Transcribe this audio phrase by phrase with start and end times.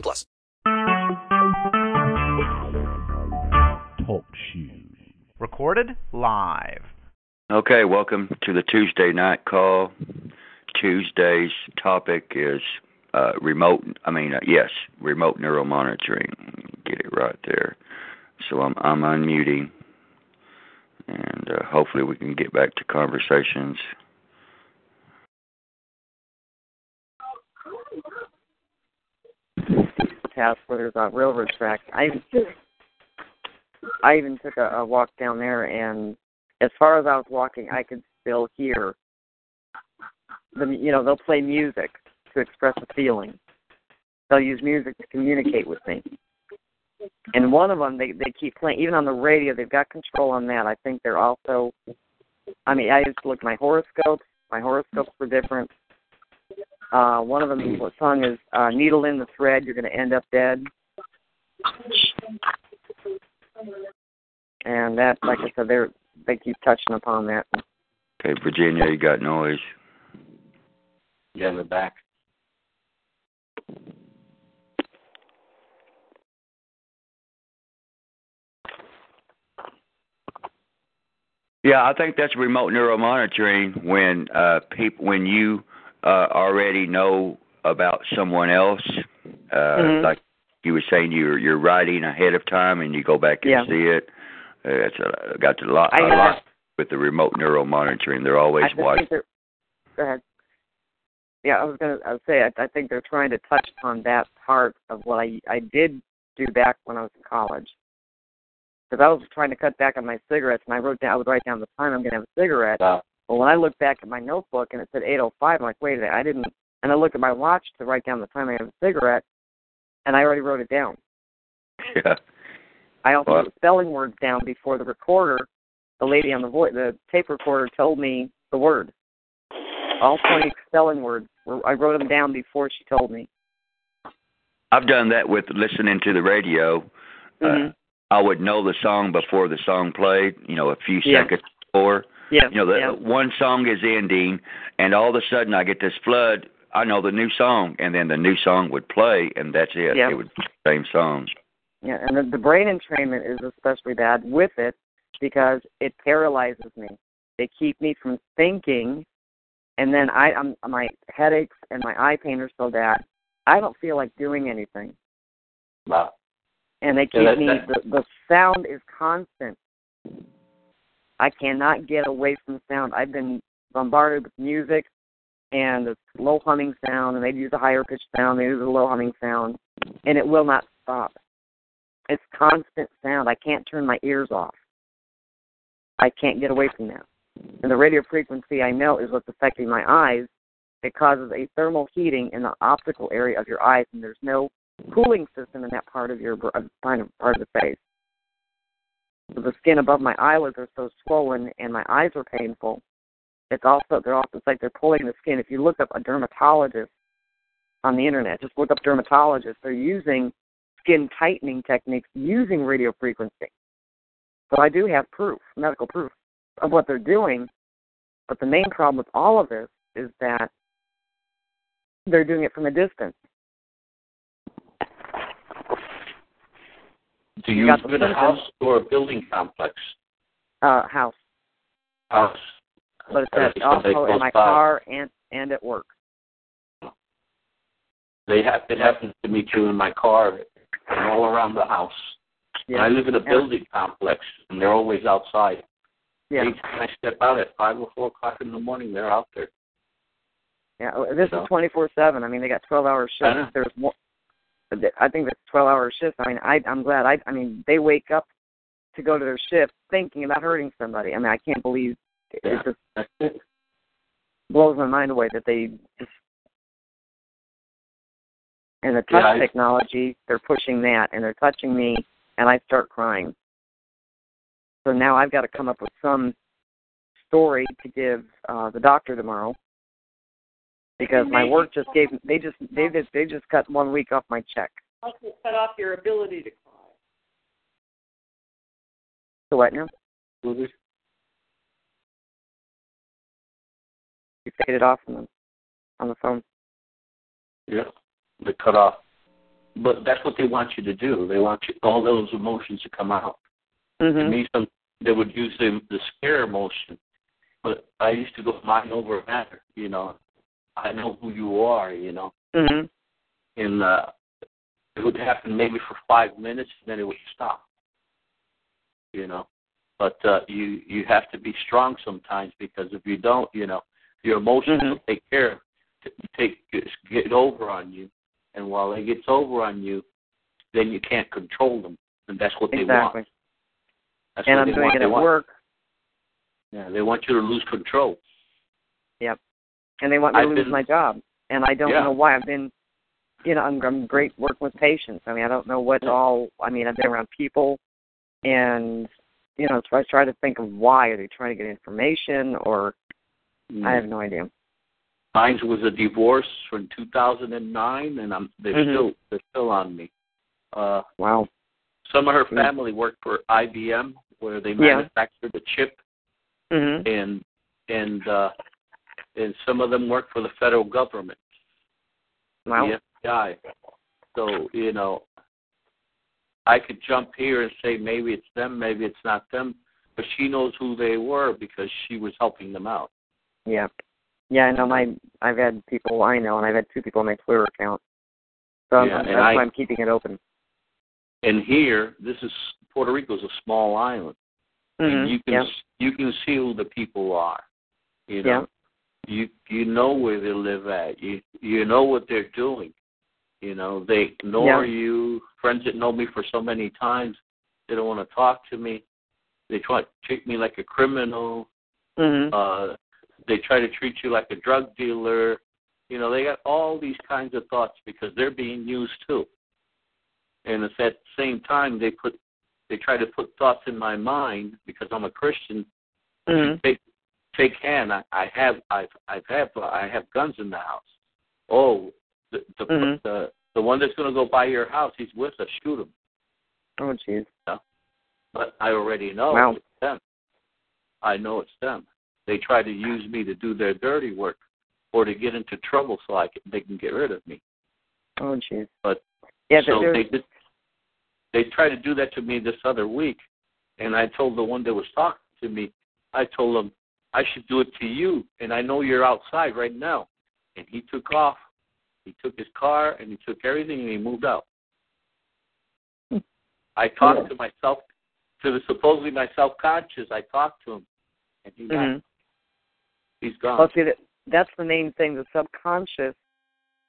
[0.00, 0.26] plus.
[4.06, 4.96] Talk shoes.
[5.38, 6.82] Recorded live.
[7.50, 9.92] Okay, welcome to the Tuesday night call.
[10.80, 12.60] Tuesday's topic is
[13.12, 13.84] uh, remote.
[14.04, 14.70] I mean, uh, yes,
[15.00, 16.32] remote neural monitoring.
[16.84, 17.76] Get it right there.
[18.48, 19.70] So I'm I'm unmuting
[21.08, 23.76] and uh, hopefully we can get back to conversations.
[30.34, 31.80] Pass where there's a railroad track.
[31.92, 32.08] I
[34.02, 36.16] I even took a, a walk down there, and
[36.60, 38.94] as far as I was walking, I could still hear
[40.54, 41.90] the you know they'll play music
[42.32, 43.38] to express a feeling.
[44.28, 46.02] They'll use music to communicate with me
[47.34, 50.30] and one of them they they keep playing even on the radio they've got control
[50.30, 51.72] on that i think they're also
[52.66, 55.70] i mean i used to look at my horoscopes my horoscopes were different
[56.92, 59.94] uh one of them the song is uh needle in the thread you're going to
[59.94, 60.64] end up dead.
[64.64, 65.90] And that like i said they're
[66.26, 67.46] they keep touching upon that.
[68.24, 69.58] Okay virginia you got noise.
[71.34, 71.94] Yeah in the back.
[81.64, 85.64] Yeah, I think that's remote neural monitoring when uh people when you
[86.04, 88.82] uh already know about someone else
[89.52, 90.04] uh mm-hmm.
[90.04, 90.18] like
[90.64, 93.64] you were saying you're you're writing ahead of time and you go back and yeah.
[93.66, 94.08] see it.
[94.64, 96.42] Uh, it's a, got a lot a lot
[96.78, 98.24] with the remote neural monitoring.
[98.24, 99.06] They're always watching.
[99.10, 100.20] Go ahead.
[101.44, 104.02] Yeah, I was gonna I would say I, I think they're trying to touch upon
[104.04, 106.00] that part of what I I did
[106.36, 107.68] do back when I was in college
[108.90, 111.16] because I was trying to cut back on my cigarettes, and I wrote down I
[111.16, 112.80] would write down the time I'm going to have a cigarette.
[112.80, 113.02] Wow.
[113.28, 115.94] But when I looked back at my notebook and it said 8:05, I'm like, wait
[115.94, 116.46] a minute, I didn't.
[116.82, 119.24] And I looked at my watch to write down the time I have a cigarette,
[120.04, 120.96] and I already wrote it down.
[121.96, 122.14] Yeah.
[123.06, 125.38] I also wrote spelling words down before the recorder.
[126.00, 128.92] The lady on the vo- the tape recorder told me the word.
[130.00, 131.28] All 20 spelling words.
[131.44, 133.28] were- I wrote them down before she told me.
[134.72, 136.80] I've done that with listening to the radio.
[137.40, 137.68] hmm Uh,
[138.10, 141.22] I would know the song before the song played, you know, a few Yeah.
[141.22, 142.04] seconds before.
[142.34, 142.48] Yeah.
[142.50, 142.90] You know, the yeah.
[142.90, 144.40] one song is ending,
[144.78, 146.48] and all of a sudden I get this flood.
[146.74, 149.96] I know the new song, and then the new song would play, and that's it.
[149.96, 150.10] Yeah.
[150.10, 151.28] It would be the same song.
[151.82, 154.74] Yeah, and the, the brain entrainment is especially bad with it
[155.20, 156.88] because it paralyzes me.
[157.38, 159.04] They keep me from thinking,
[159.78, 163.04] and then I, I'm my headaches and my eye pain are so bad.
[163.46, 164.94] I don't feel like doing anything,
[165.86, 166.12] Wow.
[166.82, 167.46] and they keep Yeah, that- me.
[167.46, 169.56] that- The, the sound is constant.
[171.20, 172.92] I cannot get away from the sound.
[172.94, 173.40] I've been
[173.72, 174.86] bombarded with music
[175.52, 178.64] and the low humming sound, and they use a higher pitched sound, they use a
[178.64, 179.56] low humming sound,
[180.04, 181.12] and it will not stop.
[182.08, 183.28] It's constant sound.
[183.28, 184.54] I can't turn my ears off.
[185.98, 187.06] I can't get away from that.
[187.62, 190.26] And the radio frequency I know is what's affecting my eyes.
[190.82, 194.50] It causes a thermal heating in the optical area of your eyes, and there's no
[194.92, 197.78] cooling system in that part of your uh, part of the face.
[199.28, 202.82] The skin above my eyelids are so swollen, and my eyes are painful.
[203.50, 205.38] It's also they're also it's like they're pulling the skin.
[205.38, 206.90] If you look up a dermatologist
[207.84, 209.58] on the internet, just look up dermatologist.
[209.62, 210.32] They're using
[210.80, 213.48] skin tightening techniques using radio frequency.
[214.50, 216.12] So I do have proof, medical proof,
[216.62, 217.48] of what they're doing.
[218.28, 220.50] But the main problem with all of this is that
[222.06, 223.14] they're doing it from a distance.
[227.42, 229.74] Do You you live in a house or a building complex?
[230.62, 231.14] Uh, house,
[232.10, 232.36] House.
[233.12, 234.40] but it's Okay, at, so they also in my by.
[234.40, 235.86] car and and at work.
[238.26, 240.38] They have it happens to me too in my car
[240.88, 241.92] and all around the house.
[242.68, 243.24] And I live in a Yeah.
[243.28, 245.64] building complex and they're always outside.
[246.30, 249.10] Yeah, Each time I step out at five or four o'clock in the morning, they're
[249.10, 249.48] out there.
[250.80, 250.92] yeah.
[250.94, 252.22] oh, This So- is twenty four seven.
[252.24, 253.50] I mean, they got twelve hour shifts.
[253.52, 253.92] There's more.
[255.00, 256.16] I think that's twelve hour shifts.
[256.18, 257.06] I mean, I I'm glad.
[257.06, 258.26] I I mean, they wake up
[258.96, 261.14] to go to their shift thinking about hurting somebody.
[261.14, 261.96] I mean, I can't believe
[262.30, 262.60] it, Yeah.
[262.60, 263.40] it just it.
[264.50, 266.10] blows my mind away that they just
[268.82, 271.96] And the touch Yeah, I- technology, they're pushing that, and they're touching me,
[272.38, 273.34] and I start crying.
[274.86, 276.34] So now I've got to come up with some
[277.26, 279.54] story to give uh, the doctor tomorrow
[280.98, 284.12] because my work just gave me they just they just they just cut one week
[284.12, 284.70] off my check.
[285.02, 286.72] Also cut off your ability to cry.
[289.50, 289.86] So what now?
[290.42, 290.68] Will You
[294.66, 295.28] faded off on the
[296.00, 296.42] on the phone.
[297.66, 297.84] Yeah,
[298.44, 298.96] they cut off.
[299.76, 301.26] But that's what they want you to do.
[301.26, 303.38] They want you all those emotions to come out.
[304.00, 304.30] To Mhm.
[304.30, 304.68] me, some
[305.00, 306.98] they would use the the scare emotion,
[307.62, 309.62] but I used to go mind over matter.
[309.74, 310.16] You know,
[310.76, 311.92] I know who you are.
[311.92, 312.88] You know, Mhm.
[313.56, 314.06] and uh,
[314.96, 317.68] it would happen maybe for five minutes, and then it would stop.
[319.12, 319.46] You know,
[319.98, 323.82] but uh, you you have to be strong sometimes because if you don't, you know,
[324.22, 324.90] your emotions Mhm.
[324.90, 325.60] will take care of
[326.36, 326.58] take
[327.10, 328.10] get over on you,
[328.54, 330.04] and while it gets over on you,
[330.74, 331.96] then you can't control them,
[332.28, 333.14] and that's what they want.
[333.16, 333.32] Exactly.
[334.36, 334.96] That's And what I'm they doing want.
[334.96, 335.46] it at work.
[336.72, 338.18] Yeah, they want you to lose control.
[339.20, 339.38] Yep.
[340.04, 341.18] And they want me to I've lose been- my job,
[341.48, 342.02] and I don't Yeah.
[342.04, 342.36] know why.
[342.36, 342.70] I've been,
[343.46, 345.24] you know, I'm, I'm great working with patients.
[345.26, 346.48] I mean, I don't know what all.
[346.60, 347.78] I mean, I've been around people,
[348.44, 349.08] and
[349.56, 352.54] you know, so I try to think of why are they trying to get information,
[352.56, 352.94] or
[353.82, 354.50] I have no idea.
[355.34, 358.92] Mine was a divorce from 2009, and I'm they're Mhm.
[358.92, 360.10] still they're still on me.
[360.74, 361.48] Uh, Wow.
[362.12, 362.56] some of her Mm.
[362.62, 364.96] family worked for IBM, where they Yeah.
[364.96, 365.98] manufactured the chip,
[366.70, 367.08] Mhm.
[367.08, 367.42] and
[367.88, 368.50] and uh,
[369.36, 371.38] and some of them work for the federal government,
[372.66, 372.86] Wow.
[372.86, 373.56] the FBI.
[374.36, 375.24] So you know,
[376.66, 379.74] I could jump here and say maybe it's them, maybe it's not them,
[380.16, 383.10] but she knows who they were because she was helping them out.
[383.66, 383.88] Yeah.
[384.50, 387.26] Yeah, I know my I've had people I know and I've had two people on
[387.26, 388.00] my Twitter account.
[388.90, 390.38] So I'm- Yeah, that's I- why I'm keeping it open.
[391.42, 392.52] And here, this is
[392.90, 394.36] Puerto Rico's a small island.
[395.00, 395.22] Mhm.
[395.22, 395.64] and you can yeah.
[395.98, 397.62] you can see who the people are.
[398.28, 398.68] You know,
[399.28, 401.22] you you know where they live at.
[401.22, 402.92] You you know what they're doing.
[403.60, 404.92] You know, they ignore Yeah.
[404.92, 405.42] you.
[405.60, 407.36] Friends that know me for so many times,
[407.88, 409.04] they don't want to talk to me.
[409.70, 411.70] They try to treat me like a criminal.
[412.18, 412.50] Mhm.
[412.52, 412.96] Uh,
[413.46, 415.60] they try to treat you like a drug dealer.
[416.10, 419.48] You know, they got all these kinds of thoughts because they're being used too.
[420.66, 422.38] And it's at the same time they put
[422.90, 425.86] they try to put thoughts in my mind because I'm a Christian.
[426.46, 426.82] Mhm.
[426.82, 427.00] Take
[427.56, 428.12] take hand.
[428.12, 431.02] I, I have I've I've have uh, I have guns in the house.
[431.68, 432.12] Oh,
[432.52, 433.22] the the Mhm.
[433.22, 435.68] the, the one that's going to go by your house, he's with us.
[435.82, 436.12] Shoot him.
[437.00, 437.46] Oh jeez.
[438.52, 439.72] But I already know Wow.
[439.72, 440.20] it's them.
[441.22, 442.06] I know it's them.
[442.46, 444.58] They try to use me to do their dirty work
[445.12, 447.60] or to get into trouble so I can, they can get rid of me.
[448.40, 448.86] Oh jeez.
[449.02, 449.22] But
[449.70, 450.44] Yeah, so they did,
[451.52, 453.38] they tried to do that to me this other week,
[453.98, 455.92] and I told the one that was talking to me,
[456.32, 456.92] I told him
[457.34, 460.28] I should do it to you, and I know you're outside right now.
[460.76, 461.56] And he took off.
[462.24, 464.64] He took his car and he took everything and he moved out.
[466.96, 467.98] I talked to myself,
[468.62, 470.28] to the supposedly my self-conscious.
[470.30, 471.06] I talked to him,
[471.64, 471.84] and he.
[471.88, 472.22] Mhm.
[473.40, 473.78] He's gone.
[473.78, 474.16] Well, see, that,
[474.46, 475.34] that's the main thing.
[475.34, 476.34] The subconscious,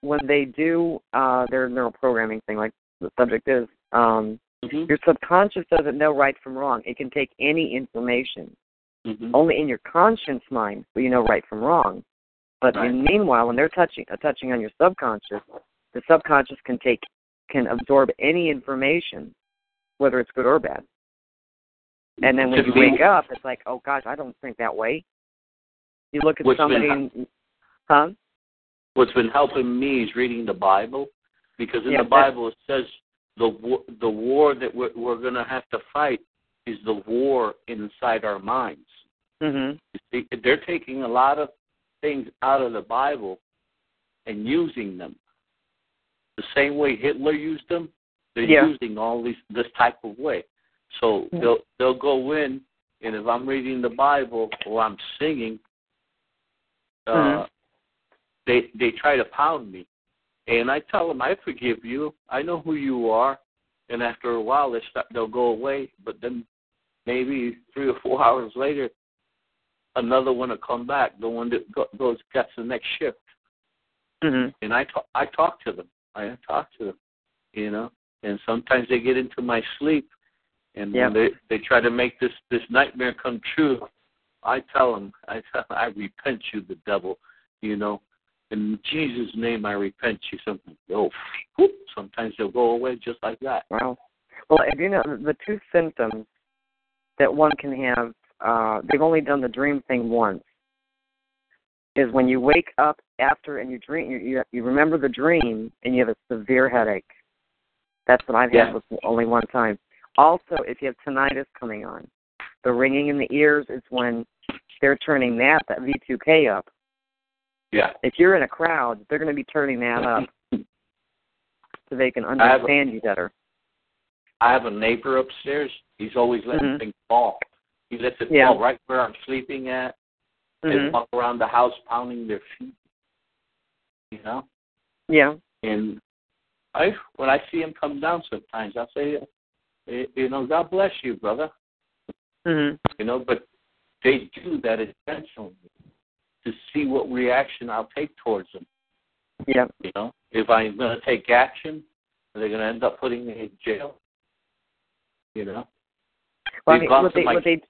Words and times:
when 0.01 0.25
they 0.25 0.45
do 0.45 0.99
uh, 1.13 1.45
their 1.49 1.69
neuroprogramming 1.69 2.43
thing, 2.45 2.57
like 2.57 2.73
the 2.99 3.11
subject 3.17 3.47
is, 3.47 3.67
um, 3.91 4.39
Mhm. 4.63 4.89
your 4.89 4.97
subconscious 5.05 5.65
doesn't 5.69 5.97
know 5.97 6.11
right 6.11 6.37
from 6.39 6.57
wrong. 6.57 6.81
It 6.85 6.97
can 6.97 7.11
take 7.11 7.31
any 7.39 7.75
information. 7.75 8.55
Mhm. 9.05 9.31
Only 9.33 9.59
in 9.59 9.67
your 9.67 9.77
conscious 9.79 10.41
mind 10.49 10.85
will 10.93 11.03
you 11.03 11.09
know 11.09 11.23
right 11.25 11.45
from 11.47 11.63
wrong. 11.63 12.03
But 12.61 12.75
Right. 12.75 12.91
meanwhile, 12.91 13.47
when 13.47 13.55
they're 13.55 13.69
touching 13.69 14.05
uh, 14.09 14.17
touching 14.17 14.51
on 14.51 14.59
your 14.59 14.71
subconscious, 14.81 15.41
the 15.93 16.01
subconscious 16.07 16.59
can 16.61 16.79
take 16.79 17.03
can 17.49 17.67
absorb 17.67 18.09
any 18.17 18.49
information, 18.49 19.33
whether 19.99 20.19
it's 20.19 20.31
good 20.31 20.47
or 20.47 20.59
bad. 20.59 20.83
And 22.23 22.37
then 22.37 22.49
when 22.49 22.65
you 22.65 22.73
wake 22.73 23.01
up, 23.01 23.25
it's 23.29 23.43
like, 23.45 23.61
oh 23.67 23.79
gosh, 23.85 24.03
I 24.05 24.15
don't 24.15 24.35
think 24.41 24.57
that 24.57 24.75
way. 24.75 25.03
You 26.11 26.21
look 26.21 26.39
at 26.39 26.45
What's 26.45 26.57
somebody, 26.57 26.87
been- 26.87 27.11
and, 27.13 27.27
huh? 27.87 28.09
what's 28.95 29.11
been 29.13 29.29
helping 29.29 29.77
me 29.79 30.03
is 30.03 30.15
reading 30.15 30.45
the 30.45 30.53
Bible, 30.53 31.07
because 31.57 31.85
in 31.85 31.91
Yeah, 31.91 32.03
the 32.03 32.09
Bible 32.09 32.47
it 32.47 32.57
says 32.65 32.85
the 33.37 33.49
war, 33.49 33.83
the 33.99 34.09
war 34.09 34.55
that 34.55 34.73
we're, 34.73 34.93
we're 34.95 35.17
going 35.17 35.33
to 35.33 35.43
have 35.43 35.67
to 35.69 35.79
fight 35.93 36.21
is 36.65 36.77
the 36.85 36.93
war 37.05 37.55
inside 37.67 38.23
our 38.23 38.39
minds. 38.39 38.87
Mhm. 39.41 39.79
You 39.93 39.99
see, 40.11 40.37
they're 40.43 40.63
taking 40.65 41.03
a 41.03 41.07
lot 41.07 41.39
of 41.39 41.49
things 42.01 42.29
out 42.41 42.61
of 42.61 42.73
the 42.73 42.81
Bible 42.81 43.39
and 44.25 44.47
using 44.47 44.97
them 44.97 45.15
the 46.37 46.43
same 46.53 46.77
way 46.77 46.95
Hitler 46.95 47.31
used 47.31 47.67
them. 47.69 47.89
They're 48.33 48.43
Yeah. 48.43 48.67
using 48.67 48.97
all 48.97 49.23
these 49.23 49.37
this 49.49 49.71
type 49.73 50.03
of 50.03 50.17
way. 50.19 50.43
So 50.99 51.29
Yeah. 51.31 51.39
they'll 51.39 51.65
they'll 51.77 51.93
go 51.93 52.33
in, 52.33 52.63
and 53.01 53.15
if 53.15 53.27
I'm 53.27 53.47
reading 53.47 53.81
the 53.81 53.89
Bible 53.89 54.49
or 54.65 54.81
I'm 54.81 54.97
singing, 55.17 55.59
uh, 57.07 57.13
Mhm. 57.13 57.49
they 58.45 58.61
they 58.75 58.91
try 58.91 59.15
to 59.15 59.25
pound 59.25 59.71
me, 59.71 59.87
and 60.47 60.69
I 60.69 60.79
tell 60.79 61.07
them 61.07 61.21
I 61.21 61.35
forgive 61.35 61.85
you. 61.85 62.13
I 62.29 62.41
know 62.41 62.59
who 62.59 62.73
you 62.73 63.09
are, 63.09 63.39
and 63.89 64.03
after 64.03 64.31
a 64.31 64.41
while 64.41 64.71
they 64.71 64.81
start 64.81 65.07
they'll 65.11 65.27
go 65.27 65.47
away. 65.47 65.91
But 66.03 66.19
then 66.19 66.45
maybe 67.05 67.57
three 67.73 67.87
or 67.87 67.99
four 68.01 68.21
hours 68.25 68.55
later, 68.55 68.89
another 69.95 70.33
one 70.33 70.49
will 70.49 70.57
come 70.57 70.85
back. 70.85 71.19
The 71.19 71.29
one 71.29 71.49
that 71.49 71.71
go, 71.71 71.85
goes 71.97 72.17
gets 72.33 72.49
the 72.57 72.63
next 72.63 72.87
shift, 72.99 73.19
Mhm. 74.23 74.53
and 74.61 74.73
I 74.73 74.83
talk 74.85 75.07
I 75.15 75.25
talk 75.25 75.61
to 75.63 75.71
them. 75.71 75.89
I 76.15 76.37
talk 76.47 76.71
to 76.77 76.85
them, 76.85 76.99
you 77.53 77.71
know. 77.71 77.91
And 78.23 78.39
sometimes 78.45 78.87
they 78.89 78.99
get 78.99 79.17
into 79.17 79.41
my 79.41 79.61
sleep, 79.77 80.09
and 80.75 80.93
when 80.93 81.13
they 81.13 81.29
they 81.49 81.57
try 81.59 81.79
to 81.81 81.89
make 81.91 82.19
this 82.19 82.33
this 82.49 82.63
nightmare 82.69 83.13
come 83.13 83.39
true, 83.55 83.87
I 84.43 84.61
tell 84.61 84.93
them 84.93 85.13
I 85.27 85.41
tell 85.51 85.65
I 85.69 85.85
repent 85.87 86.43
you, 86.53 86.61
the 86.61 86.75
devil, 86.85 87.19
you 87.61 87.75
know. 87.75 88.01
In 88.51 88.79
Jesus' 88.83 89.35
name, 89.35 89.65
I 89.65 89.73
repent. 89.73 90.19
She 90.29 90.37
something. 90.45 90.77
Oh, 90.93 91.09
whoop. 91.57 91.71
sometimes 91.95 92.35
they'll 92.37 92.51
go 92.51 92.71
away 92.71 92.95
just 92.95 93.21
like 93.23 93.39
that. 93.39 93.65
Wow. 93.69 93.97
Well, 94.49 94.59
if 94.67 94.79
you 94.79 94.89
know 94.89 95.01
the 95.03 95.35
two 95.45 95.59
symptoms 95.71 96.25
that 97.17 97.33
one 97.33 97.51
can 97.57 97.73
have, 97.83 98.13
uh, 98.41 98.81
they've 98.89 99.01
only 99.01 99.21
done 99.21 99.41
the 99.41 99.47
dream 99.47 99.81
thing 99.87 100.09
once. 100.09 100.43
Is 101.95 102.11
when 102.11 102.27
you 102.27 102.41
wake 102.41 102.73
up 102.77 102.99
after 103.19 103.59
and 103.59 103.71
you 103.71 103.79
dream, 103.79 104.11
you 104.11 104.17
you, 104.17 104.43
you 104.51 104.63
remember 104.63 104.97
the 104.97 105.07
dream 105.07 105.71
and 105.83 105.95
you 105.95 106.05
have 106.05 106.09
a 106.09 106.33
severe 106.33 106.67
headache. 106.67 107.05
That's 108.05 108.25
what 108.27 108.35
I've 108.35 108.53
Yeah. 108.53 108.65
had 108.65 108.73
with 108.75 108.83
only 109.03 109.25
one 109.25 109.47
time. 109.47 109.79
Also, 110.17 110.57
if 110.67 110.81
you 110.81 110.87
have 110.87 110.95
tinnitus 111.07 111.45
coming 111.57 111.85
on, 111.85 112.05
the 112.63 112.71
ringing 112.71 113.07
in 113.07 113.17
the 113.17 113.27
ears 113.31 113.65
is 113.69 113.81
when 113.89 114.25
they're 114.81 114.97
turning 114.97 115.37
that 115.37 115.61
that 115.69 115.79
V2K 115.79 116.49
up. 116.49 116.67
Yeah. 117.71 117.93
If 118.03 118.19
you're 118.19 118.35
in 118.35 118.43
a 118.43 118.47
crowd, 118.47 118.99
they're 119.09 119.19
going 119.19 119.29
to 119.29 119.33
be 119.33 119.43
turning 119.45 119.79
that 119.79 120.03
up 120.03 120.29
so 120.51 121.95
they 121.95 122.11
can 122.11 122.23
have 122.23 122.37
a- 122.39 122.43
understand 122.43 122.91
you 122.91 123.01
better. 123.01 123.31
I 124.41 124.51
have 124.51 124.65
a 124.65 124.71
neighbor 124.71 125.17
upstairs. 125.17 125.71
He's 125.97 126.15
always 126.15 126.45
letting 126.45 126.67
Mhm. 126.67 126.79
things 126.79 126.93
fall. 127.07 127.39
He 127.89 127.97
lets 127.97 128.19
it 128.19 128.31
Yeah. 128.31 128.47
fall 128.47 128.59
right 128.59 128.79
where 128.87 129.01
I'm 129.01 129.13
sleeping 129.25 129.69
at. 129.69 129.95
They 130.63 130.69
Mhm. 130.77 130.91
walk 130.91 131.09
around 131.13 131.37
the 131.37 131.47
house 131.47 131.77
pounding 131.87 132.27
their 132.27 132.39
feet. 132.57 132.75
You 134.11 134.21
know? 134.23 134.47
Yeah. 135.07 135.35
And 135.63 136.01
I 136.73 136.95
when 137.15 137.29
I 137.29 137.39
see 137.49 137.61
him 137.61 137.73
come 137.73 137.99
down 137.99 138.23
sometimes 138.23 138.75
I'll 138.77 138.89
say 138.91 139.17
eh, 139.87 140.05
you 140.15 140.29
know, 140.29 140.45
God 140.45 140.69
bless 140.69 140.91
you, 141.03 141.15
brother. 141.15 141.51
Mhm. 142.45 142.79
You 142.99 143.05
know, 143.05 143.19
but 143.19 143.47
they 144.03 144.25
do 144.43 144.57
that 144.61 144.79
intentionally 144.79 145.55
to 146.43 146.53
see 146.71 146.85
what 146.85 147.11
reaction 147.11 147.69
I'll 147.69 147.89
take 147.95 148.15
towards 148.17 148.51
them. 148.51 148.65
Yeah. 149.47 149.67
You 149.81 149.91
know, 149.95 150.13
if 150.31 150.49
I'm 150.49 150.77
going 150.77 150.99
to 150.99 151.05
take 151.05 151.29
action, 151.29 151.83
are 152.33 152.41
they 152.41 152.49
going 152.49 152.59
to 152.59 152.65
end 152.65 152.83
up 152.83 152.99
putting 152.99 153.25
me 153.25 153.33
in 153.33 153.57
jail? 153.63 153.99
You 155.33 155.45
know, 155.45 155.67
Well, 156.65 156.77
I 156.77 156.79
mean, 156.79 156.89
what 156.89 157.13
they, 157.13 157.23
my- 157.23 157.33
what 157.33 157.43
they, 157.43 157.61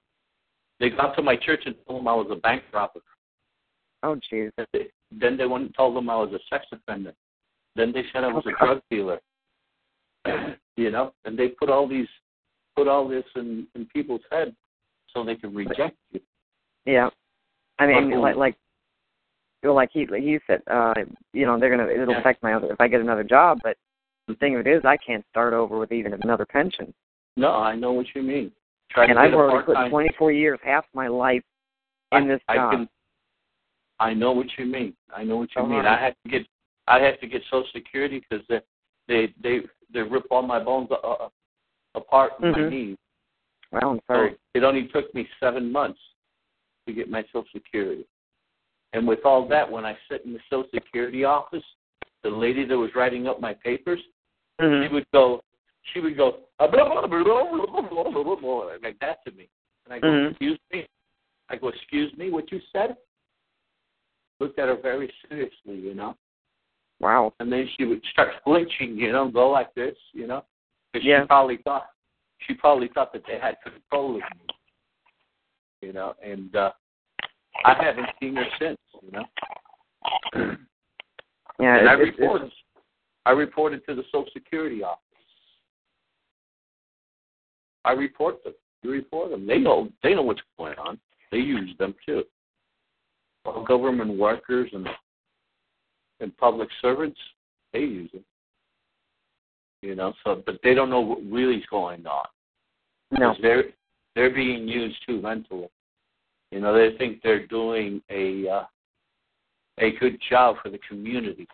they 0.80 0.90
got 0.90 1.14
to 1.16 1.22
my 1.22 1.36
church 1.36 1.62
and 1.66 1.74
told 1.86 2.00
them 2.00 2.08
I 2.08 2.14
was 2.14 2.28
a 2.30 2.36
bank 2.36 2.62
robber. 2.72 3.00
oh, 4.02 4.18
jeez. 4.30 4.50
Then 5.12 5.36
they- 5.36 5.46
went 5.46 5.64
and 5.64 5.74
told 5.74 5.96
them 5.96 6.10
I 6.10 6.16
was 6.16 6.32
a 6.32 6.38
sex 6.50 6.66
offender. 6.72 7.14
Then 7.74 7.92
they 7.92 8.04
said 8.12 8.24
I 8.24 8.28
was 8.32 8.44
a 8.46 8.50
Okay. 8.50 8.64
drug 8.64 8.82
dealer. 8.90 9.20
you 10.76 10.90
know, 10.90 11.12
and 11.24 11.38
they 11.38 11.48
put 11.48 11.70
all 11.70 11.86
these, 11.86 12.08
put 12.74 12.88
all 12.88 13.06
this 13.08 13.24
in 13.36 13.66
in 13.74 13.86
people's 13.86 14.22
head 14.30 14.54
so 15.12 15.24
they 15.24 15.36
can 15.36 15.54
reject 15.54 15.96
you. 16.12 16.20
Yeah. 16.84 17.08
I 17.78 17.86
mean, 17.86 18.10
Well, 18.10 18.22
like, 18.22 18.36
like, 18.36 18.56
well, 19.62 19.74
like 19.74 19.90
he, 19.92 20.06
like 20.06 20.22
he 20.22 20.38
said, 20.46 20.62
uh, 20.70 20.94
you 21.32 21.46
know, 21.46 21.58
they're 21.58 21.70
gonna, 21.70 21.88
it'll 21.90 22.14
Yeah. 22.14 22.20
affect 22.20 22.42
my 22.42 22.54
other, 22.54 22.72
if 22.72 22.80
I 22.80 22.88
get 22.88 23.00
another 23.00 23.24
job. 23.24 23.60
But 23.62 23.76
the 24.28 24.34
thing 24.36 24.54
of 24.56 24.66
it 24.66 24.70
is, 24.70 24.84
I 24.84 24.96
can't 24.96 25.24
start 25.30 25.52
over 25.52 25.78
with 25.78 25.92
even 25.92 26.12
another 26.14 26.46
pension. 26.46 26.92
No, 27.36 27.52
I 27.52 27.74
know 27.76 27.92
what 27.92 28.06
you 28.14 28.22
mean. 28.22 28.52
And 28.94 29.18
I've 29.18 29.34
already 29.34 29.64
put 29.64 29.76
24 29.90 30.32
years, 30.32 30.58
half 30.62 30.84
my 30.94 31.08
life, 31.08 31.42
in 32.12 32.24
I- 32.24 32.26
this 32.26 32.40
I 32.48 32.54
job. 32.56 32.70
can, 32.70 32.88
I 33.98 34.14
know 34.14 34.32
what 34.32 34.46
you 34.58 34.66
mean. 34.66 34.96
I 35.14 35.24
know 35.24 35.38
what 35.38 35.54
you 35.54 35.62
So 35.62 35.66
mean. 35.66 35.84
I 35.86 35.98
had 35.98 36.16
to 36.24 36.28
get, 36.30 36.46
I 36.86 37.00
had 37.00 37.20
to 37.20 37.26
get 37.26 37.42
Social 37.44 37.66
Security 37.72 38.20
because 38.20 38.46
they, 38.48 38.60
they, 39.08 39.34
they, 39.42 39.60
they 39.92 40.02
rip 40.02 40.26
all 40.30 40.42
my 40.42 40.62
bones 40.62 40.88
uh, 40.90 40.94
uh, 40.94 41.28
apart 41.94 42.32
in 42.40 42.50
my 42.52 42.58
Mhm. 42.58 42.70
knees. 42.70 42.98
Well, 43.72 43.90
I'm 43.90 43.96
So 44.06 44.14
sorry. 44.14 44.36
it 44.54 44.62
only 44.64 44.88
took 44.88 45.12
me 45.14 45.28
seven 45.40 45.70
months 45.72 46.00
to 46.86 46.92
get 46.92 47.10
my 47.10 47.22
Social 47.24 47.44
Security. 47.52 48.06
And 48.92 49.06
with 49.06 49.24
all 49.24 49.46
that, 49.48 49.70
when 49.70 49.84
I 49.84 49.98
sit 50.08 50.24
in 50.24 50.32
the 50.32 50.40
Social 50.48 50.70
Security 50.72 51.24
office, 51.24 51.64
the 52.22 52.30
lady 52.30 52.64
that 52.64 52.76
was 52.78 52.94
writing 52.94 53.26
up 53.26 53.40
my 53.40 53.52
papers, 53.54 54.00
she 54.58 54.64
Mhm. 54.64 54.90
would 54.92 55.10
go, 55.10 55.42
she 55.92 56.00
would 56.00 56.16
go 56.16 56.38
uh, 56.58 56.66
blah, 56.68 56.88
blah, 56.88 57.06
blah, 57.06 57.22
blah, 57.22 57.82
blah, 57.82 58.22
blah, 58.22 58.36
blah, 58.36 58.70
like 58.82 58.98
that 59.00 59.18
to 59.26 59.32
me, 59.32 59.48
and 59.84 59.94
I 59.94 59.98
go, 59.98 60.06
mm-hmm. 60.06 60.30
"Excuse 60.30 60.58
me," 60.72 60.86
I 61.48 61.56
go, 61.56 61.68
"Excuse 61.68 62.12
me, 62.16 62.30
what 62.30 62.50
you 62.50 62.60
said?" 62.72 62.96
Looked 64.40 64.58
at 64.58 64.68
her 64.68 64.76
very 64.80 65.12
seriously, 65.28 65.76
you 65.76 65.94
know. 65.94 66.14
Wow. 67.00 67.32
And 67.40 67.50
then 67.50 67.68
she 67.76 67.84
would 67.84 68.02
start 68.12 68.28
flinching, 68.44 68.96
you 68.96 69.12
know, 69.12 69.30
go 69.30 69.50
like 69.50 69.74
this, 69.74 69.96
you 70.12 70.26
know, 70.26 70.44
because 70.92 71.06
yeah. 71.06 71.22
she 71.22 71.26
probably 71.26 71.58
thought 71.58 71.86
she 72.46 72.54
probably 72.54 72.88
thought 72.88 73.12
that 73.12 73.22
they 73.26 73.38
had 73.38 73.56
control 73.62 74.16
of 74.16 74.22
me, 74.22 74.54
you 75.82 75.92
know, 75.92 76.14
and 76.24 76.54
uh 76.54 76.70
I 77.64 77.82
haven't 77.82 78.08
seen 78.20 78.36
her 78.36 78.44
since, 78.60 78.78
you 79.02 79.10
know. 79.12 79.24
Yeah, 81.58 81.78
and 81.78 81.88
I 81.88 81.92
reported. 81.92 82.46
It's... 82.46 82.54
I 83.24 83.30
reported 83.30 83.84
to 83.86 83.94
the 83.94 84.04
Social 84.12 84.26
Security 84.32 84.82
office. 84.82 85.02
I 87.86 87.92
report 87.92 88.42
them. 88.42 88.54
You 88.82 88.90
report 88.90 89.30
them. 89.30 89.46
They 89.46 89.58
know. 89.58 89.88
They 90.02 90.14
know 90.14 90.22
what's 90.22 90.42
going 90.58 90.76
on. 90.78 90.98
They 91.30 91.38
use 91.38 91.70
them 91.78 91.94
too. 92.04 92.24
All 93.44 93.64
government 93.64 94.18
workers 94.18 94.68
and 94.72 94.86
and 96.20 96.36
public 96.36 96.68
servants, 96.82 97.18
they 97.72 97.80
use 97.80 98.10
them. 98.12 98.24
You 99.82 99.94
know, 99.94 100.12
so 100.24 100.42
but 100.44 100.58
they 100.64 100.74
don't 100.74 100.90
know 100.90 101.00
what 101.00 101.18
really 101.30 101.56
is 101.56 101.66
going 101.70 102.04
on. 102.06 102.26
no. 103.12 103.34
They're 103.40 103.64
they're 104.16 104.34
being 104.34 104.66
used 104.66 104.96
too 105.06 105.20
mentally. 105.20 105.68
You 106.50 106.60
know, 106.60 106.74
they 106.74 106.96
think 106.96 107.20
they're 107.22 107.46
doing 107.46 108.02
a 108.10 108.48
uh, 108.48 108.64
a 109.78 109.92
good 110.00 110.18
job 110.28 110.56
for 110.62 110.70
the 110.70 110.80
community. 110.88 111.46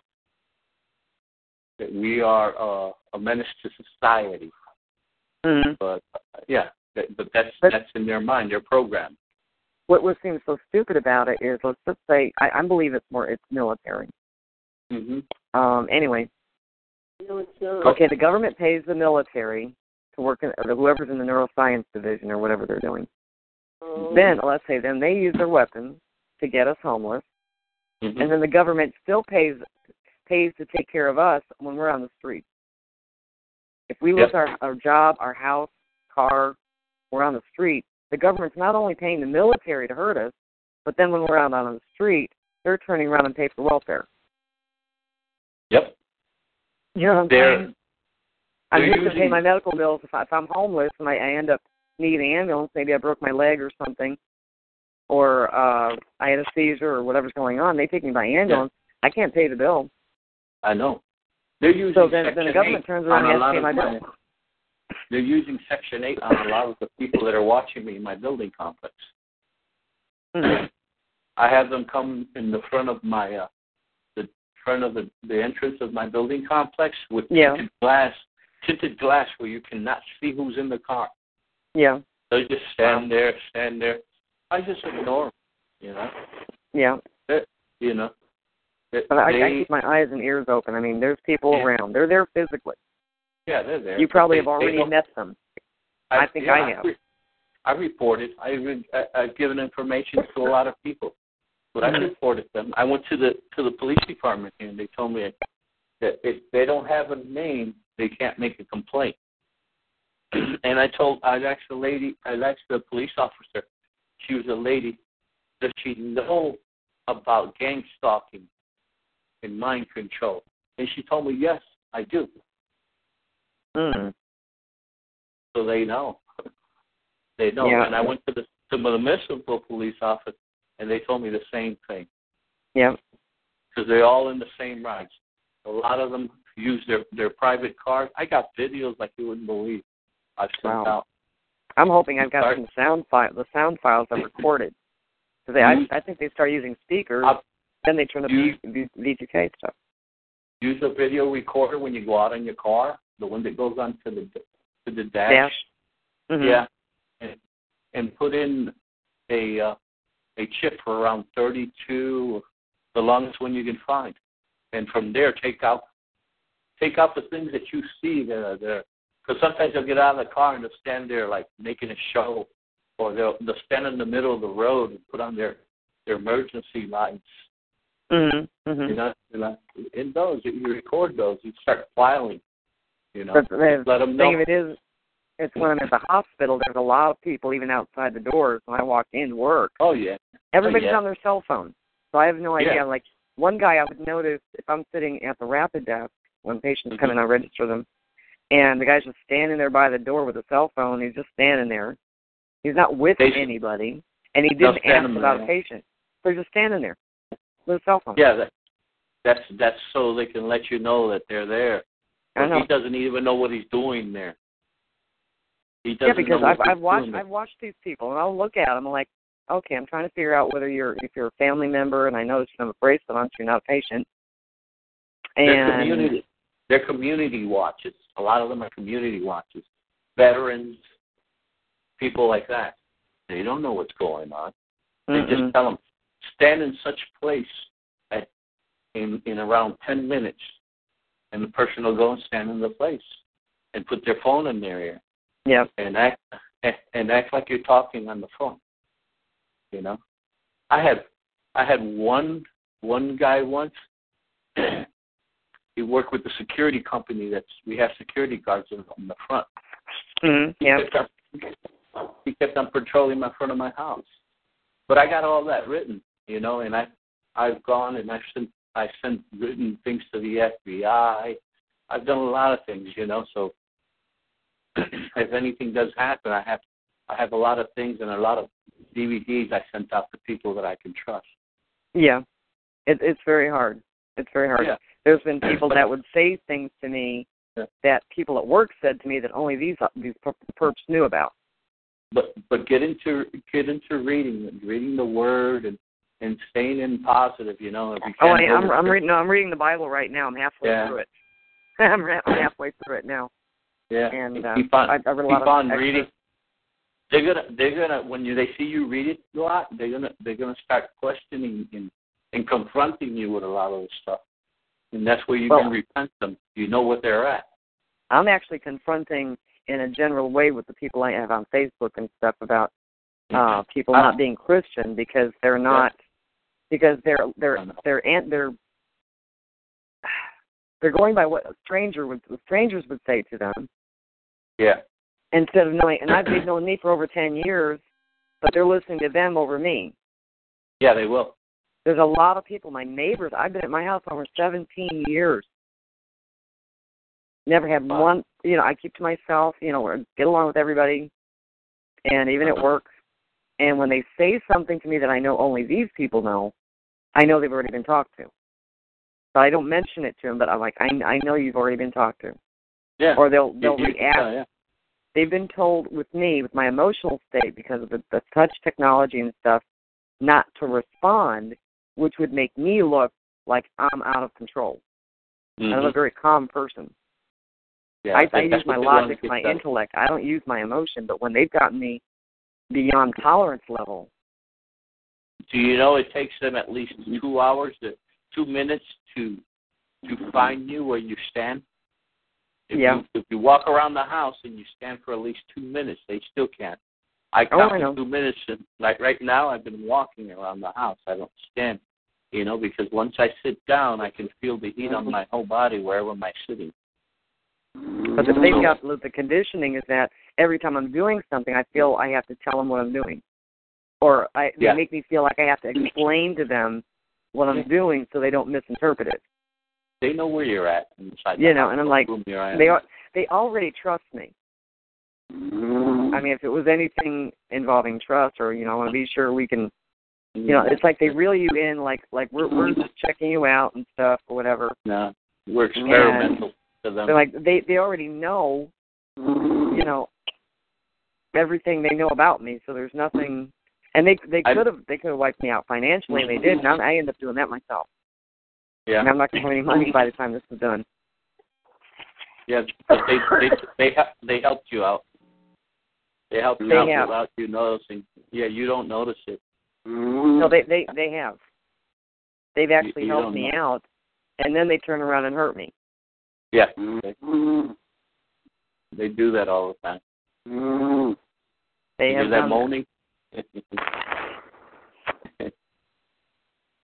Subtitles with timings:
[1.77, 4.51] That we are uh, a menace to society.
[5.45, 5.77] Mhm.
[5.79, 6.01] But
[6.47, 8.51] yeah, but that's But- that's in their mind.
[8.51, 9.17] Their program.
[9.87, 13.05] What what seems so stupid about it is, let's just say, I, I believe it's
[13.11, 14.09] more, it's military.
[14.89, 15.19] hmm
[15.53, 15.87] Um.
[15.91, 16.29] Anyway,
[17.27, 17.45] No,
[17.85, 19.75] okay, the government pays the military
[20.15, 23.07] to work in, or whoever's in the neuroscience division or whatever they're doing.
[23.81, 25.97] Um, Then let's say then they use their weapons
[26.39, 27.23] to get us homeless,
[28.01, 29.55] hmm and then the government still pays
[30.25, 32.45] pays to take care of us when we're on the street.
[33.89, 34.35] If we lose Yep.
[34.35, 35.69] our our job, our house,
[36.13, 36.55] car,
[37.11, 37.85] we're on the street.
[38.11, 40.33] The government's not only paying the military to hurt us,
[40.85, 42.31] but then when we're out on the street,
[42.63, 44.07] they're turning around and pay for welfare.
[45.69, 45.95] Yep.
[46.95, 47.75] You know what I'm They're saying?
[48.71, 51.33] I'm used to pay my medical bills if, I, if I'm homeless and I, I
[51.33, 51.61] end up
[51.99, 52.71] needing an ambulance.
[52.73, 54.17] Maybe I broke my leg or something,
[55.09, 57.77] or uh I had a seizure or whatever's going on.
[57.77, 58.71] They take me by ambulance.
[59.03, 59.89] I can't pay the bill.
[60.63, 61.01] I know.
[61.63, 63.61] They're using So then, Section then the government 8 turns around and a has to
[63.61, 63.99] lot my bill.
[65.09, 68.03] They're using Section 8 on a lot of the people that are watching me in
[68.03, 68.93] my building complex.
[70.35, 70.69] Mhm.
[71.37, 73.47] I have them come in the front of my uh
[74.17, 74.27] the
[74.63, 77.51] front of the the entrance of my building complex with Yeah.
[77.55, 78.13] tinted glass
[78.65, 81.09] tinted glass where you cannot see who's in the car.
[81.75, 83.99] Yeah, They just stand there, stand there.
[84.51, 85.33] I just ignore them,
[85.79, 86.11] you know.
[86.73, 86.97] yeah.
[87.79, 88.13] You know.
[88.93, 90.75] They- But I, I keep my eyes and ears open.
[90.75, 91.63] I mean, there's people Yeah.
[91.63, 91.93] around.
[91.93, 92.75] They're there physically.
[93.47, 93.99] yeah, they're there.
[93.99, 95.35] You probably they- have already met them.
[96.11, 96.85] I think yeah, I have.
[97.65, 98.31] I reported.
[98.39, 101.15] I re- I, I've given information to a lot of people,
[101.73, 102.01] but I Mhm.
[102.01, 102.71] reported them.
[102.77, 105.33] I went to the to the police department and they told me
[106.01, 109.15] that if they don't have a name, they can't make a complaint.
[110.63, 113.65] and I told I asked the lady, I asked the police officer.
[114.19, 114.99] She was a lady.
[115.61, 116.57] Does she know
[117.07, 118.47] about gang stalking
[119.43, 120.43] in mind control?
[120.77, 121.61] And she told me, yes,
[121.93, 122.27] I do.
[123.77, 124.13] Mm.
[125.55, 126.19] So they know.
[127.37, 127.67] they know.
[127.67, 127.85] Yeah.
[127.85, 130.33] And I went to the to the municipal police office,
[130.79, 132.07] and they told me the same thing
[132.73, 132.99] Yep.
[133.69, 135.11] because they're all in the same rides.
[135.65, 138.09] A lot of them use their their private cars.
[138.17, 139.83] I got videos like you wouldn't believe.
[140.37, 140.85] I've sent Wow.
[140.85, 141.07] out.
[141.77, 144.73] I'm hoping I've got some sound file, the sound files I've recorded.
[145.45, 145.61] Because.
[145.61, 147.43] I, I think they start using speakers, I'll-
[147.85, 148.27] then they turn the
[148.63, 149.73] V- V2K stuff.
[150.61, 153.77] Use a video recorder when you go out in your car, the one that goes
[153.77, 154.27] onto the
[154.85, 155.31] to the dash.
[155.31, 155.65] Dash.
[156.31, 156.47] Mhm.
[156.47, 156.67] Yeah,
[157.21, 157.35] and,
[157.93, 158.73] and put in
[159.29, 159.75] a uh,
[160.37, 162.41] a chip for around 32,
[162.95, 164.15] the longest one you can find,
[164.71, 165.83] and from there take out
[166.79, 168.83] take out the things that you see that are there.
[169.25, 171.95] Because sometimes they'll get out of the car and they'll stand there like making a
[172.13, 172.47] show,
[172.97, 175.57] or they'll they'll stand in the middle of the road and put on their
[176.05, 177.21] their emergency lights.
[178.13, 178.47] Mhm.
[178.65, 178.95] You Mhm.
[178.95, 179.57] know, you know,
[179.93, 182.39] in those you record those, you start filing.
[183.13, 184.33] You know, the let them thing know.
[184.35, 184.77] of it is,
[185.39, 186.59] it's when I'm at the hospital.
[186.63, 189.71] There's a lot of people even outside the doors when I walk in to work.
[189.79, 190.17] Oh yeah,
[190.53, 190.97] Everybody's yeah.
[190.97, 191.73] on their cell phone,
[192.11, 192.75] so I have no idea.
[192.75, 192.83] Yeah.
[192.83, 193.03] Like
[193.35, 196.11] one guy, I would notice if I'm sitting at the rapid desk
[196.43, 196.99] when patients Mhm.
[196.99, 197.85] come in, I register them,
[198.51, 201.01] and the guy's just standing there by the door with a cell phone.
[201.01, 201.97] He's just standing there.
[202.63, 204.03] He's not with They- anybody,
[204.35, 205.83] and he didn't ask about a patient.
[206.21, 206.95] So he's just standing there
[207.67, 208.15] a cell phone.
[208.17, 208.51] Yeah, that,
[209.23, 211.83] that's that's so they can let you know that they're there.
[212.35, 212.59] I know.
[212.59, 214.35] He doesn't even know what he's doing there.
[215.83, 217.21] He doesn't yeah, because I've I've watched there.
[217.21, 218.87] I've watched these people, and I'll look at them.
[218.87, 219.07] Like,
[219.51, 222.23] okay, I'm trying to figure out whether you're if you're a family member, and I
[222.23, 224.07] notice you have a bracelet on, so you're not a patient.
[225.35, 226.25] And They're community.
[226.69, 227.93] They're community watches.
[228.17, 229.63] A lot of them are community watches.
[230.17, 230.77] Veterans,
[231.99, 232.75] people like that.
[233.29, 234.51] They don't know what's going on.
[235.07, 235.29] They Mm-mm.
[235.29, 235.77] just tell them
[236.35, 237.45] stand in such place
[238.11, 238.29] at
[238.95, 240.41] in in around ten minutes,
[241.31, 243.01] and the person will go and stand in the place
[243.73, 245.01] and put their phone in their ear.
[245.45, 246.19] yeah, and act
[246.93, 248.57] and act like you're talking on the phone.
[249.71, 249.97] You know,
[250.69, 251.05] I had
[251.55, 252.43] I had one
[252.81, 253.73] one guy once.
[255.75, 257.29] he worked with the security company.
[257.29, 259.47] That's we have security guards in, in the front.
[260.23, 260.77] mm yeah.
[260.77, 261.11] He kept,
[261.95, 264.05] on, he kept on patrolling my front of my house,
[264.87, 266.01] but I got all that written.
[266.27, 266.87] You know, and I
[267.35, 271.35] I've gone and I've sent I've sent written things to the FBI.
[271.89, 272.89] I've done a lot of things.
[272.95, 273.53] You know, so
[274.75, 276.59] if anything does happen, I have
[277.09, 278.49] I have a lot of things and a lot of
[278.95, 281.25] DVDs I sent out to people that I can trust.
[281.93, 282.21] Yeah,
[282.87, 283.81] it, it's very hard.
[284.17, 284.65] It's very hard.
[284.65, 284.75] Yeah.
[285.05, 287.65] There's been people that would say things to me Yeah.
[287.83, 291.33] that people at work said to me that only these these perps knew about.
[292.11, 295.77] But but get into get into reading reading the word and
[296.23, 297.57] and staying in positive.
[297.59, 299.07] You know, if you Oh, can't I, I'm I'm reading.
[299.07, 300.27] No, I'm reading the Bible right now.
[300.27, 300.87] I'm halfway Yeah.
[300.87, 301.09] through it.
[301.79, 303.29] I'm, I'm halfway through it now,
[303.89, 304.07] yeah.
[304.13, 306.05] and uh, keep on I, I read a lot keep on reading.
[307.11, 310.11] They're gonna they're gonna when you they see you read it a lot, they're gonna
[310.23, 311.91] they're gonna start questioning and
[312.33, 314.19] and confronting you with a lot of the stuff.
[314.93, 316.37] And that's where you Well- can repent them.
[316.55, 317.45] You know what they're at.
[318.09, 322.09] I'm actually confronting in a general way with the people I have on Facebook and
[322.17, 322.71] stuff about
[323.33, 325.93] uh people not being Christian because they're not
[326.73, 328.51] because they're they're they're ant they're
[330.81, 333.69] they're going by what a stranger would strangers would say to them
[334.57, 334.77] Yeah.
[335.33, 337.79] instead of knowing and I've they've known me for over ten years,
[338.41, 339.93] but they're listening to them over me.
[340.79, 341.35] Yeah, they will.
[341.85, 343.33] There's a lot of people, my neighbors.
[343.37, 345.45] I've been at my house over 17 years.
[347.45, 348.01] Never had Wow.
[348.01, 351.11] one, you know, I keep to myself, you know, or get along with everybody,
[352.05, 352.63] and even at Uh-huh.
[352.63, 352.89] work.
[353.59, 356.53] And when they say something to me that I know only these people know,
[357.15, 358.23] I know they've already been talked to.
[359.33, 361.77] So I don't mention it to them, but I'm like, I, I know you've already
[361.77, 362.33] been talked to.
[362.99, 363.15] Yeah.
[363.17, 364.43] Or they'll they'll You- react yeah, yeah.
[365.15, 369.19] they've been told with me, with my emotional state, because of the, the touch technology
[369.19, 369.63] and stuff,
[370.21, 371.55] not to respond,
[371.95, 373.11] which would make me look
[373.47, 374.79] like I'm out of control.
[375.59, 376.91] And I'm a very calm person.
[378.03, 379.51] Yeah, I, I use my what they wanna logic, my done.
[379.51, 379.93] intellect.
[379.95, 381.05] I don't use my emotion.
[381.05, 382.01] But when they've gotten me
[382.71, 384.09] beyond tolerance level,
[385.51, 387.93] Do you know it takes them at least two hours to
[388.33, 389.37] two minutes to
[390.07, 391.61] to find you where you stand?
[392.69, 392.95] If Yeah.
[392.95, 396.01] You, if you walk around the house and you stand for at least two minutes,
[396.07, 396.79] they still can't.
[397.33, 398.37] I Oh, count I two minutes.
[398.47, 400.99] And, like right now, I've been walking around the house.
[401.07, 401.79] I don't stand,
[402.31, 404.95] you know, because once I sit down, I can feel the heat Mm-hmm.
[405.07, 406.71] on my whole body wherever I'm sitting.
[408.15, 411.95] but if they've got the conditioning is that every time I'm doing something, I feel
[411.95, 413.21] I have to tell them what I'm doing,
[414.03, 414.73] or I, they Yeah.
[414.73, 416.83] make me feel like I have to explain to them
[417.31, 419.21] what I'm doing so they don't misinterpret it.
[420.01, 421.39] they know where you're at inside.
[421.39, 422.69] You know, and I'm like, room you're they
[423.13, 424.33] they already trust me.
[425.31, 429.07] I mean, if it was anything involving trust, or you know, I want to be
[429.15, 429.71] sure we can,
[430.33, 432.81] you know, it's like they reel you in, like like we're we're mm-hmm.
[432.81, 434.69] just checking you out and stuff or whatever.
[434.83, 435.13] no,
[435.47, 436.51] we're experimental
[436.83, 437.05] to them.
[437.07, 438.67] They're like they they already know,
[439.15, 440.09] you know,
[441.33, 442.59] everything they know about me.
[442.65, 443.51] So there's nothing,
[443.95, 446.59] and they they could have they could have wiped me out financially, and they did.
[446.59, 447.87] And I, I ended up doing that myself.
[448.87, 450.83] yeah, And I'm not going to have any money by the time this is done.
[452.47, 455.03] yeah, but they they they they helped you out.
[456.31, 457.07] They helped you They out have.
[457.09, 458.03] without you noticing.
[458.31, 459.39] Yeah, you don't notice it.
[459.87, 460.39] Mm-hmm.
[460.39, 461.37] No, they they they have.
[462.55, 463.57] They've actually you helped me know.
[463.59, 463.83] out,
[464.39, 465.73] and then they turn around and hurt me.
[466.51, 467.15] Yeah, they,
[468.95, 469.99] they do that all the time.
[470.47, 471.13] Mm-hmm.
[471.99, 472.85] They you have hear that moaning?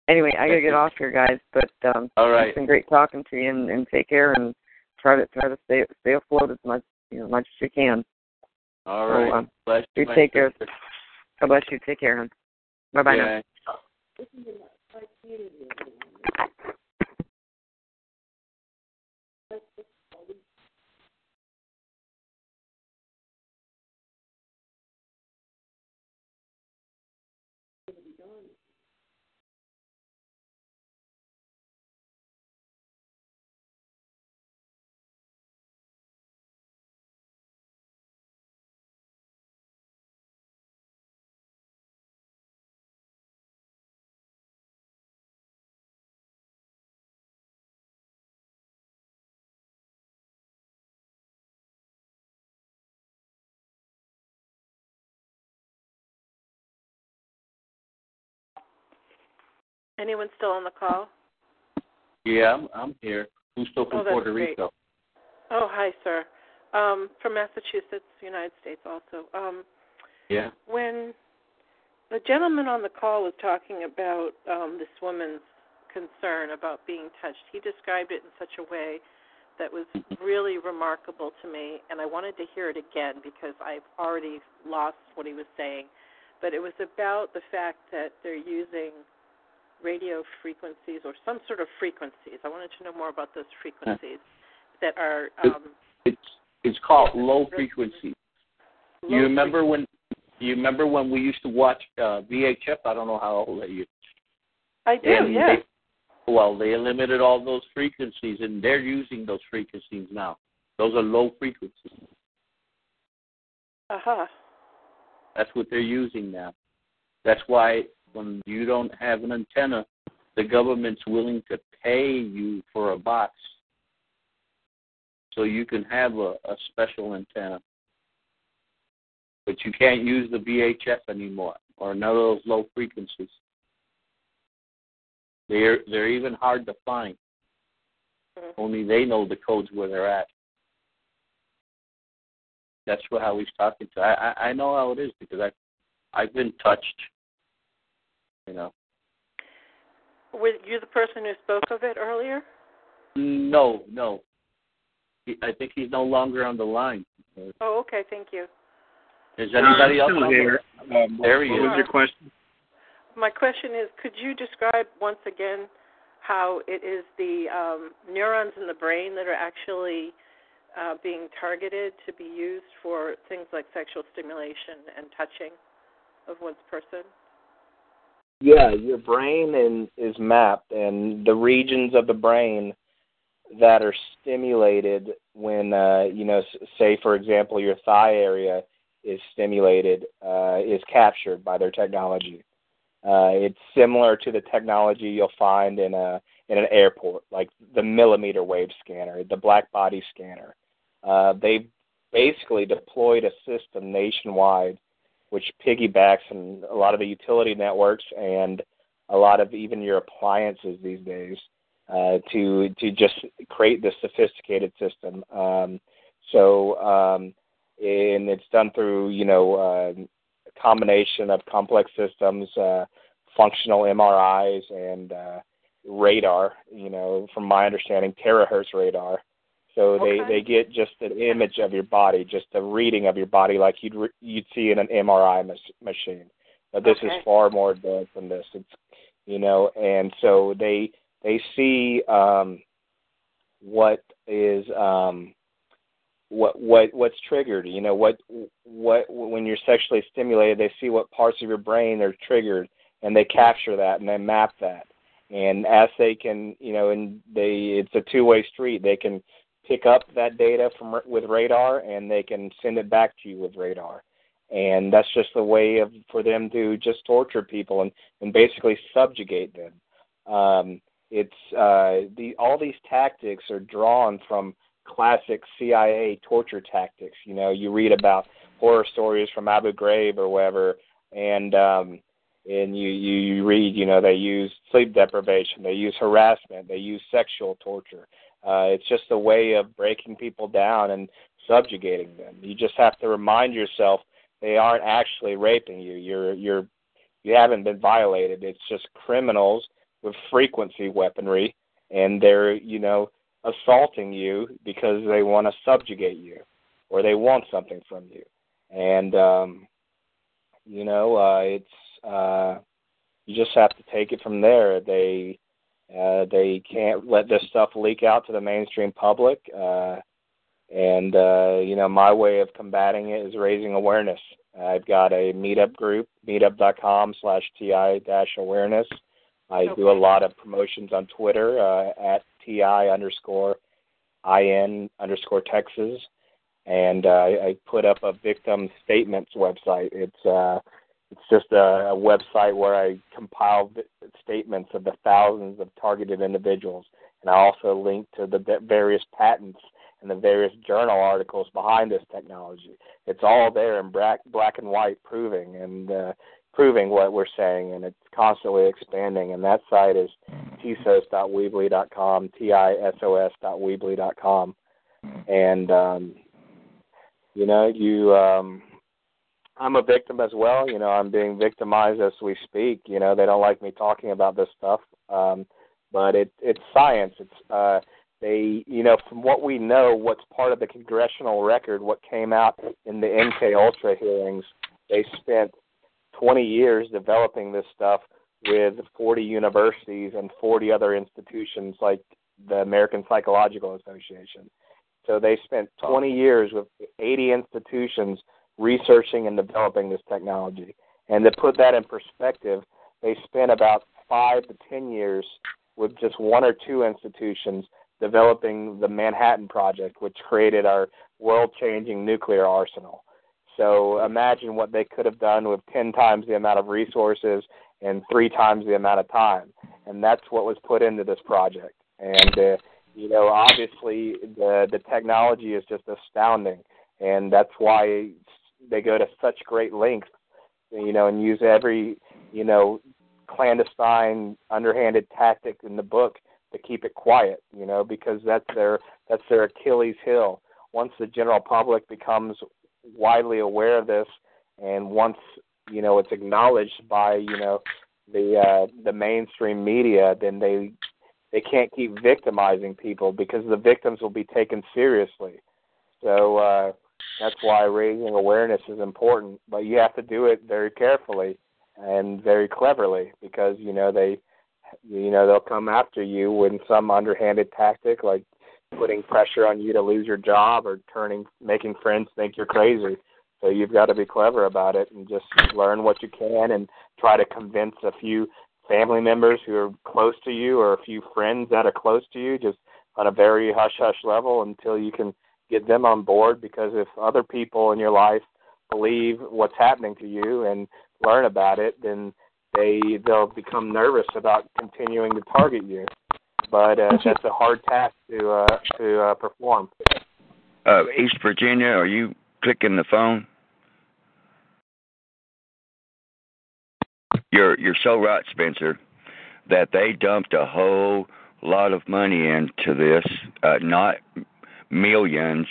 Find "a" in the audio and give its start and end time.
78.59-78.63, 122.91-122.97, 126.15-126.35, 126.45-126.55, 195.93-196.21, 203.23-203.31, 206.71-206.73, 209.09-209.17, 220.47-220.61, 232.53-232.61, 257.93-258.11, 265.35-265.43, 289.09-289.17, 325.11-325.33, 329.89-329.91, 338.01-338.13, 341.51-341.91, 341.91-341.95, 369.75-369.81, 477.83-477.91, 480.73-480.83, 483.07-483.11, 497.23-497.29, 510.33-510.45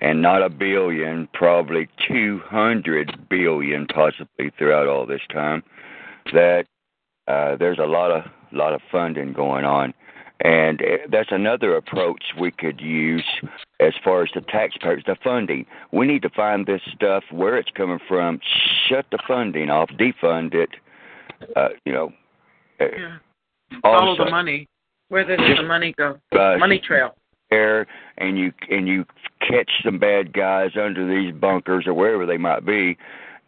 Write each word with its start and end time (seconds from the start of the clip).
and 0.00 0.22
not 0.22 0.42
a 0.42 0.48
billion, 0.50 1.28
probably 1.34 1.88
two 2.06 2.40
hundred 2.44 3.28
billion 3.28 3.86
possibly 3.86 4.50
throughout 4.58 4.86
all 4.88 5.06
this 5.06 5.22
time. 5.32 5.62
That 6.32 6.66
uh, 7.28 7.56
there's 7.56 7.78
a 7.78 7.86
lot 7.86 8.10
of 8.10 8.24
lot 8.52 8.72
of 8.72 8.80
funding 8.90 9.32
going 9.32 9.64
on. 9.64 9.94
And 10.42 10.80
uh, 10.80 10.86
that's 11.12 11.28
another 11.32 11.76
approach 11.76 12.22
we 12.40 12.50
could 12.50 12.80
use 12.80 13.24
as 13.78 13.92
far 14.02 14.22
as 14.22 14.30
the 14.34 14.40
taxpayers, 14.40 15.02
the 15.06 15.16
funding. 15.22 15.66
We 15.92 16.06
need 16.06 16.22
to 16.22 16.30
find 16.30 16.64
this 16.64 16.80
stuff 16.94 17.24
where 17.30 17.58
it's 17.58 17.68
coming 17.76 17.98
from, 18.08 18.40
shut 18.88 19.04
the 19.12 19.18
funding 19.28 19.68
off, 19.68 19.90
defund 19.90 20.54
it. 20.54 20.70
Uh, 21.56 21.68
you 21.84 21.92
know, 21.92 22.12
Yeah. 22.80 23.18
Follow 23.82 24.10
also, 24.12 24.24
the 24.24 24.30
money. 24.30 24.66
Where 25.08 25.24
does 25.24 25.38
Just- 25.46 25.60
the 25.60 25.66
money 25.68 25.92
go? 25.92 26.18
uh, 26.32 26.56
money 26.58 26.78
trail. 26.78 27.14
There 27.50 27.86
and 28.18 28.38
you 28.38 28.52
and 28.70 28.88
you 28.88 29.04
catch 29.40 29.70
some 29.84 29.98
bad 29.98 30.32
guys 30.32 30.72
under 30.76 31.06
these 31.06 31.34
bunkers 31.34 31.86
or 31.86 31.94
wherever 31.94 32.26
they 32.26 32.38
might 32.38 32.64
be, 32.64 32.96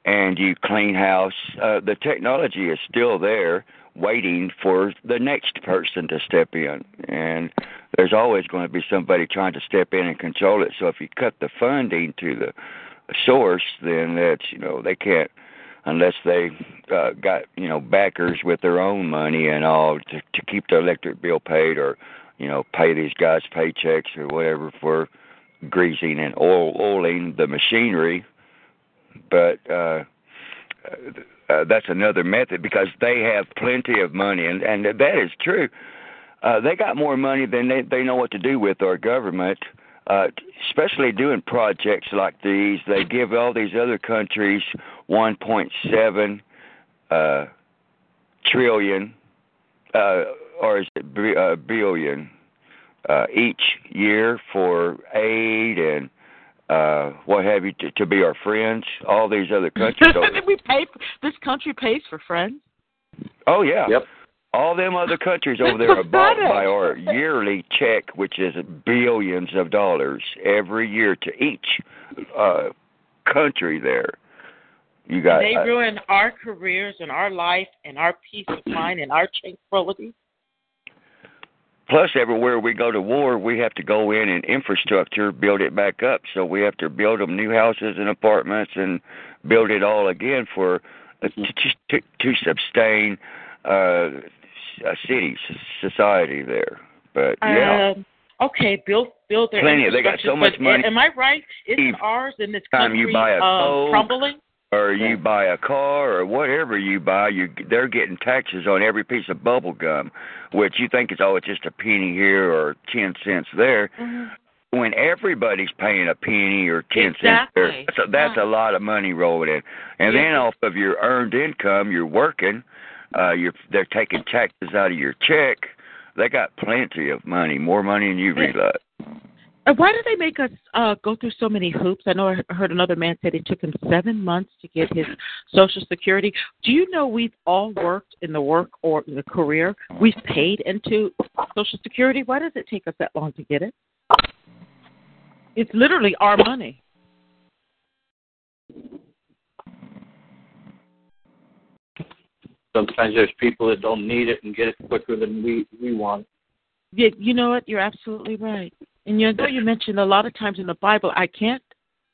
and 0.05 0.38
you 0.38 0.55
clean 0.65 0.95
house. 0.95 1.33
Uh, 1.61 1.81
the 1.81 1.97
technology 2.01 2.69
is 2.69 2.79
still 2.88 3.19
there, 3.19 3.65
waiting 3.95 4.51
for 4.62 4.93
the 5.05 5.19
next 5.19 5.62
person 5.62 6.09
to 6.09 6.19
step 6.21 6.55
in, 6.55 6.85
and 7.09 7.51
there's 7.97 8.12
always 8.12 8.47
going 8.47 8.67
to 8.67 8.73
be 8.73 8.85
somebody 8.91 9.27
trying 9.27 9.53
to 9.53 9.61
step 9.61 9.93
in 9.93 10.07
and 10.07 10.19
control 10.19 10.62
it. 10.62 10.73
So 10.79 10.88
if 10.88 11.01
you 11.01 11.09
cut 11.17 11.35
the 11.41 11.49
funding 11.59 12.15
to 12.19 12.35
the 12.35 12.53
source, 13.25 13.65
then 13.83 14.17
that's 14.17 14.51
you 14.51 14.59
know 14.59 14.83
they 14.83 14.97
can't 14.97 15.31
unless 15.85 16.15
they 16.25 16.51
uh, 16.95 17.11
got 17.21 17.43
you 17.57 17.69
know 17.69 17.81
backers 17.81 18.41
with 18.45 18.61
their 18.61 18.81
own 18.81 19.09
money 19.09 19.49
and 19.49 19.65
all 19.65 19.99
to 19.99 20.21
to 20.33 20.45
keep 20.47 20.69
their 20.69 20.81
electric 20.81 21.21
bill 21.21 21.41
paid 21.41 21.77
or 21.77 21.99
you 22.38 22.49
know 22.49 22.64
pay 22.73 22.95
these 22.95 23.14
guys 23.14 23.42
paychecks 23.55 24.16
or 24.16 24.27
whatever 24.29 24.73
for 24.81 25.09
greasing 25.68 26.18
and 26.18 26.35
oil 26.38 26.77
oiling 26.81 27.35
the 27.37 27.47
machinery. 27.47 28.25
But 29.31 29.59
uh, 29.71 30.05
uh 31.49 31.64
that's 31.64 31.87
another 31.88 32.25
method 32.25 32.62
because 32.62 32.88
they 33.01 33.21
have 33.21 33.47
plenty 33.57 34.01
of 34.01 34.14
money. 34.14 34.47
And 34.47 34.62
and 34.62 34.85
that 34.85 35.18
is 35.18 35.31
true. 35.40 35.68
Uh 36.42 36.61
they 36.61 36.77
got 36.77 36.97
more 36.97 37.16
money 37.16 37.47
than 37.47 37.68
they 37.68 37.83
they 37.83 38.03
know 38.03 38.16
what 38.16 38.31
to 38.33 38.38
do 38.38 38.59
with 38.59 38.83
our 38.83 38.97
government 38.97 39.59
uh, 40.07 40.29
especially 40.68 41.12
doing 41.12 41.42
projects 41.42 42.09
like 42.12 42.40
these, 42.42 42.81
they 42.87 43.05
give 43.05 43.33
all 43.33 43.53
these 43.53 43.75
other 43.75 43.99
countries 43.99 44.62
1.7 45.09 46.40
uh, 47.11 47.47
trillion, 48.45 49.14
uh, 49.95 50.25
or 50.62 50.79
is 50.79 50.87
it 50.96 51.12
b- 51.12 51.37
uh, 51.37 51.57
billion, 51.57 52.31
uh, 53.09 53.27
each 53.35 53.61
year 53.90 54.40
for 54.53 54.96
aid 55.14 55.79
and 55.79 56.09
uh, 56.70 57.12
what 57.27 57.44
have 57.44 57.64
you 57.64 57.72
to, 57.81 57.90
to 57.92 58.07
be 58.07 58.22
our 58.22 58.35
friends. 58.42 58.85
All 59.07 59.29
these 59.29 59.48
other 59.55 59.70
countries. 59.77 60.14
we 60.46 60.57
pay. 60.64 60.87
This 61.22 61.35
country 61.44 61.75
pays 61.75 62.01
for 62.09 62.20
friends. 62.27 62.61
Oh 63.46 63.62
yeah. 63.62 63.87
Yep. 63.88 64.05
All 64.55 64.77
them 64.77 64.94
other 64.96 65.16
countries 65.16 65.61
over 65.61 65.79
there 65.79 65.98
are 65.98 66.05
bought 66.05 66.37
by 66.37 66.66
our 66.66 66.96
yearly 66.96 67.64
check, 67.79 68.05
which 68.16 68.38
is 68.38 68.55
billions 68.85 69.48
of 69.55 69.70
dollars 69.70 70.22
every 70.44 70.90
year 70.90 71.16
to 71.16 71.31
each 71.42 71.66
uh, 72.38 72.68
country 73.33 73.81
there. 73.81 74.11
You 75.07 75.22
got 75.22 75.40
they 75.40 75.57
uh, 75.57 75.64
ruin 75.64 75.98
our 76.09 76.31
careers 76.31 76.94
and 77.01 77.11
our 77.11 77.31
life 77.31 77.68
and 77.85 77.98
our 77.98 78.14
peace 78.31 78.46
of 78.48 78.59
mind 78.66 79.01
and 79.01 79.11
our 79.11 79.29
tranquility. 79.40 80.14
Plus 81.88 82.11
everywhere 82.14 82.59
we 82.59 82.75
go 82.75 82.90
to 82.90 83.01
war, 83.01 83.38
we 83.38 83.59
have 83.59 83.75
to 83.75 83.83
go 83.83 84.11
in 84.11 84.29
and 84.29 84.45
infrastructure 84.45 85.33
build 85.33 85.61
it 85.61 85.75
back 85.75 86.03
up. 86.03 86.23
So 86.35 86.45
we 86.45 86.61
have 86.62 86.77
to 86.79 86.88
build 86.88 87.21
them 87.21 87.37
new 87.37 87.53
houses 87.53 87.97
and 87.99 88.09
apartments 88.09 88.73
and 88.75 89.01
build 89.47 89.71
it 89.71 89.83
all 89.83 90.09
again 90.09 90.47
for 90.55 90.81
uh, 91.23 91.29
to 91.29 92.01
to, 92.01 92.01
to 92.21 92.33
sustain 92.42 93.18
uh, 93.64 94.09
a 94.85 94.97
city 95.07 95.37
society 95.81 96.42
there. 96.42 96.81
But 97.14 97.38
yeah. 97.42 97.92
Um, 97.97 98.05
okay, 98.40 98.83
build 98.87 99.09
build 99.29 99.51
their 99.53 99.62
Plenty. 99.62 99.90
They 99.90 100.03
got 100.03 100.18
so 100.25 100.37
much 100.37 100.55
money. 100.59 100.85
Am 100.85 100.99
I 100.99 101.09
right? 101.16 101.42
Isn't 101.66 101.97
ours 102.01 102.35
in 102.38 102.53
this 102.53 102.62
time 102.71 102.90
country 102.90 103.01
you 103.01 103.12
buy 103.12 103.33
a 103.33 103.38
uh, 103.38 103.90
crumbling? 103.90 104.38
Or 104.72 104.92
you 104.94 105.18
buy 105.18 105.44
a 105.44 105.58
car 105.58 106.12
or 106.16 106.26
whatever 106.26 106.78
you 106.78 106.98
buy, 106.98 107.28
you 107.28 107.48
they're 107.68 107.88
getting 107.88 108.16
taxes 108.16 108.66
on 108.66 108.82
every 108.82 109.04
piece 109.04 109.28
of 109.28 109.44
bubble 109.44 109.74
gum, 109.74 110.11
which 110.52 110.74
you 110.78 110.88
think 110.88 111.12
is 111.12 111.18
oh 111.20 111.37
it's 111.37 111.46
just 111.46 111.66
a 111.66 111.70
penny 111.70 112.12
here 112.14 112.50
or 112.50 112.74
ten 112.90 113.14
cents 113.22 113.48
there. 113.56 113.90
Mm-hmm. 114.00 114.28
When 114.78 114.94
everybody's 114.94 115.68
paying 115.76 116.08
a 116.08 116.14
penny 116.14 116.66
or 116.68 116.82
ten 116.90 117.14
Exactly. 117.14 117.22
cents 117.22 117.50
there, 117.54 117.85
so 117.94 118.11
that's 118.11 118.38
Right. 118.38 118.46
a 118.46 118.48
lot 118.48 118.74
of 118.74 118.80
money 118.80 119.12
rolling 119.12 119.50
in. 119.50 119.62
And 119.98 120.16
then 120.16 120.35
off 120.35 120.54
of 120.62 120.76
your 120.76 120.96
earned 121.02 121.35
income, 121.35 121.92
you're 121.92 122.06
working. 122.06 122.64
Uh, 123.14 123.32
you're 123.32 123.52
they're 123.70 123.85
taking 123.85 124.24
taxes 124.24 124.74
out 124.74 124.90
of 124.90 124.96
your 124.98 125.14
check. 125.20 125.68
They 126.16 126.30
got 126.30 126.56
plenty 126.56 127.11
of 127.11 127.26
money, 127.26 127.58
more 127.58 127.82
money 127.82 128.08
than 128.08 128.18
you 128.18 128.32
realize. 128.35 128.72
Uh, 129.64 129.75
Why 129.77 129.92
do 129.92 129.98
they 130.05 130.16
make 130.16 130.40
us 130.40 130.51
uh, 130.75 130.96
go 131.05 131.14
through 131.14 131.31
so 131.38 131.48
many 131.48 131.70
hoops? 131.70 132.03
I 132.07 132.14
know 132.14 132.29
I 132.29 132.53
heard 132.53 132.72
another 132.72 132.96
man 132.96 133.16
said 133.22 133.35
it 133.35 133.46
took 133.46 133.61
him 133.61 133.72
seven 133.88 134.22
months 134.22 134.51
to 134.61 134.68
get 134.68 134.92
his 134.92 135.07
Social 135.55 135.83
Security. 135.88 136.33
Do 136.64 136.72
you 136.72 136.90
know 136.90 137.07
we've 137.07 137.35
all 137.46 137.72
worked 137.75 138.16
in 138.22 138.33
the 138.33 138.40
work 138.40 138.70
or 138.83 139.05
in 139.07 139.14
the 139.14 139.22
career? 139.22 139.75
We've 140.01 140.16
paid 140.25 140.61
into 140.66 141.12
Social 141.57 141.79
Security. 141.83 142.25
Why 142.25 142.40
does 142.40 142.53
it 142.57 142.66
take 142.68 142.88
us 142.88 142.94
that 142.98 143.12
long 143.14 143.33
to 143.35 143.44
get 143.44 143.62
it? 143.62 143.72
It's 145.55 145.70
literally 145.75 146.16
our 146.18 146.37
money. 146.37 146.83
Sometimes 152.75 153.14
there's 153.14 153.31
people 153.38 153.68
that 153.68 153.83
don't 153.83 154.09
need 154.09 154.29
it 154.29 154.42
and 154.42 154.57
get 154.57 154.68
it 154.68 154.77
quicker 154.88 155.14
than 155.14 155.42
we 155.42 155.66
we 155.81 155.94
want. 155.94 156.27
Yeah, 156.92 157.11
you 157.18 157.35
know 157.35 157.51
what? 157.51 157.68
You're 157.68 157.81
absolutely 157.81 158.37
right. 158.37 158.72
And 159.07 159.21
you 159.21 159.33
know, 159.33 159.47
you 159.47 159.62
mentioned 159.62 159.99
a 159.99 160.05
lot 160.05 160.27
of 160.27 160.35
times 160.35 160.59
in 160.59 160.67
the 160.67 160.75
Bible. 160.77 161.12
I 161.17 161.27
can't 161.27 161.62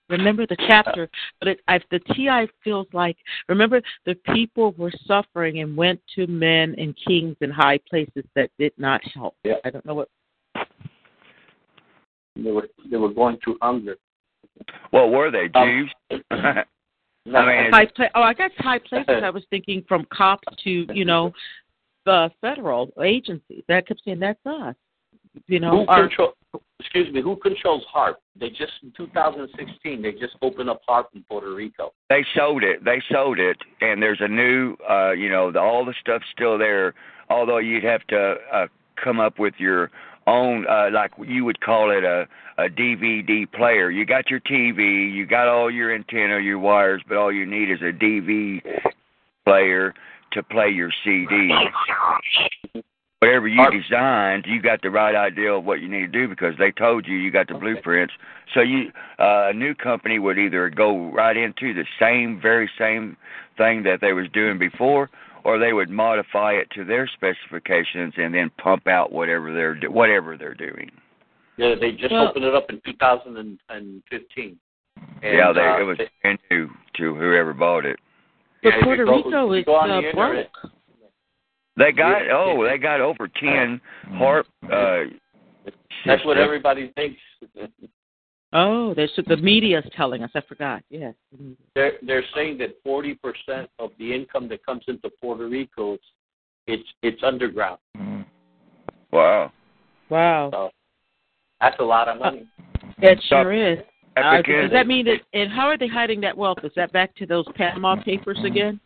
remember 0.08 0.46
the 0.46 0.56
chapter, 0.66 1.08
but 1.38 1.48
it, 1.48 1.60
I, 1.68 1.80
the 1.90 2.00
TI 2.14 2.50
feels 2.64 2.86
like 2.92 3.16
remember 3.48 3.82
the 4.06 4.14
people 4.34 4.72
were 4.78 4.92
suffering 5.06 5.60
and 5.60 5.76
went 5.76 6.00
to 6.14 6.26
men 6.26 6.74
and 6.78 6.96
kings 7.06 7.36
and 7.40 7.52
high 7.52 7.78
places 7.88 8.24
that 8.34 8.50
did 8.58 8.72
not 8.78 9.02
help. 9.14 9.36
Yeah. 9.44 9.54
I 9.64 9.70
don't 9.70 9.84
know 9.84 9.94
what. 9.94 10.08
They 12.36 12.50
were 12.52 12.68
they 12.90 12.96
were 12.96 13.12
going 13.12 13.38
to 13.44 13.56
hunger. 13.60 13.96
Well, 14.92 15.10
were 15.10 15.30
they 15.30 15.48
Um, 15.54 15.88
Jews? 16.10 16.20
No, 17.26 17.40
I 17.40 17.62
mean, 17.64 17.72
High 17.72 17.86
pla- 17.94 18.08
oh, 18.14 18.22
I 18.22 18.32
guess 18.32 18.52
high 18.56 18.78
places. 18.78 19.22
I 19.22 19.28
was 19.28 19.44
thinking 19.50 19.84
from 19.86 20.06
cops 20.10 20.48
to 20.64 20.86
you 20.94 21.04
know 21.04 21.32
the 22.06 22.30
federal 22.40 22.90
agencies. 23.02 23.62
That 23.68 23.86
kept 23.86 24.00
saying 24.02 24.20
that's 24.20 24.40
us. 24.46 24.74
You 25.46 25.60
know, 25.60 25.70
who 25.70 25.86
our, 25.88 26.08
control? 26.08 26.32
Excuse 26.80 27.12
me. 27.12 27.22
Who 27.22 27.36
controls 27.36 27.84
HAARP? 27.94 28.14
They 28.38 28.50
just 28.50 28.72
in 28.82 28.92
2016 28.96 30.02
they 30.02 30.12
just 30.12 30.36
opened 30.42 30.70
up 30.70 30.80
HAARP 30.88 31.06
in 31.14 31.24
Puerto 31.24 31.54
Rico. 31.54 31.92
they 32.08 32.24
sold 32.36 32.62
it. 32.62 32.84
They 32.84 33.02
sold 33.10 33.38
it, 33.38 33.56
and 33.80 34.02
there's 34.02 34.20
a 34.20 34.28
new, 34.28 34.76
uh, 34.88 35.12
you 35.12 35.28
know, 35.28 35.50
the, 35.50 35.60
all 35.60 35.84
the 35.84 35.94
stuff's 36.00 36.26
still 36.32 36.58
there. 36.58 36.94
Although 37.30 37.58
you'd 37.58 37.84
have 37.84 38.06
to 38.08 38.36
uh, 38.52 38.66
come 39.02 39.20
up 39.20 39.38
with 39.38 39.54
your 39.58 39.90
own, 40.26 40.66
uh, 40.68 40.88
like 40.92 41.12
you 41.26 41.44
would 41.44 41.60
call 41.60 41.90
it 41.90 42.04
a 42.04 42.26
a 42.58 42.68
DVD 42.68 43.50
player. 43.50 43.88
You 43.90 44.04
got 44.04 44.28
your 44.28 44.40
TV, 44.40 45.12
you 45.12 45.26
got 45.26 45.46
all 45.46 45.70
your 45.70 45.94
antenna, 45.94 46.40
your 46.40 46.58
wires, 46.58 47.02
but 47.08 47.16
all 47.16 47.32
you 47.32 47.46
need 47.46 47.70
is 47.70 47.80
a 47.80 47.92
DVD 47.92 48.60
player 49.44 49.94
to 50.32 50.42
play 50.42 50.68
your 50.68 50.90
CD. 51.04 51.50
Whatever 53.20 53.48
you 53.48 53.60
Our- 53.60 53.70
designed, 53.72 54.46
you 54.46 54.62
got 54.62 54.80
the 54.80 54.90
right 54.90 55.14
idea 55.16 55.52
of 55.52 55.64
what 55.64 55.80
you 55.80 55.88
need 55.88 56.12
to 56.12 56.18
do 56.20 56.28
because 56.28 56.54
they 56.56 56.70
told 56.70 57.06
you 57.08 57.16
you 57.16 57.32
got 57.32 57.48
the 57.48 57.54
blueprints. 57.54 58.14
So 58.54 58.60
you, 58.60 58.92
uh, 59.18 59.48
a 59.50 59.52
new 59.52 59.74
company 59.74 60.20
would 60.20 60.38
either 60.38 60.70
go 60.70 61.10
right 61.10 61.36
into 61.36 61.74
the 61.74 61.84
same, 61.98 62.40
very 62.40 62.70
same 62.78 63.16
thing 63.56 63.82
that 63.82 64.00
they 64.00 64.12
was 64.12 64.28
doing 64.32 64.56
before, 64.56 65.10
or 65.42 65.58
they 65.58 65.72
would 65.72 65.90
modify 65.90 66.52
it 66.52 66.70
to 66.76 66.84
their 66.84 67.08
specifications 67.08 68.14
and 68.16 68.32
then 68.32 68.50
pump 68.50 68.86
out 68.86 69.10
whatever 69.10 69.52
they're 69.52 69.74
do- 69.74 69.90
whatever 69.90 70.36
they're 70.36 70.54
doing. 70.54 70.88
Yeah, 71.56 71.74
they 71.74 71.90
just 71.90 72.12
Well- 72.12 72.28
opened 72.28 72.44
it 72.44 72.54
up 72.54 72.70
in 72.70 72.80
2015. 72.82 74.58
And, 75.22 75.36
yeah, 75.36 75.50
they, 75.52 75.60
uh, 75.66 75.78
it 75.80 75.82
was 75.82 75.98
they- 75.98 76.08
brand 76.22 76.38
new 76.52 76.70
to 76.94 77.14
whoever 77.16 77.52
bought 77.52 77.84
it. 77.84 77.98
but 78.62 78.74
yeah, 78.74 78.82
Puerto 78.84 79.04
go- 79.04 79.16
Rico 79.16 79.52
if 79.54 79.62
is 79.62 79.68
uh, 79.68 79.86
the 79.86 80.08
internet, 80.08 80.52
broke. 80.52 80.72
They 81.78 81.92
got 81.92 82.26
Yeah. 82.26 82.32
oh, 82.32 82.64
they 82.68 82.78
got 82.78 83.00
over 83.00 83.28
ten 83.28 83.80
harp. 84.14 84.46
Uh, 84.64 85.04
That's 86.04 86.24
what 86.24 86.36
everybody 86.36 86.92
thinks. 86.96 87.20
Oh, 88.54 88.94
there's 88.94 89.12
the 89.26 89.36
media's 89.36 89.84
telling 89.94 90.22
us. 90.22 90.30
I 90.34 90.40
forgot. 90.40 90.82
Yes. 90.88 91.12
They're 91.74 91.98
they're 92.00 92.24
saying 92.34 92.56
that 92.58 92.82
40% 92.82 93.68
of 93.78 93.90
the 93.98 94.14
income 94.14 94.48
that 94.48 94.64
comes 94.64 94.84
into 94.88 95.10
Puerto 95.20 95.46
Rico 95.46 95.92
it's 95.92 96.04
it's 96.66 96.88
it's 97.02 97.22
underground. 97.22 97.78
Wow. 99.12 99.52
Wow. 100.08 100.48
So 100.50 100.70
that's 101.60 101.76
a 101.78 101.84
lot 101.84 102.08
of 102.08 102.18
money. 102.18 102.48
It 103.00 103.22
sure 103.28 103.52
is. 103.52 103.78
Uh, 104.16 104.20
African- 104.20 104.62
does 104.62 104.70
that 104.72 104.86
mean 104.86 105.04
that? 105.04 105.20
And 105.32 105.52
how 105.52 105.66
are 105.68 105.76
they 105.78 105.86
hiding 105.86 106.20
that 106.22 106.36
wealth? 106.36 106.58
Is 106.64 106.72
that 106.74 106.90
back 106.90 107.14
to 107.16 107.26
those 107.26 107.44
Panama 107.54 108.02
Papers 108.02 108.38
again? 108.44 108.80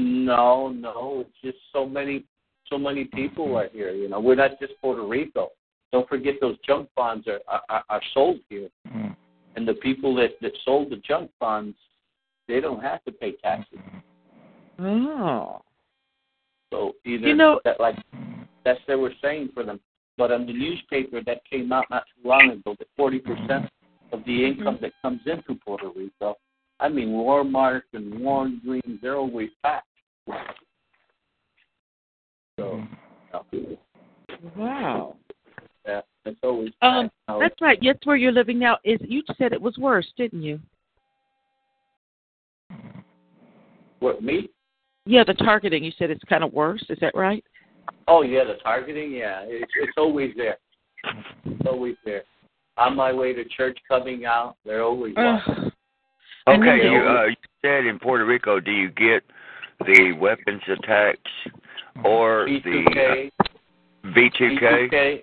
No, 0.00 0.68
no, 0.70 1.20
it's 1.26 1.40
just 1.42 1.58
so 1.72 1.86
many 1.86 2.24
so 2.68 2.78
many 2.78 3.04
people 3.04 3.56
are 3.56 3.68
here. 3.72 3.90
You 3.90 4.08
know, 4.08 4.20
we're 4.20 4.36
not 4.36 4.58
just 4.60 4.72
Puerto 4.80 5.06
Rico. 5.06 5.48
Don't 5.92 6.08
forget 6.08 6.34
those 6.40 6.56
junk 6.66 6.88
bonds 6.96 7.26
are 7.26 7.40
are, 7.68 7.84
are 7.88 8.02
sold 8.14 8.38
here, 8.48 8.68
mm-hmm. 8.88 9.08
and 9.56 9.68
the 9.68 9.74
people 9.74 10.14
that 10.16 10.40
that 10.40 10.52
sold 10.64 10.90
the 10.90 10.96
junk 10.96 11.30
bonds, 11.40 11.76
they 12.48 12.60
don't 12.60 12.82
have 12.82 13.04
to 13.04 13.12
pay 13.12 13.32
taxes. 13.32 13.78
Oh. 14.78 15.60
So 16.72 16.94
either 17.04 17.28
You 17.28 17.34
know- 17.34 17.60
that 17.64 17.80
like 17.80 17.96
that's 18.64 18.80
they 18.86 18.94
were 18.94 19.12
saying 19.22 19.50
for 19.54 19.64
them 19.64 19.80
But 20.16 20.32
on 20.32 20.46
the 20.46 20.52
newspaper 20.52 21.22
that 21.24 21.42
came 21.50 21.72
out 21.72 21.86
not 21.90 22.04
too 22.14 22.28
long 22.28 22.50
ago, 22.50 22.76
that 22.78 22.88
40% 22.98 23.22
mm-hmm. 23.24 23.64
of 24.12 24.24
the 24.24 24.44
income 24.44 24.78
that 24.80 24.92
comes 25.02 25.20
into 25.26 25.54
Puerto 25.64 25.90
Rico, 25.94 26.36
I 26.78 26.88
mean, 26.88 27.08
Walmart 27.08 27.82
and 27.92 28.20
Warren 28.20 28.60
Green, 28.64 28.98
they're 29.02 29.16
always 29.16 29.50
packed. 29.62 29.86
So, 32.58 32.82
Wow. 34.56 35.16
yeah, 35.86 36.02
it's 36.24 36.38
always 36.42 36.72
Um, 36.82 37.10
packed. 37.26 37.40
That's 37.40 37.60
right. 37.60 37.78
Yes, 37.82 37.96
where 38.04 38.16
you're 38.16 38.32
living 38.32 38.58
now 38.58 38.78
is. 38.84 39.00
You 39.02 39.22
said 39.38 39.52
it 39.52 39.60
was 39.60 39.78
worse, 39.78 40.12
didn't 40.16 40.42
you? 40.42 40.60
what, 44.00 44.22
me? 44.22 44.48
Yeah, 45.06 45.24
the 45.24 45.34
targeting. 45.34 45.84
You 45.84 45.92
said 45.98 46.10
it's 46.10 46.24
kind 46.24 46.42
of 46.44 46.52
worse. 46.52 46.84
Is 46.88 46.98
that 47.00 47.14
right? 47.14 47.44
Oh 48.08 48.22
yeah, 48.22 48.44
the 48.44 48.54
targeting. 48.62 49.12
Yeah, 49.12 49.42
it's 49.46 49.70
it's 49.76 49.92
always 49.96 50.34
there. 50.36 50.58
It's 51.44 51.66
always 51.66 51.96
there. 52.04 52.24
On 52.76 52.96
my 52.96 53.12
way 53.12 53.32
to 53.32 53.44
church, 53.44 53.78
coming 53.88 54.24
out, 54.24 54.56
they're 54.64 54.82
always 54.82 55.14
watching. 55.16 55.54
Ugh. 55.54 55.72
And 56.46 56.62
then 56.62 56.68
Okay, 56.68 56.78
they- 56.78 56.90
you, 56.90 57.00
uh, 57.00 57.24
you 57.26 57.36
said 57.62 57.86
in 57.86 57.98
Puerto 57.98 58.24
Rico, 58.24 58.60
do 58.60 58.70
you 58.70 58.88
get 58.90 59.22
the 59.86 60.12
weapons 60.20 60.62
attacks 60.68 61.30
or 62.04 62.46
the 62.46 62.60
B2K, 62.60 63.30
uh, 63.40 63.48
V2K? 64.10 64.90
B2K, 64.90 65.22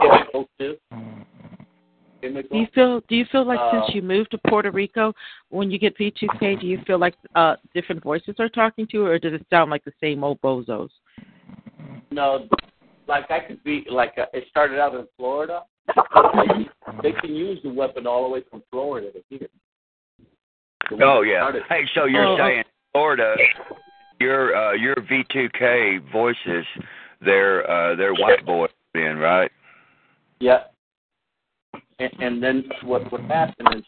chemical 0.00 0.48
Do 0.60 2.58
you 2.58 2.66
feel 2.74 3.00
do 3.08 3.16
you 3.16 3.24
feel 3.32 3.44
like 3.44 3.58
Uh, 3.60 3.70
since 3.84 3.94
you 3.94 4.02
moved 4.02 4.30
to 4.32 4.38
Puerto 4.48 4.70
Rico, 4.70 5.12
when 5.50 5.70
you 5.70 5.78
get 5.78 5.96
V2K, 5.98 6.60
do 6.60 6.66
you 6.66 6.80
feel 6.86 6.98
like 6.98 7.14
uh 7.34 7.56
different 7.74 8.02
voices 8.02 8.34
are 8.38 8.48
talking 8.48 8.86
to 8.88 8.96
you, 8.98 9.06
or 9.06 9.18
does 9.18 9.32
it 9.34 9.46
sound 9.50 9.70
like 9.70 9.84
the 9.84 9.92
same 10.00 10.22
old 10.24 10.40
bozos? 10.40 10.90
No, 12.10 12.46
like 13.08 13.30
I 13.30 13.40
could 13.40 13.62
be 13.64 13.84
like 13.90 14.14
uh, 14.18 14.26
it 14.32 14.44
started 14.50 14.78
out 14.78 14.94
in 14.94 15.06
Florida. 15.16 15.62
they 17.02 17.12
can 17.12 17.34
use 17.34 17.58
the 17.64 17.70
weapon 17.70 18.06
all 18.06 18.22
the 18.22 18.28
way 18.28 18.42
from 18.50 18.62
Florida 18.70 19.10
to 19.12 19.20
here. 19.28 19.48
The 20.90 20.96
one 20.96 21.02
Oh 21.02 21.22
that 21.22 21.28
yeah. 21.28 21.40
started- 21.40 21.62
Hey, 21.68 21.84
so 21.94 22.04
you're 22.04 22.24
Oh, 22.26 22.36
saying 22.36 22.62
Florida, 22.92 23.34
your 24.22 24.56
uh, 24.56 24.72
your 24.72 24.94
V2K 24.94 26.10
voices, 26.12 26.66
they're 27.20 27.68
uh, 27.70 27.96
they're 27.96 28.14
white 28.14 28.44
boys 28.46 28.70
then, 28.94 29.18
right? 29.18 29.50
Yeah. 30.40 30.64
And, 31.98 32.12
and 32.20 32.42
then 32.42 32.64
what 32.84 33.10
what 33.12 33.20
happened 33.22 33.68
is 33.76 33.84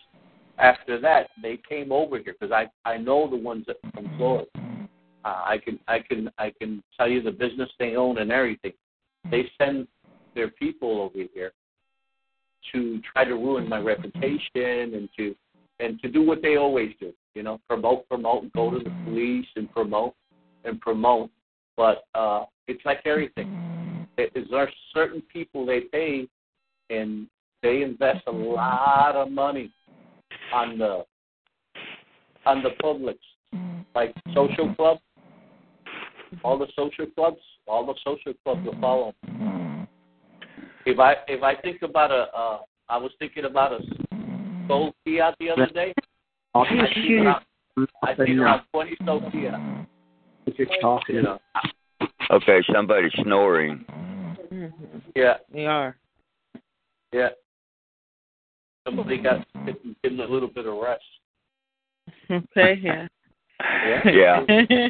after 0.58 1.00
that 1.00 1.28
they 1.42 1.58
came 1.68 1.92
over 1.92 2.18
here 2.18 2.34
because 2.38 2.52
I 2.52 2.68
I 2.88 2.96
know 2.96 3.28
the 3.28 3.36
ones 3.36 3.64
that 3.66 3.76
from 3.94 4.10
Florida. 4.16 4.46
Uh, 5.24 5.42
I 5.46 5.58
can 5.64 5.78
I 5.88 6.00
can 6.00 6.30
I 6.38 6.52
can 6.58 6.82
tell 6.96 7.08
you 7.08 7.22
the 7.22 7.30
business 7.30 7.70
they 7.78 7.96
own 7.96 8.18
and 8.18 8.30
everything. 8.30 8.72
They 9.30 9.50
send 9.58 9.88
their 10.34 10.48
people 10.48 11.00
over 11.00 11.24
here 11.32 11.52
to 12.72 13.00
try 13.12 13.24
to 13.24 13.34
ruin 13.34 13.68
my 13.68 13.78
reputation 13.78 14.94
and 14.94 15.08
to 15.16 15.34
and 15.80 16.00
to 16.02 16.08
do 16.08 16.22
what 16.22 16.42
they 16.42 16.56
always 16.56 16.92
do. 17.00 17.12
You 17.34 17.42
know, 17.42 17.60
promote, 17.68 18.08
promote, 18.08 18.44
and 18.44 18.52
go 18.52 18.70
to 18.70 18.78
the 18.78 18.92
police 19.04 19.46
and 19.56 19.70
promote 19.72 20.14
and 20.64 20.80
promote. 20.80 21.30
But 21.76 22.04
uh, 22.14 22.44
it's 22.68 22.84
like 22.84 23.00
everything. 23.04 23.48
Mm-hmm. 23.48 24.02
There 24.16 24.28
is 24.34 24.46
there 24.50 24.60
are 24.60 24.70
certain 24.92 25.22
people 25.32 25.66
they 25.66 25.80
pay 25.80 26.28
and 26.90 27.26
they 27.62 27.82
invest 27.82 28.20
a 28.26 28.30
lot 28.30 29.16
of 29.16 29.30
money 29.30 29.72
on 30.52 30.78
the 30.78 31.04
on 32.46 32.62
the 32.62 32.70
publics, 32.80 33.24
mm-hmm. 33.54 33.80
like 33.94 34.14
social 34.34 34.74
clubs, 34.74 35.00
all 36.44 36.58
the 36.58 36.66
social 36.76 37.06
clubs, 37.14 37.40
all 37.66 37.86
the 37.86 37.94
social 38.04 38.34
clubs 38.44 38.64
will 38.64 38.72
mm-hmm. 38.72 38.80
follow. 38.80 39.14
'em. 39.26 39.88
If 40.86 40.98
I 40.98 41.14
if 41.28 41.42
I 41.42 41.54
think 41.56 41.82
about 41.82 42.10
a, 42.10 42.28
uh, 42.36 42.58
I 42.88 42.98
was 42.98 43.10
thinking 43.18 43.46
about 43.46 43.72
a 43.72 43.78
soul 44.68 44.94
Fiat 45.04 45.34
the 45.40 45.50
other 45.50 45.66
day. 45.66 45.94
I 46.54 46.64
think 46.68 47.26
around, 47.26 47.44
I 48.02 48.14
think 48.14 48.38
around 48.38 48.62
twenty 48.72 48.96
soul 50.46 50.66
Fiat. 50.82 51.02
You 51.08 51.22
know, 51.22 51.38
Okay, 52.30 52.60
somebody's 52.72 53.12
snoring. 53.22 53.84
Mm-hmm. 54.52 54.98
yeah, 55.16 55.34
They 55.52 55.66
are. 55.66 55.96
yeah. 57.12 57.28
Somebody 58.86 59.18
got 59.18 59.46
getting 60.02 60.20
a 60.20 60.24
little 60.26 60.48
bit 60.48 60.66
of 60.66 60.76
rest. 60.76 61.02
Okay. 62.30 62.78
Yeah. 62.82 63.06
Yeah. 63.86 64.00
Yeah. 64.10 64.40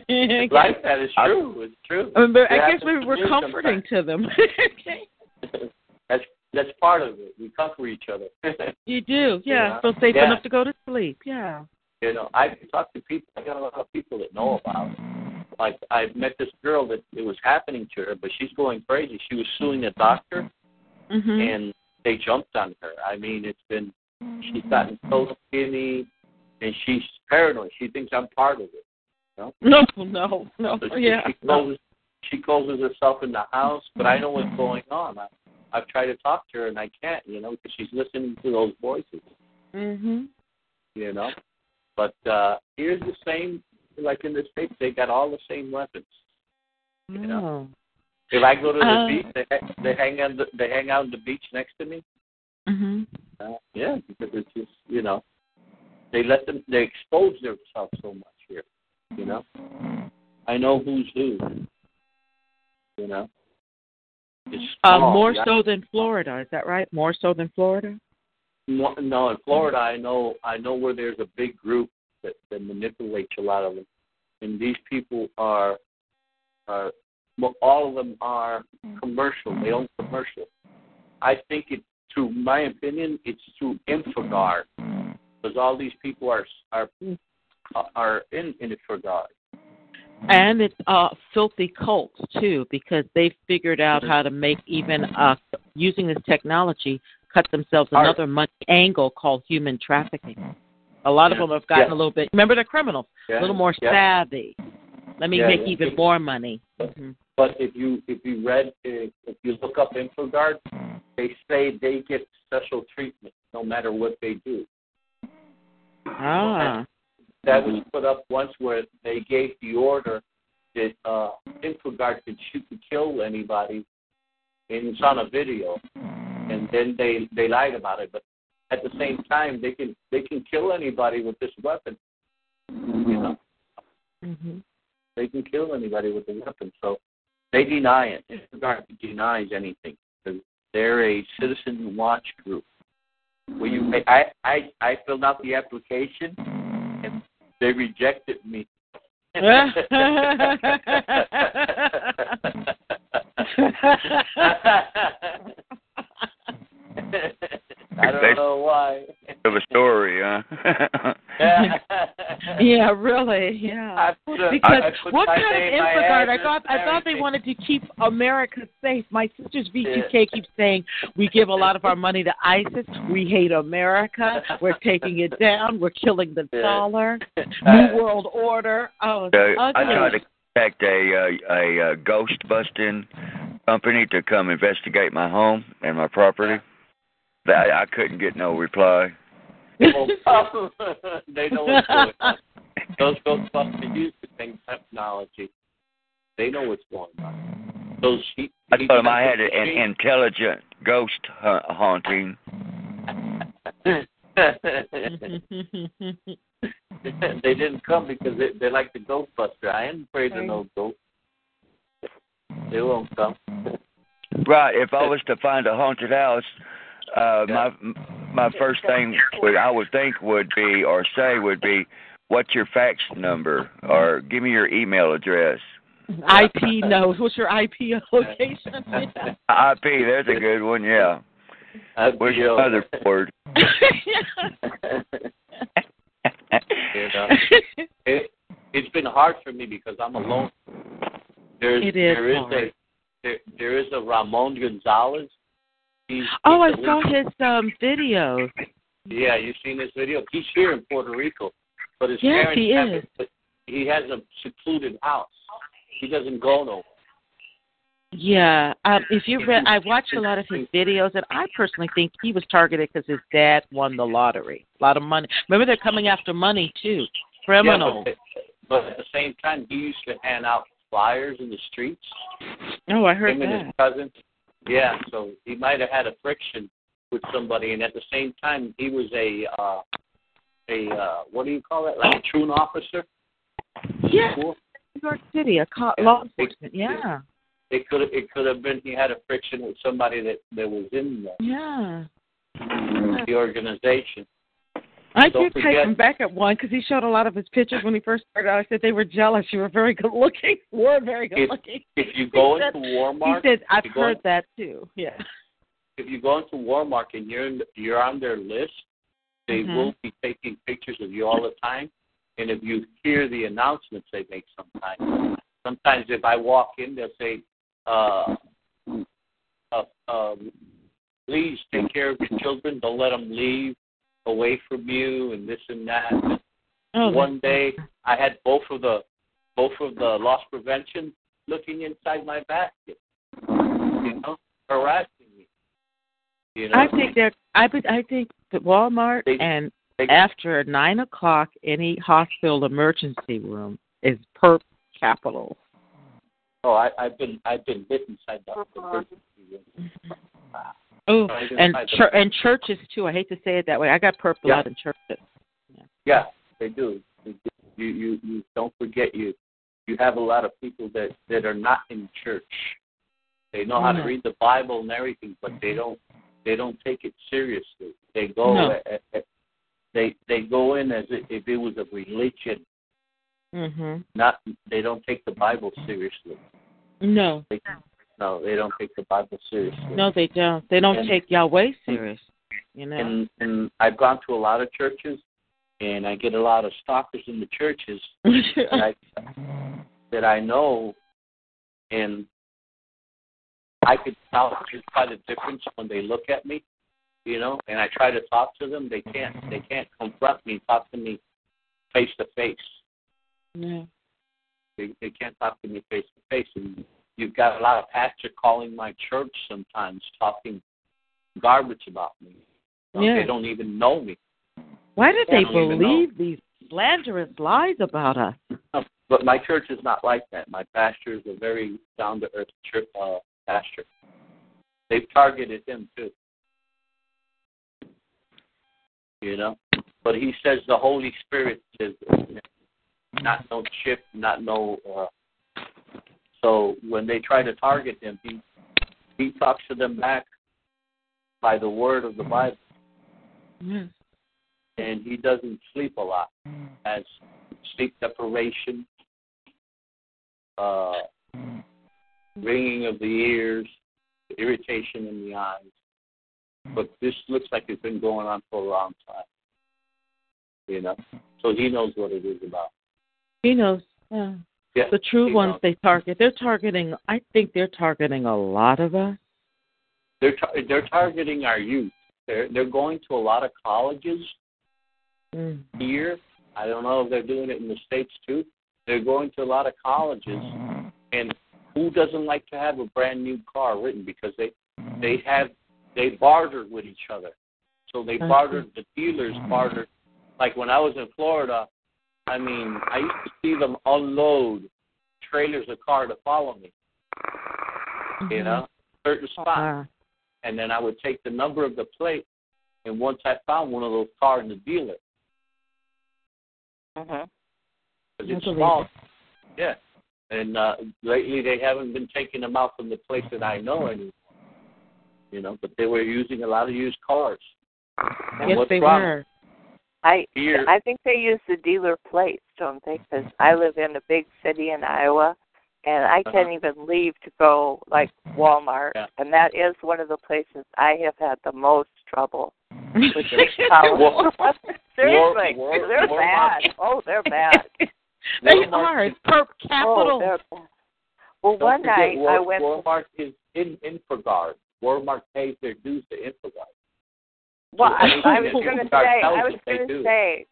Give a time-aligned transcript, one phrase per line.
[0.08, 0.98] It's like that.
[1.00, 1.62] It's true.
[1.62, 2.10] It's true.
[2.16, 4.26] I, mean, but I guess we to we're do comforting to them.
[5.42, 5.70] sometimes.
[6.08, 7.34] that's that's part of it.
[7.38, 8.26] We comfort each other.
[8.86, 9.54] you do, yeah.
[9.74, 9.80] Yeah.
[9.80, 10.26] Feel safe Yeah.
[10.26, 11.18] enough to go to sleep.
[11.26, 11.64] Yeah.
[12.02, 13.28] you know, I talk to people.
[13.36, 14.98] I got a lot of people that know about it.
[15.58, 19.18] Like I met this girl that it was happening to her, but she's going crazy.
[19.28, 20.50] She was suing a doctor,
[21.10, 21.54] Mhm.
[21.54, 21.74] and
[22.04, 22.92] they jumped on her.
[23.04, 23.92] I mean, it's been
[24.42, 26.06] she's gotten so skinny,
[26.60, 27.70] and she's paranoid.
[27.78, 28.84] She thinks I'm part of it.
[29.36, 29.84] You know?
[29.96, 30.78] No, no, no.
[30.78, 31.26] So she, yeah.
[31.26, 31.78] she closes
[32.30, 35.18] she closes herself in the house, but I know what's going on.
[35.18, 35.26] I,
[35.72, 38.50] I've tried to talk to her and I can't, you know, because she's listening to
[38.50, 39.20] those voices,
[39.74, 40.28] Mhm.
[40.94, 41.30] you know.
[41.96, 43.62] But uh here's the same,
[43.98, 46.06] like in the states, they got all the same weapons.
[47.08, 47.44] You know.
[47.44, 47.68] Oh.
[48.30, 49.44] If I go to the Uh, beach, they
[49.82, 52.02] they hang on the, they hang out on the beach next to me.
[52.68, 53.02] Mm-hmm.
[53.38, 55.22] Uh, yeah, because it's just you know,
[56.12, 58.64] they let them they expose themselves so much here.
[59.16, 59.44] You know,
[60.48, 61.38] I know who's who.
[62.96, 63.28] You know,
[64.46, 65.12] it's Uh, small.
[65.12, 65.44] more Yeah.
[65.44, 66.90] so than Florida, is that right?
[66.92, 67.98] More so than Florida?
[68.66, 71.90] No, no, in Florida, I know I know where there's a big group
[72.24, 73.86] that, that manipulates a lot of them,
[74.42, 75.78] and these people are
[76.66, 76.90] are
[77.38, 78.64] well, all of them are
[79.00, 79.54] commercial.
[79.62, 80.44] They own commercial.
[81.20, 81.82] I think it,
[82.14, 86.88] to my opinion, it's through Infragard because all these people are are
[87.94, 89.26] are in Infragard.
[90.28, 95.36] And it's uh filthy cults too, because they've figured out how to make even uh
[95.74, 97.00] using this technology
[97.32, 100.54] cut themselves another money angle called human trafficking.
[101.06, 101.94] A lot of them have gotten Yeah.
[101.94, 102.28] a little bit.
[102.32, 103.38] Remember, they're criminals, Yeah.
[103.38, 103.90] a little more Yeah.
[103.90, 104.56] savvy.
[105.18, 105.68] Let me Yeah, make yeah.
[105.68, 106.60] even more money.
[106.80, 107.14] Mhm.
[107.36, 110.58] But if you if you read if if you look up Infragard,
[111.16, 114.66] they say they get special treatment no matter what they do.
[116.06, 116.84] Ah.
[117.44, 120.22] that was put up once where they gave the order
[120.74, 121.32] that uh,
[121.62, 123.84] Infragard could shoot and kill anybody,
[124.70, 128.10] and it's on a video, and then they they lied about it.
[128.12, 128.22] But
[128.74, 131.96] at the same time, they can they can kill anybody with this weapon.
[132.68, 133.38] You know,
[134.24, 134.62] Mhm.
[135.16, 136.72] they can kill anybody with the weapon.
[136.80, 136.98] So
[137.52, 138.24] they deny it.
[138.28, 140.40] Infragard denies anything because
[140.72, 142.64] they're a citizen watch group.
[143.48, 147.22] Well, you, I, I, I filled out the application, and
[147.60, 148.66] they rejected me.
[158.00, 159.04] I don't know why.
[159.44, 160.42] Of a story, huh?
[161.40, 161.78] yeah.
[162.60, 163.56] Yeah, really.
[163.56, 163.94] Yeah.
[163.94, 166.28] I put Because I put what kind of name, my Infragard?
[166.28, 169.04] I thought I thought they wanted to keep America safe.
[169.10, 170.84] My sister's V2K keeps saying
[171.16, 172.86] we give a lot of our money to ISIS.
[173.10, 174.42] We hate America.
[174.60, 175.80] We're taking it down.
[175.80, 177.18] We're killing the dollar.
[177.36, 178.90] New World Order.
[179.02, 179.94] Oh, it's Uh, I ugly.
[179.94, 180.20] tried to
[180.54, 183.06] contact a uh, a uh, ghost busting
[183.66, 186.62] company to come investigate my home and my property.
[187.46, 189.12] That I couldn't get no reply.
[189.82, 190.06] Oh,
[191.34, 192.36] they know what's going on.
[192.98, 195.50] Those Ghostbusters use the same technology.
[196.38, 197.98] They know what's going on.
[198.00, 199.78] Those he, I told them I had an machine.
[199.78, 202.36] intelligent ghost ha- haunting.
[207.42, 209.72] they didn't come because they, they like the Ghostbuster.
[209.72, 210.96] I ain't afraid of no ghost.
[212.70, 213.36] They won't come.
[214.46, 214.74] Right.
[214.74, 216.44] If I was to find a haunted house,
[217.16, 217.70] uh, my
[218.32, 221.86] my first thing would I would think would be or say would be,
[222.28, 225.58] what's your fax number or give me your email address.
[226.08, 227.18] IP knows.
[227.18, 228.74] What's your IP location?
[228.74, 229.36] IP.
[229.48, 230.82] that's a good one.
[230.82, 231.20] Yeah.
[232.18, 233.28] Where's your motherboard?
[236.94, 237.28] you know,
[238.06, 238.30] it,
[238.72, 240.50] it's been hard for me because I'm alone.
[241.60, 242.52] There's It is there is hard.
[242.52, 242.72] a
[243.22, 245.30] there, there is a Ramon Gonzalez.
[246.08, 248.50] He's, oh, I saw his um videos.
[249.06, 250.22] Yeah, you've seen this video.
[250.32, 251.50] He's here in Puerto Rico,
[252.00, 253.04] but his Yes, parents he have is.
[253.18, 253.28] it.
[253.66, 255.28] He has a secluded house.
[256.00, 256.82] He doesn't go no.
[258.16, 261.88] Yeah, um, if you read, I watched a lot of his videos, and I personally
[261.96, 265.26] think he was targeted because his dad won the lottery, a lot of money.
[265.48, 267.04] Remember, they're coming after money too,
[267.44, 268.04] criminals.
[268.06, 271.58] Yeah, but, but at the same time, he used to hand out flyers in the
[271.72, 272.04] streets.
[272.90, 273.90] oh, I heard him and his that.
[273.90, 274.12] cousin.
[274.66, 276.70] Yeah, so he might have had a friction
[277.10, 279.80] with somebody, and at the same time, he was a uh,
[280.68, 281.98] a uh, what do you call it?
[281.98, 283.04] Like a truant officer.
[284.10, 284.34] Yeah.
[284.36, 284.54] New
[285.02, 286.74] York City, a co- law enforcement.
[286.74, 287.20] Yeah,
[287.70, 290.86] It could it could have been he had a friction with somebody that that was
[290.92, 292.04] in the, yeah.
[293.26, 294.26] the organization.
[295.16, 297.84] I did forget- him back at one because he showed a lot of his pictures
[297.84, 298.58] when he first started out.
[298.58, 299.46] I said they were jealous.
[299.52, 300.56] You were very good looking.
[300.72, 301.80] You were very good If, looking.
[301.96, 305.16] if you go He said- into Walmart, He said, "I've heard that too." Yeah.
[305.96, 308.72] if you go into Walmart and you're in, you're on their list,
[309.46, 309.76] they Mhm.
[309.76, 311.88] will be taking pictures of you all the time.
[312.38, 317.14] And if you hear the announcements they make sometimes, sometimes if I walk in, they'll
[317.20, 317.40] say,
[317.86, 318.34] uh,
[319.70, 320.50] uh, um,
[321.28, 322.80] "Please take care of your children.
[322.80, 323.76] Don't let them leave
[324.26, 326.40] away from you," and this and that.
[326.94, 329.04] Oh, One day, I had both of the
[329.56, 331.12] both of the loss prevention
[331.46, 332.98] looking inside my basket,
[333.48, 334.36] you know,
[334.68, 335.46] harassing me.
[336.54, 340.64] You know, I think that I would- I think that Walmart They- and they- after
[340.64, 344.62] nine o'clock, any hospital emergency room is perp
[344.98, 345.56] capital.
[346.64, 349.20] Oh, I, I've been I've been hit inside the oh, emergency
[349.50, 349.90] room.
[351.06, 351.28] Oh,
[351.58, 353.06] and chur- and churches too.
[353.06, 353.90] I hate to say it that way.
[353.90, 354.56] I got perp a Yeah.
[354.56, 355.18] lot in churches.
[356.06, 356.26] Yeah,
[356.58, 357.00] they do.
[357.24, 357.50] They do.
[357.76, 359.34] You you you don't forget you
[359.86, 362.44] you have a lot of people that that are not in church.
[363.52, 365.98] They know how to read the Bible and everything, but they don't
[366.44, 367.94] they don't take it seriously.
[368.14, 368.70] They go No.
[368.70, 369.24] at, at,
[369.92, 372.64] they they go in as if it was a religion.
[373.54, 374.04] Mhm.
[374.14, 376.38] Not they don't take the Bible seriously.
[377.00, 377.60] No, They,
[378.18, 379.94] no, they don't take the Bible seriously.
[379.94, 380.68] no, they don't.
[380.70, 382.20] They don't And- take Yahweh serious.
[382.74, 382.96] You know.
[382.96, 385.18] and and I've gone to a lot of churches,
[385.80, 388.94] and I get a lot of stalkers in the churches that I
[390.10, 390.94] that I know,
[391.90, 392.26] and
[393.86, 396.64] I could tell just by the difference when they look at me,
[397.24, 397.60] you know.
[397.68, 400.96] And I try to talk to them, they can't they can't confront me, talk to
[400.96, 401.20] me
[401.92, 402.56] face to face.
[403.54, 403.82] Yeah.
[404.76, 406.84] They they can't talk to me face to face, and
[407.16, 410.60] you've got a lot of pastors calling my church sometimes, talking
[411.40, 412.36] garbage about me.
[412.94, 413.16] Yeah.
[413.16, 414.16] They don't even know me.
[414.94, 416.38] Why did I they believe these
[416.68, 418.34] slanderous lies about us?
[419.10, 420.48] But my church is not like that.
[420.48, 423.84] My pastor is a very down to earth church uh, pastor.
[424.88, 426.10] They've targeted him too.
[429.20, 429.58] You know,
[430.02, 431.94] but he says the Holy Spirit is
[433.20, 434.78] not no chip, not no.
[434.96, 435.06] Uh,
[436.44, 438.40] so when they try to target him, he
[439.16, 440.26] he talks to them back
[441.40, 442.58] by the word of the Bible,
[443.60, 443.88] Yes.
[444.76, 446.28] and he doesn't sleep a lot.
[446.84, 447.04] Has
[447.76, 448.84] sleep deprivation,
[450.58, 450.92] uh,
[452.36, 453.68] ringing of the ears,
[454.36, 455.60] irritation in the eyes.
[456.74, 459.22] but this looks like it's been going on for a long time.
[460.66, 460.96] You know,
[461.40, 462.70] so he knows what it is about.
[463.42, 463.82] He knows.
[464.10, 464.34] Yeah.
[464.74, 465.60] Yeah, the true he ones knows.
[465.62, 466.16] they target.
[466.18, 466.94] They're targeting.
[467.08, 469.16] I think they're targeting a lot of us.
[470.20, 471.92] They're tar- they're targeting our youth.
[472.26, 474.20] They're they're going to a lot of colleges
[475.34, 475.64] Mm.
[475.80, 476.18] here.
[476.54, 478.44] I don't know if they're doing it in the states too.
[478.86, 480.40] They're going to a lot of colleges,
[481.12, 481.34] and
[481.74, 484.50] who doesn't like to have a brand new car written because they
[485.00, 485.50] they have
[485.96, 487.30] they bartered with each other.
[487.92, 488.70] So they bartered.
[488.76, 489.88] The dealers bartered.
[490.38, 491.68] Like when I was in Florida,
[492.26, 494.68] I mean, I used to see them unload
[495.22, 496.72] trailers of car to follow me.
[498.30, 498.44] You Mhm.
[498.44, 498.68] know,
[499.04, 499.86] certain spots Wow.
[500.44, 502.26] and then I would take the number of the plate,
[502.84, 504.96] and once I found one of those cars in the dealer,
[506.96, 507.28] Mhm.
[508.18, 508.88] because I it's small,
[509.56, 509.74] yeah.
[510.30, 513.88] And uh, lately they haven't been taking them out from the place that I know
[513.88, 514.12] anymore.
[515.30, 517.40] You know, but they were using a lot of used cars.
[517.98, 519.26] And Yes, they wrong were.
[520.04, 522.98] I Here, I think they use the dealer plates, don't they?
[522.98, 523.60] Because I mm-hmm.
[523.60, 525.34] live in a big city in Iowa,
[525.86, 526.30] and I uh-huh.
[526.30, 529.06] can't even leave to go like Walmart, Yeah.
[529.18, 532.52] and that is one of the places I have had the most trouble
[532.94, 533.48] with big.
[534.94, 536.50] Seriously, War- war- they're war bad.
[536.62, 536.72] market.
[536.78, 537.64] Oh, they're bad.
[537.80, 539.04] they Walmart are.
[539.06, 540.18] is- It's per Oh, capital.
[540.18, 540.68] they're bad.
[541.42, 542.62] Well, don't one night War, I went.
[542.62, 544.54] Walmart is in Infragard.
[544.82, 546.73] Walmart pays their dues to Infragard.
[547.76, 550.46] Well, I, I was going to say, I was going to say,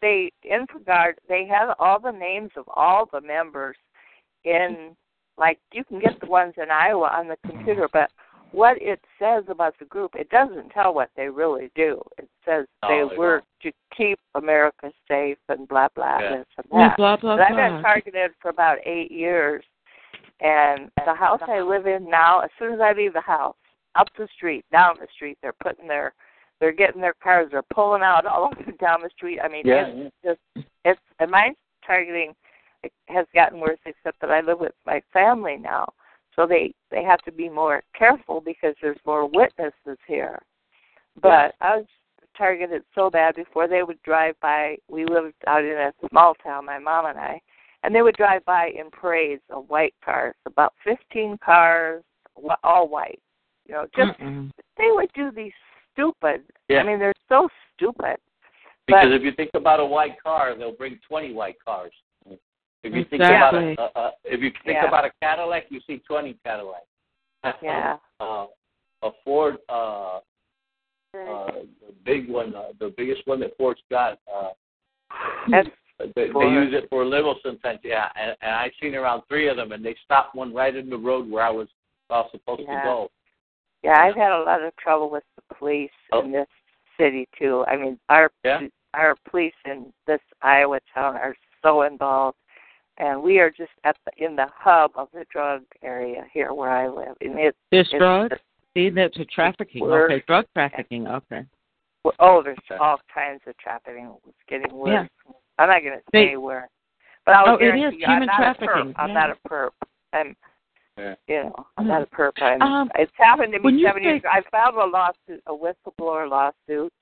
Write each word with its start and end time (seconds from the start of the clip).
they 0.00 0.32
Infragard, 0.44 1.14
they 1.28 1.46
have 1.46 1.76
all 1.78 2.00
the 2.00 2.10
names 2.10 2.50
of 2.56 2.64
all 2.74 3.08
the 3.12 3.20
members 3.20 3.76
in, 4.44 4.96
like 5.36 5.58
you 5.72 5.84
can 5.84 6.00
get 6.00 6.18
the 6.20 6.26
ones 6.26 6.54
in 6.56 6.70
Iowa 6.70 7.08
on 7.12 7.28
the 7.28 7.36
computer, 7.46 7.88
but 7.92 8.10
what 8.52 8.80
it 8.80 9.00
says 9.18 9.44
about 9.48 9.74
the 9.78 9.86
group, 9.86 10.12
it 10.14 10.28
doesn't 10.28 10.70
tell 10.70 10.94
what 10.94 11.10
they 11.16 11.28
really 11.28 11.70
do. 11.74 12.00
It 12.18 12.28
says 12.44 12.66
No, 12.82 12.88
they 12.88 13.14
they 13.14 13.18
work 13.18 13.44
to 13.62 13.72
keep 13.96 14.18
America 14.34 14.92
safe 15.08 15.38
and 15.48 15.66
blah 15.66 15.88
blah 15.94 16.20
Yeah. 16.20 16.36
this 16.36 16.46
and 16.58 16.66
Yeah, 16.70 16.88
that. 16.88 16.96
blah 16.96 17.16
blah 17.16 17.36
But 17.36 17.50
I've 17.50 17.56
been 17.56 17.82
targeted 17.82 18.32
for 18.40 18.50
about 18.50 18.78
eight 18.84 19.10
years, 19.10 19.64
and 20.40 20.90
the 21.04 21.14
house 21.14 21.40
I 21.46 21.60
live 21.60 21.86
in 21.86 22.08
now, 22.08 22.40
as 22.40 22.50
soon 22.58 22.74
as 22.74 22.80
I 22.80 22.92
leave 22.92 23.14
the 23.14 23.20
house, 23.20 23.56
up 23.94 24.08
the 24.16 24.28
street, 24.36 24.64
down 24.70 24.96
the 25.00 25.08
street, 25.14 25.38
they're 25.42 25.54
putting 25.62 25.86
their, 25.88 26.12
they're 26.62 26.70
getting 26.70 27.00
their 27.00 27.16
cars, 27.20 27.48
they're 27.50 27.64
pulling 27.74 28.02
out 28.02 28.24
all 28.24 28.52
down 28.80 29.02
the 29.02 29.10
street. 29.10 29.40
I 29.42 29.48
mean, 29.48 29.62
Yeah, 29.64 29.86
it's 29.88 30.14
just, 30.24 30.66
it's, 30.84 31.00
and 31.18 31.28
my 31.28 31.50
targeting 31.84 32.34
has 33.08 33.26
gotten 33.34 33.58
worse, 33.58 33.80
except 33.84 34.20
that 34.20 34.30
I 34.30 34.42
live 34.42 34.60
with 34.60 34.72
my 34.86 35.02
family 35.12 35.56
now, 35.60 35.92
so 36.36 36.46
they 36.46 36.72
they 36.92 37.02
have 37.02 37.20
to 37.22 37.32
be 37.32 37.48
more 37.48 37.82
careful 37.98 38.40
because 38.40 38.76
there's 38.80 38.98
more 39.04 39.26
witnesses 39.26 39.98
here. 40.06 40.38
But 41.20 41.56
I 41.60 41.78
was 41.78 41.86
targeted 42.38 42.82
so 42.94 43.10
bad 43.10 43.34
before 43.34 43.66
they 43.66 43.82
would 43.82 44.00
drive 44.04 44.36
by. 44.40 44.76
We 44.88 45.04
lived 45.04 45.34
out 45.48 45.64
in 45.64 45.72
a 45.72 45.92
small 46.10 46.34
town, 46.44 46.64
my 46.64 46.78
mom 46.78 47.06
and 47.06 47.18
I, 47.18 47.40
and 47.82 47.92
they 47.92 48.02
would 48.02 48.16
drive 48.16 48.44
by 48.44 48.68
in 48.68 48.88
parades 48.90 49.42
of 49.50 49.68
white 49.68 49.94
cars, 50.04 50.34
about 50.46 50.74
15 50.84 51.38
cars, 51.44 52.04
all 52.62 52.88
white. 52.88 53.20
You 53.66 53.74
know, 53.74 53.86
just 53.96 54.18
Mm-mm. 54.20 54.50
they 54.78 54.88
would 54.90 55.10
do 55.14 55.30
these 55.30 55.52
stupid. 55.92 56.42
Yeah. 56.68 56.78
I 56.80 56.82
mean, 56.84 56.98
they're 56.98 57.12
so 57.28 57.48
stupid. 57.74 58.16
Because 58.86 59.04
But- 59.06 59.12
if 59.12 59.22
you 59.22 59.32
think 59.32 59.50
about 59.54 59.80
a 59.80 59.84
white 59.84 60.20
car, 60.22 60.54
they'll 60.54 60.72
bring 60.72 60.98
20 61.08 61.32
white 61.32 61.56
cars. 61.64 61.92
If 62.84 62.92
you 62.94 63.04
think 63.04 63.22
Exactly. 63.22 63.74
about 63.74 63.92
a, 63.94 63.98
a, 64.00 64.02
a 64.08 64.12
if 64.24 64.40
you 64.40 64.50
think 64.64 64.74
Yeah. 64.82 64.88
about 64.88 65.04
a 65.04 65.12
Cadillac, 65.22 65.66
you 65.70 65.80
see 65.86 65.98
20 65.98 66.34
Cadillacs. 66.44 66.86
Yeah. 67.62 67.96
Uh, 68.20 68.46
a 69.02 69.10
Ford, 69.24 69.58
uh, 69.68 70.18
uh, 70.18 70.20
the 71.12 71.92
big 72.04 72.28
one, 72.28 72.54
uh, 72.54 72.68
the 72.78 72.94
biggest 72.96 73.26
one 73.26 73.40
that 73.40 73.50
Ford's 73.58 73.80
got. 73.90 74.20
Uh, 74.32 74.50
That's 75.50 75.68
they, 76.14 76.28
they 76.28 76.48
use 76.48 76.72
it 76.72 76.88
for 76.88 77.04
limo 77.04 77.34
sometimes. 77.42 77.80
Yeah, 77.82 78.08
and, 78.14 78.36
and 78.42 78.50
I've 78.52 78.70
seen 78.80 78.94
around 78.94 79.22
three 79.28 79.48
of 79.48 79.56
them, 79.56 79.72
and 79.72 79.84
they 79.84 79.96
stopped 80.04 80.34
one 80.36 80.54
right 80.54 80.74
in 80.74 80.88
the 80.88 80.96
road 80.96 81.28
where 81.28 81.44
I 81.44 81.50
was, 81.50 81.66
I 82.10 82.18
was 82.20 82.28
supposed 82.30 82.62
Yeah. 82.66 82.80
to 82.80 82.84
go. 82.84 83.10
Yeah, 83.82 84.00
I've 84.00 84.14
had 84.16 84.32
a 84.32 84.42
lot 84.42 84.62
of 84.62 84.74
trouble 84.76 85.10
with 85.10 85.24
the 85.36 85.54
police 85.54 85.90
Oh. 86.12 86.20
in 86.22 86.32
this 86.32 86.48
city 86.98 87.28
too. 87.38 87.64
I 87.66 87.76
mean, 87.76 87.98
our 88.08 88.30
Yeah. 88.44 88.68
our 88.94 89.16
police 89.28 89.54
in 89.64 89.92
this 90.06 90.20
Iowa 90.42 90.80
town 90.94 91.16
are 91.16 91.34
so 91.62 91.82
involved, 91.82 92.38
and 92.98 93.22
we 93.22 93.40
are 93.40 93.50
just 93.50 93.72
at 93.84 93.96
the 94.04 94.24
in 94.24 94.36
the 94.36 94.46
hub 94.54 94.92
of 94.96 95.10
the 95.12 95.24
drug 95.32 95.64
area 95.82 96.24
here 96.32 96.52
where 96.52 96.70
I 96.70 96.86
live. 96.88 97.16
And 97.20 97.38
it's 97.38 97.58
There's 97.70 97.88
it's- 97.88 98.00
drugs. 98.00 98.38
See, 98.74 98.88
that's 98.90 99.16
a 99.18 99.24
trafficking. 99.26 99.82
Okay, 99.82 100.20
drug 100.26 100.46
trafficking. 100.54 101.06
Okay. 101.06 101.44
Well, 102.04 102.14
oh, 102.20 102.42
there's 102.42 102.58
Okay. 102.70 102.76
all 102.76 102.98
kinds 103.12 103.42
of 103.46 103.56
trafficking. 103.58 104.16
It's 104.26 104.42
getting 104.48 104.72
worse. 104.74 104.88
Yeah. 104.90 105.06
I'm 105.58 105.68
not 105.68 105.82
going 105.82 105.98
to 105.98 106.04
They- 106.12 106.28
say 106.30 106.36
where, 106.36 106.68
but 107.26 107.34
I'll 107.34 107.50
Oh, 107.50 107.56
it 107.56 107.74
is 107.76 107.92
I'm 107.92 107.98
human 108.00 108.26
not 108.26 108.36
trafficking. 108.36 108.94
I'm 108.96 109.08
yeah. 109.08 109.14
not 109.14 109.30
a 109.30 109.36
perp. 109.48 109.70
I'm, 110.12 110.34
Yeah. 110.98 111.14
you 111.26 111.42
know, 111.44 111.66
I'm 111.78 111.86
not 111.86 112.02
a 112.02 112.06
perp. 112.06 112.32
I'm, 112.40 112.60
Um, 112.60 112.90
it's 112.96 113.12
happened 113.16 113.52
to 113.54 113.58
when 113.60 113.76
me 113.76 113.80
you 113.82 113.88
seven 113.88 114.02
years. 114.02 114.22
I 114.30 114.42
filed 114.50 114.74
a 114.74 114.84
lawsuit, 114.84 115.42
a 115.46 115.52
whistleblower 115.52 116.28
lawsuit 116.28 116.92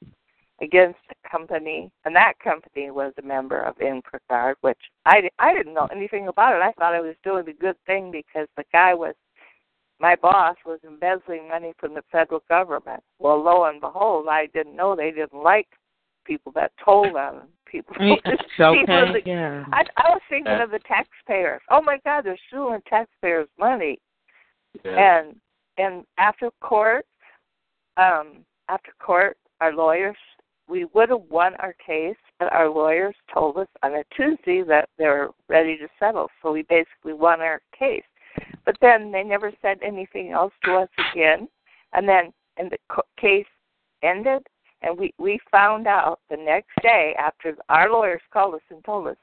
against 0.60 0.98
a 1.10 1.28
company, 1.28 1.90
and 2.04 2.14
that 2.14 2.38
company 2.38 2.90
was 2.90 3.12
a 3.18 3.22
member 3.22 3.60
of 3.60 3.76
Infragard, 3.78 4.54
which 4.60 4.78
I, 5.06 5.22
di- 5.22 5.30
I 5.38 5.54
didn't 5.54 5.74
know 5.74 5.88
anything 5.90 6.28
about 6.28 6.54
it. 6.54 6.62
I 6.62 6.72
thought 6.72 6.94
I 6.94 7.00
was 7.00 7.16
doing 7.24 7.46
the 7.46 7.52
good 7.52 7.76
thing 7.86 8.10
because 8.12 8.46
the 8.56 8.64
guy 8.72 8.94
was 8.94 9.14
my 9.98 10.16
boss 10.16 10.56
was 10.64 10.80
embezzling 10.86 11.48
money 11.48 11.72
from 11.78 11.94
the 11.94 12.02
federal 12.10 12.42
government. 12.48 13.02
Well, 13.18 13.42
lo 13.42 13.64
and 13.64 13.80
behold, 13.80 14.28
I 14.28 14.46
didn't 14.46 14.76
know 14.76 14.96
they 14.96 15.10
didn't 15.10 15.42
like 15.42 15.68
people 16.24 16.52
that 16.52 16.72
told 16.82 17.14
them. 17.14 17.42
People, 17.70 17.94
Yeah, 18.00 18.14
people 18.56 18.72
in 18.72 18.90
okay. 18.90 19.12
the- 19.12 19.22
Yeah. 19.30 19.64
I, 19.72 19.84
I 19.96 20.10
was 20.10 20.20
thinking 20.28 20.52
Yeah. 20.52 20.64
of 20.64 20.70
the 20.70 20.80
taxpayers. 20.80 21.60
Oh 21.70 21.80
my 21.80 21.98
God, 22.04 22.22
they're 22.24 22.38
stealing 22.48 22.80
taxpayers' 22.88 23.48
money. 23.58 23.98
Yeah. 24.84 25.20
And 25.20 25.36
and 25.78 26.04
after 26.18 26.50
court, 26.60 27.06
um, 27.96 28.44
after 28.68 28.92
court, 29.00 29.36
our 29.60 29.72
lawyers 29.72 30.16
we 30.68 30.84
would 30.94 31.08
have 31.10 31.22
won 31.28 31.54
our 31.56 31.74
case, 31.84 32.16
but 32.38 32.52
our 32.52 32.68
lawyers 32.68 33.16
told 33.34 33.56
us 33.56 33.66
on 33.82 33.94
a 33.96 34.04
Tuesday 34.16 34.62
that 34.62 34.88
they 34.98 35.06
were 35.06 35.30
ready 35.48 35.76
to 35.76 35.88
settle. 35.98 36.28
So 36.40 36.52
we 36.52 36.62
basically 36.62 37.12
won 37.12 37.40
our 37.40 37.60
case. 37.76 38.04
But 38.64 38.76
then 38.80 39.10
they 39.10 39.24
never 39.24 39.50
said 39.60 39.78
anything 39.82 40.30
else 40.30 40.52
to 40.64 40.76
us 40.76 40.88
again. 41.12 41.48
And 41.92 42.08
then 42.08 42.32
and 42.56 42.70
the 42.70 42.78
co- 42.88 43.02
case 43.20 43.46
ended, 44.04 44.42
and 44.82 44.98
we 44.98 45.12
we 45.18 45.38
found 45.50 45.86
out 45.86 46.20
the 46.30 46.36
next 46.36 46.70
day 46.82 47.14
after 47.18 47.56
our 47.68 47.90
lawyers 47.90 48.22
called 48.32 48.54
us 48.54 48.60
and 48.70 48.84
told 48.84 49.08
us 49.08 49.16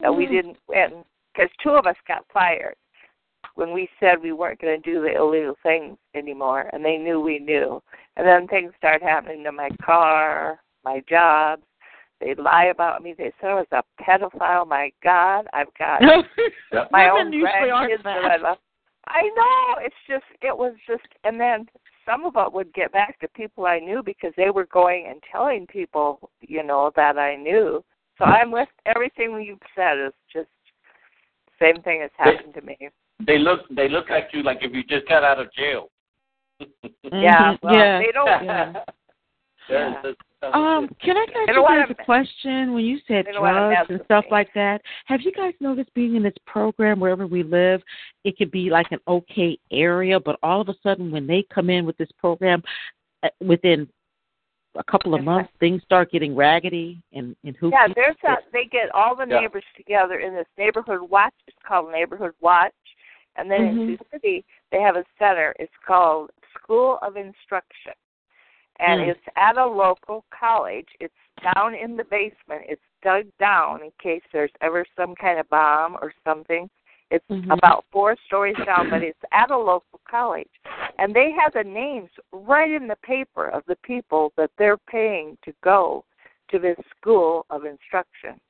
that 0.00 0.14
we 0.14 0.26
didn't 0.26 0.56
win 0.68 1.04
because 1.32 1.50
two 1.62 1.70
of 1.70 1.86
us 1.86 1.96
got 2.06 2.24
fired 2.32 2.76
when 3.54 3.72
we 3.72 3.88
said 4.00 4.22
we 4.22 4.32
weren't 4.32 4.60
going 4.60 4.80
to 4.80 4.90
do 4.90 5.00
the 5.00 5.14
illegal 5.14 5.54
things 5.62 5.96
anymore, 6.14 6.70
and 6.72 6.84
they 6.84 6.96
knew 6.96 7.20
we 7.20 7.38
knew. 7.38 7.80
And 8.16 8.26
then 8.26 8.46
things 8.48 8.72
started 8.78 9.04
happening 9.04 9.44
to 9.44 9.52
my 9.52 9.70
car, 9.84 10.60
my 10.84 11.02
job. 11.08 11.60
They 12.20 12.34
lie 12.34 12.66
about 12.66 13.02
me. 13.02 13.14
They 13.16 13.32
said 13.40 13.50
I 13.50 13.54
was 13.54 13.66
a 13.72 13.82
pedophile. 14.02 14.66
My 14.66 14.90
God, 15.02 15.46
I've 15.52 15.72
got 15.78 16.00
my 16.90 17.10
own 17.10 17.32
grandkids 17.32 18.02
that 18.04 18.24
I 18.24 18.36
love. 18.36 18.58
I 19.06 19.22
know. 19.36 19.84
It's 19.84 19.94
just 20.08 20.24
it 20.40 20.56
was 20.56 20.74
just 20.86 21.02
and 21.24 21.38
then 21.38 21.66
some 22.06 22.24
of 22.24 22.34
it 22.36 22.52
would 22.52 22.72
get 22.74 22.92
back 22.92 23.18
to 23.20 23.28
people 23.28 23.66
I 23.66 23.78
knew 23.78 24.02
because 24.04 24.32
they 24.36 24.50
were 24.50 24.66
going 24.66 25.06
and 25.08 25.22
telling 25.30 25.66
people, 25.66 26.30
you 26.40 26.62
know, 26.62 26.92
that 26.96 27.18
I 27.18 27.36
knew. 27.36 27.84
So 28.18 28.24
I'm 28.24 28.50
with 28.50 28.68
everything 28.86 29.40
you've 29.42 29.58
said 29.74 29.98
is 29.98 30.12
just 30.32 30.48
same 31.60 31.82
thing 31.82 32.00
has 32.02 32.10
happened 32.16 32.54
to 32.54 32.62
me. 32.62 32.76
They 33.26 33.38
look 33.38 33.60
they 33.70 33.88
look 33.88 34.10
at 34.10 34.32
you 34.32 34.42
like 34.42 34.58
if 34.60 34.72
you 34.72 34.82
just 34.84 35.08
got 35.08 35.24
out 35.24 35.40
of 35.40 35.52
jail. 35.52 35.88
Yeah, 36.60 37.52
Mhm, 37.52 37.58
well, 37.62 37.74
yeah, 37.74 37.98
they 37.98 38.12
don't. 38.12 38.44
yeah. 38.44 38.84
There's 39.68 40.02
this- 40.02 40.16
Um, 40.52 40.88
can 41.02 41.16
I 41.16 41.22
ask 41.22 41.32
They 41.32 41.40
you 41.46 41.54
don't 41.54 41.62
wanna 41.62 41.86
guys 41.86 41.96
a 41.98 42.04
question? 42.04 42.72
When 42.74 42.84
you 42.84 42.98
said 43.06 43.26
they 43.26 43.32
drugs 43.32 43.90
and 43.90 44.00
stuff 44.04 44.24
like 44.30 44.52
that, 44.54 44.82
have 45.06 45.20
you 45.22 45.32
guys 45.32 45.54
noticed 45.60 45.92
being 45.94 46.16
in 46.16 46.22
this 46.22 46.34
program 46.46 47.00
wherever 47.00 47.26
we 47.26 47.42
live, 47.42 47.82
it 48.24 48.36
could 48.36 48.50
be 48.50 48.70
like 48.70 48.90
an 48.92 49.00
okay 49.08 49.58
area, 49.70 50.18
but 50.20 50.38
all 50.42 50.60
of 50.60 50.68
a 50.68 50.74
sudden 50.82 51.10
when 51.10 51.26
they 51.26 51.44
come 51.54 51.70
in 51.70 51.86
with 51.86 51.96
this 51.96 52.10
program, 52.18 52.62
uh, 53.22 53.28
within 53.40 53.88
a 54.76 54.84
couple 54.84 55.14
of 55.14 55.22
months, 55.22 55.50
things 55.60 55.82
start 55.82 56.10
getting 56.10 56.34
raggedy 56.34 57.02
and 57.12 57.36
and 57.44 57.56
who? 57.56 57.70
Yeah, 57.70 57.88
there's 57.94 58.16
a 58.24 58.36
they 58.52 58.64
get 58.64 58.90
all 58.94 59.14
the 59.16 59.26
Yeah. 59.28 59.40
neighbors 59.40 59.64
together 59.76 60.18
in 60.18 60.34
this 60.34 60.48
neighborhood 60.58 61.00
watch. 61.02 61.34
It's 61.46 61.56
called 61.66 61.90
Neighborhood 61.90 62.34
Watch. 62.40 62.72
And 63.36 63.50
then 63.50 63.62
in 63.62 63.76
Mhm. 63.76 63.86
Sioux 63.86 64.06
City 64.12 64.44
they 64.70 64.80
have 64.80 64.96
a 64.96 65.04
center. 65.18 65.54
It's 65.58 65.76
called 65.86 66.30
School 66.54 66.98
of 67.02 67.16
Instruction. 67.16 67.94
And 68.80 69.00
Mm. 69.00 69.08
it's 69.08 69.28
at 69.36 69.56
a 69.56 69.64
local 69.64 70.24
college. 70.30 70.88
It's 71.00 71.14
down 71.54 71.74
in 71.74 71.96
the 71.96 72.04
basement. 72.04 72.62
It's 72.68 72.82
dug 73.02 73.26
down 73.38 73.82
in 73.82 73.92
case 74.00 74.22
there's 74.32 74.52
ever 74.60 74.84
some 74.96 75.14
kind 75.14 75.38
of 75.38 75.48
bomb 75.48 75.96
or 76.02 76.12
something. 76.24 76.68
It's 77.10 77.24
Mhm. 77.28 77.52
about 77.52 77.84
four 77.92 78.16
stories 78.26 78.56
down, 78.64 78.90
but 78.90 79.02
it's 79.02 79.18
at 79.30 79.50
a 79.50 79.56
local 79.56 80.00
college. 80.08 80.50
And 80.98 81.14
they 81.14 81.30
have 81.32 81.52
the 81.52 81.62
names 81.62 82.10
right 82.32 82.70
in 82.70 82.88
the 82.88 82.96
paper 82.96 83.48
of 83.48 83.64
the 83.66 83.76
people 83.76 84.32
that 84.36 84.50
they're 84.56 84.78
paying 84.78 85.36
to 85.42 85.52
go 85.62 86.04
to 86.48 86.58
this 86.58 86.78
school 86.96 87.46
of 87.50 87.64
instruction. 87.64 88.40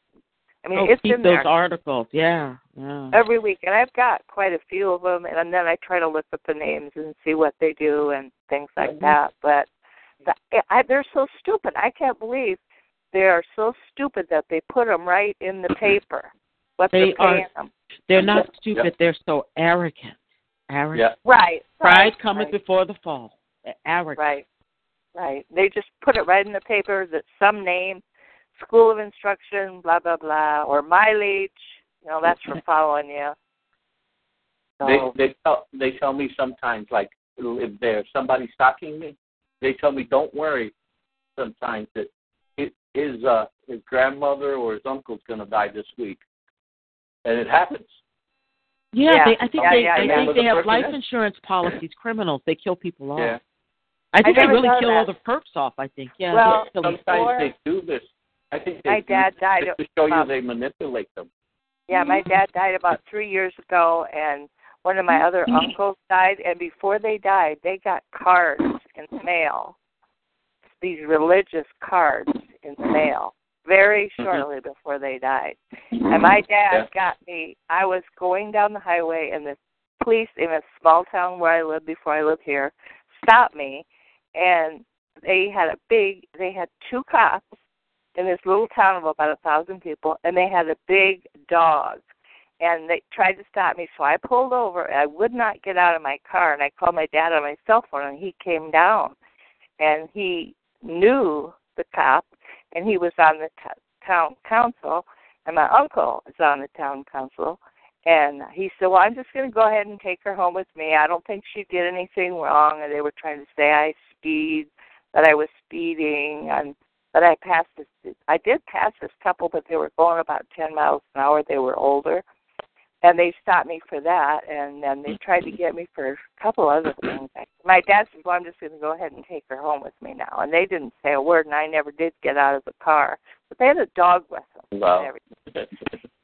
I 0.64 0.68
mean, 0.68 0.78
oh, 0.78 0.86
it's 0.86 1.02
keep 1.02 1.16
in 1.16 1.22
those 1.22 1.42
there 1.44 1.48
articles. 1.48 2.06
Yeah, 2.10 2.56
yeah. 2.74 3.10
every 3.12 3.38
week, 3.38 3.58
and 3.64 3.74
I've 3.74 3.92
got 3.92 4.26
quite 4.28 4.54
a 4.54 4.58
few 4.70 4.92
of 4.92 5.02
them. 5.02 5.26
And 5.26 5.52
then 5.52 5.66
I 5.66 5.76
try 5.76 5.98
to 5.98 6.08
look 6.08 6.24
up 6.32 6.40
the 6.46 6.54
names 6.54 6.92
and 6.96 7.14
see 7.22 7.34
what 7.34 7.54
they 7.60 7.74
do 7.74 8.10
and 8.10 8.32
things 8.48 8.70
like 8.76 8.92
Mhm. 8.92 9.00
that. 9.00 9.34
But 9.42 9.68
Eh, 10.52 10.60
I, 10.70 10.82
they're 10.82 11.04
so 11.12 11.26
stupid. 11.40 11.72
I 11.76 11.90
can't 11.90 12.18
believe 12.18 12.58
they 13.12 13.22
are 13.22 13.42
so 13.56 13.72
stupid 13.92 14.26
that 14.30 14.44
they 14.50 14.60
put 14.72 14.86
them 14.86 15.06
right 15.06 15.36
in 15.40 15.62
the 15.62 15.68
paper. 15.80 16.30
What 16.76 16.90
They 16.90 17.06
they're 17.06 17.14
paying 17.14 17.44
are- 17.44 17.50
them. 17.62 17.72
They're 18.08 18.22
not 18.22 18.46
Yep. 18.46 18.56
stupid. 18.56 18.96
They're 18.98 19.16
so 19.26 19.46
arrogant. 19.56 20.16
Arrogant. 20.70 20.98
Yeah. 21.24 21.30
Right. 21.30 21.62
Pride 21.80 21.94
right, 21.96 22.18
cometh 22.18 22.46
right. 22.46 22.52
before 22.52 22.84
the 22.84 22.94
fall. 23.04 23.38
Arrogant. 23.86 24.18
Right. 24.18 24.46
Right. 25.14 25.46
They 25.50 25.68
just 25.68 25.86
put 26.02 26.16
it 26.16 26.22
right 26.26 26.44
in 26.44 26.52
the 26.52 26.60
paper 26.62 27.06
that 27.06 27.24
some 27.38 27.64
name, 27.64 28.02
school 28.60 28.90
of 28.90 28.98
instruction, 28.98 29.80
blah 29.80 30.00
blah 30.00 30.16
blah, 30.16 30.64
or 30.64 30.82
mileage. 30.82 31.52
You 32.02 32.08
know, 32.10 32.20
that's 32.20 32.40
for 32.42 32.60
following 32.66 33.08
you. 33.08 33.32
So, 34.78 34.86
They 35.14 35.26
they 35.28 35.34
tell 35.44 35.68
they 35.72 35.92
tell 35.92 36.12
me 36.12 36.30
sometimes 36.36 36.88
like 36.90 37.10
if 37.36 37.78
there's 37.80 38.06
somebody 38.12 38.48
stalking 38.54 38.98
me, 38.98 39.16
they 39.60 39.72
tell 39.74 39.92
me 39.92 40.04
don't 40.04 40.32
worry. 40.34 40.72
Sometimes 41.38 41.88
that 41.94 42.06
his 42.56 42.70
his 42.94 43.24
uh 43.24 43.46
his 43.66 43.80
grandmother 43.86 44.54
or 44.54 44.74
his 44.74 44.82
uncle's 44.84 45.20
gonna 45.28 45.46
die 45.46 45.68
this 45.68 45.86
week, 45.98 46.18
and 47.24 47.38
it 47.38 47.48
happens. 47.48 47.86
Yeah, 48.92 49.10
Yeah. 49.16 49.24
they, 49.24 49.36
I 49.38 49.48
think 49.48 49.64
Yeah, 49.64 49.70
they, 49.72 49.82
yeah, 49.82 49.94
I 49.94 49.98
think 50.24 50.34
they 50.36 50.42
the 50.42 50.54
have 50.54 50.66
life 50.66 50.84
is. 50.88 50.94
insurance 50.94 51.36
policies. 51.44 51.90
Criminals, 52.00 52.42
they 52.46 52.54
kill 52.54 52.76
people 52.76 53.10
off. 53.12 53.18
Yeah. 53.18 53.38
I 54.12 54.22
think 54.22 54.38
I 54.38 54.42
they 54.46 54.52
really 54.52 54.68
kill 54.78 54.90
that. 54.90 54.96
all 54.98 55.06
the 55.06 55.14
perps 55.26 55.56
off. 55.56 55.74
I 55.78 55.88
think. 55.88 56.10
Yeah. 56.18 56.34
Well, 56.34 56.64
they. 56.66 56.70
Sometimes 56.80 56.98
Before- 57.04 57.38
they 57.40 57.54
do 57.64 57.82
this. 57.82 58.02
I 58.52 58.60
think 58.60 58.82
they 58.84 58.90
My 58.90 59.00
do 59.00 59.06
dad 59.08 59.32
this 59.34 59.40
died 59.40 59.62
just 59.66 59.78
to 59.78 59.86
show 59.98 60.06
you 60.06 60.24
they 60.28 60.40
manipulate 60.40 61.12
them. 61.16 61.28
Yeah, 61.88 62.04
my 62.04 62.22
dad 62.22 62.46
died 62.54 62.76
about 62.76 63.00
three 63.10 63.28
years 63.28 63.52
ago, 63.58 64.06
and 64.14 64.48
one 64.84 64.96
of 64.98 65.04
my 65.04 65.22
other 65.24 65.44
uncles 65.50 65.96
died. 66.08 66.36
And 66.46 66.56
before 66.58 67.00
they 67.00 67.18
died, 67.18 67.56
they 67.64 67.78
got 67.82 68.04
cards 68.14 68.62
in 68.96 69.06
the 69.10 69.24
mail, 69.24 69.76
these 70.80 70.98
religious 71.06 71.66
cards 71.82 72.30
in 72.62 72.74
the 72.78 72.86
mail, 72.86 73.34
very 73.66 74.06
mm-hmm. 74.06 74.24
shortly 74.24 74.60
before 74.60 74.98
they 74.98 75.18
died. 75.18 75.56
And 75.90 76.02
mm-hmm. 76.02 76.22
my 76.22 76.40
dad 76.42 76.72
Yeah. 76.72 76.86
got 76.92 77.16
me. 77.26 77.56
I 77.70 77.84
was 77.84 78.02
going 78.18 78.52
down 78.52 78.72
the 78.72 78.80
highway, 78.80 79.30
and 79.32 79.46
the 79.46 79.56
police 80.02 80.28
in 80.36 80.50
a 80.50 80.60
small 80.80 81.04
town 81.04 81.38
where 81.38 81.52
I 81.52 81.62
lived 81.62 81.86
before 81.86 82.14
I 82.14 82.22
lived 82.22 82.42
here 82.44 82.72
stopped 83.22 83.54
me, 83.54 83.84
and 84.34 84.84
they 85.22 85.48
had 85.48 85.68
a 85.68 85.78
big. 85.88 86.24
They 86.38 86.52
had 86.52 86.68
two 86.90 87.02
cops 87.10 87.46
in 88.16 88.26
this 88.26 88.40
little 88.44 88.68
town 88.68 88.96
of 88.96 89.04
about 89.04 89.30
a 89.30 89.36
thousand 89.42 89.80
people, 89.80 90.16
and 90.24 90.36
they 90.36 90.48
had 90.48 90.68
a 90.68 90.76
big 90.86 91.22
dog. 91.48 92.00
And 92.60 92.88
they 92.88 93.02
tried 93.12 93.32
to 93.32 93.44
stop 93.50 93.76
me, 93.76 93.88
so 93.96 94.04
I 94.04 94.16
pulled 94.16 94.52
over. 94.52 94.90
I 94.92 95.06
would 95.06 95.32
not 95.32 95.62
get 95.62 95.76
out 95.76 95.96
of 95.96 96.02
my 96.02 96.18
car, 96.30 96.54
and 96.54 96.62
I 96.62 96.70
called 96.78 96.94
my 96.94 97.06
dad 97.12 97.32
on 97.32 97.42
my 97.42 97.56
cell 97.66 97.84
phone, 97.90 98.06
and 98.06 98.18
he 98.18 98.34
came 98.42 98.70
down, 98.70 99.16
and 99.80 100.08
he 100.14 100.54
knew 100.82 101.52
the 101.76 101.84
cop, 101.94 102.24
and 102.74 102.86
he 102.86 102.96
was 102.96 103.12
on 103.18 103.38
the 103.38 103.48
t- 103.62 103.80
town 104.06 104.36
council, 104.48 105.04
and 105.46 105.56
my 105.56 105.68
uncle 105.68 106.22
is 106.28 106.34
on 106.38 106.60
the 106.60 106.68
town 106.76 107.04
council, 107.10 107.58
and 108.06 108.42
he 108.52 108.70
said, 108.78 108.86
"Well, 108.86 109.00
I'm 109.00 109.14
just 109.14 109.32
going 109.32 109.50
to 109.50 109.54
go 109.54 109.66
ahead 109.66 109.86
and 109.86 110.00
take 110.00 110.20
her 110.22 110.34
home 110.34 110.54
with 110.54 110.68
me. 110.76 110.94
I 110.94 111.06
don't 111.06 111.26
think 111.26 111.42
she 111.52 111.66
did 111.70 111.92
anything 111.92 112.34
wrong." 112.34 112.82
And 112.82 112.92
they 112.92 113.00
were 113.00 113.14
trying 113.18 113.40
to 113.40 113.46
say 113.56 113.72
I 113.72 113.94
speed, 114.12 114.68
that 115.12 115.24
I 115.24 115.34
was 115.34 115.48
speeding, 115.64 116.50
and 116.50 116.74
but 117.12 117.22
I 117.22 117.36
passed 117.42 117.68
this. 117.76 118.14
I 118.28 118.38
did 118.38 118.64
pass 118.66 118.92
this 119.00 119.10
couple, 119.22 119.48
but 119.48 119.64
they 119.68 119.76
were 119.76 119.92
going 119.96 120.20
about 120.20 120.46
ten 120.54 120.74
miles 120.74 121.02
an 121.14 121.20
hour. 121.22 121.42
They 121.48 121.58
were 121.58 121.76
older, 121.76 122.22
and 123.04 123.18
they 123.18 123.34
stopped 123.42 123.68
me 123.68 123.80
for 123.86 124.00
that. 124.00 124.40
And 124.50 124.82
then 124.82 125.02
they 125.02 125.16
tried 125.22 125.42
to 125.42 125.50
get 125.50 125.74
me 125.74 125.86
for 125.94 126.12
a 126.12 126.16
couple 126.42 126.68
other 126.68 126.94
things. 127.02 127.28
My 127.64 127.82
dad 127.86 128.06
said, 128.10 128.22
"Well, 128.24 128.34
I'm 128.34 128.44
just 128.44 128.58
going 128.58 128.72
to 128.72 128.78
go 128.78 128.94
ahead 128.94 129.12
and 129.12 129.24
take 129.28 129.44
her 129.48 129.58
home 129.58 129.82
with 129.82 129.92
me 130.00 130.14
now." 130.14 130.38
And 130.38 130.52
they 130.52 130.64
didn't 130.64 130.94
say 131.02 131.12
a 131.12 131.20
word, 131.20 131.46
and 131.46 131.54
I 131.54 131.66
never 131.66 131.92
did 131.92 132.14
get 132.22 132.38
out 132.38 132.56
of 132.56 132.64
the 132.64 132.72
car. 132.82 133.18
But 133.48 133.58
they 133.58 133.66
had 133.66 133.76
a 133.76 133.86
dog 133.94 134.24
with 134.30 134.42
them. 134.54 134.64
and 134.72 134.80
Wow. 134.80 135.04
everything. 135.04 135.66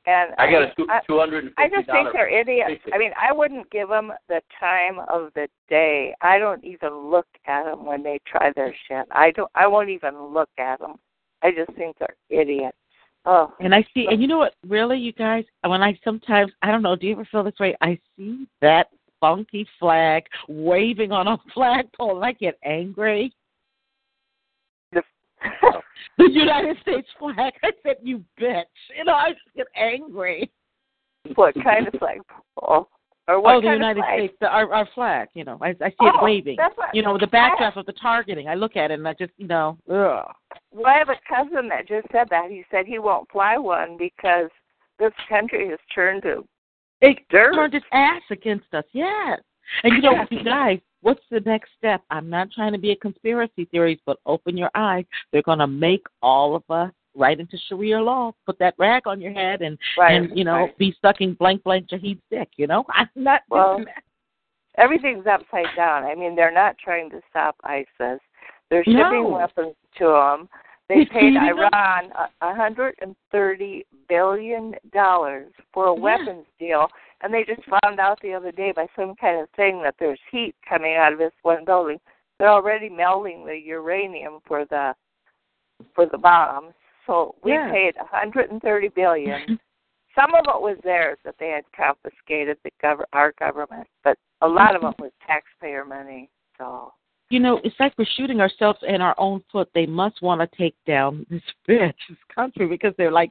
And 0.07 0.35
I 0.39 0.51
got 0.51 0.63
a 0.63 0.73
two 1.07 1.19
hundred 1.19 1.45
and 1.45 1.55
I 1.59 1.69
just 1.69 1.89
think 1.91 2.09
they're 2.15 2.29
idiots. 2.29 2.83
I 2.93 2.97
mean, 2.99 3.13
I 3.21 3.33
wouldn't 3.33 3.71
give 3.71 3.91
them 3.91 4.13
the 4.29 4.41
time 4.59 4.99
of 5.01 5.31
the 5.35 5.47
day. 5.69 6.15
I 6.23 6.39
don't 6.39 6.65
even 6.65 7.11
look 7.11 7.27
at 7.47 7.65
them 7.65 7.85
when 7.85 8.03
they 8.03 8.19
try 8.27 8.51
their 8.57 8.75
shit. 8.89 9.07
I 9.11 9.31
don't. 9.33 9.51
I 9.55 9.67
won't 9.67 9.91
even 9.91 10.19
look 10.33 10.49
at 10.57 10.81
them. 10.81 10.97
I 11.43 11.51
just 11.51 11.73
think 11.75 11.97
they're 11.99 12.17
idiots. 12.31 12.77
Oh, 13.27 13.53
And 13.61 13.75
I 13.75 13.85
see, 13.93 14.07
and 14.11 14.23
you 14.23 14.27
know 14.29 14.39
what? 14.39 14.55
Really, 14.67 14.99
you 14.99 15.13
guys, 15.13 15.45
when 15.67 15.83
I 15.83 15.99
sometimes, 16.03 16.53
I 16.63 16.71
don't 16.71 16.83
know, 16.83 16.97
do 16.97 17.07
you 17.07 17.13
ever 17.13 17.27
feel 17.31 17.45
this 17.45 17.59
way? 17.61 17.77
I 17.83 17.99
see 18.17 18.47
that 18.63 18.89
funky 19.21 19.67
flag 19.79 20.25
waving 20.49 21.13
on 21.13 21.29
a 21.29 21.37
flagpole, 21.55 22.17
and 22.17 22.25
I 22.25 22.33
get 22.33 22.59
angry. 22.65 23.33
the, 24.93 25.03
The 26.19 26.31
United 26.31 26.79
States 26.81 27.09
flag. 27.19 27.53
I 27.63 27.71
said, 27.83 27.97
"You 28.03 28.25
bitch!" 28.41 28.65
You 28.97 29.05
know, 29.05 29.13
I 29.15 29.31
just 29.31 29.41
get 29.57 29.67
angry. 29.77 30.51
what 31.35 31.55
kind 31.63 31.87
of 31.89 31.95
flagpole? 31.99 32.89
Or 33.31 33.41
what 33.41 33.57
oh, 33.57 33.61
the 33.61 33.73
United? 33.73 34.03
States, 34.13 34.35
the, 34.41 34.49
our 34.49 34.73
our 34.75 34.89
flag. 34.95 35.29
You 35.35 35.45
know, 35.45 35.57
I, 35.61 35.69
I 35.81 35.91
see 35.91 35.95
Oh, 36.01 36.09
it 36.09 36.23
waving. 36.23 36.57
that's 36.59 36.77
what- 36.77 36.95
You 36.95 37.03
know, 37.03 37.17
the 37.19 37.27
backdrop 37.29 37.77
of 37.77 37.87
the 37.87 37.93
targeting. 37.93 38.49
I 38.49 38.55
look 38.55 38.77
at 38.77 38.91
it 38.91 38.95
and 38.99 39.07
I 39.07 39.15
just, 39.15 39.33
you 39.37 39.47
know, 39.47 39.79
ugh. 39.89 40.27
Well, 40.73 40.87
I 40.87 40.99
have 40.99 41.09
a 41.11 41.21
cousin 41.29 41.69
that 41.69 41.87
just 41.87 42.07
said 42.13 42.29
that. 42.31 42.51
He 42.51 42.65
said 42.71 42.87
he 42.87 42.99
won't 42.99 43.31
fly 43.31 43.57
one 43.59 43.97
because 43.97 44.51
this 44.99 45.13
country 45.29 45.69
has 45.69 45.79
turned 45.95 46.23
to 46.23 46.45
It 47.01 47.19
dirt. 47.31 47.55
turned 47.55 47.75
its 47.75 47.87
ass 47.93 48.23
against 48.31 48.73
us. 48.75 48.85
Yes. 48.93 49.41
And 49.85 49.95
you 49.95 50.01
know, 50.03 50.25
you 50.31 50.43
guys, 50.45 50.81
what's 51.03 51.23
the 51.31 51.41
next 51.41 51.71
step? 51.79 52.03
I'm 52.11 52.29
not 52.29 52.51
trying 52.53 52.73
to 52.73 52.79
be 52.79 52.91
a 52.91 52.97
conspiracy 52.97 53.67
theorist, 53.71 54.03
but 54.07 54.19
open 54.27 54.57
your 54.57 54.71
eyes. 54.75 55.05
They're 55.33 55.43
going 55.43 55.61
to 55.61 55.67
make 55.67 56.05
all 56.21 56.57
of 56.57 56.65
us 56.69 56.91
right 57.15 57.39
into 57.39 57.57
Sharia 57.69 58.01
law. 58.01 58.33
Put 58.47 58.59
that 58.59 58.75
rag 58.79 59.07
on 59.07 59.21
your 59.21 59.33
head 59.33 59.63
and 59.63 59.79
Right, 59.99 60.15
and 60.15 60.37
you 60.37 60.45
know 60.45 60.53
right. 60.65 60.79
be 60.79 60.95
sucking 61.03 61.35
blank 61.35 61.63
blank 61.65 61.89
Shahid's 61.89 62.21
dick. 62.31 62.49
You 62.57 62.67
know, 62.67 62.85
I'm 62.91 63.09
not 63.15 63.43
Well, 63.49 63.75
doing 63.77 63.87
that. 63.87 64.03
everything's 64.79 65.27
upside 65.27 65.75
down. 65.77 66.05
I 66.05 66.15
mean, 66.15 66.35
they're 66.37 66.53
not 66.55 66.77
trying 66.79 67.11
to 67.11 67.21
stop 67.31 67.57
ISIS. 67.65 68.21
They're 68.71 68.85
shipping 68.85 69.25
No. 69.25 69.29
weapons 69.41 69.75
to 69.99 70.05
them. 70.07 70.49
They 70.89 71.05
paid. 71.05 71.37
Iran 71.37 72.11
a 72.41 72.55
hundred 72.55 72.97
and 73.01 73.15
thirty 73.31 73.85
billion 74.09 74.75
dollars 74.93 75.53
for 75.73 75.87
a 75.87 75.95
Yeah. 75.95 76.01
weapons 76.01 76.47
deal, 76.59 76.89
and 77.21 77.33
they 77.33 77.45
just 77.45 77.63
found 77.83 78.01
out 78.01 78.19
the 78.23 78.35
other 78.35 78.51
day 78.51 78.73
by 78.73 78.89
some 78.97 79.15
kind 79.15 79.41
of 79.41 79.49
thing 79.51 79.83
that 79.83 79.95
there's 80.01 80.19
heat 80.33 80.55
coming 80.69 80.97
out 80.97 81.13
of 81.13 81.19
this 81.21 81.33
one 81.43 81.65
building. 81.65 82.01
They're 82.39 82.49
already 82.49 82.89
melting 82.89 83.45
the 83.47 83.57
uranium 83.57 84.41
for 84.47 84.65
the 84.65 84.95
for 85.95 86.07
the 86.07 86.19
bombs. 86.19 86.75
We 87.43 87.53
Yeah. 87.53 87.71
paid 87.71 87.97
a 87.97 88.05
hundred 88.05 88.51
and 88.51 88.61
thirty 88.63 88.89
billion. 88.89 89.59
Some 90.15 90.35
of 90.35 90.45
it 90.49 90.61
was 90.61 90.77
theirs 90.83 91.19
that 91.25 91.37
they 91.39 91.51
had 91.51 91.65
confiscated 91.73 92.59
the 92.65 92.71
gov- 92.83 93.05
our 93.13 93.33
government, 93.33 93.87
but 94.03 94.19
a 94.41 94.49
lot 94.49 94.75
of 94.75 94.83
mm-hmm. 94.83 95.03
it 95.03 95.05
was 95.05 95.13
taxpayer 95.27 95.85
money. 95.85 96.29
So 96.59 96.93
You 97.31 97.39
know, 97.41 97.61
it's 97.63 97.79
like 97.79 97.95
we're 97.97 98.07
shooting 98.17 98.41
ourselves 98.41 98.81
in 98.83 99.01
our 99.01 99.15
own 99.19 99.43
foot. 99.53 99.69
They 99.73 99.87
must 99.87 100.21
want 100.21 100.41
to 100.41 100.57
take 100.57 100.75
down 100.87 101.27
this 101.31 101.43
bitch, 101.69 101.95
this 102.09 102.19
country, 102.35 102.67
because 102.67 102.93
they're 102.97 103.13
like, 103.13 103.31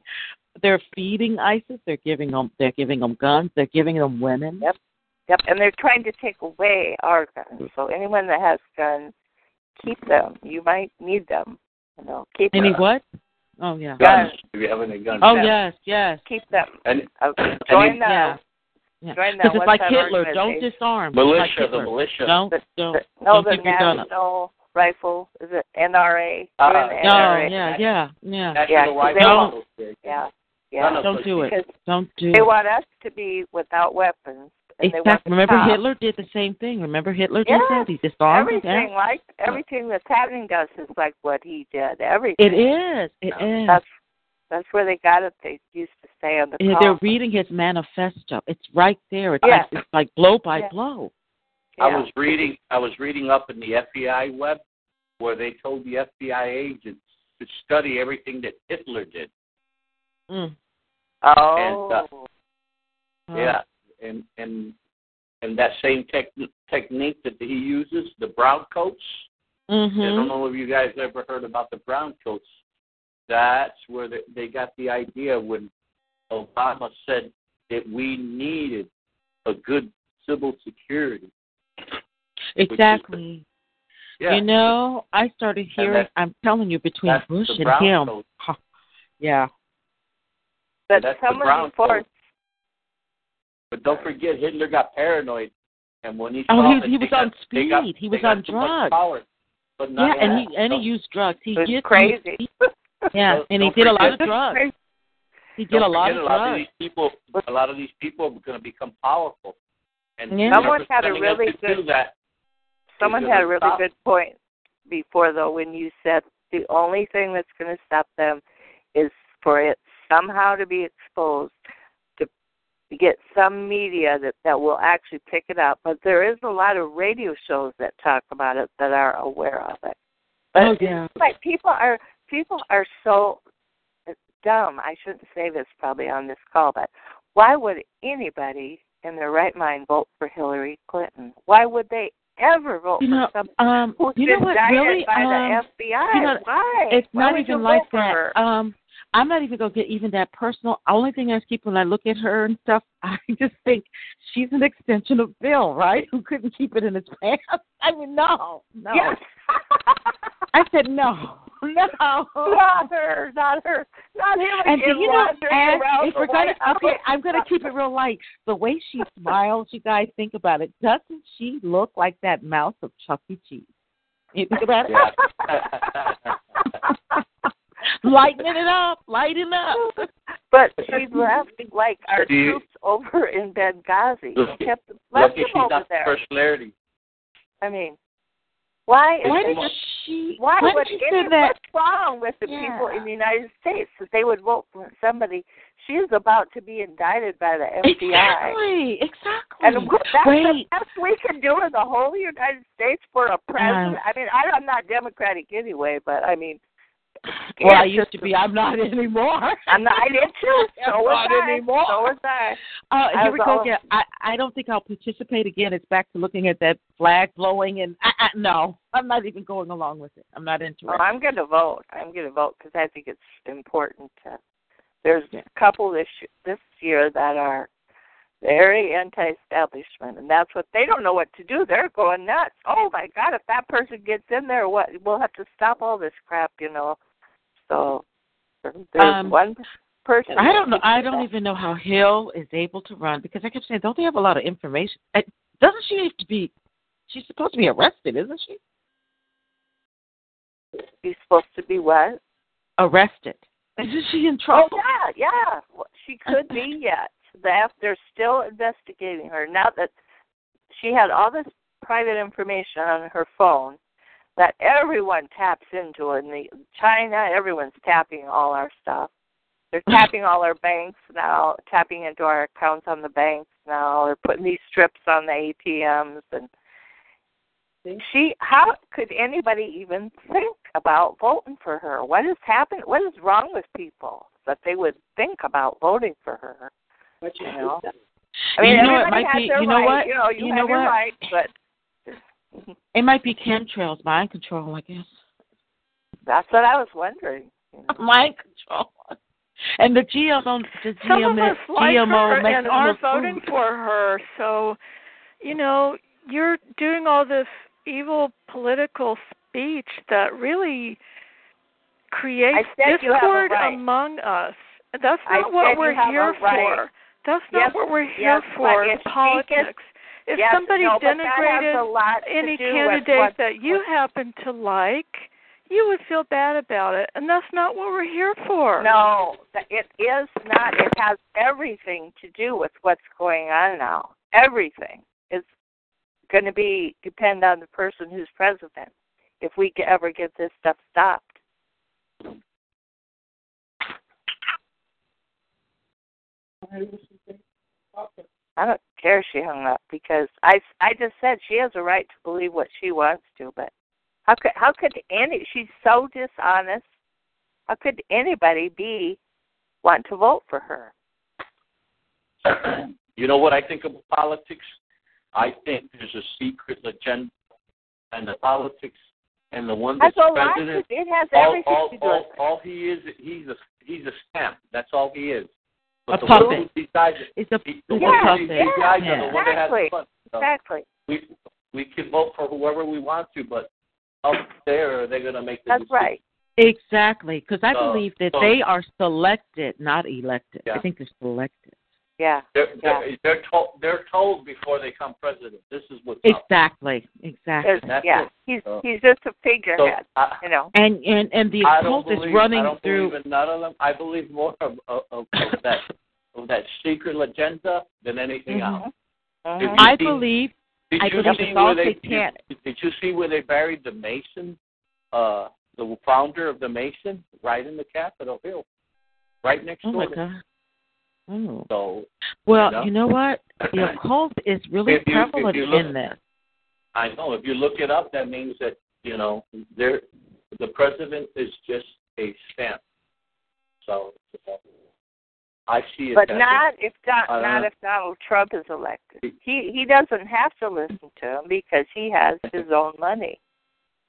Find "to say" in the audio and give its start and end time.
46.02-46.40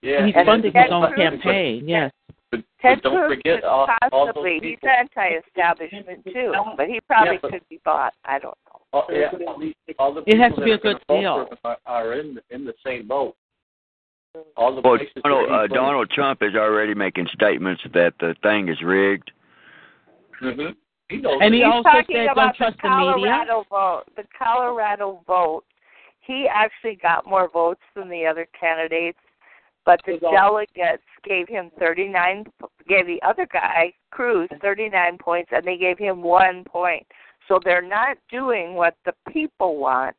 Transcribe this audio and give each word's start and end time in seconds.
Yeah, 0.02 0.26
He 0.26 0.34
And 0.34 0.48
funded 0.48 0.74
his 0.76 0.86
own 0.92 1.14
campaign. 1.16 1.88
Yes. 1.88 2.12
But, 2.52 2.60
Ted 2.82 3.00
but 3.02 3.10
don't 3.10 3.28
Cruz 3.28 3.38
forget 3.38 3.60
is 3.60 3.64
all, 3.66 3.88
all 4.12 4.26
those 4.26 4.34
possibly 4.34 4.60
he's 4.62 4.78
anti-establishment 4.84 6.26
too, 6.26 6.54
but 6.76 6.88
he 6.88 7.00
probably 7.08 7.34
Yeah, 7.36 7.40
but- 7.42 7.52
could 7.52 7.70
be 7.70 7.80
bought. 7.86 8.14
I 8.26 8.40
don't 8.40 8.58
know. 8.68 8.82
All, 8.94 9.08
yeah, 9.10 9.30
all, 9.48 9.58
these, 9.58 9.74
all 10.00 10.14
the 10.14 10.22
It 10.28 10.38
has 10.38 10.52
people 10.52 10.58
to 10.58 10.66
be 10.66 10.72
a 10.72 10.78
that 10.78 10.86
are 10.86 10.94
good 10.96 11.22
deal. 11.22 11.36
vote 11.38 11.48
for 11.64 11.70
him 11.70 11.78
Are, 11.86 12.04
are 12.10 12.14
in 12.20 12.40
in 12.50 12.66
the 12.66 12.74
same 12.86 13.08
boat. 13.08 13.36
All 14.58 14.76
the 14.76 14.82
Well, 14.82 14.98
Donald, 15.24 15.50
uh. 15.52 15.68
Donald 15.68 16.10
Trump 16.10 16.42
is 16.44 16.56
already 16.56 16.94
making 16.94 17.28
statements 17.34 17.82
that 17.94 18.14
the 18.20 18.36
thing 18.44 18.68
is 18.68 18.82
rigged. 18.82 19.32
Mhm. 20.42 20.76
He. 21.10 21.22
And 21.42 21.54
he 21.54 21.60
He's 21.62 21.68
also 21.70 21.90
talking 21.90 22.16
said, 22.16 22.36
"Don't 22.36 22.56
trust 22.56 22.78
the 22.82 22.90
the 22.90 22.90
media." 23.16 23.32
Colorado 23.46 23.66
vote. 23.70 24.04
The 24.16 24.24
Colorado 24.38 25.22
vote. 25.28 25.64
He 26.22 26.48
actually 26.48 26.96
got 26.96 27.26
more 27.26 27.48
votes 27.50 27.82
than 27.96 28.10
the 28.10 28.26
other 28.26 28.46
candidates, 28.58 29.20
but 29.86 30.00
the 30.06 30.14
His 30.14 30.22
delegates 30.22 31.04
gave 31.24 31.48
him 31.48 31.72
39. 31.80 32.46
Gave 32.88 33.08
the 33.08 33.22
other 33.26 33.48
guy 33.52 33.94
Cruz 34.12 34.50
39 34.62 35.18
points, 35.18 35.50
and 35.54 35.64
they 35.66 35.78
gave 35.78 35.98
him 35.98 36.22
one 36.22 36.64
point. 36.66 37.06
So 37.48 37.60
they're 37.64 37.82
not 37.82 38.18
doing 38.30 38.76
what 38.76 38.96
the 39.06 39.14
people 39.32 39.78
want. 39.78 40.16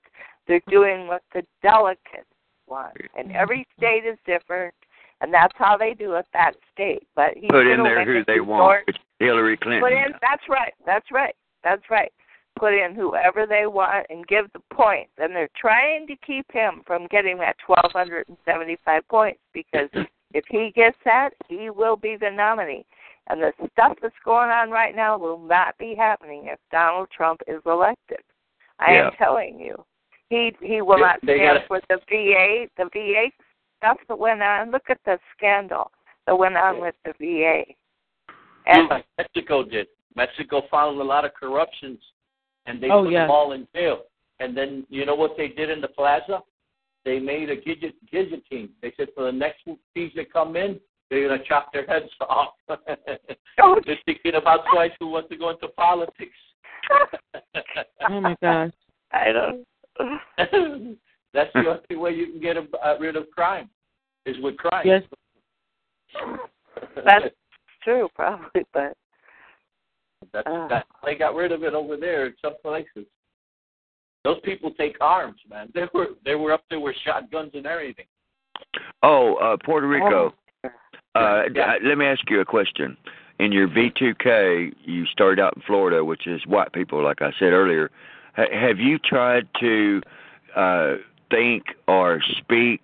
They're 0.49 0.61
doing 0.69 1.07
what 1.07 1.23
the 1.33 1.43
delegates 1.63 2.27
want, 2.67 2.97
and 3.17 3.33
every 3.33 3.67
state 3.77 4.05
is 4.05 4.19
different. 4.27 4.75
And 5.21 5.33
that's 5.33 5.55
how 5.57 5.77
they 5.77 5.95
do 5.95 6.15
it 6.15 6.27
that 6.33 6.55
state. 6.73 7.07
But 7.15 7.35
he's 7.37 7.49
Put 7.49 7.69
in 7.69 7.85
there 7.85 8.05
who 8.05 8.25
they 8.27 8.41
want. 8.41 8.63
sort- 8.63 8.85
It's 8.89 8.99
Hillary 9.21 9.57
Put 9.57 9.65
Clinton. 9.69 9.93
in 9.93 10.13
that's 10.21 10.43
right. 10.49 10.75
That's 10.85 11.09
right. 11.13 11.35
That's 11.63 11.89
right. 11.91 12.13
Put 12.59 12.75
in 12.75 12.95
whoever 12.95 13.47
they 13.47 13.67
want 13.67 14.07
and 14.11 14.27
give 14.27 14.47
the 14.53 14.61
points. 14.73 15.11
And 15.19 15.35
they're 15.35 15.49
trying 15.57 16.07
to 16.07 16.17
keep 16.25 16.47
him 16.53 16.83
from 16.87 17.07
getting 17.09 17.39
that 17.39 17.57
twelve 17.65 17.91
hundred 17.93 18.29
and 18.29 18.37
seventy 18.45 18.77
five 18.85 19.07
points 19.09 19.41
because 19.53 19.89
if 20.35 20.45
he 20.49 20.71
gets 20.75 20.97
that, 21.05 21.31
he 21.49 21.71
will 21.71 21.97
be 21.97 22.17
the 22.17 22.31
nominee. 22.31 22.85
And 23.29 23.41
the 23.41 23.53
stuff 23.73 23.97
that's 24.03 24.15
going 24.25 24.51
on 24.51 24.71
right 24.71 24.95
now 24.95 25.17
will 25.17 25.39
not 25.39 25.79
be 25.79 25.95
happening 25.95 26.45
if 26.47 26.59
Donald 26.71 27.09
Trump 27.17 27.41
is 27.47 27.61
elected. 27.67 28.19
I 28.79 28.95
Yeah. 28.95 29.07
am 29.07 29.13
telling 29.13 29.59
you. 29.59 29.85
He 30.29 30.55
he 30.61 30.83
will 30.83 30.97
They- 30.97 31.03
not 31.03 31.19
stand 31.23 31.65
for 31.69 31.81
the 31.89 31.99
VA. 32.09 32.69
The 32.77 32.89
VA 32.93 33.31
stuff 33.79 33.99
that 34.09 34.19
went 34.19 34.43
on. 34.43 34.71
Look 34.71 34.89
at 34.91 35.03
the 35.05 35.19
scandal 35.37 35.91
that 36.27 36.37
went 36.37 36.57
on 36.57 36.81
with 36.81 36.95
the 37.05 37.13
VA. 37.19 37.65
And 38.67 39.05
Mexico 39.19 39.63
did. 39.65 39.89
Mexico 40.15 40.63
found 40.71 41.01
a 41.01 41.05
lot 41.05 41.25
of 41.25 41.33
corruptions, 41.35 41.99
and 42.67 42.81
they 42.83 42.91
Oh, 42.91 43.05
put 43.05 43.13
yeah. 43.13 43.23
them 43.23 43.31
all 43.31 43.53
in 43.53 43.67
jail. 43.75 44.03
And 44.41 44.57
then 44.57 44.87
you 44.89 45.07
know 45.07 45.15
what 45.15 45.37
they 45.37 45.49
did 45.49 45.71
in 45.71 45.81
the 45.81 45.89
plaza? 45.89 46.43
They 47.05 47.19
made 47.19 47.51
a 47.51 47.57
guillot- 47.57 47.95
guillotine. 48.11 48.71
They 48.81 48.93
said 48.97 49.09
for 49.15 49.25
the 49.25 49.33
next 49.33 49.63
thieves 49.95 50.15
that 50.17 50.33
come 50.33 50.57
in, 50.57 50.81
they're 51.11 51.29
gonna 51.29 51.43
chop 51.45 51.73
their 51.73 51.87
heads 51.87 52.11
off. 52.21 52.55
Oh, 53.61 53.81
they're 53.87 53.99
thinking 54.07 54.35
about 54.37 54.61
twice 54.73 54.93
who 54.99 55.09
wants 55.09 55.29
to 55.31 55.37
go 55.37 55.51
into 55.51 55.69
politics. 55.69 56.37
Oh 58.09 58.21
my 58.21 58.37
gosh. 58.43 58.73
I 59.13 59.31
don't. 59.33 59.65
That's 61.35 61.51
the 61.55 61.61
only 61.91 61.97
way 61.97 62.11
you 62.13 62.27
can 62.33 62.41
get 62.41 62.57
uh, 62.57 62.99
rid 62.99 63.15
of 63.17 63.31
crime, 63.31 63.71
is 64.27 64.37
with 64.43 64.57
crime. 64.57 64.85
Yes. 64.85 65.03
That's 67.05 67.27
true, 67.83 68.09
probably, 68.15 68.65
but 68.75 68.97
That's, 70.33 70.47
Ah. 70.47 70.69
that, 70.69 70.87
they 71.05 71.15
got 71.15 71.35
rid 71.35 71.53
of 71.53 71.63
it 71.65 71.75
over 71.75 71.97
there 71.97 72.27
in 72.27 72.35
some 72.43 72.55
places. 72.63 73.07
Those 74.25 74.39
people 74.45 74.71
take 74.73 74.97
arms, 75.01 75.41
man. 75.51 75.71
They 75.75 75.89
were 75.93 76.11
they 76.25 76.37
were 76.37 76.53
up 76.53 76.63
there 76.71 76.79
with 76.81 76.95
shotguns 77.05 77.51
and 77.55 77.67
everything. 77.67 78.07
Oh, 79.03 79.35
uh, 79.37 79.57
Puerto 79.65 79.87
Rico. 79.89 80.33
Uh, 81.15 81.45
Yeah. 81.55 81.79
d- 81.79 81.87
let 81.87 81.99
me 81.99 82.07
ask 82.07 82.29
you 82.31 82.41
a 82.41 82.45
question. 82.45 82.97
In 83.41 83.51
your 83.51 83.67
V2K, 83.67 84.73
you 84.85 85.05
started 85.07 85.41
out 85.43 85.57
in 85.57 85.63
Florida, 85.63 86.05
which 86.05 86.27
is 86.29 86.47
white 86.47 86.73
people, 86.73 87.03
like 87.03 87.21
I 87.21 87.33
said 87.33 87.53
earlier. 87.53 87.91
Ha 88.37 88.45
have 88.53 88.79
you 88.79 88.99
tried 88.99 89.49
to 89.61 90.01
uh, 90.55 90.97
think 91.31 91.75
or 91.89 92.21
speak? 92.39 92.81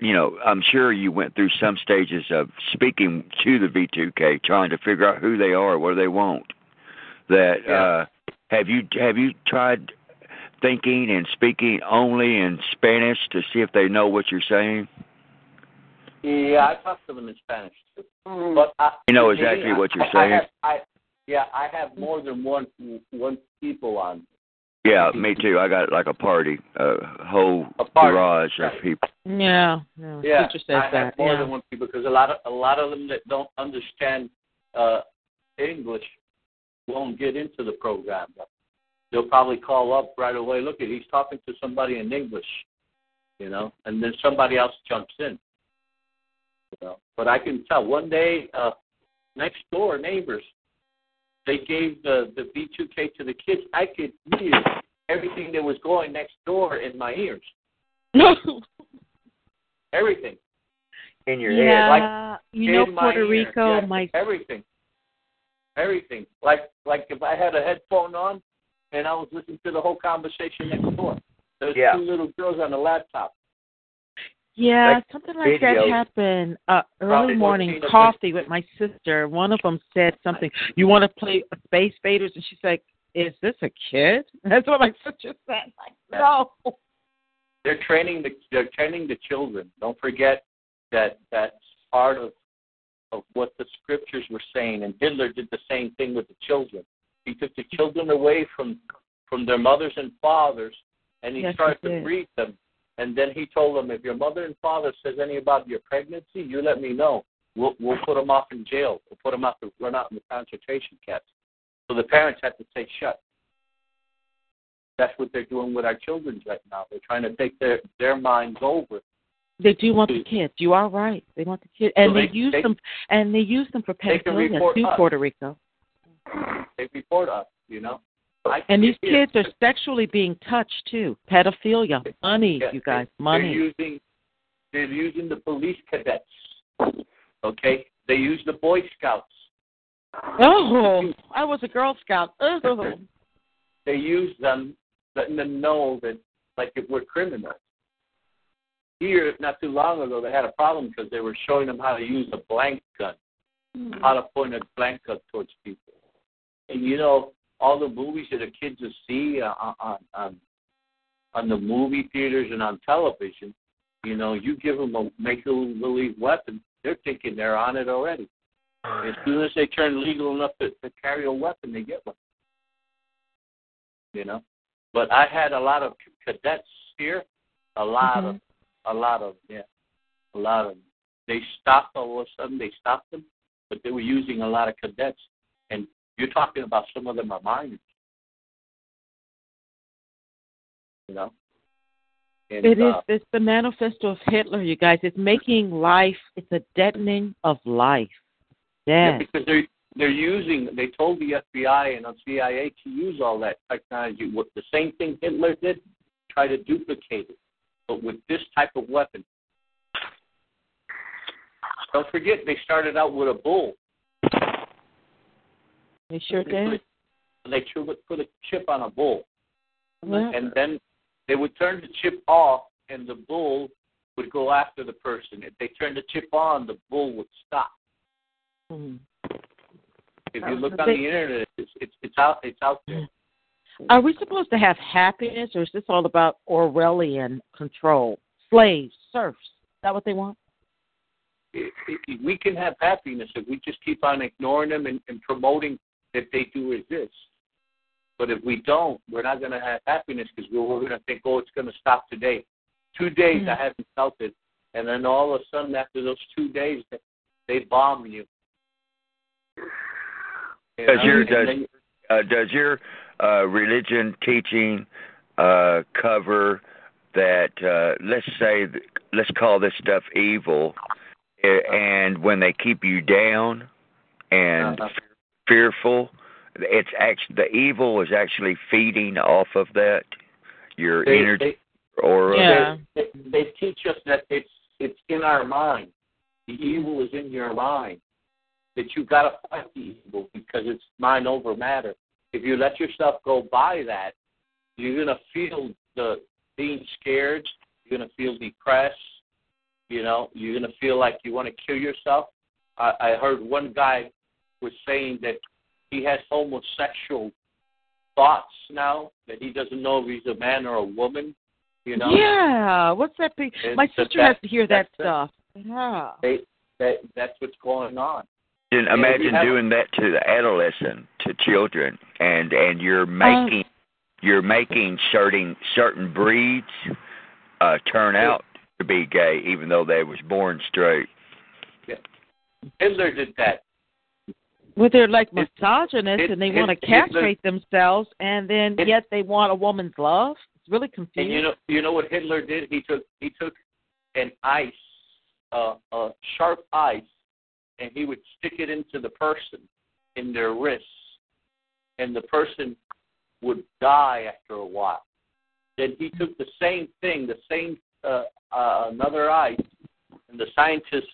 You 0.00 0.12
know, 0.14 0.38
I'm 0.44 0.62
sure 0.62 0.92
you 0.92 1.12
went 1.12 1.34
through 1.36 1.50
some 1.50 1.76
stages 1.76 2.24
of 2.30 2.50
speaking 2.72 3.22
to 3.44 3.58
the 3.58 3.68
V2K, 3.68 4.42
trying 4.42 4.70
to 4.70 4.78
figure 4.78 5.06
out 5.06 5.18
who 5.18 5.36
they 5.36 5.52
are, 5.52 5.78
what 5.78 5.90
do 5.90 5.94
they 5.96 6.08
want. 6.08 6.46
That 7.30 7.58
Yeah. 7.66 7.72
uh, 7.82 8.06
have 8.50 8.68
you 8.68 8.86
have 8.98 9.16
you 9.16 9.32
tried 9.46 9.92
thinking 10.60 11.10
and 11.10 11.26
speaking 11.32 11.80
only 11.88 12.36
in 12.38 12.58
Spanish 12.72 13.18
to 13.30 13.40
see 13.52 13.60
if 13.60 13.70
they 13.72 13.88
know 13.88 14.08
what 14.08 14.30
you're 14.30 14.42
saying? 14.42 14.88
Yeah, 16.22 16.66
I 16.66 16.74
talked 16.82 17.06
to 17.06 17.14
them 17.14 17.28
in 17.28 17.36
Spanish 17.36 17.72
too. 17.96 18.04
But 18.54 18.74
I, 18.78 18.92
You 19.08 19.14
know 19.14 19.30
exactly 19.30 19.70
I- 19.70 19.78
what 19.78 19.94
you're 19.94 20.04
I, 20.04 20.08
I 20.08 20.12
saying. 20.12 20.30
have, 20.32 20.46
I, 20.64 20.80
yeah, 21.26 21.44
I 21.54 21.68
have 21.68 21.96
more 21.96 22.20
than 22.20 22.42
one 22.42 22.66
one 23.10 23.38
people 23.60 23.96
on. 23.96 24.26
Yeah, 24.84 25.10
me 25.14 25.34
too. 25.34 25.58
I 25.58 25.68
got 25.68 25.92
like 25.92 26.06
a 26.06 26.14
party, 26.14 26.58
a 26.76 26.94
whole 27.26 27.66
A 27.78 27.84
party, 27.84 28.12
garage 28.12 28.50
right. 28.58 28.74
of 28.74 28.82
people. 28.82 29.08
Yeah, 29.24 29.80
yeah. 29.96 30.20
Yeah, 30.24 30.46
Teacher 30.48 30.58
says 30.66 30.76
I 30.76 30.90
that. 30.90 31.04
have 31.04 31.18
more 31.18 31.32
yeah. 31.34 31.38
than 31.40 31.50
one 31.50 31.62
people 31.70 31.86
because 31.86 32.06
a 32.06 32.10
lot 32.10 32.30
of 32.30 32.38
a 32.44 32.50
lot 32.50 32.78
of 32.80 32.90
them 32.90 33.06
that 33.08 33.20
don't 33.28 33.48
understand 33.58 34.30
uh, 34.74 35.00
English 35.58 36.02
won't 36.90 37.18
get 37.18 37.36
into 37.36 37.64
the 37.64 37.72
program. 37.72 38.28
They'll 39.10 39.28
probably 39.28 39.56
call 39.56 39.92
up 39.92 40.14
right 40.16 40.36
away. 40.36 40.60
Look, 40.60 40.80
at 40.80 40.88
he's 40.88 41.02
talking 41.10 41.38
to 41.46 41.54
somebody 41.60 41.98
in 41.98 42.12
English, 42.12 42.46
you 43.38 43.48
know, 43.48 43.72
and 43.84 44.02
then 44.02 44.12
somebody 44.22 44.56
else 44.56 44.72
jumps 44.88 45.14
in. 45.18 45.38
You 46.72 46.88
know, 46.88 46.98
but 47.16 47.26
I 47.26 47.38
can 47.38 47.64
tell. 47.66 47.84
One 47.84 48.08
day, 48.08 48.48
uh, 48.54 48.70
next 49.34 49.58
door 49.72 49.98
neighbors, 49.98 50.44
they 51.46 51.58
gave 51.58 52.02
the 52.02 52.32
the 52.36 52.42
V2K 52.56 53.14
to 53.14 53.24
the 53.24 53.34
kids. 53.34 53.62
I 53.74 53.86
could 53.86 54.12
hear 54.38 54.52
everything 55.08 55.50
that 55.52 55.62
was 55.62 55.76
going 55.82 56.12
next 56.12 56.34
door 56.46 56.76
in 56.76 56.96
my 56.96 57.12
ears. 57.14 57.42
Everything. 59.92 60.36
In 61.26 61.40
your 61.40 61.52
yeah, 61.52 61.82
head. 61.82 61.88
like, 61.88 62.40
you 62.52 62.72
know 62.72 62.84
in 62.84 62.94
my 62.94 63.02
Puerto 63.02 63.20
ear. 63.20 63.28
Rico, 63.28 63.80
Yeah, 63.80 63.86
my 63.86 64.08
everything, 64.14 64.62
everything. 65.76 66.26
Like 66.42 66.70
like 66.86 67.06
if 67.10 67.22
I 67.22 67.34
had 67.36 67.54
a 67.54 67.62
headphone 67.62 68.14
on 68.14 68.42
and 68.92 69.06
I 69.06 69.12
was 69.12 69.28
listening 69.32 69.58
to 69.64 69.72
the 69.72 69.80
whole 69.80 69.96
conversation 69.96 70.68
next 70.70 70.96
door. 70.96 71.16
There's 71.60 71.76
Yeah. 71.76 71.92
two 71.92 72.02
little 72.02 72.28
girls 72.38 72.58
on 72.60 72.70
the 72.70 72.78
laptop. 72.78 73.34
Yeah, 74.54 74.94
Like 74.94 75.04
something 75.12 75.36
like 75.36 75.60
that 75.60 75.88
happened 75.88 76.58
uh, 76.68 76.82
early 77.00 77.10
Probably 77.10 77.34
morning 77.36 77.80
coffee 77.88 78.32
with 78.32 78.48
my 78.48 78.64
sister. 78.78 79.28
One 79.28 79.52
of 79.52 79.60
them 79.62 79.80
said 79.94 80.16
something. 80.24 80.50
You 80.76 80.86
want 80.88 81.02
to 81.02 81.08
play 81.08 81.44
Space 81.66 81.94
Invaders? 82.02 82.32
And 82.34 82.44
she's 82.44 82.58
like, 82.64 82.82
"Is 83.14 83.32
this 83.42 83.54
a 83.62 83.70
kid?" 83.90 84.24
That's 84.44 84.66
what 84.66 84.80
my 84.80 84.92
sister 85.04 85.34
said. 85.46 85.72
Like, 85.78 85.94
no. 86.10 86.50
They're 87.64 87.82
training 87.86 88.22
the 88.22 88.30
they're 88.50 88.68
training 88.74 89.06
the 89.06 89.16
children. 89.28 89.70
Don't 89.80 89.98
forget 90.00 90.44
that 90.92 91.18
that's 91.30 91.54
part 91.92 92.18
of 92.18 92.32
of 93.12 93.22
what 93.32 93.52
the 93.58 93.64
scriptures 93.82 94.24
were 94.30 94.42
saying. 94.54 94.84
And 94.84 94.94
Hitler 95.00 95.32
did 95.32 95.48
the 95.50 95.58
same 95.68 95.92
thing 95.92 96.14
with 96.14 96.28
the 96.28 96.34
children. 96.46 96.84
He 97.24 97.34
took 97.34 97.54
the 97.56 97.64
children 97.74 98.10
away 98.10 98.46
from 98.56 98.78
from 99.28 99.46
their 99.46 99.58
mothers 99.58 99.92
and 99.96 100.10
fathers, 100.20 100.74
and 101.22 101.36
he 101.36 101.42
Yes, 101.42 101.52
he 101.52 101.54
started 101.54 101.80
to 101.82 101.88
did. 101.88 102.04
breed 102.04 102.28
them. 102.36 102.58
And 102.98 103.16
then 103.16 103.30
he 103.32 103.46
told 103.46 103.76
them, 103.76 103.90
if 103.92 104.02
your 104.02 104.16
mother 104.16 104.44
and 104.44 104.56
father 104.60 104.92
says 105.02 105.14
anything 105.18 105.38
about 105.38 105.68
your 105.68 105.78
pregnancy, 105.78 106.42
you 106.42 106.60
let 106.60 106.80
me 106.80 106.92
know. 106.92 107.24
We'll 107.56 107.74
we'll 107.80 107.98
put 108.04 108.14
them 108.14 108.30
off 108.30 108.48
in 108.52 108.64
jail. 108.64 109.00
We'll 109.08 109.18
put 109.22 109.30
them 109.30 109.44
out 109.44 109.60
to 109.60 109.72
run 109.80 109.94
out 109.94 110.10
in 110.10 110.16
the 110.16 110.22
concentration 110.30 110.98
camps. 111.04 111.26
So 111.88 111.94
the 111.94 112.02
parents 112.02 112.40
had 112.42 112.56
to 112.58 112.64
stay 112.72 112.86
shut. 112.98 113.20
That's 114.98 115.18
what 115.18 115.32
they're 115.32 115.46
doing 115.46 115.72
with 115.72 115.84
our 115.84 115.94
children 115.94 116.42
right 116.46 116.60
now. 116.70 116.84
They're 116.90 117.00
trying 117.04 117.22
to 117.22 117.34
take 117.36 117.58
their 117.58 117.80
their 117.98 118.16
minds 118.16 118.58
over. 118.60 119.00
They 119.62 119.74
do 119.74 119.94
want 119.94 120.08
the 120.08 120.22
kids. 120.24 120.52
You 120.58 120.72
are 120.72 120.88
right. 120.88 121.24
They 121.36 121.44
want 121.44 121.60
the 121.62 121.68
kids, 121.76 121.92
and 121.96 122.10
So 122.10 122.14
they, 122.14 122.26
they- 122.26 122.32
use 122.32 122.52
they- 122.52 122.62
them, 122.62 122.76
and 123.10 123.34
they 123.34 123.40
use 123.40 123.68
them 123.72 123.82
for 123.82 123.94
pedophilia 123.94 124.74
to 124.74 124.82
us. 124.84 124.96
Puerto 124.96 125.18
Rico. 125.18 125.56
They 126.76 126.88
report 126.94 127.28
us, 127.28 127.46
you 127.68 127.80
know. 127.80 128.00
I 128.46 128.62
And 128.70 128.82
these 128.82 128.96
kids 129.04 129.32
are 129.34 129.44
sexually 129.60 130.06
being 130.06 130.34
touched 130.48 130.82
too. 130.90 131.16
Pedophilia, 131.30 132.02
money, 132.22 132.58
Yeah, 132.60 132.70
you 132.72 132.80
guys, 132.80 133.06
they- 133.18 133.22
money. 133.22 133.48
They're 133.48 133.52
using 133.52 134.00
they're 134.72 134.84
using 134.84 135.28
the 135.28 135.36
police 135.36 135.76
cadets. 135.90 136.24
Okay, 137.44 137.86
they 138.06 138.14
use 138.14 138.40
the 138.46 138.52
Boy 138.54 138.80
Scouts. 138.96 139.26
Oh, 140.38 141.12
I 141.34 141.44
was 141.44 141.60
a 141.62 141.68
Girl 141.68 141.96
Scout. 142.02 142.34
Oh. 142.40 142.60
They 143.86 143.94
use 143.96 144.36
them, 144.38 144.76
letting 145.16 145.36
them 145.36 145.58
know 145.60 145.98
that 146.02 146.18
like 146.58 146.70
if 146.76 146.88
we're 146.90 147.00
criminals. 147.04 147.54
Here, 149.00 149.34
not 149.40 149.58
too 149.60 149.70
long 149.70 150.02
ago, 150.02 150.20
they 150.20 150.30
had 150.30 150.44
a 150.44 150.52
problem 150.52 150.88
because 150.88 151.10
they 151.10 151.20
were 151.20 151.36
showing 151.48 151.66
them 151.66 151.78
how 151.78 151.96
to 151.96 152.02
use 152.04 152.28
a 152.32 152.36
blank 152.48 152.82
gun, 152.98 153.14
how 154.02 154.12
to 154.12 154.22
point 154.34 154.54
a 154.54 154.60
blank 154.76 155.00
gun 155.06 155.18
towards 155.32 155.50
people. 155.64 155.94
And 156.68 156.84
you 156.84 156.98
know, 156.98 157.32
all 157.60 157.80
the 157.80 157.88
movies 157.88 158.26
that 158.30 158.38
the 158.38 158.50
kids 158.50 158.80
will 158.80 158.92
see 159.08 159.40
uh, 159.42 159.54
on 159.58 159.98
on 160.14 160.36
on, 161.34 161.48
the 161.48 161.56
movie 161.56 162.10
theaters 162.12 162.48
and 162.52 162.62
on 162.62 162.78
television, 162.84 163.54
you 164.04 164.16
know, 164.16 164.34
you 164.34 164.56
give 164.56 164.76
them 164.76 164.94
a 164.94 165.10
make 165.18 165.44
believe 165.44 166.14
weapon, 166.18 166.60
they're 166.84 166.98
thinking 167.02 167.36
they're 167.36 167.56
on 167.56 167.76
it 167.76 167.88
already. 167.88 168.28
As 168.84 169.14
soon 169.24 169.42
as 169.44 169.50
they 169.54 169.66
turn 169.66 170.02
legal 170.02 170.34
enough 170.34 170.52
to, 170.60 170.70
to 170.70 170.90
carry 171.02 171.26
a 171.26 171.32
weapon, 171.32 171.72
they 171.72 171.82
get 171.82 172.00
one. 172.04 172.16
You 174.12 174.24
know, 174.24 174.42
but 174.92 175.12
I 175.12 175.26
had 175.26 175.52
a 175.52 175.60
lot 175.60 175.82
of 175.82 175.94
cadets 176.24 176.66
here, 176.98 177.22
a 177.76 177.84
lot 177.84 178.24
of, 178.24 178.40
a 178.86 178.94
lot 178.94 179.22
of, 179.22 179.34
yeah, 179.48 179.62
a 180.34 180.38
lot 180.38 180.66
of. 180.66 180.76
They 181.28 181.40
stopped 181.60 181.96
all 181.96 182.20
of 182.20 182.26
a 182.26 182.42
sudden. 182.42 182.58
They 182.58 182.72
stopped 182.80 183.10
them, 183.10 183.24
but 183.68 183.78
they 183.84 183.90
were 183.90 184.00
using 184.00 184.42
a 184.42 184.48
lot 184.48 184.68
of 184.68 184.74
cadets, 184.82 185.20
and 185.70 185.86
you're 186.18 186.30
talking 186.30 186.62
about 186.62 186.84
some 186.94 187.06
of 187.06 187.16
them 187.16 187.30
are 187.32 187.40
minors. 187.42 187.78
You 191.08 191.14
know. 191.14 191.32
And, 192.50 192.66
It 192.66 192.78
is. 192.78 192.94
uh, 192.94 193.00
It's 193.08 193.24
the 193.32 193.40
manifesto 193.40 194.08
of 194.08 194.18
Hitler, 194.26 194.62
you 194.62 194.76
guys. 194.76 194.98
It's 195.02 195.16
making 195.16 195.70
life. 195.70 196.16
It's 196.36 196.50
a 196.50 196.62
deadening 196.74 197.34
of 197.44 197.58
life. 197.64 198.08
Yeah, 198.86 199.18
because 199.18 199.44
they're 199.46 199.66
they're 199.96 200.08
using. 200.08 200.68
They 200.74 200.88
told 200.88 201.20
the 201.20 201.42
FBI 201.54 201.96
and 201.96 202.04
the 202.06 202.14
CIA 202.24 202.72
to 202.82 202.90
use 202.90 203.20
all 203.20 203.38
that 203.40 203.58
technology. 203.70 204.30
What 204.30 204.46
the 204.56 204.62
same 204.72 204.92
thing 204.92 205.18
Hitler 205.20 205.54
did, 205.62 205.80
try 206.30 206.48
to 206.48 206.56
duplicate 206.56 207.30
it, 207.30 207.38
but 207.90 208.04
with 208.04 208.16
this 208.28 208.40
type 208.54 208.70
of 208.76 208.88
weapon. 208.88 209.24
Don't 211.92 212.08
forget, 212.12 212.38
they 212.46 212.56
started 212.62 212.96
out 212.96 213.12
with 213.12 213.28
a 213.28 213.34
bull. 213.34 213.72
They 216.08 216.20
sure 216.28 216.44
did. 216.44 216.80
They 217.50 217.64
put 218.06 218.20
a 218.20 218.28
chip 218.48 218.68
on 218.68 218.82
a 218.82 218.90
bull, 218.90 219.24
and 220.02 220.52
then 220.54 220.78
they 221.26 221.34
would 221.34 221.58
turn 221.58 221.80
the 221.80 221.88
chip 222.00 222.22
off, 222.28 222.62
and 222.90 223.08
the 223.08 223.16
bull 223.16 223.68
would 224.16 224.30
go 224.30 224.52
after 224.52 224.84
the 224.84 224.92
person. 224.92 225.42
If 225.42 225.54
they 225.58 225.68
turned 225.68 225.96
the 225.96 226.04
chip 226.10 226.28
on, 226.32 226.68
the 226.68 226.78
bull 226.90 227.12
would 227.14 227.28
stop. 227.44 227.72
Mhm. 228.70 229.00
If 230.32 230.48
you 230.48 230.54
look 230.54 230.78
on 230.78 230.86
the 230.86 230.94
internet, 230.94 231.48
it's 231.56 231.72
it's, 231.80 231.96
it's 232.02 232.18
out 232.18 232.38
it's 232.44 232.62
out 232.62 232.82
there. 232.86 233.08
Are 233.88 234.00
we 234.00 234.14
supposed 234.18 234.50
to 234.50 234.58
have 234.58 234.76
happiness, 234.78 235.50
or 235.54 235.62
is 235.62 235.70
this 235.72 235.84
all 235.88 236.06
about 236.06 236.38
Orwellian 236.48 237.40
control? 237.56 238.18
Slaves, 238.50 238.92
serfs. 239.12 239.38
Is 239.38 239.82
that 239.82 239.94
what 239.94 240.04
they 240.04 240.12
want? 240.12 240.36
it, 241.52 241.72
it, 241.88 242.24
we 242.24 242.38
can 242.38 242.54
have 242.54 242.74
happiness 242.80 243.28
if 243.34 243.46
we 243.48 243.60
just 243.64 243.82
keep 243.84 244.04
on 244.04 244.22
ignoring 244.22 244.70
them 244.70 244.86
and, 244.86 245.00
and 245.08 245.20
promoting 245.22 245.78
that 246.14 246.24
they 246.32 246.50
do 246.54 246.72
exist. 246.72 247.12
But 248.18 248.30
if 248.30 248.42
we 248.44 248.56
don't, 248.56 249.00
we're 249.10 249.22
not 249.22 249.40
going 249.40 249.52
to 249.52 249.60
have 249.60 249.80
happiness 249.86 250.28
because 250.34 250.50
we're, 250.52 250.62
we're 250.62 250.80
going 250.80 250.90
to 250.90 251.00
think, 251.06 251.22
oh, 251.24 251.38
it's 251.38 251.50
going 251.54 251.66
to 251.66 251.72
stop 251.80 252.08
today. 252.08 252.44
Two 252.98 253.10
days 253.10 253.46
I 253.48 253.54
haven't 253.54 253.86
felt 253.94 254.14
it, 254.20 254.34
and 254.74 254.86
then 254.86 255.06
all 255.06 255.34
of 255.34 255.40
a 255.40 255.44
sudden 255.50 255.74
after 255.74 256.02
those 256.02 256.18
two 256.36 256.48
days, 256.48 256.82
they, 256.90 256.98
they 257.48 257.58
bomb 257.60 258.04
you. 258.06 258.24
You 259.56 260.86
Does 260.86 260.96
know, 260.98 261.04
your 261.04 261.24
does 261.24 261.46
then- 261.46 261.66
uh, 262.10 262.22
does 262.22 262.50
your 262.50 262.80
uh, 263.22 263.46
religion 263.46 264.14
teaching 264.22 264.86
uh, 265.38 265.82
cover 266.00 266.60
that? 267.14 267.50
Uh, 267.62 268.02
let's 268.04 268.26
say, 268.38 268.66
let's 269.12 269.30
call 269.32 269.58
this 269.60 269.74
stuff 269.78 270.02
evil, 270.14 270.74
and 271.42 272.18
when 272.18 272.40
they 272.40 272.52
keep 272.52 272.84
you 272.84 273.00
down 273.00 273.68
and 274.30 274.80
Uh-huh. 274.80 274.88
fearful, 275.48 276.10
it's 276.56 276.90
actually 276.98 277.34
the 277.36 277.50
evil 277.54 278.00
is 278.00 278.12
actually 278.12 278.56
feeding 278.70 279.18
off 279.18 279.48
of 279.54 279.68
that. 279.74 280.04
Your 280.76 281.04
they, 281.04 281.18
energy 281.18 281.58
they, 281.96 282.02
or 282.02 282.34
Yeah. 282.36 282.76
they, 282.94 283.08
they 283.26 283.44
teach 283.58 283.80
us 283.86 283.96
that 284.06 284.24
it's 284.30 284.48
it's 284.78 284.98
in 285.08 285.22
our 285.22 285.44
mind. 285.44 285.88
The 286.46 286.54
evil 286.54 287.02
is 287.02 287.12
in 287.12 287.30
your 287.30 287.52
mind. 287.52 288.00
That 288.76 288.86
you've 288.96 289.08
got 289.08 289.22
to 289.22 289.48
fight 289.48 289.72
the 289.74 289.96
evil 290.06 290.30
because 290.32 290.62
it's 290.66 290.82
mind 290.98 291.26
over 291.26 291.54
matter. 291.56 291.94
If 292.32 292.44
you 292.44 292.56
let 292.56 292.78
yourself 292.78 293.16
go 293.24 293.46
by 293.50 293.82
that, 293.86 294.12
you're 294.76 295.04
gonna 295.04 295.18
feel 295.34 295.70
the 295.96 296.20
being 296.56 296.84
scared. 297.00 297.46
You're 297.84 297.98
gonna 297.98 298.10
feel 298.16 298.38
depressed. 298.38 298.94
You 299.88 300.02
know, 300.02 300.30
you're 300.32 300.58
gonna 300.58 300.72
feel 300.80 300.98
like 300.98 301.18
you 301.24 301.32
want 301.32 301.48
to 301.48 301.54
kill 301.66 301.76
yourself. 301.76 302.26
I, 302.78 302.92
I 303.00 303.16
heard 303.20 303.40
one 303.40 303.72
guy 303.72 304.10
was 304.62 304.72
saying 304.86 305.18
that 305.22 305.36
he 305.90 306.04
has 306.04 306.20
homosexual 306.30 307.32
thoughts 308.14 308.52
now 308.70 309.10
that 309.26 309.38
he 309.40 309.52
doesn't 309.52 309.82
know 309.82 309.98
if 309.98 310.06
he's 310.06 310.32
a 310.32 310.38
man 310.38 310.66
or 310.66 310.76
a 310.76 310.84
woman. 310.84 311.34
You 311.84 311.96
know, 311.96 312.10
Yeah. 312.10 312.92
What's 312.92 313.14
that? 313.18 313.34
Be? 313.36 313.50
My 313.74 313.86
the 313.96 314.04
sister 314.04 314.22
has 314.22 314.36
to 314.42 314.48
hear 314.48 314.66
that 314.66 314.86
that's 314.86 314.96
the- 314.98 315.04
stuff. 315.04 315.30
Yeah. 315.54 316.10
they 316.22 316.38
that 316.78 316.96
that's 317.16 317.32
what's 317.40 317.56
going 317.62 317.98
on. 317.98 318.24
Imagine, 318.72 318.92
imagine 318.92 319.46
doing 319.46 319.68
that 319.70 319.90
to 319.94 320.12
the 320.12 320.30
adolescent, 320.30 321.04
to 321.34 321.44
children, 321.44 321.98
and 322.18 322.52
and 322.52 322.80
you're 322.80 323.02
Uh, 323.02 323.06
making 323.06 323.64
you're 324.22 324.42
making 324.42 324.98
certain 325.12 325.56
certain 325.74 326.12
breeds 326.12 326.66
uh 327.60 327.78
turn 327.90 328.16
out 328.16 328.44
to 328.78 328.84
be 328.84 329.06
gay 329.06 329.40
even 329.46 329.68
though 329.68 329.84
they 329.84 330.02
was 330.04 330.18
born 330.28 330.60
straight. 330.68 331.08
Hitler 332.78 333.10
did 333.10 333.34
that. 333.38 333.62
Well, 334.76 334.90
they're 334.92 335.08
like 335.08 335.32
misogynists 335.32 336.24
it- 336.24 336.30
and 336.30 336.40
they 336.40 336.48
it- 336.50 336.54
want 336.54 336.68
to 336.78 336.86
Hitler- 336.86 337.06
castrate 337.08 337.42
themselves, 337.42 338.08
and 338.20 338.48
then 338.48 338.78
It- 338.78 338.86
yet 338.86 339.04
they 339.10 339.22
want 339.22 339.50
a 339.50 339.54
woman's 339.54 339.96
love. 339.98 340.36
It's 340.56 340.68
really 340.68 340.88
confusing. 340.88 341.32
And 341.32 341.34
you 341.34 341.42
know, 341.42 341.54
you 341.68 341.80
know 341.82 341.92
what 341.92 342.10
Hitler 342.10 342.42
did? 342.42 342.68
He 342.70 342.82
took 342.82 343.02
he 343.20 343.30
took 343.30 343.54
an 344.14 344.30
ice, 344.42 344.72
uh, 345.52 345.76
a 345.92 346.10
sharp 346.36 346.66
ice, 346.72 347.10
and 347.78 347.90
he 347.92 348.04
would 348.04 348.20
stick 348.36 348.54
it 348.58 348.68
into 348.68 349.00
the 349.00 349.10
person 349.10 349.60
in 350.16 350.32
their 350.32 350.52
wrists, 350.52 350.86
and 352.00 352.16
the 352.16 352.22
person 352.22 352.74
would 353.42 353.62
die 353.80 354.24
after 354.28 354.54
a 354.54 354.66
while. 354.66 355.04
Then 355.76 355.96
he 355.98 356.10
took 356.10 356.36
the 356.38 356.46
same 356.60 356.88
thing, 357.00 357.26
the 357.26 357.38
same 357.50 357.78
uh, 358.04 358.24
uh, 358.52 358.88
another 358.90 359.30
ice, 359.30 359.60
and 360.30 360.38
the 360.38 360.46
scientists 360.54 361.12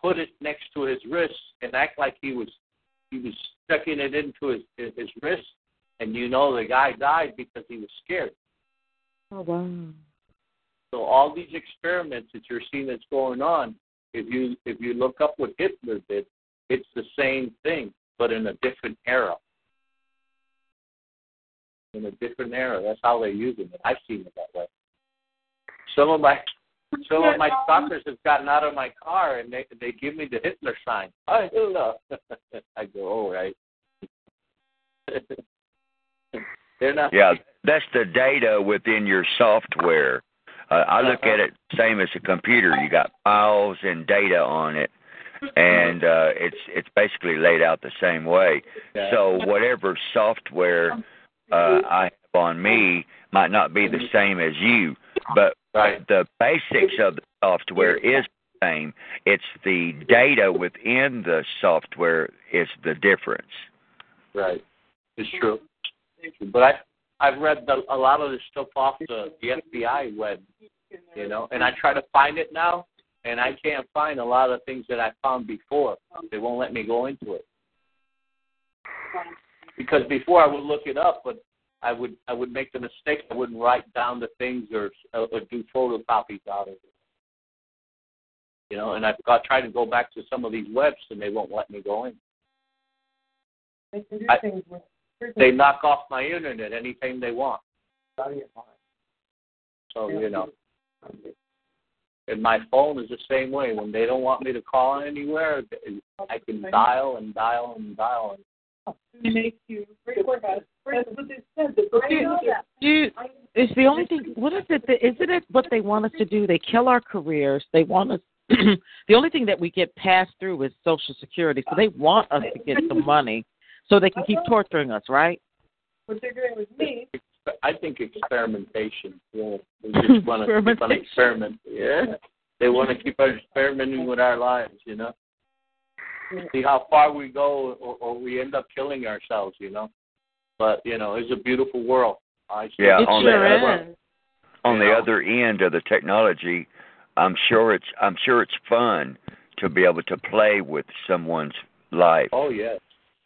put 0.00 0.18
it 0.18 0.30
next 0.40 0.64
to 0.74 0.82
his 0.82 0.98
wrist 1.10 1.34
and 1.62 1.74
act 1.74 1.98
like 1.98 2.16
he 2.20 2.32
was 2.32 2.48
he 3.10 3.18
was 3.18 3.34
sticking 3.64 4.00
it 4.00 4.14
into 4.14 4.48
his 4.48 4.62
his, 4.76 4.92
his 4.96 5.08
wrist, 5.22 5.46
and 6.00 6.14
you 6.14 6.28
know 6.28 6.56
the 6.56 6.64
guy 6.64 6.92
died 6.92 7.34
because 7.36 7.64
he 7.68 7.76
was 7.76 7.90
scared. 8.04 8.32
oh 9.32 9.42
wow. 9.42 9.68
So 10.92 11.02
all 11.02 11.34
these 11.34 11.52
experiments 11.52 12.30
that 12.32 12.42
you're 12.48 12.60
seeing 12.70 12.86
that's 12.86 13.04
going 13.10 13.42
on, 13.42 13.74
if 14.14 14.32
you 14.32 14.56
if 14.64 14.80
you 14.80 14.94
look 14.94 15.20
up 15.20 15.34
what 15.36 15.50
Hitler 15.58 16.00
did, 16.08 16.26
it's 16.70 16.88
the 16.94 17.04
same 17.18 17.52
thing, 17.62 17.92
but 18.18 18.32
in 18.32 18.46
a 18.46 18.54
different 18.54 18.98
era. 19.06 19.34
In 21.96 22.04
a 22.06 22.10
different 22.12 22.52
era. 22.52 22.82
That's 22.82 23.00
how 23.02 23.20
they're 23.20 23.30
using 23.30 23.70
it. 23.72 23.80
I've 23.84 23.96
seen 24.06 24.20
it 24.20 24.32
that 24.36 24.58
way. 24.58 24.66
Some 25.94 26.10
of 26.10 26.20
my 26.20 26.38
some 27.08 27.24
of 27.24 27.38
my 27.38 27.48
stalkers 27.64 28.02
have 28.06 28.22
gotten 28.24 28.48
out 28.48 28.64
of 28.64 28.74
my 28.74 28.92
car 29.02 29.38
and 29.38 29.52
they 29.52 29.66
they 29.80 29.92
give 29.92 30.14
me 30.16 30.28
the 30.30 30.40
Hitler 30.42 30.76
sign. 30.84 31.10
Hitler. 31.52 31.94
I 32.76 32.84
go, 32.84 33.08
all 33.08 33.32
right. 33.32 33.56
They're 36.80 36.94
not. 36.94 37.12
Yeah, 37.12 37.34
that's 37.64 37.84
the 37.92 38.04
data 38.04 38.60
within 38.60 39.06
your 39.06 39.24
software. 39.38 40.22
Uh, 40.70 40.84
I 40.88 41.00
look 41.00 41.22
at 41.22 41.40
it 41.40 41.54
same 41.78 42.00
as 42.00 42.08
a 42.14 42.20
computer. 42.20 42.74
You 42.76 42.90
got 42.90 43.12
files 43.24 43.78
and 43.82 44.06
data 44.06 44.38
on 44.38 44.76
it, 44.76 44.90
and 45.56 46.04
uh, 46.04 46.30
it's 46.34 46.56
it's 46.68 46.88
basically 46.96 47.36
laid 47.36 47.62
out 47.62 47.80
the 47.80 47.92
same 48.00 48.24
way. 48.24 48.62
Yeah. 48.94 49.10
So 49.10 49.38
whatever 49.46 49.96
software 50.12 51.02
uh, 51.52 51.80
I 51.88 52.04
have 52.04 52.12
on 52.34 52.60
me 52.60 53.06
might 53.32 53.50
not 53.50 53.74
be 53.74 53.88
the 53.88 54.08
same 54.12 54.40
as 54.40 54.52
you, 54.60 54.96
but 55.34 55.54
Right. 55.74 56.06
the 56.08 56.26
basics 56.40 56.94
of 56.98 57.16
the 57.16 57.22
software 57.42 57.96
is 57.98 58.24
the 58.24 58.66
same. 58.66 58.94
It's 59.26 59.44
the 59.62 59.92
data 60.08 60.50
within 60.50 61.22
the 61.22 61.44
software 61.60 62.30
is 62.50 62.66
the 62.82 62.94
difference. 62.94 63.52
Right. 64.32 64.64
It's 65.18 65.28
true. 65.38 65.60
But 66.50 66.62
I 66.62 66.72
I've 67.20 67.38
read 67.40 67.64
the, 67.66 67.82
a 67.90 67.96
lot 67.96 68.20
of 68.20 68.30
this 68.30 68.40
stuff 68.50 68.68
off 68.76 68.96
the, 69.08 69.32
the 69.40 69.48
FBI 69.48 70.16
web, 70.16 70.40
you 71.14 71.28
know, 71.28 71.48
and 71.50 71.64
I 71.64 71.70
try 71.78 71.94
to 71.94 72.02
find 72.12 72.36
it 72.36 72.52
now, 72.52 72.86
and 73.24 73.40
I 73.40 73.56
can't 73.62 73.86
find 73.94 74.18
a 74.18 74.24
lot 74.24 74.50
of 74.50 74.62
things 74.64 74.84
that 74.88 75.00
I 75.00 75.12
found 75.22 75.46
before. 75.46 75.96
They 76.30 76.38
won't 76.38 76.58
let 76.58 76.74
me 76.74 76.84
go 76.84 77.06
into 77.06 77.34
it 77.34 77.46
because 79.76 80.02
before 80.08 80.42
I 80.42 80.46
would 80.46 80.62
look 80.62 80.82
it 80.86 80.96
up, 80.96 81.22
but 81.24 81.42
I 81.82 81.92
would 81.92 82.16
I 82.28 82.32
would 82.32 82.52
make 82.52 82.72
the 82.72 82.80
mistake. 82.80 83.24
I 83.30 83.34
wouldn't 83.34 83.60
write 83.60 83.92
down 83.92 84.20
the 84.20 84.28
things 84.38 84.64
or 84.72 84.90
or 85.14 85.40
do 85.50 85.64
photocopies 85.74 86.40
out 86.50 86.68
of 86.68 86.74
it. 86.74 86.80
You 88.70 88.76
know, 88.76 88.94
and 88.94 89.06
I've 89.06 89.22
got 89.24 89.44
tried 89.44 89.60
to 89.62 89.68
go 89.68 89.86
back 89.86 90.12
to 90.14 90.22
some 90.28 90.44
of 90.44 90.52
these 90.52 90.66
webs, 90.74 90.96
and 91.10 91.20
they 91.20 91.30
won't 91.30 91.52
let 91.52 91.70
me 91.70 91.80
go 91.80 92.06
in. 92.06 92.14
I, 94.28 94.38
they 95.36 95.50
knock 95.50 95.84
off 95.84 96.00
my 96.10 96.24
internet 96.24 96.72
anytime 96.72 97.20
they 97.20 97.30
want. 97.30 97.60
So 99.94 100.08
you 100.08 100.28
know, 100.28 100.50
and 102.28 102.42
my 102.42 102.58
phone 102.70 102.98
is 102.98 103.08
the 103.08 103.18
same 103.30 103.50
way. 103.52 103.72
When 103.72 103.92
they 103.92 104.06
don't 104.06 104.22
want 104.22 104.42
me 104.42 104.52
to 104.52 104.60
call 104.60 105.00
anywhere, 105.00 105.62
I 106.28 106.38
can 106.38 106.62
dial 106.70 107.16
and 107.18 107.32
dial 107.34 107.74
and 107.78 107.96
dial. 107.96 108.36
Make 109.22 109.58
you 109.66 109.86
Do 112.80 113.10
it's 113.54 113.74
the 113.74 113.86
only 113.86 114.06
thing. 114.06 114.32
What 114.34 114.52
is 114.52 114.64
it? 114.68 114.86
That, 114.86 115.04
isn't 115.04 115.30
it 115.30 115.44
what 115.50 115.66
they 115.70 115.80
want 115.80 116.04
us 116.04 116.12
to 116.18 116.24
do? 116.24 116.46
They 116.46 116.58
kill 116.58 116.88
our 116.88 117.00
careers. 117.00 117.64
They 117.72 117.84
want 117.84 118.12
us. 118.12 118.20
the 118.48 119.14
only 119.14 119.30
thing 119.30 119.46
that 119.46 119.58
we 119.58 119.70
get 119.70 119.94
passed 119.96 120.32
through 120.38 120.62
is 120.62 120.72
Social 120.84 121.14
Security. 121.18 121.64
So 121.68 121.74
they 121.76 121.88
want 121.88 122.30
us 122.30 122.42
to 122.52 122.58
get 122.64 122.78
some 122.88 123.04
money, 123.04 123.44
so 123.88 123.98
they 123.98 124.10
can 124.10 124.24
keep 124.24 124.38
torturing 124.46 124.90
us, 124.90 125.02
right? 125.08 125.40
What 126.04 126.18
they're 126.20 126.32
doing 126.32 126.52
with 126.56 126.68
me. 126.78 127.08
I 127.62 127.72
think 127.72 128.00
experimentation. 128.00 129.20
Yeah, 129.32 129.56
they 129.82 129.90
just 129.92 130.26
want 130.26 130.46
to 130.46 130.60
keep 130.60 130.82
on 130.82 130.92
Experimentation. 130.92 131.02
experiment. 131.02 131.60
Yeah, 131.64 132.04
they 132.60 132.68
want 132.68 132.90
to 132.90 133.02
keep 133.02 133.18
on 133.18 133.30
experimenting 133.30 134.06
with 134.06 134.20
our 134.20 134.36
lives. 134.36 134.74
You 134.84 134.96
know, 134.96 135.12
see 136.52 136.62
how 136.62 136.86
far 136.90 137.12
we 137.12 137.28
go, 137.28 137.76
or, 137.80 137.96
or 138.00 138.20
we 138.20 138.40
end 138.40 138.54
up 138.54 138.66
killing 138.74 139.06
ourselves. 139.06 139.56
You 139.58 139.70
know, 139.70 139.90
but 140.58 140.80
you 140.84 140.98
know, 140.98 141.14
it's 141.14 141.30
a 141.32 141.36
beautiful 141.42 141.84
world. 141.84 142.16
I 142.50 142.66
see 142.68 142.84
Yeah, 142.84 143.00
it 143.00 143.08
on 143.08 143.22
sure 143.22 143.48
the 143.48 143.54
is. 143.54 143.62
other, 143.62 143.96
on 144.64 144.78
the 144.78 144.86
Yeah. 144.86 144.98
other 144.98 145.22
end 145.22 145.62
of 145.62 145.72
the 145.72 145.80
technology, 145.82 146.66
I'm 147.16 147.36
sure 147.48 147.74
it's 147.74 147.86
I'm 148.00 148.16
sure 148.24 148.42
it's 148.42 148.56
fun 148.68 149.18
to 149.58 149.68
be 149.68 149.84
able 149.84 150.02
to 150.02 150.16
play 150.16 150.60
with 150.60 150.86
someone's 151.06 151.54
life 151.90 152.28
Oh 152.32 152.50
yes. 152.50 152.78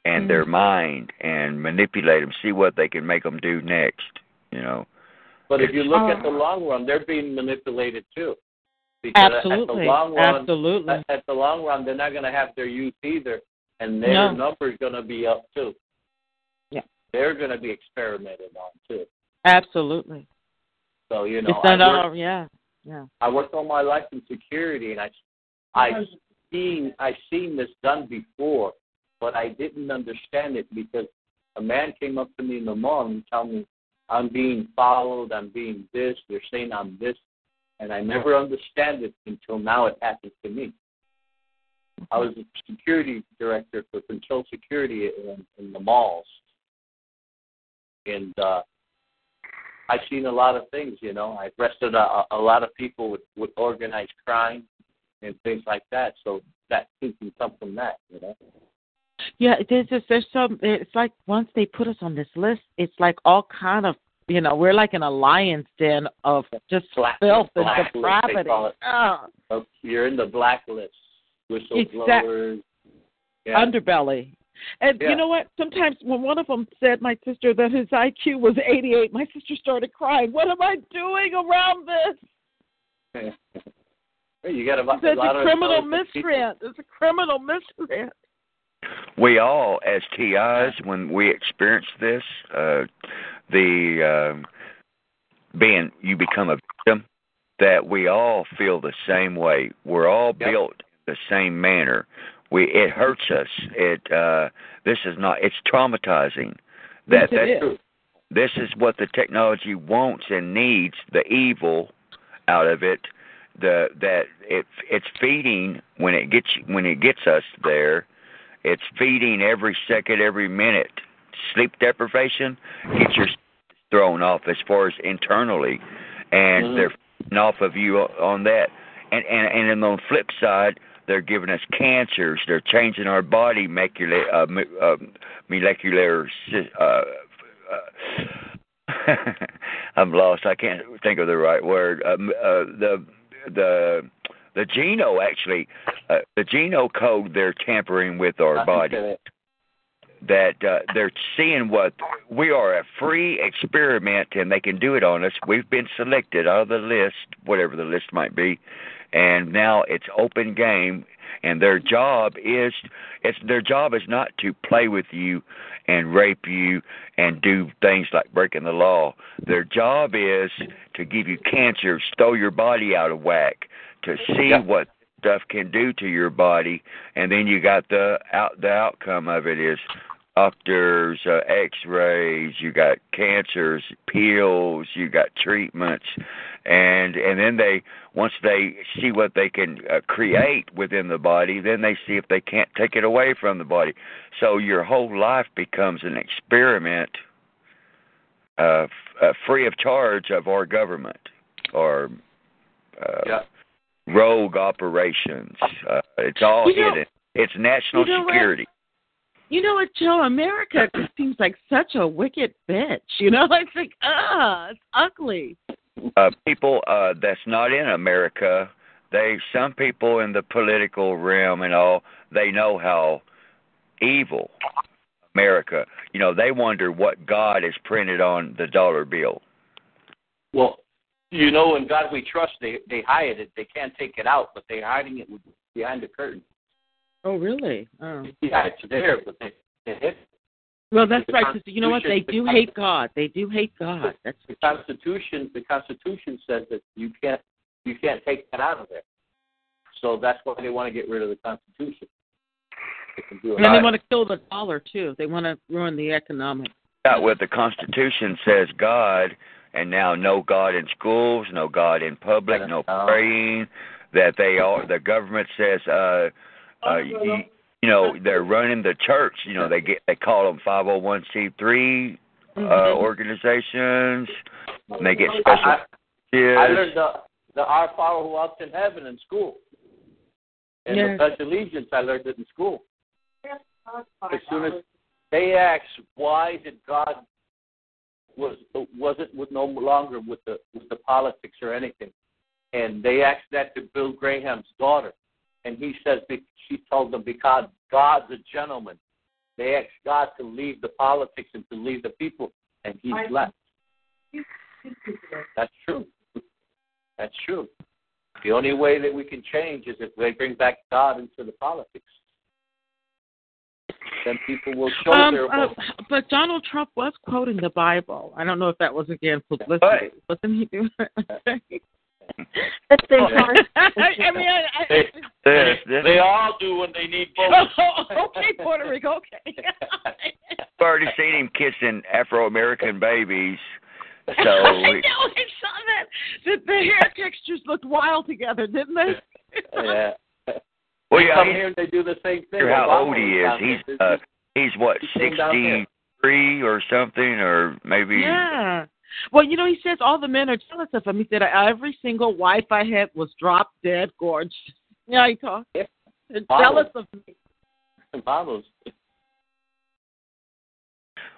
and 0.05 0.31
their 0.31 0.44
mind 0.44 1.12
and 1.20 1.60
manipulate 1.60 2.22
them, 2.22 2.32
see 2.43 2.52
what 2.52 2.77
they 2.77 2.89
can 2.89 3.05
make 3.06 3.24
them 3.24 3.39
do 3.39 3.60
next. 3.62 4.20
You 4.52 4.62
know. 4.62 4.86
But 5.48 5.60
if 5.60 5.74
you 5.74 5.82
look 5.82 6.02
Uh, 6.02 6.12
at 6.12 6.22
the 6.22 6.28
long 6.28 6.66
run, 6.66 6.86
they're 6.86 7.05
being 7.05 7.35
manipulated 7.35 8.05
too. 8.14 8.36
Because 9.02 9.24
at 9.24 9.31
the 9.31 9.36
Absolutely, 9.51 9.86
long 9.86 10.14
run, 10.14 10.35
absolutely. 10.43 10.94
at, 10.94 11.05
at 11.09 11.27
the 11.27 11.32
long 11.32 11.64
run, 11.64 11.85
they're 11.85 11.94
not 11.94 12.10
going 12.10 12.24
to 12.24 12.31
have 12.31 12.51
their 12.55 12.66
youth 12.66 12.94
either, 13.02 13.40
and 13.81 14.02
their 14.02 14.12
No. 14.12 14.32
number's 14.32 14.77
going 14.78 14.93
to 14.93 15.02
be 15.02 15.27
up 15.27 15.44
too. 15.55 15.74
Yeah. 16.70 16.82
They're 17.12 17.35
going 17.35 17.51
to 17.51 17.59
be 17.59 17.70
experimented 17.70 18.51
on 18.56 18.70
too. 18.89 19.06
Absolutely. 19.47 20.27
So 21.09 21.24
you 21.24 21.40
know, 21.43 21.48
it's 21.48 21.59
not 21.64 21.81
all. 21.81 22.14
Yeah. 22.14 22.47
Yeah. 22.85 23.06
I 23.20 23.28
worked 23.28 23.55
all 23.55 23.64
my 23.64 23.81
life 23.81 24.05
in 24.12 24.22
security, 24.31 24.93
and 24.93 25.01
I, 25.01 25.10
I 25.74 25.90
seen 26.52 26.94
I 26.98 27.12
seen 27.31 27.56
this 27.56 27.68
done 27.82 28.06
before, 28.06 28.72
but 29.20 29.35
I 29.35 29.48
didn't 29.51 29.90
understand 29.90 30.56
it 30.56 30.66
because 30.74 31.06
a 31.56 31.62
man 31.62 31.93
came 31.98 32.18
up 32.18 32.28
to 32.36 32.43
me 32.43 32.59
in 32.59 32.64
the 32.64 32.74
mall 32.74 33.06
and 33.06 33.24
told 33.32 33.51
me 33.51 33.66
I'm 34.09 34.28
being 34.28 34.68
followed, 34.77 35.32
I'm 35.32 35.48
being 35.48 35.85
this, 35.93 36.16
they're 36.28 36.40
saying 36.51 36.72
I'm 36.72 36.97
this, 37.01 37.16
and 37.81 37.93
I 37.93 38.01
never 38.01 38.36
understand 38.36 39.02
it 39.02 39.15
until 39.27 39.59
now 39.59 39.86
it 39.86 39.98
happened 40.01 40.32
to 40.44 40.51
me. 40.51 40.73
I 42.11 42.19
was 42.19 42.35
a 42.39 42.44
security 42.70 43.24
director 43.39 43.85
for 43.90 44.01
control 44.02 44.44
security 44.51 45.07
in, 45.07 45.44
in 45.59 45.73
the 45.73 45.81
malls, 45.81 46.27
and 48.07 48.39
uh, 48.39 48.62
I've 49.89 50.01
seen 50.09 50.27
a 50.27 50.32
lot 50.32 50.57
of 50.57 50.69
things. 50.70 50.98
You 51.01 51.12
know, 51.12 51.36
I've 51.39 51.52
arrested 51.59 51.94
a, 51.94 52.24
a 52.31 52.36
lot 52.36 52.62
of 52.62 52.74
people 52.74 53.11
with, 53.11 53.20
with 53.36 53.51
organized 53.57 54.12
crime 54.24 54.65
and 55.23 55.35
things 55.43 55.62
like 55.66 55.82
that. 55.90 56.15
So 56.24 56.40
that 56.70 56.89
can 57.01 57.15
come 57.39 57.52
from 57.59 57.74
that. 57.74 57.97
You 58.11 58.20
know. 58.20 58.36
Yeah, 59.39 59.57
there's 59.69 59.89
just 59.89 60.07
there's 60.09 60.27
some. 60.32 60.59
It's 60.62 60.94
like 60.94 61.12
once 61.27 61.48
they 61.55 61.66
put 61.66 61.89
us 61.89 61.97
on 62.01 62.15
this 62.15 62.28
list, 62.35 62.62
it's 62.78 62.94
like 62.98 63.16
all 63.24 63.47
kind 63.61 63.85
of 63.85 63.97
you 64.31 64.40
know 64.40 64.55
we're 64.55 64.73
like 64.73 64.94
in 64.94 65.02
a 65.02 65.11
lion's 65.11 65.66
den 65.78 66.07
of 66.24 66.44
just 66.69 66.86
Black- 66.94 67.19
filth 67.20 67.48
and 67.57 67.66
depravity. 67.93 68.48
So 68.48 68.73
oh. 69.51 69.66
you're 69.82 70.07
in 70.07 70.16
the 70.16 70.27
blacklist. 70.27 70.94
Whistleblowers. 71.51 72.62
Yeah. 73.44 73.65
Underbelly. 73.65 74.32
And 74.81 75.01
Yeah. 75.01 75.11
you 75.11 75.16
know 75.16 75.27
what? 75.27 75.48
Sometimes 75.57 75.97
when 76.02 76.23
one 76.23 76.39
of 76.39 76.47
them 76.47 76.69
said, 76.78 77.01
my 77.01 77.16
sister, 77.24 77.55
that 77.55 77.73
his 77.73 77.89
IQ 77.89 78.40
was 78.40 78.57
88, 78.65 79.12
my 79.12 79.27
sister 79.32 79.57
started 79.57 79.93
crying. 79.93 80.32
What 80.32 80.48
am 80.48 80.61
I 80.62 80.77
doing 80.93 81.35
around 81.35 81.89
this? 81.89 83.35
Hey, 84.43 84.52
you 84.52 84.65
got 84.65 84.78
a, 84.78 84.82
a 84.82 85.15
lot 85.15 85.36
of 85.36 85.43
criminal 85.43 85.82
miscreant. 85.82 86.57
It's 86.62 86.78
a 86.78 86.82
criminal 86.82 87.39
miscreant. 87.39 88.11
We 89.16 89.39
all 89.39 89.81
as 89.86 90.02
TIs 90.16 90.74
when 90.85 91.12
we 91.12 91.31
experience 91.31 91.86
this, 92.01 92.23
uh 92.55 92.85
the 93.51 94.35
um 94.35 94.47
being 95.59 95.90
you 96.01 96.16
become 96.16 96.48
a 96.48 96.57
victim, 96.57 97.05
that 97.59 97.89
we 97.89 98.07
all 98.07 98.47
feel 98.57 98.81
the 98.81 98.93
same 99.07 99.35
way. 99.35 99.70
We're 99.85 100.09
all 100.09 100.35
Yep. 100.39 100.51
built 100.51 100.82
the 101.07 101.16
same 101.28 101.61
manner. 101.61 102.07
We 102.51 102.65
it 102.65 102.90
hurts 102.90 103.31
us. 103.31 103.48
It 103.77 104.11
uh 104.11 104.48
this 104.85 104.98
is 105.05 105.19
not 105.19 105.43
it's 105.43 105.57
traumatizing. 105.66 106.57
That 107.09 107.31
Yes, 107.32 107.32
it 107.32 107.61
that 107.61 107.73
is. 107.73 107.78
This 108.32 108.52
is 108.57 108.70
what 108.77 108.97
the 108.97 109.09
technology 109.09 109.74
wants 109.74 110.27
and 110.31 110.55
needs 110.55 110.94
the 111.12 111.27
evil 111.27 111.90
out 112.47 112.66
of 112.66 112.82
it 112.82 113.01
the 113.61 113.89
that 114.01 114.27
it 114.43 114.66
it's 114.89 115.07
feeding 115.20 115.82
when 115.98 116.15
it 116.15 116.31
gets 116.31 116.48
when 116.66 116.86
it 116.86 117.01
gets 117.01 117.27
us 117.27 117.43
there 117.62 118.07
it's 118.65 118.82
feeding 118.99 119.43
every 119.43 119.77
second 119.89 120.20
every 120.20 120.49
minute 120.49 120.91
sleep 121.55 121.73
deprivation 121.81 122.57
gets 122.99 123.16
your 123.16 123.28
thrown 123.91 124.23
off 124.23 124.43
as 124.47 124.57
far 124.66 124.89
as 124.89 124.95
internally 125.03 125.81
and 126.32 126.66
Mhm. 126.66 126.74
they're 126.77 127.39
off 127.39 127.61
of 127.61 127.77
you 127.77 127.99
on 127.99 128.45
that 128.45 128.70
and 129.12 129.24
and 129.27 129.47
and 129.49 129.70
then 129.70 129.82
on 129.82 129.97
the 129.97 130.03
flip 130.09 130.31
side 130.41 130.78
they're 131.07 131.20
giving 131.20 131.51
us 131.51 131.61
cancers 131.73 132.41
they're 132.47 132.61
changing 132.61 133.07
our 133.07 133.23
body 133.23 133.66
molecular 133.66 134.24
uh, 134.32 134.47
uh, 134.81 134.97
molecular 135.49 136.28
uh, 136.78 136.85
uh, 136.85 137.05
I'm 139.97 140.12
lost. 140.12 140.47
I 140.47 140.55
can't 140.55 140.82
think 141.03 141.19
of 141.19 141.27
the 141.27 141.37
right 141.37 141.65
word. 141.65 142.03
Um, 142.05 142.31
uh, 142.31 142.65
the 142.65 143.05
the 143.47 144.11
the 144.55 144.64
geno 144.64 145.20
actually 145.20 145.68
uh, 146.09 146.18
the 146.36 146.44
geno 146.44 146.89
code 146.89 147.35
they're 147.35 147.55
tampering 147.55 148.18
with 148.18 148.40
our 148.40 148.64
body. 148.64 149.16
That 150.22 150.62
uh, 150.62 150.81
they're 150.93 151.12
seeing 151.35 151.70
what 151.70 151.94
we 152.28 152.51
are 152.51 152.78
a 152.78 152.85
free 152.98 153.40
experiment 153.40 154.28
and 154.32 154.52
they 154.52 154.60
can 154.60 154.78
do 154.78 154.94
it 154.94 155.02
on 155.02 155.24
us. 155.24 155.32
We've 155.47 155.68
been 155.68 155.89
selected 155.97 156.47
out 156.47 156.62
of 156.62 156.68
the 156.68 156.77
list, 156.77 157.14
whatever 157.47 157.74
the 157.74 157.85
list 157.85 158.12
might 158.12 158.36
be, 158.36 158.59
and 159.14 159.51
now 159.51 159.82
it's 159.85 160.05
open 160.16 160.55
game. 160.55 161.06
And 161.43 161.62
their 161.62 161.78
job 161.78 162.35
is 162.36 162.74
it's 163.22 163.39
their 163.47 163.62
job 163.62 163.94
is 163.94 164.02
not 164.09 164.31
to 164.39 164.52
play 164.52 164.89
with 164.89 165.06
you 165.10 165.43
and 165.86 166.14
rape 166.14 166.47
you 166.47 166.82
and 167.16 167.40
do 167.40 167.70
things 167.81 168.09
like 168.12 168.32
breaking 168.32 168.64
the 168.64 168.72
law. 168.72 169.14
Their 169.44 169.64
job 169.64 170.14
is 170.14 170.51
to 170.94 171.05
give 171.05 171.28
you 171.28 171.39
cancer, 171.39 172.01
throw 172.16 172.35
your 172.35 172.51
body 172.51 172.94
out 172.94 173.10
of 173.10 173.22
whack, 173.22 173.68
to 174.02 174.16
see 174.27 174.52
what 174.64 174.89
stuff 175.18 175.43
can 175.48 175.70
do 175.70 175.93
to 175.94 176.06
your 176.06 176.31
body, 176.31 176.82
and 177.14 177.31
then 177.31 177.47
you 177.47 177.60
got 177.60 177.89
the 177.89 178.18
out 178.32 178.60
the 178.60 178.70
outcome 178.70 179.28
of 179.28 179.47
it 179.47 179.60
is 179.60 179.78
doctors, 180.36 181.20
uh, 181.27 181.40
X-rays, 181.48 182.55
you 182.60 182.72
got 182.72 182.98
cancers, 183.12 183.82
pills, 184.06 184.86
you 184.94 185.09
got 185.09 185.28
treatments, 185.36 186.06
and 186.64 187.16
and 187.16 187.39
then 187.39 187.56
they 187.56 187.82
once 188.14 188.32
they 188.43 188.77
see 188.98 189.12
what 189.12 189.35
they 189.35 189.48
can 189.48 189.78
uh, 189.90 190.01
create 190.06 190.72
within 190.74 191.09
the 191.09 191.18
body, 191.18 191.60
then 191.60 191.81
they 191.82 191.97
see 192.06 192.14
if 192.16 192.27
they 192.28 192.40
can't 192.40 192.68
take 192.77 192.97
it 192.97 193.05
away 193.05 193.35
from 193.39 193.59
the 193.59 193.64
body. 193.64 193.93
So 194.39 194.59
your 194.59 194.82
whole 194.82 195.16
life 195.18 195.47
becomes 195.55 196.01
an 196.02 196.16
experiment, 196.16 197.10
uh, 198.59 198.85
f- 198.85 198.90
uh, 199.22 199.32
free 199.47 199.66
of 199.66 199.77
charge 199.77 200.31
of 200.31 200.48
our 200.48 200.66
government 200.66 201.28
or 201.72 202.10
uh, 203.01 203.22
Yeah. 203.27 203.43
Rogue 204.15 204.57
operations. 204.57 205.57
Uh, 205.89 206.01
it's 206.19 206.43
all 206.43 206.70
You 206.70 206.81
know- 206.81 206.89
hidden. 206.91 207.07
It's 207.35 207.53
national 207.57 208.07
you 208.07 208.12
know 208.15 208.23
what? 208.24 208.32
security. 208.35 208.66
You 209.51 209.62
know 209.62 209.74
what, 209.74 209.89
Joe? 209.97 210.23
America 210.23 210.89
just 210.97 211.11
seems 211.16 211.37
like 211.39 211.57
such 211.69 211.95
a 211.95 212.07
wicked 212.07 212.55
bitch. 212.69 212.99
You 213.19 213.31
know, 213.31 213.47
it's 213.51 213.70
like, 213.74 213.93
ah, 214.03 214.69
it's 214.70 214.81
ugly. 214.95 215.57
uh, 216.16 216.31
people 216.47 216.81
uh, 216.87 217.15
that's 217.20 217.41
not 217.47 217.73
in 217.73 217.89
America, 217.91 218.69
they 219.12 219.39
some 219.53 219.73
people 219.73 220.20
in 220.20 220.32
the 220.32 220.43
political 220.43 221.16
realm 221.16 221.62
and 221.62 221.74
all, 221.74 222.03
they 222.32 222.51
know 222.51 222.78
how 222.78 223.23
evil 224.01 224.51
America. 225.35 225.85
You 226.12 226.20
know, 226.20 226.32
they 226.35 226.51
wonder 226.53 226.91
what 226.93 227.27
God 227.27 227.65
is 227.65 227.74
printed 227.85 228.20
on 228.20 228.55
the 228.59 228.66
dollar 228.66 229.05
bill. 229.05 229.43
Well, 230.53 230.78
you 231.31 231.51
know, 231.51 231.77
in 231.77 231.86
God 231.86 232.07
we 232.12 232.23
trust, 232.23 232.52
they 232.61 232.78
they 232.89 233.02
hide 233.07 233.39
it. 233.40 233.51
They 233.57 233.65
can't 233.65 233.93
take 233.98 234.15
it 234.19 234.27
out, 234.27 234.51
but 234.55 234.65
they're 234.69 234.85
hiding 234.86 235.19
it 235.19 235.28
behind 235.74 236.02
the 236.02 236.09
curtain. 236.09 236.43
Oh, 237.24 237.36
really? 237.36 237.86
Oh. 238.01 238.24
Yeah, 238.40 238.66
it's 238.66 238.82
there, 238.89 239.19
but 239.24 239.36
they, 239.40 239.52
they 239.85 239.94
hid. 240.01 240.16
Well, 240.93 241.07
that's 241.07 241.27
The 241.27 241.32
right. 241.35 241.44
Because 241.52 241.62
you 241.73 241.81
know 241.81 241.90
what? 241.90 242.02
They 242.02 242.20
Constitution- 242.20 242.47
do 242.47 242.51
hate 242.51 242.74
God. 242.74 243.11
They 243.15 243.28
do 243.28 243.48
hate 243.48 243.73
God. 243.78 244.15
That's 244.24 244.39
the 244.48 244.57
Constitution. 244.57 245.51
The 245.55 245.61
Constitution 245.62 246.39
says 246.48 246.62
that 246.70 246.82
you 246.97 247.11
can't 247.23 247.40
you 247.85 247.97
can't 247.98 248.23
take 248.24 248.51
that 248.51 248.61
out 248.61 248.78
of 248.81 248.89
there. 248.90 249.02
So 250.01 250.19
that's 250.20 250.39
why 250.44 250.55
they 250.61 250.70
want 250.70 250.89
to 250.89 250.93
get 250.93 251.09
rid 251.09 251.23
of 251.23 251.28
the 251.28 251.36
Constitution. 251.36 252.09
They 253.16 253.23
can 253.28 253.39
do 253.43 253.52
it. 253.52 253.57
and 253.57 253.65
then 253.65 253.73
they 253.74 253.82
want 253.82 253.94
to 253.97 254.02
kill 254.09 254.24
the 254.24 254.40
dollar 254.51 254.81
too. 254.81 255.15
They 255.19 255.27
want 255.27 255.44
to 255.44 255.59
ruin 255.69 255.94
the 255.97 256.12
economic. 256.12 256.69
Got 257.05 257.23
what 257.23 257.39
the 257.39 257.47
Constitution 257.47 258.36
says 258.44 258.69
God, 258.78 259.36
and 259.74 259.90
now 259.90 260.14
no 260.14 260.42
God 260.42 260.74
in 260.74 260.86
schools, 260.98 261.47
no 261.52 261.68
God 261.68 262.02
in 262.02 262.16
public, 262.16 262.66
no 262.68 262.82
praying. 262.82 263.66
That 264.12 264.34
they 264.36 264.59
are 264.59 264.86
the 264.86 264.98
government 264.98 265.48
says, 265.56 265.80
uh, 265.86 266.30
uh, 266.84 266.97
you, 266.97 267.44
you 267.80 267.88
know, 267.88 268.16
they're 268.22 268.42
running 268.42 268.82
the 268.82 268.94
church. 269.06 269.34
You 269.47 269.55
know, 269.55 269.68
they 269.68 269.80
get 269.80 270.02
they 270.06 270.16
call 270.16 270.44
them 270.47 270.60
five 270.64 270.86
hundred 270.86 270.98
one 270.98 271.24
c 271.32 271.48
three 271.59 272.18
uh, 272.56 272.60
Mhm. 272.60 272.97
organizations. 272.97 274.28
And 274.88 275.06
they 275.06 275.14
get 275.14 275.30
special. 275.38 275.64
I, 275.64 275.74
I 275.74 275.86
privileges. 276.32 276.76
learned 276.76 276.97
the 276.97 277.12
the 277.55 277.64
Our 277.64 277.90
Father 277.97 278.22
who 278.28 278.34
art 278.34 278.60
in 278.60 278.70
heaven 278.70 279.06
in 279.06 279.18
school. 279.18 279.59
And 280.86 280.97
Yes. 280.97 281.10
the 281.10 281.16
Pledge 281.18 281.40
of 281.40 281.47
Allegiance, 281.47 281.88
I 281.92 282.01
learned 282.01 282.26
it 282.26 282.38
in 282.38 282.47
school. 282.47 282.82
As 283.44 284.40
soon 284.48 284.64
as 284.64 284.72
they 285.30 285.55
asked 285.55 286.01
why 286.16 286.56
did 286.56 286.78
God 286.86 287.14
was 288.36 288.57
wasn't 288.97 289.35
with 289.35 289.51
no 289.51 289.65
longer 289.65 290.20
with 290.20 290.40
the 290.47 290.59
with 290.74 290.89
the 290.89 290.97
politics 290.97 291.59
or 291.62 291.74
anything, 291.74 292.11
and 292.73 293.02
they 293.02 293.23
asked 293.23 293.51
that 293.52 293.74
to 293.74 293.89
Bill 293.94 294.12
Graham's 294.12 294.66
daughter, 294.78 295.12
and 295.65 295.77
he 295.78 295.94
says 296.05 296.20
she 296.69 296.82
told 296.90 297.12
them 297.12 297.23
because 297.23 297.65
God's 297.90 298.31
a 298.32 298.36
gentleman. 298.52 298.98
They 299.59 299.74
asked 299.74 299.89
God 300.05 300.28
to 300.39 300.47
leave 300.47 300.81
the 300.81 300.89
politics 300.89 301.51
and 301.55 301.65
to 301.70 301.77
leave 301.77 302.02
the 302.02 302.11
people, 302.11 302.52
and 302.85 302.98
he's 303.02 303.12
left. 303.31 303.52
That's 305.57 305.73
true. 305.86 306.07
That's 307.19 307.35
true. 307.44 307.69
The 308.43 308.52
only 308.52 308.73
way 308.73 308.98
that 309.01 309.12
we 309.12 309.24
can 309.24 309.43
change 309.52 309.86
is 309.86 309.97
if 310.01 310.15
they 310.16 310.31
bring 310.31 310.55
back 310.55 310.78
God 310.90 311.19
into 311.19 311.44
the 311.44 311.52
politics. 311.52 312.07
Then 314.24 314.38
people 314.47 314.74
will 314.76 314.90
show 315.05 315.12
Um, 315.12 315.34
their 315.34 315.52
uh, 315.52 315.68
but 316.09 316.28
Donald 316.28 316.64
Trump 316.70 316.90
was 316.97 317.12
quoting 317.24 317.56
the 317.56 317.70
Bible. 317.70 318.32
I 318.36 318.44
don't 318.44 318.59
know 318.59 318.68
if 318.68 318.78
that 318.78 318.92
was 318.92 319.09
again 319.10 319.42
publicity. 319.48 319.86
Right. 319.86 320.12
Wasn't 320.28 320.59
he 320.59 320.64
doing 320.66 320.90
that? 320.98 321.10
That's 322.88 323.05
the 323.09 323.16
I 323.76 324.30
mean, 324.32 324.47
I, 324.48 324.62
I, 324.78 324.86
They, 324.88 325.02
This, 325.44 325.78
this, 325.86 326.05
they 326.05 326.18
all 326.18 326.56
do 326.60 326.76
when 326.76 326.92
they 326.92 327.06
need 327.06 327.28
votes. 327.36 327.72
oh, 327.78 328.26
okay, 328.26 328.52
Puerto 328.62 328.88
Rico. 328.88 329.16
Okay. 329.16 329.56
I've 330.06 330.66
already 330.80 331.06
seen 331.16 331.34
him 331.34 331.51
kissing 331.55 332.02
Afro 332.12 332.47
American 332.47 332.98
babies. 333.01 333.59
So 334.26 334.32
I 334.32 334.32
know. 334.42 334.48
I 334.48 335.44
saw 335.60 335.74
that. 335.86 336.06
The, 336.44 336.56
the 336.66 336.72
hair 336.72 337.12
textures 337.16 337.60
looked 337.66 337.84
wild 337.84 338.26
together, 338.26 338.66
didn't 338.66 338.94
they? 338.94 339.14
yeah. 339.74 340.12
Well, 341.11 341.20
They 341.20 341.27
yeah, 341.27 341.35
come 341.35 341.47
he's- 341.47 341.57
here 341.57 341.66
and 341.66 341.77
they 341.77 341.87
do 341.87 342.03
the 342.03 342.16
same 342.24 342.45
thing. 342.47 342.61
how 342.69 342.87
Obama 342.89 343.07
old 343.07 343.16
he 343.16 343.41
is. 343.41 343.81
He's 343.87 343.97
uh, 344.01 344.16
he's 344.55 344.77
what 344.77 344.99
He 345.01 345.09
came 345.19 345.37
down 345.37 345.51
sixty 345.53 345.62
here. 345.62 345.87
three 346.20 346.62
or 346.62 346.81
something, 346.91 347.23
or 347.41 347.77
maybe. 347.85 348.19
Yeah. 348.19 348.87
Well, 349.32 349.43
you 349.43 349.57
know, 349.57 349.66
he 349.66 349.78
says 349.82 349.99
all 350.01 350.19
the 350.20 350.28
men 350.28 350.49
are 350.49 350.57
jealous 350.70 350.89
of 350.95 351.05
him. 351.05 351.19
He 351.19 351.27
said 351.31 351.43
every 351.43 351.99
single 352.01 352.37
wife 352.37 352.66
I 352.70 352.85
had 352.85 353.11
was 353.15 353.31
drop 353.41 353.73
dead 353.82 354.11
gorgeous. 354.19 354.55
Yeah, 355.09 355.27
he 355.27 355.35
talks. 355.35 355.66
Yeah. 355.74 355.87
They're 356.28 356.43
jealous 356.49 356.87
of 356.95 357.05
me. 357.27 357.35
Obama's. 358.15 358.65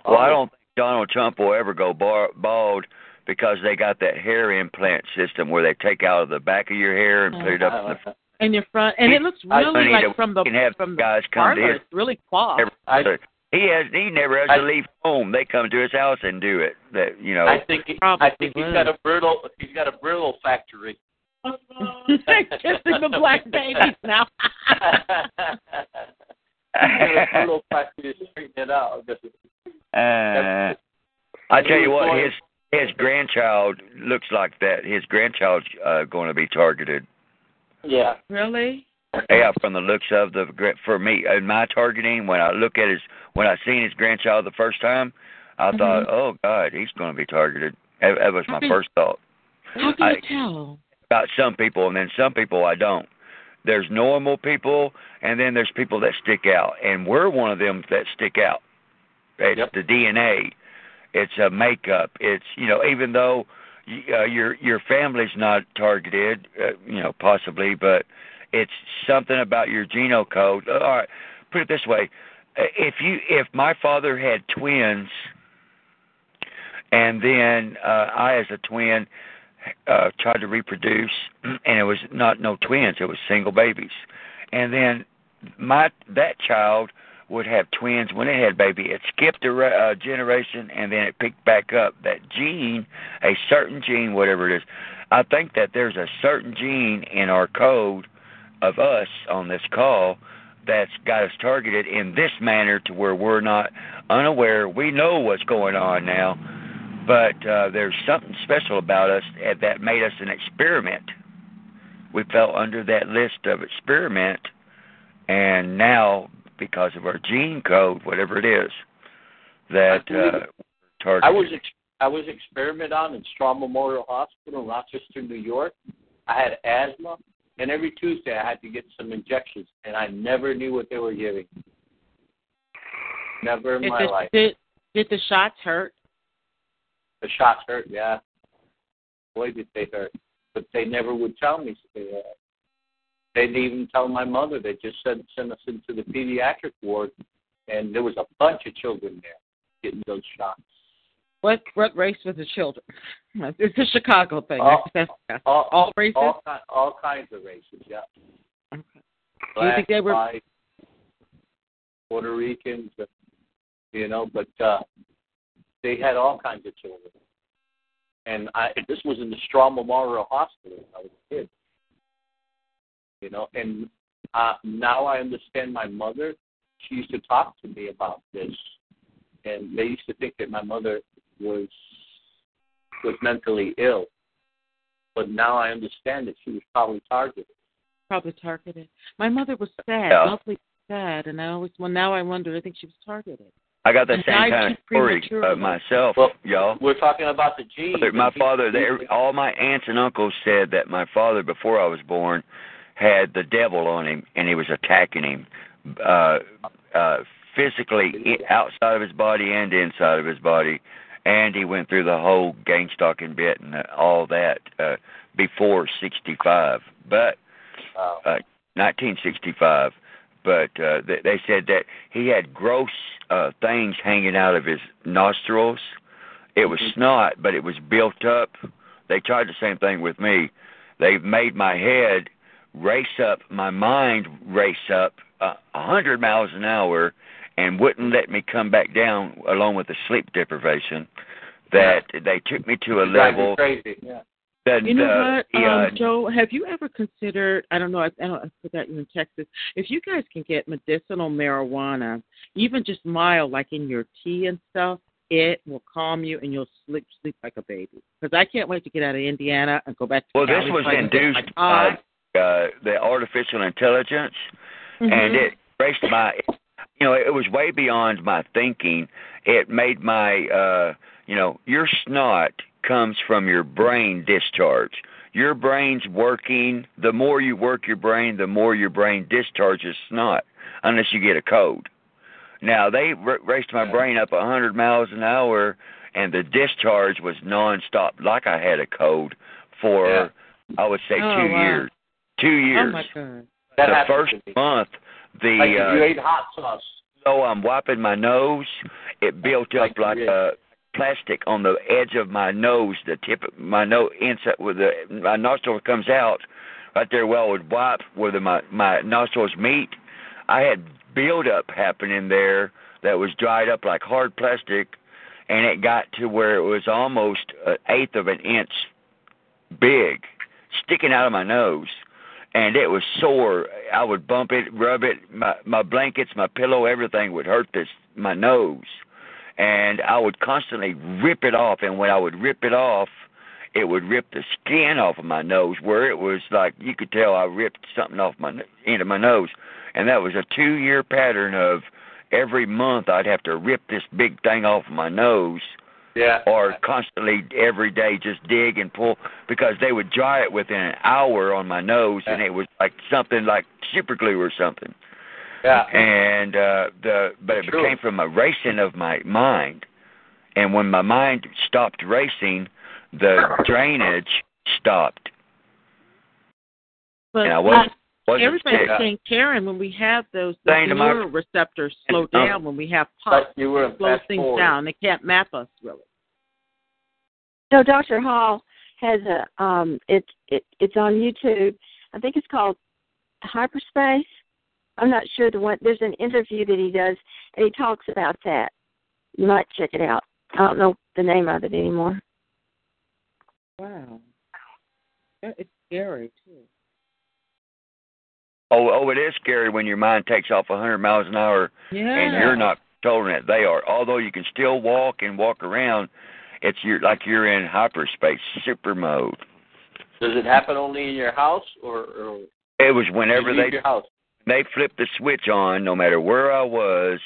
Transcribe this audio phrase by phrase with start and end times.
[0.07, 2.87] Well, I don't think Donald Trump will ever go bald
[3.27, 6.77] because they got that hair implant system where they take out of the back of
[6.77, 8.45] your hair and put it up in the front.
[8.47, 11.03] And your front, and it looks really like to- from the can have from the
[11.03, 11.73] guys come to parlor.
[11.75, 12.61] his It's really cloth.
[12.89, 13.19] Every-
[13.53, 15.31] he has he never has to leave home.
[15.31, 16.77] They come to his house and do it.
[16.93, 17.47] That you know.
[17.47, 20.99] I think he, I think he's got a brittle he's got a brittle factory.
[21.45, 24.27] Kissing the black babies now.
[24.69, 25.59] he's got
[26.81, 29.05] a brittle factory to straighten it out.
[29.95, 30.75] Uh,
[31.51, 32.33] I tell you what, his
[32.73, 34.85] his grandchild looks like that.
[34.85, 37.07] His grandchild's uh, going to be targeted.
[37.85, 38.15] Yeah.
[38.29, 38.87] Really?
[39.29, 42.79] Yeah, from the looks of the gra- for me in my targeting, when I look
[42.79, 43.01] at his
[43.35, 45.13] when I seen his grandchild the first time,
[45.59, 45.79] I Mhm.
[45.79, 47.77] thought, oh God, he's going to be targeted.
[48.01, 48.69] That, that was my Okay.
[48.69, 49.19] first thought
[49.75, 50.79] How can I- you tell?
[51.11, 53.07] about some people, and then some people I don't.
[53.65, 57.85] There's normal people, and then there's people that stick out, and we're one of them
[57.91, 58.63] that stick out.
[59.39, 59.73] It's Yep.
[59.73, 60.53] the DNA.
[61.15, 62.11] It's a makeup.
[62.19, 63.45] It's you know even though y-
[63.89, 68.07] uh, your your family's not targeted, uh, you know possibly, but
[68.53, 68.73] it's
[69.07, 70.69] something about your genome code.
[70.69, 71.09] Uh, All right,
[71.51, 72.09] put it this way:
[72.57, 75.09] Uh, if you if my father had twins,
[76.93, 79.07] and then uh, I as a twin
[79.87, 81.11] uh, tried to reproduce,
[81.45, 83.91] and it was not no twins; it was single babies,
[84.53, 85.05] and then
[85.59, 86.91] my that child
[87.33, 88.91] would have twins when it had baby.
[88.91, 91.95] It skipped a re- uh, generation and then it picked back up.
[92.05, 92.87] That gene,
[93.23, 94.63] a certain gene, whatever it is,
[95.11, 98.07] I think that there's a certain gene in our code
[98.61, 100.19] of us on this call
[100.67, 103.73] that's got us targeted in this manner to where we're not
[104.11, 104.69] unaware.
[104.69, 106.39] We know what's going on now,
[107.07, 109.25] but uh, there's something special about us
[109.61, 111.11] that made us an experiment.
[112.13, 114.41] We fell under that list of experiment,
[115.29, 116.31] and now
[116.67, 118.71] because of our gene code, whatever it is,
[119.71, 120.47] that uh,
[121.03, 121.25] targeted.
[121.25, 121.65] I was ex-
[122.01, 125.73] I was experimented on in Strong Memorial Hospital in Rochester, New York.
[126.29, 127.17] I had asthma,
[127.59, 130.99] and every Tuesday I had to get some injections, and I never knew what they
[130.99, 131.47] were giving.
[133.43, 134.29] Never in Did my the, life.
[134.33, 134.57] did,
[134.95, 135.93] did the shots hurt?
[137.23, 138.19] The shots hurt, yeah.
[139.35, 140.13] Boy, did they hurt.
[140.55, 141.75] But they never would tell me.
[141.83, 142.23] So they, uh,
[143.35, 144.61] they didn't even tell my mother.
[144.61, 147.11] They just sent sent us into the pediatric ward,
[147.69, 149.33] and there was a bunch of children there
[149.83, 150.61] getting those shots.
[151.41, 152.85] What what race was the children?
[153.59, 154.61] It's a Chicago thing.
[154.61, 154.85] All-
[155.47, 156.15] All, all races.
[156.17, 158.01] all, all kinds of races, yeah.
[158.73, 158.83] Okay.
[159.55, 160.45] Black, you think they were- white,
[162.09, 162.91] Puerto Ricans,
[163.93, 164.81] you know, but uh,
[165.83, 167.11] they had all kinds of children.
[168.27, 171.49] And I this was in the Strong Memorial Hospital when I was a kid.
[173.23, 173.89] You know, and
[174.35, 176.35] uh, now I understand my mother.
[176.89, 178.51] She used to talk to me about this,
[179.45, 181.01] and they used to think that my mother
[181.41, 181.69] was
[183.05, 184.07] was mentally ill.
[185.15, 187.47] But now I understand that she was probably targeted.
[188.09, 188.89] Probably targeted.
[189.19, 190.25] My mother was sad, Yeah.
[190.25, 190.59] awfully
[190.89, 192.57] sad, and I always well now I wonder.
[192.57, 193.53] I think she was targeted.
[193.85, 196.79] I got the And same died kind of too story uh, myself, Well, y'all.
[196.81, 197.99] We're talking about the genes.
[198.15, 201.99] My father, they, all my aunts and uncles said that my father, before I was
[202.07, 202.45] born,
[202.95, 205.47] had the devil on him, and he was attacking him,
[206.05, 206.39] uh,
[206.95, 207.19] uh,
[207.55, 210.81] physically outside of his body and inside of his body,
[211.25, 214.97] and he went through the whole gang stalking bit and uh, all that uh,
[215.37, 217.39] before '65, but
[217.97, 218.21] Wow.
[218.25, 218.39] uh,
[218.75, 219.93] 1965.
[220.45, 222.91] But uh, they, they said that he had gross
[223.31, 225.79] uh, things hanging out of his nostrils.
[226.57, 226.95] It was Mhm.
[226.95, 228.57] snot, but it was built up.
[229.09, 230.51] They tried the same thing with me.
[230.99, 232.29] They made my head
[232.75, 237.13] race up, my mind race up uh, a hundred miles an hour,
[237.57, 241.07] and wouldn't let me come back down, along with the sleep deprivation.
[241.73, 243.97] That they took me to a He drives level crazy.
[244.03, 244.21] Yeah.
[244.67, 246.29] that You know uh, what, um, uh, Joe?
[246.29, 247.67] Have you ever considered?
[247.71, 248.01] I don't know.
[248.01, 248.45] I, I don't.
[248.45, 249.47] I forgot you're in Texas.
[249.75, 252.23] If you guys can get medicinal marijuana,
[252.55, 255.01] even just mild, like in your tea and stuff,
[255.31, 258.03] it will calm you and you'll sleep sleep like a baby.
[258.21, 260.63] Because I can't wait to get out of Indiana and go back to Well, this
[260.69, 261.99] was so I can get induced my by
[262.35, 264.35] uh, the artificial intelligence,
[265.01, 265.13] Mhm.
[265.13, 269.09] and it raised my, you know, it was way beyond my thinking.
[269.45, 270.95] It made my, uh,
[271.27, 272.53] you know, your snot
[272.83, 275.03] comes from your brain discharge.
[275.35, 276.87] Your brain's working.
[276.99, 280.45] The more you work your brain, the more your brain discharges snot,
[280.85, 281.89] unless you get a code.
[282.61, 285.77] Now they r- raced my brain up a hundred miles an hour,
[286.15, 289.35] and the discharge was nonstop, like I had a code
[289.81, 290.29] for, Yeah.
[290.79, 291.63] I would say, Oh, two wow.
[291.63, 291.91] years.
[292.43, 292.93] Two Oh years.
[292.93, 293.47] my god.
[293.77, 294.89] That the first month,
[295.41, 296.83] the like if uh, you ate hot sauce.
[297.25, 298.67] so I'm wiping my nose.
[299.23, 300.29] It built up you like did.
[300.29, 300.51] a
[300.95, 304.91] plastic on the edge of my nose, the tip of my nose inside where the
[305.09, 306.41] my nostril comes out,
[306.95, 309.91] right there where I would wipe where the, my my nostrils meet.
[310.49, 314.97] I had buildup happening there that was dried up like hard plastic,
[315.49, 318.73] and it got to where it was almost an eighth of an inch
[319.81, 320.25] big,
[320.85, 321.89] sticking out of my nose
[322.55, 323.67] and it was sore.
[323.93, 327.89] I would bump it, rub it, my my blankets, my pillow, everything would hurt this
[328.15, 328.85] my nose,
[329.59, 331.81] and I would constantly rip it off.
[331.83, 333.09] And when I would rip it off,
[333.75, 337.13] it would rip the skin off of my nose, where it was like you could
[337.13, 339.49] tell I ripped something off my end of my nose,
[339.95, 341.83] and that was a two year pattern of
[342.31, 345.61] every month I'd have to rip this big thing off my nose.
[346.15, 346.41] Yeah.
[346.47, 349.17] Or constantly every day just dig and pull
[349.49, 352.93] because they would dry it within an hour on my nose and it was like
[353.11, 353.65] something like
[353.95, 354.95] super glue or something.
[355.65, 355.85] Yeah.
[355.85, 357.83] And uh the but it True.
[357.83, 359.87] became from a racing of my mind.
[360.55, 362.69] And when my mind stopped racing,
[363.13, 364.45] the drainage
[364.79, 365.31] stopped.
[367.33, 367.93] But And I wasn't
[368.27, 368.89] wasn't everybody's sick.
[368.99, 372.27] saying, Karen, when we have those, the Saying to my- neuroreceptors slow Oh.
[372.29, 374.59] down when we have But pop, you were it slows things forward.
[374.61, 374.85] down.
[374.85, 376.03] They can't map us really.
[377.73, 378.21] So Dr.
[378.21, 378.63] Hall
[379.01, 381.77] has a um it it it's on YouTube.
[382.13, 382.77] I think it's called
[383.43, 384.27] Hyperspace.
[384.99, 387.17] I'm not sure the one there's an interview that he does
[387.57, 388.71] and he talks about that.
[389.37, 390.23] You might check it out.
[390.53, 392.21] I don't know the name of it anymore.
[393.79, 394.21] Wow.
[395.43, 396.61] It's scary too.
[398.75, 401.71] Oh, oh, it is scary when your mind takes off a 100 miles an hour
[401.91, 402.17] Yeah.
[402.17, 403.47] and you're not controlling it.
[403.47, 403.87] They are.
[403.87, 406.09] Although you can still walk and walk around,
[406.63, 409.37] it's you're, like you're in hyperspace, super mode.
[410.21, 412.39] Does it happen only in your house or, or
[412.79, 414.05] It was whenever you they your house?
[414.47, 417.21] they flipped the switch on, no matter where I was,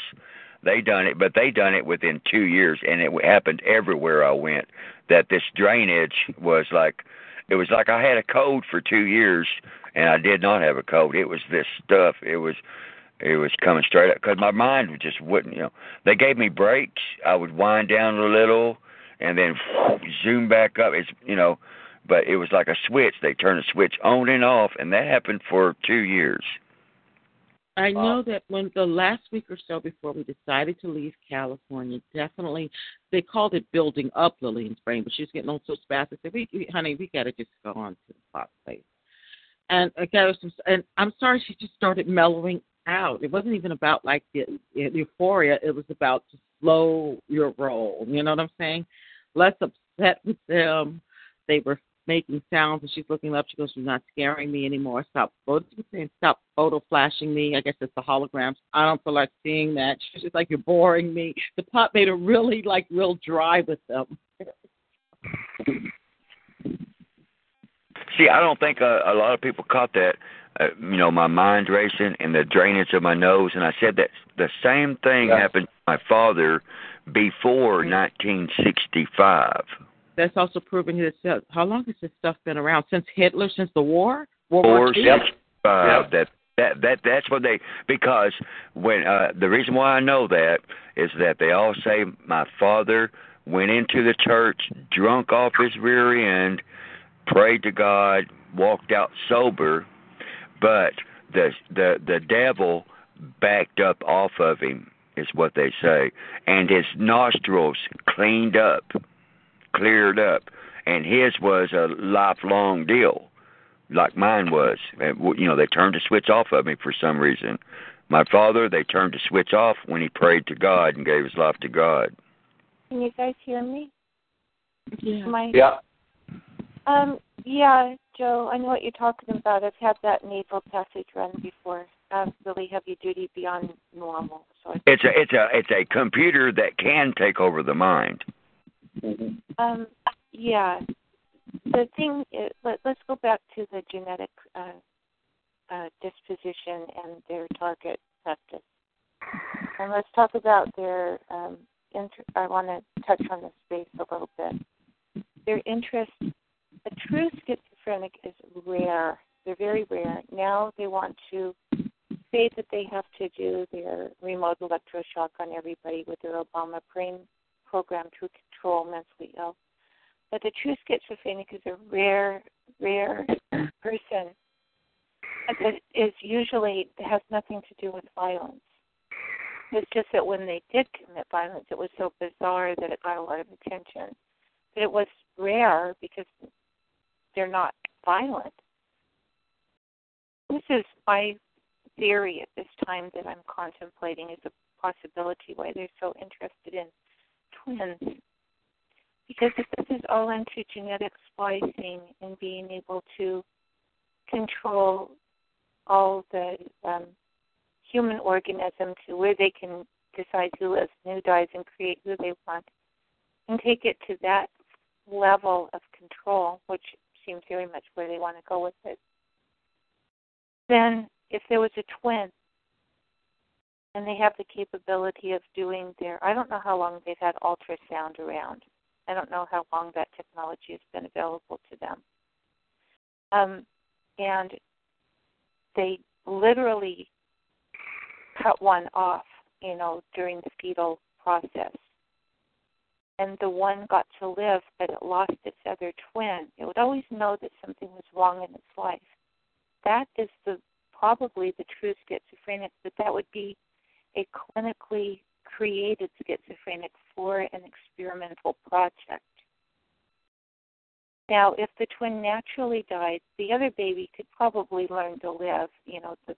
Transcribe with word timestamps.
they 0.65 0.81
done 0.81 1.07
it. 1.07 1.17
But 1.19 1.33
they 1.35 1.51
done 1.53 1.75
it 1.75 1.87
within 1.87 2.21
two 2.29 2.47
years, 2.47 2.81
and 2.87 3.01
it 3.01 3.13
happened 3.25 3.63
everywhere 3.65 4.25
I 4.25 4.33
went. 4.33 4.67
That 5.09 5.29
this 5.31 5.43
drainage 5.55 6.15
was 6.41 6.67
like, 6.73 7.05
it 7.49 7.57
was 7.57 7.71
like 7.71 7.89
I 7.89 8.03
had 8.03 8.19
a 8.19 8.23
cold 8.23 8.65
for 8.69 8.81
two 8.81 9.07
years, 9.07 9.49
and 9.95 10.09
I 10.09 10.19
did 10.19 10.43
not 10.43 10.63
have 10.63 10.77
a 10.77 10.83
cold. 10.83 11.15
It 11.15 11.29
was 11.29 11.41
this 11.51 11.67
stuff. 11.85 12.17
It 12.23 12.39
was. 12.39 12.57
It 13.19 13.37
was 13.37 13.53
coming 13.63 13.83
straight 13.83 14.11
up 14.11 14.17
because 14.17 14.37
my 14.39 14.51
mind 14.51 14.91
just 15.01 15.23
wouldn't, 15.23 15.55
you 15.55 15.63
know. 15.63 15.73
They 16.05 16.15
gave 16.15 16.37
me 16.37 16.51
breaks. 16.51 17.01
I 17.25 17.35
would 17.35 17.57
wind 17.57 17.89
down 17.89 18.19
a 18.19 18.27
little, 18.27 18.77
and 19.21 19.39
then 19.39 19.55
zoom 20.23 20.51
back 20.51 20.79
up. 20.79 20.93
It's, 20.93 21.09
you 21.25 21.35
know, 21.35 21.59
but 22.07 22.27
it 22.27 22.37
was 22.37 22.53
like 22.53 22.69
a 22.69 22.77
switch. 22.87 23.15
They 23.23 23.33
turned 23.33 23.59
a 23.59 23.73
switch 23.73 23.95
on 24.05 24.29
and 24.29 24.45
off, 24.45 24.73
and 24.79 24.93
that 24.93 25.07
happened 25.07 25.41
for 25.49 25.77
two 25.83 26.01
years. 26.01 26.45
I 27.77 27.91
uh, 27.91 27.93
know 27.93 28.23
that 28.27 28.43
when 28.49 28.71
the 28.75 28.87
last 28.87 29.23
week 29.33 29.51
or 29.51 29.59
so 29.69 29.81
before 29.81 30.13
we 30.13 30.25
decided 30.25 30.81
to 30.81 30.89
leave 30.89 31.13
California, 31.29 32.01
definitely 32.15 32.71
they 33.13 33.21
called 33.21 33.55
it 33.55 33.71
building 33.73 34.11
up 34.15 34.37
Lillian's 34.41 34.79
brain, 34.85 35.03
but 35.03 35.13
she 35.13 35.23
was 35.23 35.31
getting 35.33 35.51
on 35.51 35.61
so 35.67 35.77
fast. 35.89 36.13
I 36.13 36.17
said, 36.23 36.33
we, 36.33 36.49
we, 36.53 36.69
"Honey, 36.73 36.95
we 36.95 37.09
got 37.13 37.25
to 37.25 37.33
just 37.33 37.51
go 37.65 37.73
on 37.75 37.93
to 37.93 37.99
the 38.09 38.15
pop 38.33 38.51
place." 38.65 38.83
And 39.69 39.91
I 39.99 40.07
got 40.07 40.29
her 40.29 40.35
some, 40.41 40.53
and 40.67 40.85
I'm 40.97 41.13
sorry, 41.19 41.43
she 41.47 41.55
just 41.61 41.75
started 41.75 42.09
mellowing 42.09 42.61
out. 42.87 43.23
It 43.23 43.31
wasn't 43.31 43.55
even 43.55 43.73
about 43.73 44.05
like 44.05 44.23
the, 44.33 44.47
the 44.75 44.91
euphoria; 44.93 45.59
it 45.63 45.75
was 45.75 45.85
about 45.91 46.25
to 46.31 46.39
slow 46.61 47.19
your 47.29 47.53
roll. 47.59 48.07
You 48.09 48.23
know 48.23 48.31
what 48.31 48.41
I'm 48.41 48.51
saying? 48.59 48.87
Less 49.35 49.55
upset 49.61 50.21
with 50.25 50.37
them. 50.49 51.01
They 51.49 51.61
were 51.61 51.79
making 52.07 52.43
sounds 52.53 52.83
and 52.83 52.91
she's 52.91 53.05
looking 53.09 53.35
up. 53.35 53.47
She 53.49 53.57
goes, 53.57 53.73
You're 53.75 53.85
not 53.85 54.03
scaring 54.13 54.51
me 54.51 54.67
anymore. 54.67 55.05
Stop 55.11 55.33
photo 55.45 55.65
saying 55.93 56.11
stop 56.19 56.41
photo 56.55 56.83
flashing 56.89 57.35
me. 57.35 57.57
I 57.57 57.61
guess 57.61 57.75
it's 57.81 57.93
the 57.97 58.03
holograms. 58.03 58.57
I 58.73 58.85
don't 58.85 59.03
feel 59.05 59.13
like 59.13 59.31
seeing 59.43 59.75
that. 59.75 59.99
She's 60.13 60.23
just 60.23 60.35
like, 60.35 60.51
You're 60.51 60.59
boring 60.59 61.13
me. 61.13 61.35
The 61.57 61.63
pop 61.65 61.93
made 61.95 62.09
her 62.09 62.17
really 62.17 62.63
like 62.63 62.87
real 62.91 63.19
dry 63.25 63.63
with 63.67 63.81
them. 63.89 64.19
See, 68.17 68.29
I 68.29 68.41
don't 68.41 68.59
think 68.59 68.81
a, 68.81 69.01
a 69.07 69.15
lot 69.15 69.35
of 69.35 69.41
people 69.41 69.65
caught 69.71 69.93
that. 69.95 70.17
Uh, 70.59 70.69
you 70.81 70.97
know, 70.97 71.11
my 71.11 71.27
mind 71.27 71.69
racing 71.69 72.15
and 72.19 72.35
the 72.35 72.43
drainage 72.43 72.95
of 72.95 73.03
my 73.03 73.13
nose, 73.13 73.51
and 73.55 73.63
I 73.63 73.75
said 73.79 73.97
that 73.97 74.09
the 74.39 74.49
same 74.63 74.97
thing 75.03 75.29
Yeah. 75.29 75.39
happened 75.39 75.67
to 75.67 75.73
my 75.87 75.99
father 76.09 76.63
before 77.13 77.85
1965. 77.85 79.65
That's 80.17 80.37
also 80.37 80.61
proving 80.61 80.99
this. 80.99 81.15
uh, 81.29 81.41
How 81.51 81.65
long 81.65 81.85
has 81.85 81.95
this 82.01 82.11
stuff 82.19 82.37
been 82.45 82.57
around? 82.57 82.85
Since 82.91 83.07
Hitler? 83.15 83.49
Since 83.55 83.71
the 83.75 83.83
war? 83.83 84.27
World 84.51 84.67
War 84.67 84.89
Or 84.89 84.97
II? 84.97 85.05
sixty-five. 85.05 86.11
That 86.11 86.29
that 86.57 86.81
that 86.81 87.01
that's 87.05 87.31
what 87.31 87.43
they 87.43 87.61
because 87.87 88.33
when 88.75 89.07
uh 89.07 89.29
the 89.39 89.49
reason 89.49 89.75
why 89.75 89.93
I 89.93 90.01
know 90.01 90.27
that 90.29 90.61
is 90.97 91.11
that 91.19 91.37
they 91.39 91.53
all 91.53 91.75
say 91.85 92.05
my 92.27 92.47
father 92.59 93.11
went 93.47 93.71
into 93.71 94.03
the 94.03 94.15
church 94.19 94.71
drunk 94.91 95.33
off 95.33 95.53
his 95.59 95.77
rear 95.77 96.47
end, 96.47 96.63
prayed 97.27 97.63
to 97.65 97.73
God, 97.73 98.25
walked 98.57 98.91
out 98.91 99.11
sober, 99.29 99.87
but 100.61 100.95
the 101.33 101.51
the 101.71 102.01
the 102.07 102.21
devil 102.21 102.87
backed 103.41 103.81
up 103.81 104.03
off 104.05 104.33
of 104.39 104.59
him 104.61 104.91
is 105.17 105.27
what 105.35 105.55
they 105.55 105.73
say, 105.83 106.11
and 106.47 106.71
his 106.71 106.85
nostrils 106.97 107.79
cleaned 108.09 108.57
up, 108.57 108.85
cleared 109.77 110.19
up, 110.19 110.51
and 110.87 111.05
his 111.05 111.39
was 111.41 111.73
a 111.73 111.89
lifelong 111.99 112.87
deal 112.87 113.29
like 113.91 114.17
mine 114.17 114.51
was. 114.51 114.79
And, 115.01 115.19
w- 115.19 115.41
You 115.41 115.49
know, 115.49 115.57
they 115.57 115.67
turned 115.67 115.95
the 115.95 116.01
switch 116.01 116.29
off 116.29 116.53
of 116.53 116.67
me 116.67 116.75
for 116.83 116.93
some 116.93 117.19
reason. 117.19 117.59
My 118.09 118.25
father, 118.25 118.69
they 118.69 118.85
turned 118.85 119.15
the 119.15 119.21
switch 119.29 119.53
off 119.53 119.77
when 119.87 120.01
he 120.01 120.09
prayed 120.09 120.47
to 120.47 120.55
God 120.55 120.97
and 120.97 121.05
gave 121.05 121.25
his 121.25 121.37
life 121.37 121.57
to 121.61 121.69
God. 121.69 122.15
Can 122.89 123.03
you 123.03 123.11
guys 123.17 123.35
hear 123.45 123.63
me? 123.63 123.91
Yeah. 125.01 125.25
Am 125.25 125.35
I- 125.35 125.53
Yeah. 125.55 125.79
Um, 126.87 127.19
yeah, 127.45 127.97
Joe, 128.17 128.49
I 128.53 128.59
know 128.59 128.67
what 128.67 128.83
you're 128.83 128.93
talking 128.93 129.35
about. 129.35 129.65
I've 129.65 129.75
had 129.81 129.97
that 130.03 130.25
nasal 130.25 130.63
passage 130.71 131.09
run 131.15 131.33
before. 131.43 131.87
Uh, 132.13 132.27
really 132.45 132.69
heavy 132.69 132.97
duty 133.03 133.29
beyond 133.35 133.73
normal. 133.93 134.47
So 134.63 134.79
It's 134.87 135.03
a 135.03 135.21
it's 135.21 135.33
a 135.33 135.49
it's 135.53 135.71
a 135.73 135.85
computer 135.87 136.53
that 136.53 136.79
can 136.79 137.13
take 137.19 137.41
over 137.41 137.65
the 137.65 137.75
mind. 137.75 138.25
Um, 139.59 139.87
yeah. 140.33 140.81
The 141.65 141.89
thing 141.97 142.25
is, 142.33 142.51
let, 142.65 142.81
let's 142.85 143.01
go 143.07 143.17
back 143.17 143.41
to 143.55 143.67
the 143.71 143.83
genetic 143.91 144.31
uh, 144.55 144.73
uh, 145.71 145.89
disposition 146.03 146.87
and 147.05 147.23
their 147.29 147.47
target 147.59 148.01
practice. 148.23 148.63
And 149.79 149.91
let's 149.91 150.09
talk 150.15 150.35
about 150.35 150.69
their. 150.77 151.19
Um, 151.31 151.59
inter- 151.93 152.25
I 152.35 152.47
want 152.47 152.67
to 152.69 153.03
touch 153.03 153.23
on 153.31 153.43
the 153.43 153.51
space 153.67 153.89
a 153.99 154.13
little 154.13 154.31
bit. 154.37 155.25
Their 155.45 155.61
interest. 155.67 156.13
A 156.23 157.09
true 157.09 157.29
schizophrenic 157.47 158.13
is 158.25 158.35
rare. 158.65 159.19
They're 159.45 159.57
very 159.57 159.87
rare. 159.91 160.23
Now 160.33 160.73
they 160.77 160.87
want 160.87 161.17
to 161.31 161.55
say 162.33 162.51
that 162.57 162.67
they 162.71 162.85
have 162.91 163.05
to 163.19 163.29
do 163.31 163.67
their 163.73 164.11
remote 164.23 164.59
electroshock 164.61 165.31
on 165.41 165.53
everybody 165.57 166.05
with 166.07 166.21
their 166.21 166.43
Obama 166.43 166.81
brain 166.93 167.19
program 167.77 168.07
to 168.19 168.29
control 168.51 168.85
mentally 168.85 169.35
ill. 169.39 169.55
But 170.31 170.43
the 170.43 170.51
true 170.63 170.75
schizophrenic 170.89 171.49
is 171.53 171.61
a 171.67 171.75
rare, 171.93 172.43
rare 172.81 173.27
person 173.83 174.33
that 175.61 175.75
is 175.95 176.13
usually 176.23 176.89
has 176.99 177.21
nothing 177.31 177.61
to 177.61 177.75
do 177.79 177.93
with 177.93 178.05
violence. 178.15 178.63
It's 179.73 179.87
just 179.93 180.09
that 180.15 180.27
when 180.27 180.47
they 180.47 180.63
did 180.73 180.87
commit 180.93 181.27
violence, 181.31 181.67
it 181.71 181.77
was 181.77 181.91
so 181.99 182.13
bizarre 182.19 182.75
that 182.81 182.91
it 182.91 182.99
got 183.03 183.19
a 183.19 183.23
lot 183.23 183.41
of 183.41 183.47
attention. 183.61 184.17
But 184.75 184.83
it 184.83 184.91
was 184.91 185.07
rare 185.37 185.95
because 186.01 186.25
they're 187.35 187.47
not 187.47 187.75
violent. 188.07 188.55
This 190.49 190.63
is 190.71 190.85
my 191.07 191.37
theory 191.99 192.41
at 192.41 192.49
this 192.57 192.73
time 192.87 193.11
that 193.15 193.27
I'm 193.27 193.43
contemplating 193.47 194.31
is 194.31 194.39
a 194.47 194.51
possibility 194.81 195.53
why 195.55 195.73
they're 195.75 195.89
so 196.01 196.15
interested 196.21 196.73
in 196.73 196.87
twins. 197.67 198.19
Because 199.29 199.51
if 199.59 199.67
this 199.77 199.97
is 199.99 200.03
all 200.09 200.31
into 200.31 200.65
genetic 200.73 201.13
splicing 201.33 202.01
and 202.23 202.39
being 202.39 202.71
able 202.71 203.03
to 203.19 203.43
control 204.31 205.11
all 205.87 206.25
the 206.33 206.57
um, 206.85 207.05
human 207.91 208.19
organism 208.21 208.95
to 209.07 209.17
where 209.17 209.35
they 209.39 209.53
can 209.59 209.85
decide 210.17 210.51
who 210.59 210.75
lives 210.75 210.91
who 211.05 211.21
dies 211.23 211.49
and 211.55 211.65
create 211.77 211.99
who 212.05 212.17
they 212.19 212.33
want 212.47 212.65
and 213.49 213.61
take 213.61 213.85
it 213.85 213.97
to 214.07 214.17
that 214.23 214.47
level 215.11 215.69
of 215.73 215.81
control, 215.97 216.61
which 216.67 216.83
seems 217.25 217.43
very 217.49 217.67
much 217.67 217.85
where 217.95 218.09
they 218.09 218.19
want 218.19 218.37
to 218.37 218.43
go 218.49 218.63
with 218.63 218.75
it, 218.85 218.99
then 220.69 221.09
if 221.31 221.43
there 221.49 221.61
was 221.61 221.71
a 221.77 221.83
twin 222.01 222.31
and 223.97 224.07
they 224.07 224.15
have 224.15 224.35
the 224.37 224.45
capability 224.55 225.33
of 225.33 225.41
doing 225.55 225.95
their. 225.99 226.23
I 226.23 226.35
don't 226.35 226.51
know 226.51 226.61
how 226.63 226.77
long 226.77 227.01
they've 227.07 227.17
had 227.19 227.35
ultrasound 227.43 228.19
around. 228.19 228.63
I 229.09 229.15
don't 229.15 229.31
know 229.31 229.47
how 229.51 229.65
long 229.73 229.91
that 229.95 230.09
technology 230.15 230.73
has 230.73 230.81
been 230.93 231.07
available 231.07 231.59
to 231.71 231.79
them. 231.81 232.03
Um, 233.33 233.67
and 234.19 234.51
they 235.77 235.99
literally 236.27 237.09
cut 238.43 238.61
one 238.61 238.87
off, 238.93 239.25
you 239.63 239.79
know, 239.79 240.03
during 240.15 240.43
the 240.45 240.51
fetal 240.61 240.99
process. 241.23 241.73
And 243.19 243.39
the 243.41 243.49
one 243.49 243.87
got 243.89 244.07
to 244.21 244.29
live, 244.29 244.61
but 244.79 244.91
it 244.91 245.03
lost 245.03 245.33
its 245.45 245.57
other 245.65 245.91
twin. 246.13 246.49
It 246.59 246.67
would 246.67 246.77
always 246.77 247.05
know 247.11 247.39
that 247.41 247.51
something 247.65 247.89
was 247.89 248.05
wrong 248.15 248.45
in 248.47 248.55
its 248.55 248.77
life. 248.77 249.01
That 249.87 250.07
is 250.19 250.29
the 250.45 250.59
probably 250.93 251.55
the 251.57 251.65
true 251.81 251.95
schizophrenic, 252.07 252.73
but 252.83 252.93
that 252.99 253.13
would 253.13 253.27
be 253.33 253.57
a 254.17 254.27
clinically 254.35 255.21
created 255.45 256.11
schizophrenic 256.27 256.93
for 257.15 257.41
an 257.41 257.61
experimental 257.65 258.57
project. 258.69 259.23
Now, 261.29 261.55
if 261.59 261.71
the 261.79 261.87
twin 261.99 262.23
naturally 262.23 262.85
died, 262.89 263.21
the 263.39 263.53
other 263.53 263.71
baby 263.77 264.09
could 264.17 264.27
probably 264.31 264.87
learn 264.89 265.19
to 265.21 265.33
live. 265.33 265.71
You 265.85 266.01
know, 266.01 266.17
the 266.27 266.37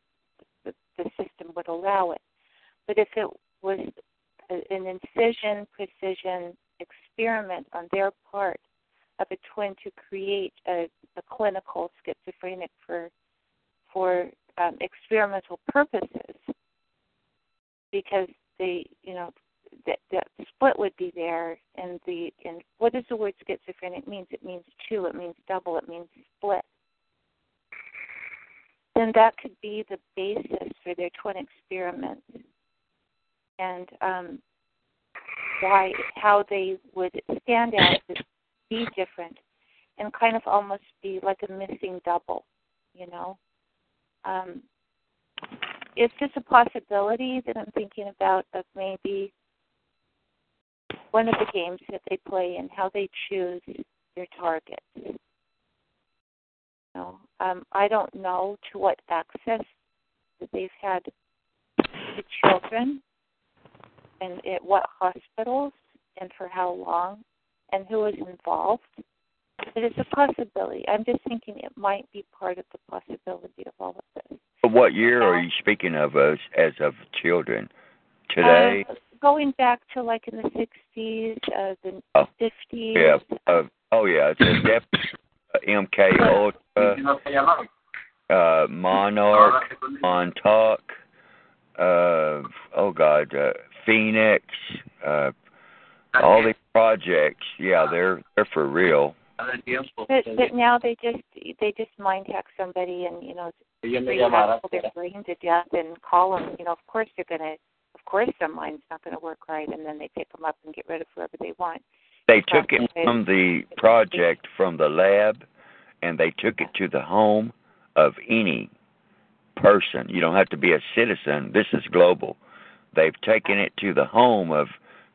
the, 0.64 0.74
the 0.96 1.04
system 1.10 1.52
would 1.54 1.68
allow 1.68 2.12
it. 2.12 2.20
But 2.86 2.98
if 2.98 3.08
it 3.16 3.28
was 3.62 3.80
an 4.50 4.86
incision 4.86 5.66
precision 5.72 6.56
experiment 6.80 7.66
on 7.72 7.88
their 7.92 8.12
part 8.30 8.60
of 9.18 9.26
a 9.30 9.36
twin 9.52 9.74
to 9.84 9.90
create 10.08 10.54
a, 10.66 10.88
a 11.16 11.22
clinical 11.30 11.90
schizophrenic 12.04 12.70
for 12.86 13.10
for 13.92 14.28
um, 14.58 14.76
experimental 14.80 15.60
purposes, 15.68 16.36
because 17.92 18.28
they, 18.58 18.86
you 19.02 19.14
know, 19.14 19.32
that, 19.86 19.98
that 20.10 20.26
split 20.54 20.78
would 20.78 20.96
be 20.96 21.12
there, 21.14 21.58
and 21.76 22.00
the 22.06 22.30
and 22.44 22.62
what 22.78 22.92
does 22.92 23.04
the 23.08 23.16
word 23.16 23.34
schizophrenic 23.46 24.06
means? 24.08 24.26
It 24.30 24.44
means 24.44 24.64
two. 24.88 25.06
It 25.06 25.14
means 25.14 25.34
double. 25.46 25.76
It 25.78 25.88
means 25.88 26.06
split. 26.36 26.64
Then 28.94 29.12
that 29.14 29.36
could 29.36 29.52
be 29.62 29.84
the 29.88 29.98
basis 30.16 30.72
for 30.82 30.94
their 30.94 31.10
twin 31.20 31.36
experiment, 31.36 32.22
and 33.58 33.88
um, 34.00 34.38
why 35.60 35.92
how 36.16 36.44
they 36.48 36.78
would 36.94 37.12
stand 37.42 37.74
out, 37.78 38.00
be 38.70 38.86
different, 38.96 39.38
and 39.98 40.12
kind 40.12 40.36
of 40.36 40.42
almost 40.46 40.82
be 41.02 41.20
like 41.22 41.38
a 41.48 41.52
missing 41.52 42.00
double, 42.04 42.44
you 42.94 43.06
know. 43.06 43.38
Um, 44.24 44.62
it's 45.98 46.14
just 46.20 46.36
a 46.36 46.40
possibility 46.40 47.42
that 47.44 47.56
I'm 47.56 47.72
thinking 47.74 48.08
about 48.08 48.46
of 48.54 48.64
maybe 48.76 49.32
one 51.10 51.26
of 51.28 51.34
the 51.40 51.50
games 51.52 51.80
that 51.90 52.00
they 52.08 52.18
play 52.28 52.56
and 52.56 52.70
how 52.70 52.88
they 52.94 53.08
choose 53.28 53.60
their 54.14 54.26
targets. 54.38 55.18
Know, 56.94 57.18
um, 57.40 57.64
I 57.72 57.88
don't 57.88 58.14
know 58.14 58.56
to 58.70 58.78
what 58.78 59.00
access 59.10 59.64
that 60.40 60.48
they've 60.52 60.70
had 60.80 61.04
to 61.04 62.22
children 62.44 63.02
and 64.20 64.34
at 64.46 64.64
what 64.64 64.86
hospitals 65.00 65.72
and 66.20 66.30
for 66.38 66.46
how 66.46 66.70
long 66.72 67.24
and 67.72 67.86
who 67.88 68.06
is 68.06 68.14
involved. 68.14 68.82
But 69.58 69.82
it's 69.84 69.98
a 69.98 70.04
possibility. 70.14 70.84
I'm 70.88 71.04
just 71.04 71.20
thinking 71.26 71.58
it 71.58 71.72
might 71.76 72.10
be 72.12 72.24
part 72.38 72.58
of 72.58 72.64
the 72.72 72.78
possibility 72.90 73.64
of 73.66 73.72
all 73.80 73.96
of 73.98 74.04
this. 74.30 74.38
What 74.62 74.94
year 74.94 75.22
are 75.22 75.40
you 75.40 75.50
speaking 75.58 75.94
of 75.94 76.16
as 76.16 76.38
as 76.56 76.72
of 76.80 76.94
children? 77.22 77.68
Today? 78.30 78.84
Uh, 78.88 78.94
going 79.20 79.52
back 79.58 79.80
to 79.94 80.02
like 80.02 80.28
in 80.28 80.36
the 80.38 80.50
60s, 80.96 81.38
uh, 81.56 81.74
the 81.82 82.02
Oh. 82.14 82.28
50s. 82.40 82.94
Yeah. 82.94 83.18
Uh, 83.46 83.62
oh 83.92 84.04
yeah. 84.04 84.32
It's 84.36 84.40
a 84.40 84.60
def- 84.66 85.16
uh, 85.54 85.58
MK 85.66 86.20
Ultra, 86.20 87.68
uh, 88.30 88.66
Monarch, 88.68 89.76
Montauk. 90.02 90.82
Uh, 91.78 92.42
oh 92.76 92.92
God, 92.94 93.34
uh, 93.34 93.52
Phoenix. 93.86 94.44
Uh, 95.04 95.30
all 96.22 96.42
these 96.42 96.54
projects. 96.72 97.46
Yeah, 97.58 97.86
they're 97.90 98.20
they're 98.34 98.48
for 98.52 98.66
real. 98.66 99.14
But, 99.38 100.24
but 100.36 100.54
now 100.54 100.78
they 100.78 100.96
just 101.02 101.22
they 101.60 101.72
just 101.76 101.90
mind 101.98 102.26
hack 102.28 102.46
somebody 102.56 103.06
and 103.06 103.22
you 103.22 103.34
know 103.34 103.52
rehackle 103.84 104.70
their 104.70 104.90
brain 104.94 105.22
to 105.24 105.34
death 105.36 105.66
and 105.72 106.00
call 106.02 106.36
them. 106.36 106.56
You 106.58 106.64
know, 106.64 106.72
of 106.72 106.86
course 106.86 107.08
they're 107.16 107.38
gonna. 107.38 107.54
Of 107.94 108.04
course 108.04 108.30
their 108.38 108.48
mind's 108.48 108.82
not 108.90 109.02
going 109.02 109.16
to 109.16 109.22
work 109.22 109.48
right, 109.48 109.68
and 109.68 109.84
then 109.84 109.98
they 109.98 110.08
pick 110.16 110.30
them 110.32 110.44
up 110.44 110.56
and 110.64 110.74
get 110.74 110.86
rid 110.88 111.00
of 111.00 111.06
whoever 111.14 111.36
they 111.40 111.52
want. 111.58 111.82
They 112.28 112.42
took 112.46 112.66
it 112.70 112.88
from 113.02 113.24
the 113.24 113.62
project 113.76 114.46
from 114.56 114.76
the 114.76 114.88
lab, 114.88 115.44
and 116.02 116.18
they 116.18 116.30
took 116.38 116.60
it 116.60 116.68
to 116.76 116.88
the 116.88 117.00
home 117.02 117.52
of 117.96 118.14
any 118.28 118.70
person. 119.56 120.06
You 120.08 120.20
don't 120.20 120.36
have 120.36 120.48
to 120.50 120.56
be 120.56 120.72
a 120.72 120.80
citizen. 120.94 121.50
This 121.52 121.66
is 121.72 121.82
global. 121.90 122.36
They've 122.94 123.18
taken 123.22 123.58
it 123.58 123.72
to 123.78 123.92
the 123.92 124.04
home 124.04 124.52
of 124.52 124.68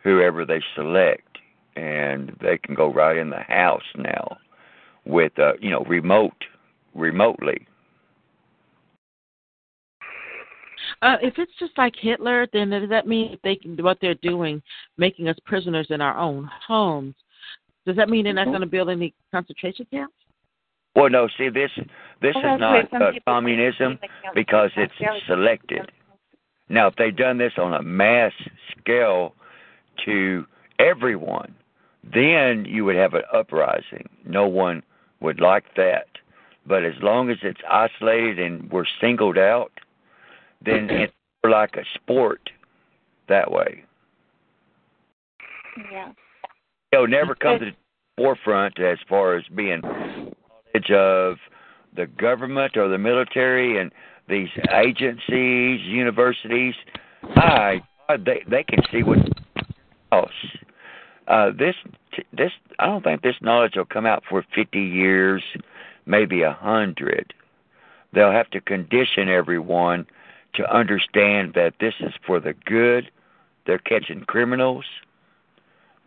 whoever 0.03 0.45
they 0.45 0.61
select, 0.75 1.32
and 1.75 2.35
they 2.41 2.57
can 2.57 2.75
go 2.75 2.91
right 2.91 3.17
in 3.17 3.29
the 3.29 3.39
house 3.39 3.83
now 3.97 4.37
with 5.05 5.37
uh, 5.39 5.53
you 5.59 5.69
know 5.69 5.83
remote 5.85 6.33
remotely. 6.93 7.67
Uh, 11.01 11.17
if 11.21 11.33
it's 11.37 11.51
just 11.59 11.77
like 11.77 11.93
Hitler, 11.99 12.47
then 12.53 12.69
does 12.69 12.89
that 12.89 13.07
mean 13.07 13.33
if 13.33 13.41
they 13.41 13.55
can 13.55 13.75
what 13.83 13.97
they're 14.01 14.15
doing, 14.15 14.61
making 14.97 15.27
us 15.27 15.37
prisoners 15.45 15.87
in 15.89 16.01
our 16.01 16.17
own 16.17 16.49
homes? 16.65 17.15
Does 17.85 17.97
that 17.97 18.09
mean 18.09 18.23
they're 18.23 18.33
not 18.33 18.47
going 18.47 18.61
to 18.61 18.65
build 18.67 18.89
any 18.89 19.13
concentration 19.31 19.85
camps? 19.91 20.15
Well, 20.95 21.09
no. 21.09 21.27
See, 21.37 21.49
this 21.49 21.71
this 22.21 22.35
Well, 22.35 22.55
is 22.55 22.59
not 22.59 22.93
uh, 22.93 23.11
communism 23.27 23.99
because 24.35 24.69
it's 24.77 24.93
selected. 25.27 25.91
Now, 26.69 26.87
if 26.87 26.95
they'd 26.95 27.15
done 27.15 27.37
this 27.37 27.53
on 27.57 27.73
a 27.73 27.81
mass 27.81 28.31
scale 28.79 29.35
to 30.05 30.45
everyone, 30.79 31.53
then 32.03 32.65
you 32.65 32.85
would 32.85 32.95
have 32.95 33.13
an 33.13 33.23
uprising. 33.33 34.09
No 34.25 34.47
one 34.47 34.83
would 35.21 35.39
like 35.39 35.65
that. 35.75 36.07
But 36.65 36.83
as 36.83 36.93
long 37.01 37.29
as 37.29 37.37
it's 37.43 37.61
isolated 37.69 38.39
and 38.39 38.71
we're 38.71 38.85
singled 39.01 39.37
out, 39.37 39.71
then 40.63 40.89
it's 40.89 41.13
more 41.43 41.51
like 41.51 41.75
a 41.75 41.83
sport 41.95 42.49
that 43.27 43.51
way. 43.51 43.83
Yeah. 45.91 46.11
It'll 46.91 47.07
never 47.07 47.35
come 47.35 47.59
to 47.59 47.65
the 47.65 47.71
forefront 48.17 48.79
as 48.79 48.97
far 49.09 49.35
as 49.35 49.43
being 49.55 49.81
knowledge 49.81 50.91
of 50.91 51.37
the 51.95 52.07
government 52.17 52.77
or 52.77 52.87
the 52.87 52.97
military 52.97 53.79
and 53.79 53.91
these 54.29 54.49
agencies, 54.73 55.81
universities. 55.81 56.75
My 57.35 57.81
God, 58.07 58.25
they 58.25 58.43
they 58.49 58.63
can 58.63 58.79
see 58.91 59.03
what 59.03 59.19
else. 60.11 60.31
Uh, 61.27 61.51
this 61.51 61.75
this 62.31 62.51
I 62.79 62.85
don't 62.87 63.03
think 63.03 63.21
this 63.21 63.35
knowledge 63.41 63.75
will 63.75 63.85
come 63.85 64.05
out 64.05 64.23
for 64.27 64.45
50 64.53 64.79
years, 64.79 65.43
maybe 66.05 66.41
a 66.41 66.51
hundred. 66.53 67.33
They'll 68.11 68.31
have 68.31 68.49
to 68.51 68.61
condition 68.61 69.29
everyone 69.29 70.05
to 70.53 70.71
understand 70.71 71.53
that 71.55 71.75
this 71.79 71.95
is 71.99 72.13
for 72.25 72.39
the 72.39 72.53
good. 72.53 73.09
They're 73.65 73.79
catching 73.79 74.25
criminals 74.25 74.85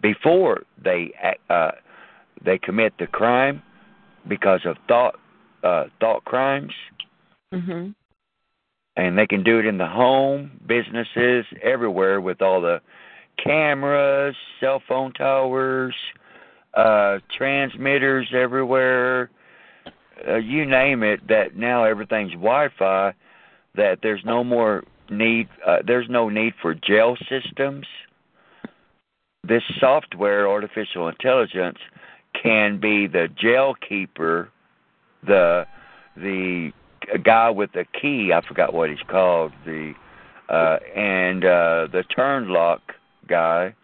before 0.00 0.62
they 0.82 1.12
uh, 1.48 1.72
they 2.44 2.58
commit 2.58 2.94
the 2.98 3.06
crime 3.06 3.62
because 4.28 4.60
of 4.64 4.76
thought 4.86 5.18
uh, 5.62 5.84
thought 6.00 6.24
crimes, 6.24 6.72
Mm-hmm. 7.54 7.90
and 8.96 9.18
they 9.18 9.26
can 9.26 9.42
do 9.44 9.58
it 9.60 9.66
in 9.66 9.78
the 9.78 9.86
home, 9.86 10.50
businesses, 10.66 11.46
everywhere 11.62 12.20
with 12.20 12.42
all 12.42 12.60
the 12.60 12.82
cameras, 13.42 14.36
cell 14.60 14.82
phone 14.86 15.12
towers, 15.12 15.94
uh, 16.74 17.18
transmitters 17.36 18.28
everywhere. 18.34 19.30
Uh, 20.26 20.36
you 20.36 20.64
name 20.64 21.02
it. 21.02 21.26
That 21.28 21.56
now 21.56 21.84
everything's 21.84 22.32
Wi-Fi. 22.32 23.14
That 23.74 23.98
there's 24.02 24.24
no 24.24 24.42
more 24.42 24.84
need. 25.10 25.48
Uh, 25.66 25.78
there's 25.86 26.08
no 26.08 26.28
need 26.28 26.54
for 26.60 26.74
jail 26.74 27.16
systems. 27.28 27.86
This 29.46 29.62
software, 29.78 30.48
artificial 30.48 31.08
intelligence, 31.08 31.78
can 32.42 32.80
be 32.80 33.06
the 33.06 33.28
jail 33.40 33.74
keeper, 33.86 34.50
the 35.24 35.66
the 36.16 36.72
guy 37.22 37.50
with 37.50 37.72
the 37.72 37.84
key. 38.00 38.32
I 38.34 38.46
forgot 38.46 38.74
what 38.74 38.90
he's 38.90 38.98
called. 39.08 39.52
The 39.64 39.92
uh, 40.48 40.78
and 40.94 41.44
uh, 41.44 41.88
the 41.92 42.04
turn 42.14 42.48
lock 42.48 42.92
guy, 43.26 43.74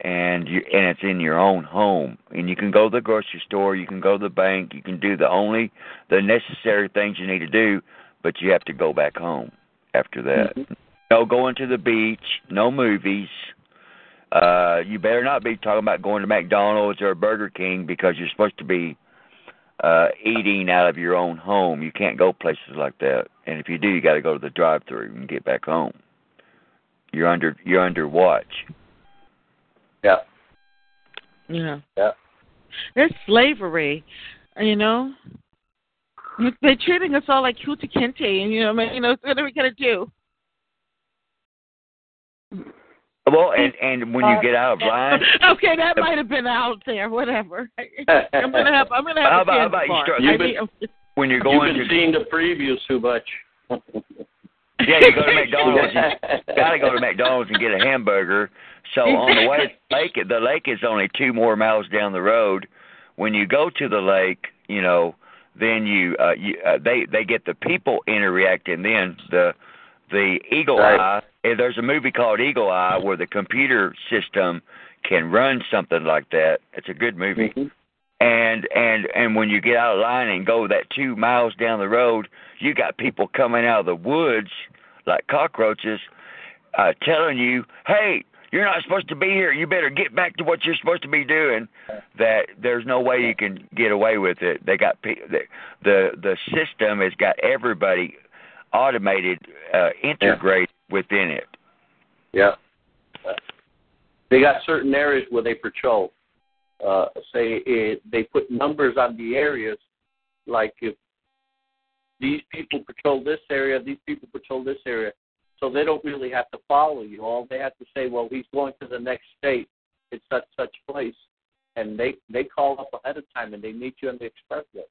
and 0.00 0.48
you 0.48 0.62
and 0.72 0.86
it's 0.86 1.00
in 1.02 1.20
your 1.20 1.38
own 1.38 1.64
home. 1.64 2.18
And 2.30 2.48
you 2.48 2.56
can 2.56 2.70
go 2.70 2.88
to 2.88 2.96
the 2.96 3.00
grocery 3.00 3.42
store, 3.44 3.76
you 3.76 3.86
can 3.86 4.00
go 4.00 4.16
to 4.16 4.22
the 4.22 4.30
bank, 4.30 4.72
you 4.74 4.82
can 4.82 4.98
do 4.98 5.16
the 5.16 5.28
only 5.28 5.70
the 6.08 6.20
necessary 6.22 6.88
things 6.88 7.18
you 7.18 7.26
need 7.26 7.40
to 7.40 7.46
do, 7.46 7.82
but 8.22 8.40
you 8.40 8.50
have 8.52 8.64
to 8.64 8.72
go 8.72 8.92
back 8.92 9.16
home 9.16 9.52
after 9.94 10.22
that. 10.22 10.76
No 11.10 11.24
going 11.24 11.54
to 11.56 11.66
the 11.66 11.78
beach, 11.78 12.40
no 12.50 12.70
movies. 12.70 13.28
Uh, 14.32 14.78
you 14.86 14.98
better 14.98 15.24
not 15.24 15.42
be 15.42 15.56
talking 15.56 15.80
about 15.80 16.00
going 16.02 16.20
to 16.20 16.26
McDonald's 16.28 17.02
or 17.02 17.14
Burger 17.14 17.50
King 17.50 17.84
because 17.84 18.14
you're 18.16 18.28
supposed 18.30 18.58
to 18.58 18.64
be 18.64 18.96
uh 19.82 20.08
eating 20.22 20.70
out 20.70 20.88
of 20.88 20.98
your 20.98 21.16
own 21.16 21.36
home. 21.36 21.82
You 21.82 21.90
can't 21.90 22.18
go 22.18 22.32
places 22.32 22.76
like 22.76 22.98
that. 22.98 23.28
And 23.46 23.58
if 23.58 23.68
you 23.68 23.78
do, 23.78 23.88
you 23.88 24.00
got 24.00 24.14
to 24.14 24.22
go 24.22 24.34
to 24.34 24.38
the 24.38 24.50
drive-through 24.50 25.12
and 25.14 25.28
get 25.28 25.44
back 25.44 25.64
home. 25.64 25.92
You're 27.12 27.28
under 27.28 27.56
you're 27.64 27.84
under 27.84 28.06
watch. 28.06 28.66
Yeah. 30.02 30.16
Yeah. 31.48 31.80
Yeah. 31.96 32.10
It's 32.96 33.14
slavery, 33.26 34.04
you 34.58 34.76
know. 34.76 35.12
They're 36.62 36.76
treating 36.86 37.14
us 37.14 37.24
all 37.28 37.42
like 37.42 37.56
Kunta 37.58 37.90
Kinte, 37.92 38.42
and 38.42 38.52
you 38.52 38.62
know, 38.62 38.70
I 38.70 38.72
mean, 38.72 38.94
you 38.94 39.00
know, 39.00 39.16
what 39.22 39.38
are 39.38 39.44
we 39.44 39.52
gonna 39.52 39.72
do? 39.72 40.10
Well, 43.26 43.52
and 43.56 43.72
and 43.80 44.14
when 44.14 44.24
you 44.24 44.38
get 44.42 44.54
out 44.54 44.82
uh, 44.82 44.84
of 44.84 44.88
line, 44.88 45.20
okay, 45.52 45.76
that 45.76 45.96
might 45.98 46.16
have 46.18 46.28
been 46.28 46.46
out 46.46 46.82
there. 46.86 47.10
Whatever. 47.10 47.68
I'm 47.78 48.50
gonna 48.52 48.72
have. 48.72 48.90
I'm 48.90 49.04
gonna 49.04 49.20
have. 49.20 49.30
How 49.30 49.38
a 49.38 49.42
about- 49.42 49.60
how 49.60 49.66
about 49.66 49.86
you 49.86 50.02
start? 50.04 50.22
You've 50.22 50.40
mean, 50.40 50.56
been, 50.80 50.88
when 51.16 51.30
you're 51.30 51.40
going, 51.40 51.76
you've 51.76 51.88
been 51.88 51.88
to 51.88 51.94
seeing 51.94 52.12
the 52.12 52.24
previews 52.32 52.78
too 52.88 53.00
much. 53.00 53.28
yeah, 53.70 53.76
you 55.00 55.14
go 55.14 55.26
to 55.26 55.32
McDonald's. 55.34 55.94
You 55.94 56.54
got 56.56 56.70
to 56.70 56.78
go 56.78 56.94
to 56.94 57.00
McDonald's 57.00 57.50
and 57.50 57.60
get 57.60 57.72
a 57.72 57.78
hamburger. 57.78 58.50
So 58.94 59.02
on 59.16 59.36
the 59.36 59.48
way 59.48 59.58
to 59.58 59.68
the 59.90 59.96
lake, 59.96 60.18
the 60.28 60.40
lake 60.40 60.64
is 60.66 60.80
only 60.86 61.08
two 61.16 61.32
more 61.32 61.56
miles 61.56 61.88
down 61.88 62.12
the 62.12 62.22
road. 62.22 62.66
When 63.16 63.34
you 63.34 63.46
go 63.46 63.70
to 63.70 63.88
the 63.88 64.00
lake, 64.00 64.46
you 64.68 64.80
know, 64.80 65.14
then 65.58 65.86
you 65.86 66.16
uh, 66.18 66.32
you 66.32 66.56
uh, 66.64 66.78
they 66.82 67.06
they 67.10 67.24
get 67.24 67.44
the 67.44 67.54
people 67.54 68.02
interacting. 68.06 68.82
Then 68.82 69.16
the 69.30 69.54
the 70.10 70.40
eagle 70.50 70.78
Right. 70.78 71.00
eye. 71.00 71.22
eh, 71.44 71.54
There's 71.54 71.78
a 71.78 71.82
movie 71.82 72.10
called 72.10 72.40
Eagle 72.40 72.70
Eye 72.70 72.98
where 72.98 73.16
the 73.16 73.26
computer 73.26 73.94
system 74.08 74.62
can 75.02 75.30
run 75.30 75.62
something 75.70 76.04
like 76.04 76.30
that. 76.30 76.60
It's 76.72 76.88
a 76.88 76.94
good 76.94 77.16
movie. 77.16 77.52
And 78.20 78.68
and 78.74 79.08
and 79.14 79.34
when 79.34 79.48
you 79.48 79.60
get 79.60 79.76
out 79.76 79.96
of 79.96 80.00
line 80.00 80.28
and 80.28 80.44
go 80.44 80.68
that 80.68 80.90
two 80.90 81.16
miles 81.16 81.54
down 81.54 81.78
the 81.78 81.88
road, 81.88 82.28
you 82.58 82.74
got 82.74 82.98
people 82.98 83.28
coming 83.28 83.64
out 83.64 83.80
of 83.80 83.86
the 83.86 83.94
woods 83.94 84.50
like 85.06 85.26
cockroaches, 85.26 86.00
uh, 86.76 86.92
telling 87.02 87.38
you, 87.38 87.64
"Hey, 87.86 88.24
you're 88.52 88.64
not 88.64 88.82
supposed 88.82 89.08
to 89.08 89.16
be 89.16 89.28
here. 89.28 89.52
You 89.52 89.66
better 89.66 89.90
get 89.90 90.14
back 90.14 90.36
to 90.36 90.44
what 90.44 90.64
you're 90.64 90.76
supposed 90.76 91.02
to 91.02 91.08
be 91.08 91.24
doing." 91.24 91.68
That 92.18 92.46
there's 92.60 92.84
no 92.86 93.00
way 93.00 93.18
you 93.18 93.34
can 93.34 93.68
get 93.76 93.92
away 93.92 94.18
with 94.18 94.38
it. 94.42 94.64
They 94.64 94.76
got 94.76 94.96
the 95.02 95.14
the, 95.82 96.10
the 96.22 96.36
system 96.46 97.00
has 97.00 97.12
got 97.18 97.38
everybody 97.40 98.14
automated, 98.72 99.38
uh, 99.74 99.90
integrated 100.02 100.68
within 100.90 101.30
it. 101.30 101.46
Yeah. 102.32 102.52
They 104.30 104.40
got 104.40 104.62
certain 104.64 104.94
areas 104.94 105.26
where 105.30 105.42
they 105.42 105.54
patrol. 105.54 106.12
Uh, 106.86 107.06
say 107.32 107.60
it, 107.66 108.00
they 108.10 108.22
put 108.22 108.50
numbers 108.50 108.96
on 108.96 109.16
the 109.16 109.36
areas, 109.36 109.76
like 110.46 110.72
if 110.80 110.94
these 112.20 112.40
people 112.50 112.80
patrol 112.86 113.22
this 113.22 113.40
area, 113.50 113.82
these 113.82 113.98
people 114.06 114.28
patrol 114.32 114.64
this 114.64 114.78
area, 114.86 115.12
so 115.60 115.70
they 115.70 115.84
don't 115.84 116.04
really 116.04 116.30
have 116.30 116.50
to 116.50 116.58
follow 116.66 117.02
you. 117.02 117.22
All 117.22 117.46
they 117.48 117.58
have 117.58 117.76
to 117.78 117.84
say, 117.94 118.08
well, 118.08 118.28
he's 118.30 118.46
going 118.52 118.72
to 118.80 118.88
the 118.88 118.98
next 118.98 119.24
state, 119.38 119.68
it's 120.10 120.24
such 120.30 120.44
such 120.56 120.74
place, 120.90 121.14
and 121.76 121.98
they 121.98 122.14
they 122.32 122.44
call 122.44 122.80
up 122.80 123.00
ahead 123.04 123.18
of 123.18 123.24
time 123.34 123.54
and 123.54 123.62
they 123.62 123.72
meet 123.72 123.96
you 124.02 124.08
on 124.08 124.18
the 124.18 124.30
expressway 124.30 124.84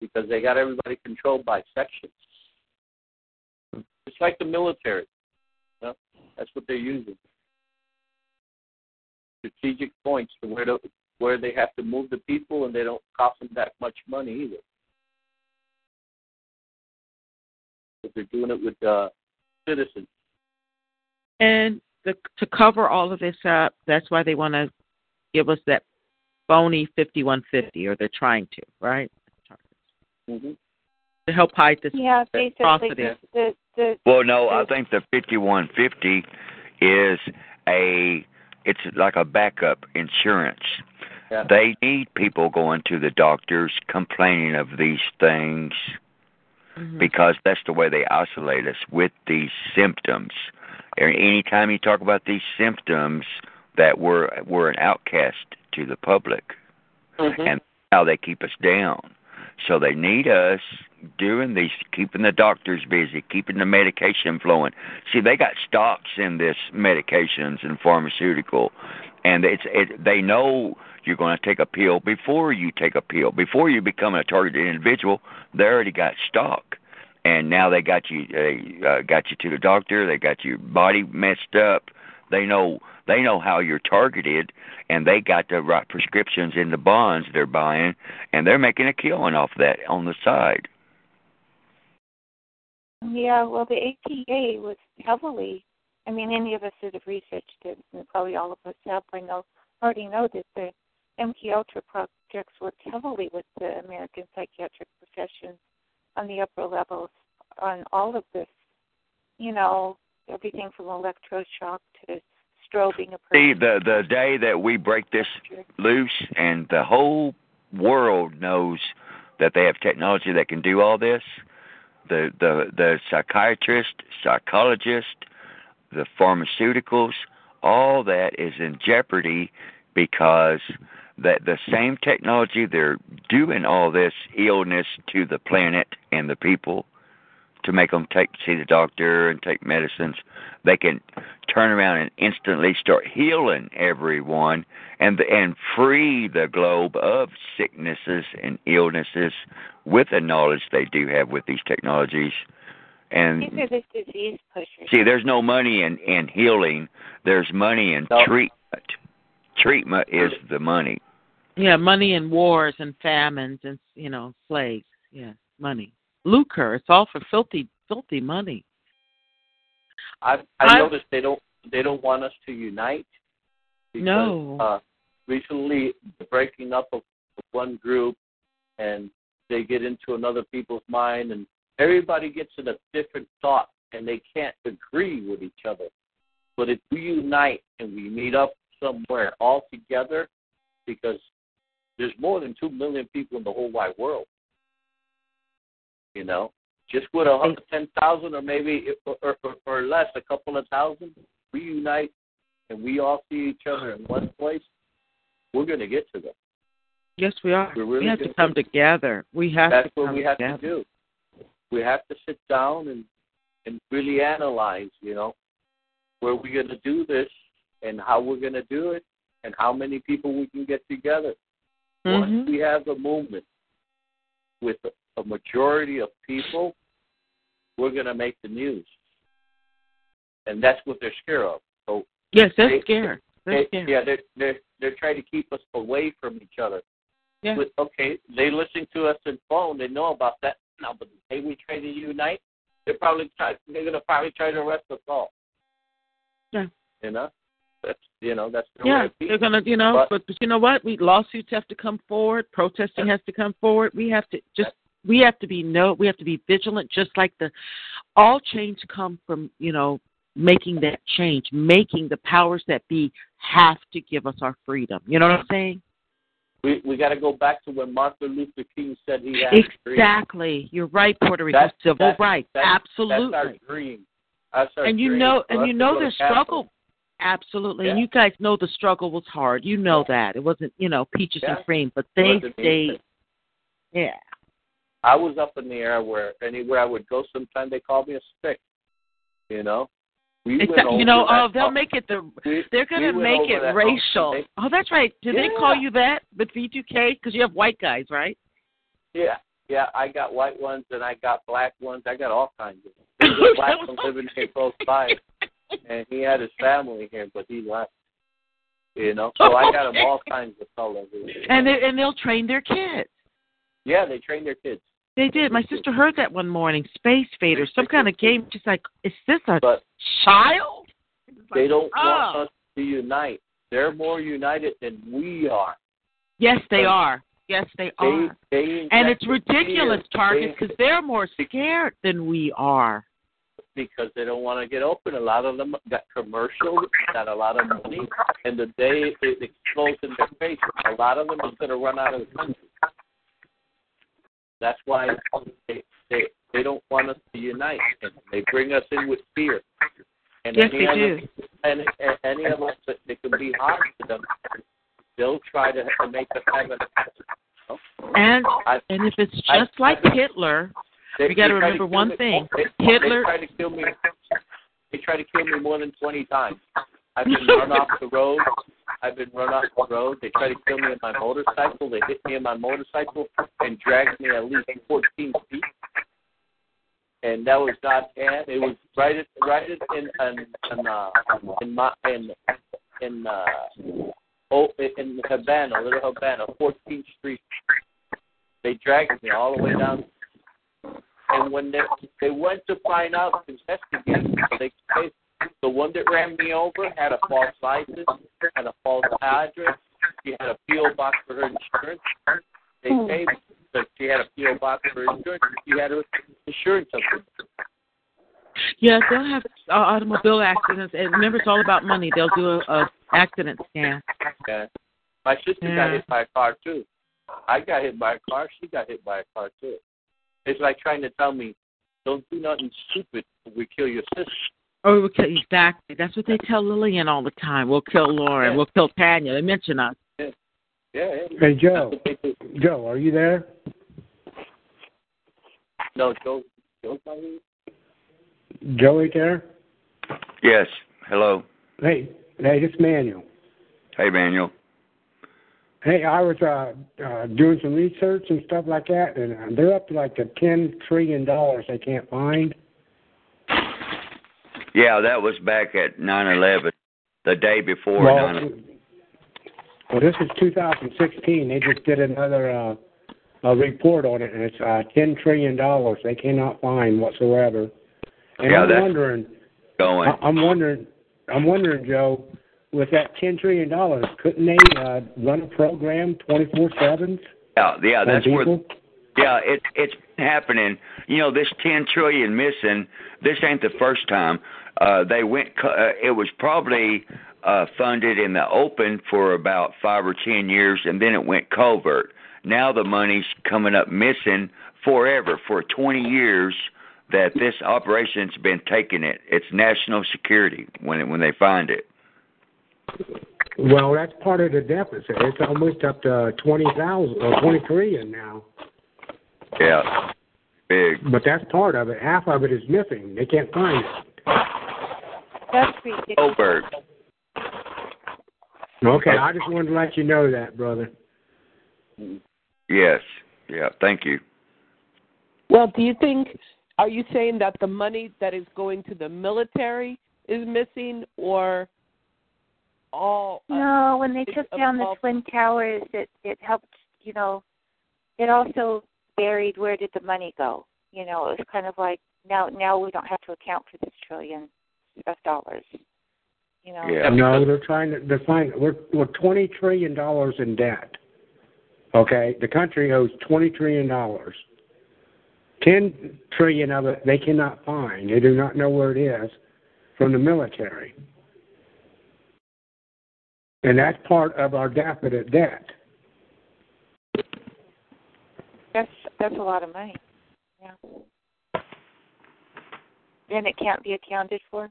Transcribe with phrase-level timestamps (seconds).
[0.00, 2.12] because they got everybody controlled by sections.
[4.06, 5.06] It's like the military.
[5.80, 5.94] You know?
[6.36, 7.16] That's what they're using.
[9.38, 10.78] Strategic points to where to,
[11.18, 14.32] where they have to move the people, and they don't cost them that much money
[14.32, 14.56] either.
[18.04, 19.08] But they're doing it with uh,
[19.66, 20.06] citizens.
[21.40, 24.70] And the, to cover all of this up, that's why they want to
[25.32, 25.84] give us that
[26.46, 29.10] phony 5150, or they're trying to, right?
[30.30, 30.50] Mm-hmm.
[31.28, 33.04] To help hide this Yeah, basically atrocity.
[33.32, 36.24] the the Well, no, I think the 5150
[36.82, 37.18] is
[37.66, 38.26] a
[38.66, 40.60] it's like a backup insurance.
[41.30, 41.44] Yeah.
[41.48, 45.72] They need people going to the doctors complaining of these things
[46.76, 46.98] Mhm.
[46.98, 50.32] because that's the way they isolate us with these symptoms.
[50.98, 53.26] And anytime you talk about these symptoms,
[53.76, 56.56] that we're we're an outcast to the public,
[57.18, 57.46] Mhm.
[57.46, 57.60] and
[57.92, 59.00] how they keep us down.
[59.66, 60.60] So they need us
[61.18, 64.72] doing these, keeping the doctors busy, keeping the medication flowing.
[65.12, 68.72] See, they got stocks in this medications and pharmaceutical,
[69.24, 73.02] and it's it, they know you're going to take a pill before you take a
[73.02, 73.30] pill.
[73.30, 75.20] Before you become a targeted individual,
[75.54, 76.76] they already got stock,
[77.24, 80.06] and now they got you they uh, got you to the doctor.
[80.06, 81.90] They got your body messed up.
[82.30, 84.52] They know they know how you're targeted,
[84.88, 87.94] and they got the right prescriptions in the bonds they're buying,
[88.32, 90.68] and they're making a killing off that on the side.
[93.02, 95.64] Yeah, well, the APA was heavily.
[96.06, 99.04] I mean, any of us that have researched it, and probably all of us out
[99.12, 99.44] there know
[99.82, 100.70] already know that the
[101.20, 105.56] MK Ultra projects worked heavily with the American psychiatric profession
[106.16, 107.10] on the upper levels
[107.60, 108.46] on all of this.
[109.38, 109.96] You know,
[110.28, 112.20] everything from electroshock to
[112.72, 115.26] strobing a See, the the day that we break this
[115.78, 117.34] loose, and the whole
[117.72, 118.78] world knows
[119.40, 121.22] that they have technology that can do all this,
[122.08, 125.16] the the the psychiatrist, psychologist,
[125.94, 127.12] the pharmaceuticals,
[127.62, 129.50] all that is in jeopardy
[129.94, 130.60] because
[131.16, 132.98] that the same technology they're
[133.28, 136.86] doing all this illness to the planet and the people
[137.62, 140.16] to make them take see the doctor and take medicines.
[140.64, 141.00] They can
[141.52, 144.66] turn around and instantly start healing everyone
[145.00, 149.32] and and free the globe of sicknesses and illnesses
[149.84, 152.32] with the knowledge they do have with these technologies
[153.14, 154.88] and These are the disease pushers.
[154.90, 156.88] see there's no money in in healing
[157.24, 158.52] there's money in treatment
[159.56, 160.98] treatment is the money
[161.56, 164.86] Yeah, money and wars and famines and you know plagues.
[165.12, 165.92] Yeah, money,
[166.24, 166.74] lucre.
[166.74, 168.64] It's all for filthy, filthy money.
[170.22, 173.06] I I I- noticed they don't they don't want us to unite.
[173.92, 174.56] Because, No.
[174.58, 174.80] Uh,
[175.28, 177.02] recently, the breaking up of
[177.52, 178.16] one group,
[178.78, 179.08] and
[179.48, 181.46] they get into another people's mind, and
[181.78, 185.84] everybody gets in a different thought and they can't agree with each other.
[186.56, 190.28] But if we unite and we meet up somewhere all together,
[190.86, 191.18] because
[191.98, 194.26] there's more than two million people in the whole wide world.
[196.14, 196.52] You know,
[196.90, 200.66] just with a hundred, ten thousand, or maybe or, or, or less, a couple of
[200.68, 201.12] thousand,
[201.52, 202.12] we unite
[202.70, 204.62] and we all see each other in one place.
[205.52, 206.32] We're going to get to them.
[207.16, 207.72] Yes, we are.
[207.76, 209.24] Really we have to come together.
[209.32, 210.58] We have to That's to what we have together.
[210.58, 210.84] to do.
[211.74, 213.04] We have to sit down and
[213.66, 214.90] and really analyze.
[215.00, 215.34] You know,
[216.20, 217.28] where we're going to do this
[217.82, 219.04] and how we're going to do it
[219.42, 221.34] and how many people we can get together.
[222.04, 222.46] Once Mhm.
[222.46, 223.44] we have a movement
[224.60, 224.90] with a,
[225.20, 226.74] a majority of people,
[227.78, 228.86] we're going to make the news,
[230.46, 231.60] and that's what they're scared of.
[231.86, 233.22] So Yes, they're they- scared.
[233.44, 233.88] They're they- scared.
[233.88, 236.82] Yeah, they're they're they're trying to keep us away from each other.
[237.42, 237.56] Yeah.
[237.56, 239.76] But, okay, they listen to us in phone.
[239.76, 240.94] They know about that now.
[240.98, 242.40] But the day we try to unite,
[242.86, 245.32] they're probably try, they're gonna probably try to arrest us all.
[246.52, 246.66] Yeah.
[247.02, 247.30] You know,
[247.82, 249.28] that's you know that's the Yeah, way it be.
[249.28, 250.84] they're gonna, you know, But- but, but you know what?
[250.84, 253.92] We lawsuits have to come forward, protesting has to come forward.
[253.94, 254.72] We have to just,
[255.06, 256.90] we have to be no, we have to be vigilant.
[256.90, 257.50] Just like the,
[258.16, 260.00] all change come from, you know,
[260.36, 265.00] making that change, making the powers that be have to give us our freedom.
[265.06, 265.82] You know what I'm saying?
[266.64, 269.62] We we got to go back to when Martin Luther King said he had a
[269.62, 269.68] dream.
[269.86, 270.68] Exactly.
[270.72, 271.58] You're right, Puerto Rico.
[271.58, 272.48] That's- Civil that's- rights.
[272.54, 273.30] that's- Absolutely.
[273.32, 274.06] That's our dream.
[274.52, 276.70] That's our and you dream, know and you know the struggle
[277.20, 280.88] absolutely and you guys know the struggle was hard you know that it wasn't you
[280.88, 281.56] know peaches Yeah.
[281.56, 283.00] and cream but they stayed
[283.92, 284.16] yeah
[285.04, 288.14] I was up in the air where anywhere I would go, sometimes they called me
[288.14, 288.58] a stick.
[289.50, 289.90] You know,
[290.44, 290.60] we
[290.98, 294.32] you know oh they'll up- make it the we- they're going to make it racial
[294.32, 297.78] They- oh that's right did they call you that with v2k because you have white
[297.78, 298.36] guys right
[299.14, 299.36] Yeah,
[299.68, 299.86] yeah.
[299.94, 302.02] I got white ones and I got black ones.
[302.06, 302.92] I got all kinds of.
[303.20, 305.08] There's a black one living here close by,
[305.88, 307.92] and he had his family here, but he left.
[308.96, 311.08] You know, so I got them all kinds of colors.
[311.48, 313.08] and they, and they'll train their kids
[313.84, 314.80] Yeah, they train their kids.
[315.16, 318.62] They did my sister heard that one morning space faders some kind of game she's
[318.66, 319.82] like is this a But
[320.24, 320.86] child
[321.54, 322.42] they don't want oh.
[322.42, 323.40] us to unite.
[323.70, 325.76] They're more united than we are.
[326.38, 330.00] yes they But are yes they They, are they And it's ridiculous.
[330.12, 333.04] Target, because they're more scared than we are.
[333.76, 335.14] because they don't want to get open.
[335.14, 336.78] A lot of them got commercials,
[337.12, 338.00] got a lot of money,
[338.44, 341.76] and the day it explodes in their face, a lot of them are going to
[341.76, 342.54] run out of the country.
[344.64, 345.08] That's why
[345.68, 346.22] they they
[346.54, 349.60] they don't want us to unite, and they bring us in with fear.
[350.46, 351.28] And Yes, any they of do.
[351.64, 351.80] and
[352.24, 354.22] any of us that they can be hard to them,
[355.18, 356.78] they'll try to, to make us have an
[358.14, 360.72] And I- and if it's I- just like Hitler,
[361.18, 363.18] They- we got to remember one me- thing: They, Hitler.
[363.20, 363.84] They try to kill me.
[364.92, 366.58] They try to kill me more than twenty times.
[367.16, 368.38] I've been run off the road.
[369.02, 370.18] I've been run off the road.
[370.20, 371.90] They try to kill me in my motorcycle.
[371.90, 373.26] They hit me in my motorcycle
[373.60, 375.62] and dragged me at least fourteen feet.
[377.22, 378.46] And that was God's hand.
[378.48, 380.46] It was right at right at, in in
[380.78, 381.10] in, uh,
[381.62, 382.30] in my in
[383.00, 383.44] in uh
[384.50, 387.40] oh in Havana, Little Havana, 14th Street.
[388.62, 390.04] They dragged me all the way down
[391.30, 391.80] and when they
[392.20, 395.10] they went to find out, investigate, they, they
[395.62, 398.06] the one that ran me over had a false license,
[398.54, 399.76] had a false address.
[400.24, 402.00] She had a PO box for her insurance.
[402.82, 403.28] They paid
[403.72, 405.42] that she had a PO box for her insurance.
[405.66, 406.02] She had her
[406.46, 407.00] insurance there.
[408.78, 412.10] Yeah, they'll have uh, automobile accidents, and remember, it's all about money.
[412.14, 414.00] They'll do a, a accident scan.
[414.42, 414.66] Okay.
[415.24, 416.84] My sister got hit by a car too.
[417.48, 418.48] I got hit by a car.
[418.60, 419.76] She got hit by a car too.
[420.46, 421.54] It's like trying to tell me,
[422.04, 423.24] don't do nothing stupid.
[423.56, 424.30] We kill your sister.
[424.86, 425.96] Oh, we'll kill, exactly.
[425.98, 427.68] That's what they tell Lillian all the time.
[427.68, 428.52] We'll kill Lauren.
[428.52, 428.56] Yeah.
[428.56, 429.32] We'll kill Tanya.
[429.32, 429.94] They mention us.
[430.18, 430.26] Yeah,
[430.92, 431.16] yeah.
[431.40, 431.90] Hey, Joe.
[431.90, 432.60] That's what they do.
[432.60, 433.46] Joe, are you there?
[435.96, 436.42] No, Joe.
[436.82, 437.38] Joe's not here.
[438.76, 439.44] Joey there?
[440.42, 440.66] Yes.
[441.08, 441.42] Hello.
[441.80, 443.24] Hey, hey, this is Manuel.
[443.96, 444.50] Hey, Manuel.
[445.82, 449.74] Hey, I was uh, uh doing some research and stuff like that, and uh, they're
[449.74, 452.54] up to like the ten trillion dollars they can't find.
[454.74, 456.72] Yeah, that was back at nine eleven,
[457.24, 458.64] the day before well, 9
[459.90, 461.48] well, this is 2016.
[461.48, 462.74] They just did another uh,
[463.44, 467.70] a report on it, and it's uh, ten trillion dollars they cannot find whatsoever.
[468.38, 469.26] And Yeah, I'm wondering,
[469.78, 470.08] going.
[470.08, 470.86] I- I'm wondering,
[471.32, 472.24] I'm wondering, Joe,
[472.72, 477.20] with that ten trillion dollars, couldn't they uh, run a program twenty four seven
[477.56, 478.46] Yeah, yeah, that's where?
[479.16, 480.78] Yeah, it it's happening.
[481.06, 482.88] You know, this ten trillion missing.
[483.22, 484.40] This ain't the first time.
[484.80, 485.56] Uh, they went.
[485.56, 487.04] co- Uh, it was probably
[487.44, 491.50] uh, funded in the open for about five or ten years, and then it went
[491.50, 492.12] covert.
[492.44, 494.50] Now the money's coming up missing
[494.84, 496.54] forever for twenty years.
[497.12, 499.20] That this operation's been taking it.
[499.30, 501.86] It's national security when it, when they find it.
[503.58, 505.10] Well, that's part of the deficit.
[505.20, 508.42] It's almost up to twenty thousand or twenty trillion now.
[509.60, 510.10] Yeah,
[510.68, 510.98] big.
[511.12, 512.02] But that's part of it.
[512.02, 513.14] Half of it is missing.
[513.14, 514.13] They can't find it.
[514.26, 516.34] That's ridiculous.
[516.36, 516.64] Covert.
[518.84, 520.90] Okay, I just wanted to let you know that, brother.
[522.68, 523.00] Yes.
[523.48, 523.68] Yeah.
[523.80, 524.20] Thank you.
[525.48, 526.28] Well, do you think?
[526.78, 529.98] Are you saying that the money that is going to the military
[530.28, 531.68] is missing, or
[532.92, 533.42] all?
[533.48, 536.66] uh, No, when they took down the twin towers, it it helped.
[537.02, 537.42] You know,
[538.18, 538.82] it also
[539.16, 540.66] buried where did the money go.
[540.90, 543.78] You know, it was kind of like now now we don't have to account for
[543.78, 544.48] this trillion
[545.06, 545.64] of dollars.
[546.64, 546.86] You know.
[546.88, 547.10] Yeah.
[547.10, 548.00] No, they're trying to.
[548.00, 548.52] They're fine.
[548.56, 550.90] We're we're twenty trillion dollars in debt.
[551.94, 554.34] Okay, the country owes twenty trillion dollars.
[555.62, 558.10] Ten trillion of it they cannot find.
[558.10, 559.30] They do not know where it is
[559.96, 560.94] from the military,
[563.62, 565.64] and that's part of our deficit debt.
[568.72, 568.90] That's
[569.20, 569.94] that's a lot of money.
[570.60, 570.72] Yeah.
[573.30, 574.70] And it can't be accounted for.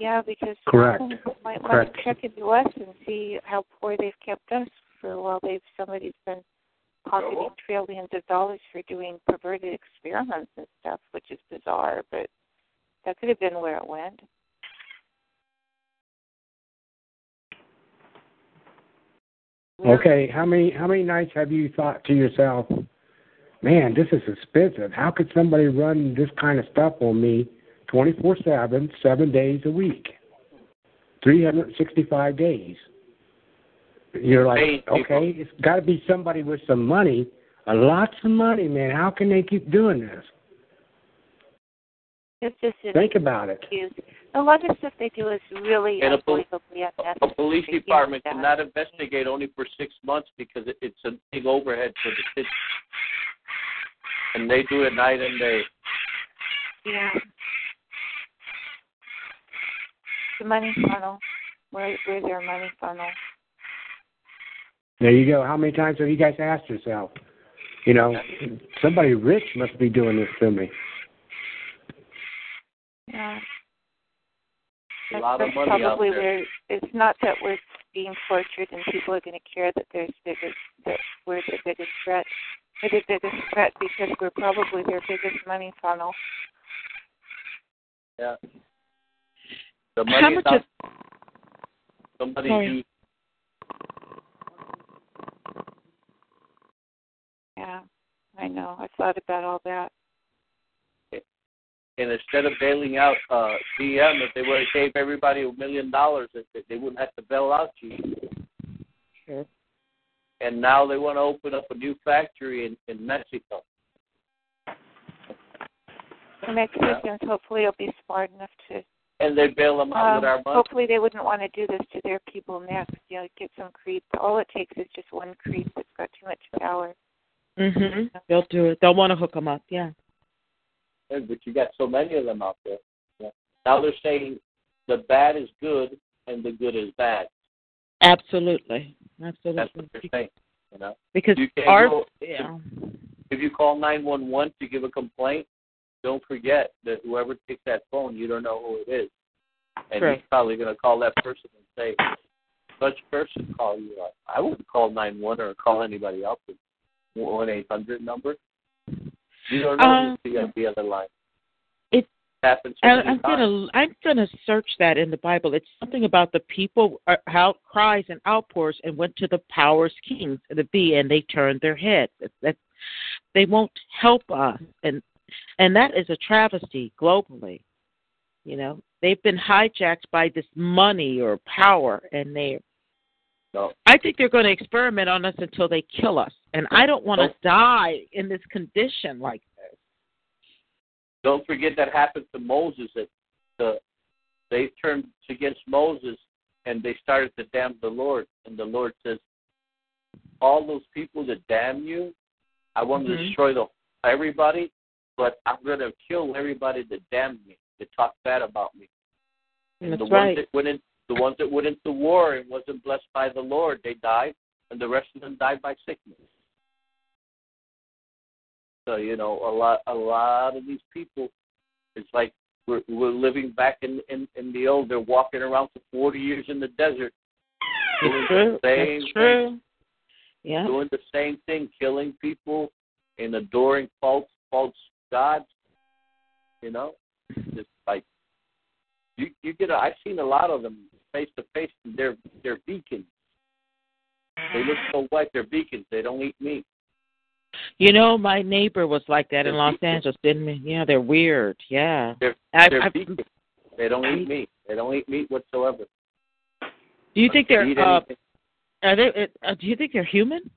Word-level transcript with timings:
Yeah, 0.00 0.22
because 0.26 0.56
Correct. 0.66 1.02
people 1.08 1.36
might 1.44 1.62
Correct. 1.62 1.94
want 1.94 1.94
to 1.94 2.02
check 2.02 2.24
into 2.24 2.50
us 2.50 2.66
and 2.76 2.94
see 3.06 3.38
how 3.44 3.64
poor 3.80 3.96
they've 3.96 4.12
kept 4.24 4.50
us 4.50 4.68
for 5.00 5.12
a 5.12 5.22
while. 5.22 5.38
They've 5.42 5.60
somebody's 5.76 6.14
been 6.26 6.40
pocketing 7.08 7.38
oh. 7.38 7.54
trillions 7.64 8.08
of 8.12 8.26
dollars 8.26 8.60
for 8.72 8.82
doing 8.88 9.18
perverted 9.28 9.74
experiments 9.74 10.50
and 10.56 10.66
stuff, 10.80 11.00
which 11.12 11.26
is 11.30 11.38
bizarre, 11.50 12.02
but 12.10 12.26
that 13.04 13.18
could 13.18 13.28
have 13.28 13.40
been 13.40 13.60
where 13.60 13.76
it 13.76 13.86
went. 13.86 14.20
Okay, 19.84 20.30
how 20.32 20.46
many 20.46 20.70
how 20.70 20.86
many 20.86 21.02
nights 21.02 21.32
have 21.34 21.52
you 21.52 21.68
thought 21.76 22.02
to 22.04 22.14
yourself, 22.14 22.66
man, 23.64 23.94
this 23.94 24.06
is 24.12 24.22
expensive. 24.28 24.92
How 24.92 25.10
could 25.10 25.30
somebody 25.34 25.66
run 25.66 26.14
this 26.14 26.28
kind 26.40 26.58
of 26.58 26.66
stuff 26.70 26.94
on 27.00 27.20
me 27.20 27.48
twenty 27.88 28.12
four 28.20 28.36
seven, 28.44 28.90
seven 29.02 29.32
days 29.32 29.62
a 29.64 29.70
week, 29.70 30.06
three 31.22 31.44
hundred 31.44 31.68
and 31.68 31.74
sixty 31.76 32.04
five 32.04 32.36
days? 32.36 32.76
You're 34.12 34.46
like, 34.46 34.60
Paying 34.60 34.78
people. 34.82 35.00
okay, 35.00 35.28
it's 35.36 35.50
got 35.62 35.76
to 35.76 35.82
be 35.82 36.04
somebody 36.08 36.42
with 36.44 36.60
some 36.68 36.86
money, 36.86 37.26
a 37.66 37.74
lots 37.74 38.14
of 38.22 38.30
money, 38.30 38.68
man. 38.68 38.90
How 38.94 39.10
can 39.10 39.28
they 39.28 39.42
keep 39.42 39.70
doing 39.72 40.00
this? 40.00 40.24
It's 42.40 42.54
just 42.60 42.76
an 42.84 42.92
Think 42.92 43.14
about 43.16 43.48
it. 43.48 43.58
excuse. 43.62 43.90
A 44.34 44.40
lot 44.42 44.68
of 44.68 44.76
stuff 44.78 44.92
they 44.98 45.10
do 45.16 45.28
is 45.30 45.40
really 45.62 46.00
And 46.02 46.12
a 46.14 46.18
pol- 46.18 46.34
unbelievably 46.52 46.82
unnecessary. 46.98 47.16
A 47.22 47.34
police 47.34 47.66
department 47.72 48.22
cannot 48.24 48.60
investigate 48.60 49.26
only 49.26 49.48
for 49.56 49.66
six 49.78 49.94
months 50.04 50.28
because 50.36 50.64
it, 50.66 50.76
it's 50.82 50.98
a 51.06 51.12
big 51.32 51.46
overhead 51.46 51.92
for 52.02 52.10
the 52.10 52.22
city. 52.42 52.48
And 54.34 54.50
they 54.50 54.64
do 54.68 54.82
it 54.82 54.94
night 54.94 55.20
and 55.20 55.38
day. 55.38 55.60
Yeah. 56.86 57.10
The 60.40 60.46
money 60.46 60.74
funnel. 60.88 61.18
Where 61.70 61.96
where's 62.06 62.22
their 62.24 62.40
money 62.40 62.70
funnel? 62.80 63.06
There 65.00 65.10
you 65.10 65.30
go. 65.30 65.44
How 65.44 65.56
many 65.56 65.72
times 65.72 65.98
have 65.98 66.08
you 66.08 66.16
guys 66.16 66.34
asked 66.38 66.68
yourself? 66.68 67.10
You 67.86 67.94
know, 67.94 68.14
somebody 68.80 69.14
rich 69.14 69.44
must 69.56 69.78
be 69.78 69.88
doing 69.88 70.16
this 70.16 70.28
to 70.40 70.50
me. 70.50 70.70
Yeah. 73.08 73.38
A 75.14 75.18
lot 75.18 75.40
of 75.40 75.48
That's 75.48 75.54
money 75.54 75.70
out 75.70 75.80
probably 75.80 76.10
there. 76.10 76.20
where 76.20 76.44
it's 76.70 76.94
not 76.94 77.16
that 77.22 77.36
we're 77.42 77.58
being 77.92 78.14
tortured 78.28 78.68
and 78.72 78.80
people 78.90 79.14
are 79.14 79.20
going 79.20 79.38
to 79.38 79.54
care 79.54 79.70
that 79.76 79.86
there's 79.92 80.10
biggest 80.24 80.56
that 80.86 80.98
we're 81.26 81.42
the 81.46 81.58
biggest 81.64 81.90
threat. 82.04 82.24
We're 82.84 83.00
the 83.00 83.04
biggest 83.08 83.42
threat 83.52 83.72
because 83.80 84.14
we're 84.20 84.30
probably 84.30 84.82
their 84.86 85.00
biggest 85.08 85.46
money 85.46 85.72
funnel. 85.80 86.12
Yeah. 88.18 88.34
The 89.96 90.04
How 90.06 90.20
money 90.20 90.34
much 90.36 90.44
is 90.46 90.52
out. 90.52 90.60
is- 90.60 90.90
Somebody 92.18 92.48
Sorry. 92.48 92.66
used 92.66 92.86
Yeah, 97.56 97.80
I 98.38 98.48
know. 98.48 98.76
I 98.78 98.88
thought 98.98 99.16
about 99.16 99.44
all 99.44 99.60
that. 99.64 99.90
and 101.12 102.10
instead 102.10 102.44
of 102.44 102.52
bailing 102.60 102.96
out 102.98 103.16
uh 103.30 103.54
GM, 103.80 104.20
if 104.20 104.34
they 104.34 104.42
would 104.42 104.58
have 104.58 104.68
gave 104.74 104.92
everybody 104.96 105.42
a 105.42 105.52
million 105.54 105.90
dollars, 105.90 106.28
they, 106.34 106.42
they 106.68 106.76
wouldn't 106.76 106.98
have 106.98 107.14
to 107.14 107.22
bail 107.22 107.50
out 107.52 107.70
you. 107.80 107.96
Sure. 109.26 109.46
And 110.44 110.60
now 110.60 110.86
they 110.86 110.98
want 110.98 111.16
to 111.16 111.20
open 111.20 111.54
up 111.54 111.64
a 111.70 111.74
new 111.74 111.94
factory 112.04 112.66
in 112.66 112.76
in 112.88 113.04
Mexico. 113.04 113.62
The 116.46 116.52
Mexicans 116.52 117.20
hopefully 117.22 117.62
will 117.62 117.74
be 117.78 117.90
smart 118.04 118.30
enough 118.34 118.50
to. 118.68 118.82
And 119.20 119.38
they 119.38 119.48
bail 119.48 119.78
them 119.78 119.92
out 119.94 120.06
Um, 120.06 120.14
with 120.16 120.24
our 120.24 120.42
money. 120.44 120.56
hopefully 120.56 120.86
they 120.86 120.98
wouldn't 120.98 121.24
want 121.24 121.40
to 121.40 121.48
do 121.48 121.66
this 121.66 121.80
to 121.92 122.00
their 122.04 122.20
people 122.30 122.60
next. 122.60 122.94
You 123.08 123.22
know, 123.22 123.28
get 123.38 123.50
some 123.56 123.70
creep. 123.72 124.04
All 124.20 124.38
it 124.38 124.48
takes 124.54 124.76
is 124.76 124.86
just 124.94 125.10
one 125.12 125.34
creep 125.36 125.72
that's 125.74 125.88
got 125.96 126.10
too 126.20 126.26
much 126.26 126.40
power. 126.60 126.94
Mhm. 127.56 128.10
They'll 128.28 128.42
do 128.50 128.66
it. 128.66 128.80
They'll 128.80 128.94
want 128.94 129.12
to 129.12 129.16
hook 129.16 129.32
them 129.32 129.48
up. 129.48 129.62
Yeah. 129.70 129.92
Yeah, 131.10 131.20
But 131.20 131.46
you 131.46 131.54
got 131.54 131.74
so 131.76 131.86
many 131.86 132.14
of 132.16 132.26
them 132.26 132.42
out 132.42 132.58
there. 132.64 132.78
Yeah. 133.18 133.30
Now 133.64 133.80
they're 133.80 133.96
saying 134.02 134.40
the 134.88 134.98
bad 134.98 135.36
is 135.36 135.48
good 135.60 135.98
and 136.26 136.42
the 136.42 136.52
good 136.52 136.74
is 136.74 136.90
bad. 136.98 137.28
Absolutely. 138.02 138.94
That's 139.18 139.36
Absolutely. 139.46 139.70
what 139.74 139.86
they're 139.92 140.02
saying. 140.12 140.28
You 140.72 140.78
know, 140.80 140.96
Because 141.12 141.36
you 141.38 141.48
can't 141.56 141.68
our 141.68 141.88
go, 141.88 142.04
yeah. 142.20 142.58
if 143.30 143.40
you 143.40 143.48
call 143.50 143.78
nine 143.78 144.02
one 144.04 144.28
one 144.28 144.52
to 144.60 144.66
give 144.66 144.82
a 144.82 144.88
complaint, 144.88 145.46
don't 146.02 146.22
forget 146.26 146.72
that 146.84 146.98
whoever 147.04 147.36
takes 147.48 147.62
that 147.64 147.82
phone, 147.90 148.16
you 148.16 148.26
don't 148.26 148.42
know 148.42 148.60
who 148.60 148.82
it 148.86 148.92
is, 148.92 149.10
and 149.92 150.00
True. 150.00 150.14
he's 150.14 150.22
probably 150.28 150.56
going 150.56 150.74
to 150.74 150.78
call 150.80 150.98
that 150.98 151.14
person 151.22 151.48
and 151.56 151.64
say, 151.78 151.94
"Such 152.80 152.98
person 153.10 153.54
call 153.56 153.78
you 153.78 153.92
up." 154.02 154.14
I 154.26 154.40
wouldn't 154.40 154.66
call 154.66 154.90
nine 154.90 155.20
one 155.20 155.40
or 155.40 155.54
call 155.54 155.82
anybody 155.82 156.24
else 156.24 156.40
one 157.14 157.48
eight 157.48 157.66
hundred 157.70 158.02
number. 158.02 158.34
You 159.50 159.62
don't 159.62 159.78
know 159.78 159.84
Um, 159.84 160.18
who's 160.24 160.34
the, 160.34 160.52
the 160.56 160.66
other 160.66 160.82
line. 160.82 161.06
It 162.44 162.48
happens. 162.48 162.76
I, 162.82 162.88
I'm 162.88 163.20
gonna 163.22 163.66
I'm 163.74 163.96
gonna 164.04 164.28
search 164.44 164.68
that 164.78 164.98
in 164.98 165.10
the 165.10 165.16
Bible. 165.18 165.54
It's 165.54 165.66
something 165.80 166.04
about 166.04 166.30
the 166.32 166.40
people 166.40 167.00
uh, 167.06 167.16
how 167.26 167.54
cries 167.64 168.04
and 168.08 168.20
outpours 168.26 168.78
and 168.84 168.96
went 168.96 169.16
to 169.16 169.28
the 169.28 169.40
powers 169.48 169.94
kings 170.06 170.38
the 170.50 170.64
be 170.64 170.96
and 170.96 171.10
they 171.10 171.22
turned 171.22 171.60
their 171.60 171.76
heads. 171.76 172.12
That, 172.20 172.30
that 172.42 172.56
they 173.32 173.46
won't 173.46 173.72
help 174.00 174.22
us 174.30 174.60
and 174.82 175.02
and 175.58 175.74
that 175.74 175.96
is 175.96 176.10
a 176.10 176.16
travesty 176.16 176.92
globally. 177.00 177.62
You 178.44 178.58
know 178.58 178.82
they've 179.00 179.22
been 179.22 179.38
hijacked 179.38 180.04
by 180.12 180.30
this 180.34 180.46
money 180.54 181.20
or 181.20 181.38
power 181.46 182.02
and 182.12 182.36
they. 182.36 182.60
No. 183.54 183.72
I 183.86 183.96
think 183.98 184.16
they're 184.16 184.28
going 184.28 184.46
to 184.46 184.50
experiment 184.50 185.08
on 185.08 185.24
us 185.24 185.34
until 185.38 185.68
they 185.68 185.82
kill 185.82 186.18
us, 186.18 186.32
and 186.54 186.66
I 186.72 186.86
don't 186.86 187.04
want 187.04 187.20
to 187.20 187.32
die 187.48 188.00
in 188.12 188.28
this 188.28 188.40
condition 188.50 189.18
like. 189.20 189.40
Don't 191.24 191.44
forget 191.46 191.72
that 191.76 191.92
happened 191.92 192.26
to 192.32 192.38
Moses. 192.38 192.88
That 192.94 193.08
the 193.58 193.80
they 194.50 194.70
turned 194.80 195.06
against 195.28 195.60
Moses 195.66 196.16
and 196.66 196.82
they 196.82 196.96
started 197.02 197.32
to 197.36 197.44
damn 197.44 197.76
the 197.80 197.88
Lord, 197.88 198.26
and 198.46 198.56
the 198.56 198.64
Lord 198.64 198.92
says, 199.02 199.18
all 200.40 200.66
those 200.66 200.82
people 200.92 201.26
that 201.26 201.46
damn 201.48 201.84
you. 201.84 202.14
I 202.76 202.82
want 202.82 203.06
to 203.06 203.12
Mhm. 203.12 203.26
destroy 203.26 203.54
the 203.54 203.66
everybody, 204.04 204.70
but 205.16 205.40
I'm 205.46 205.62
going 205.64 205.78
to 205.78 205.92
kill 206.06 206.36
everybody 206.36 206.82
that 206.84 207.08
damned 207.10 207.44
me, 207.46 207.56
that 207.78 207.90
talked 207.92 208.22
bad 208.22 208.42
about 208.42 208.74
me. 208.74 208.88
And 209.80 209.92
That's 209.92 210.00
the 210.00 210.06
right. 210.06 210.26
ones 210.26 210.36
that 210.36 210.48
went 210.52 210.68
in, 210.68 210.82
the 211.08 211.14
ones 211.14 211.36
that 211.38 211.50
went 211.50 211.66
into 211.66 211.90
war 211.92 212.34
and 212.34 212.48
wasn't 212.50 212.82
blessed 212.84 213.08
by 213.14 213.28
the 213.28 213.40
Lord, 213.40 213.80
they 213.82 213.94
died, 213.94 214.34
and 214.70 214.80
the 214.80 214.88
rest 214.88 215.08
of 215.14 215.22
them 215.22 215.36
died 215.36 215.62
by 215.62 215.74
sickness. 215.86 216.18
So 218.86 218.96
you 218.96 219.16
know, 219.16 219.32
a 219.32 219.52
lot, 219.52 219.80
a 219.86 219.94
lot 219.94 220.56
of 220.56 220.66
these 220.66 220.80
people, 220.92 221.28
it's 221.96 222.08
like 222.12 222.32
we're 222.66 222.82
we're 222.88 223.10
living 223.10 223.50
back 223.50 223.78
in 223.82 224.00
in 224.08 224.28
in 224.36 224.52
the 224.52 224.68
old. 224.68 224.88
They're 224.88 225.00
walking 225.00 225.42
around 225.42 225.68
for 225.72 225.80
forty 225.90 226.18
years 226.18 226.44
in 226.48 226.60
the 226.60 226.68
desert, 226.68 227.12
doing 228.02 228.24
true. 228.28 228.58
the 228.62 228.68
same 228.68 229.00
That's 229.00 229.12
true. 229.12 229.60
Yeah. 230.42 230.66
doing 230.66 230.88
the 230.92 230.98
same 231.12 231.38
thing, 231.46 231.70
killing 231.80 232.12
people 232.20 232.70
and 233.18 233.34
adoring 233.34 233.88
false 234.00 234.28
false 234.50 234.74
gods. 235.10 235.46
You 236.62 236.70
know, 236.70 236.92
just 237.54 237.68
like 237.86 238.04
you 239.16 239.28
you 239.42 239.54
get. 239.54 239.70
A, 239.70 239.74
I've 239.74 239.94
seen 240.06 240.18
a 240.18 240.24
lot 240.24 240.50
of 240.50 240.62
them 240.62 240.76
face 241.12 241.28
to 241.36 241.44
face. 241.54 241.70
They're 241.96 242.16
they're 242.42 242.58
beacons. 242.66 243.04
They 244.52 244.64
look 244.64 244.76
so 244.92 245.06
white. 245.10 245.28
They're 245.32 245.44
beacons. 245.44 245.86
They 245.90 246.02
don't 246.02 246.20
eat 246.20 246.34
meat. 246.40 246.66
You 247.78 247.92
know, 247.92 248.16
my 248.18 248.42
neighbor 248.42 248.86
was 248.86 249.02
like 249.08 249.28
that 249.30 249.46
in 249.46 249.52
They're 249.52 249.54
Los 249.54 249.74
people. 249.74 249.88
Angeles, 249.88 250.16
didn't 250.22 250.48
he? 250.48 250.70
Yeah, 250.72 250.84
they're 250.84 251.00
weird. 251.00 251.56
Yeah. 251.68 252.14
They're 252.20 252.36
they're 252.52 252.82
I- 252.82 252.88
beacons. 252.88 253.18
They 253.76 253.88
don't 253.88 254.04
eat 254.06 254.28
meat. 254.28 254.48
They 254.68 254.74
don't 254.76 254.94
eat 254.94 255.08
meat 255.08 255.28
whatsoever. 255.30 255.84
Do 256.62 257.20
you 257.20 257.28
think 257.32 257.48
they're 257.48 257.66
Eat 257.66 257.78
uh, 257.78 257.96
anything. 258.06 258.16
are 258.82 258.96
they 258.96 259.28
uh, 259.42 259.54
do 259.54 259.66
you 259.66 259.76
think 259.76 259.92
they're 259.92 260.04
human? 260.04 260.48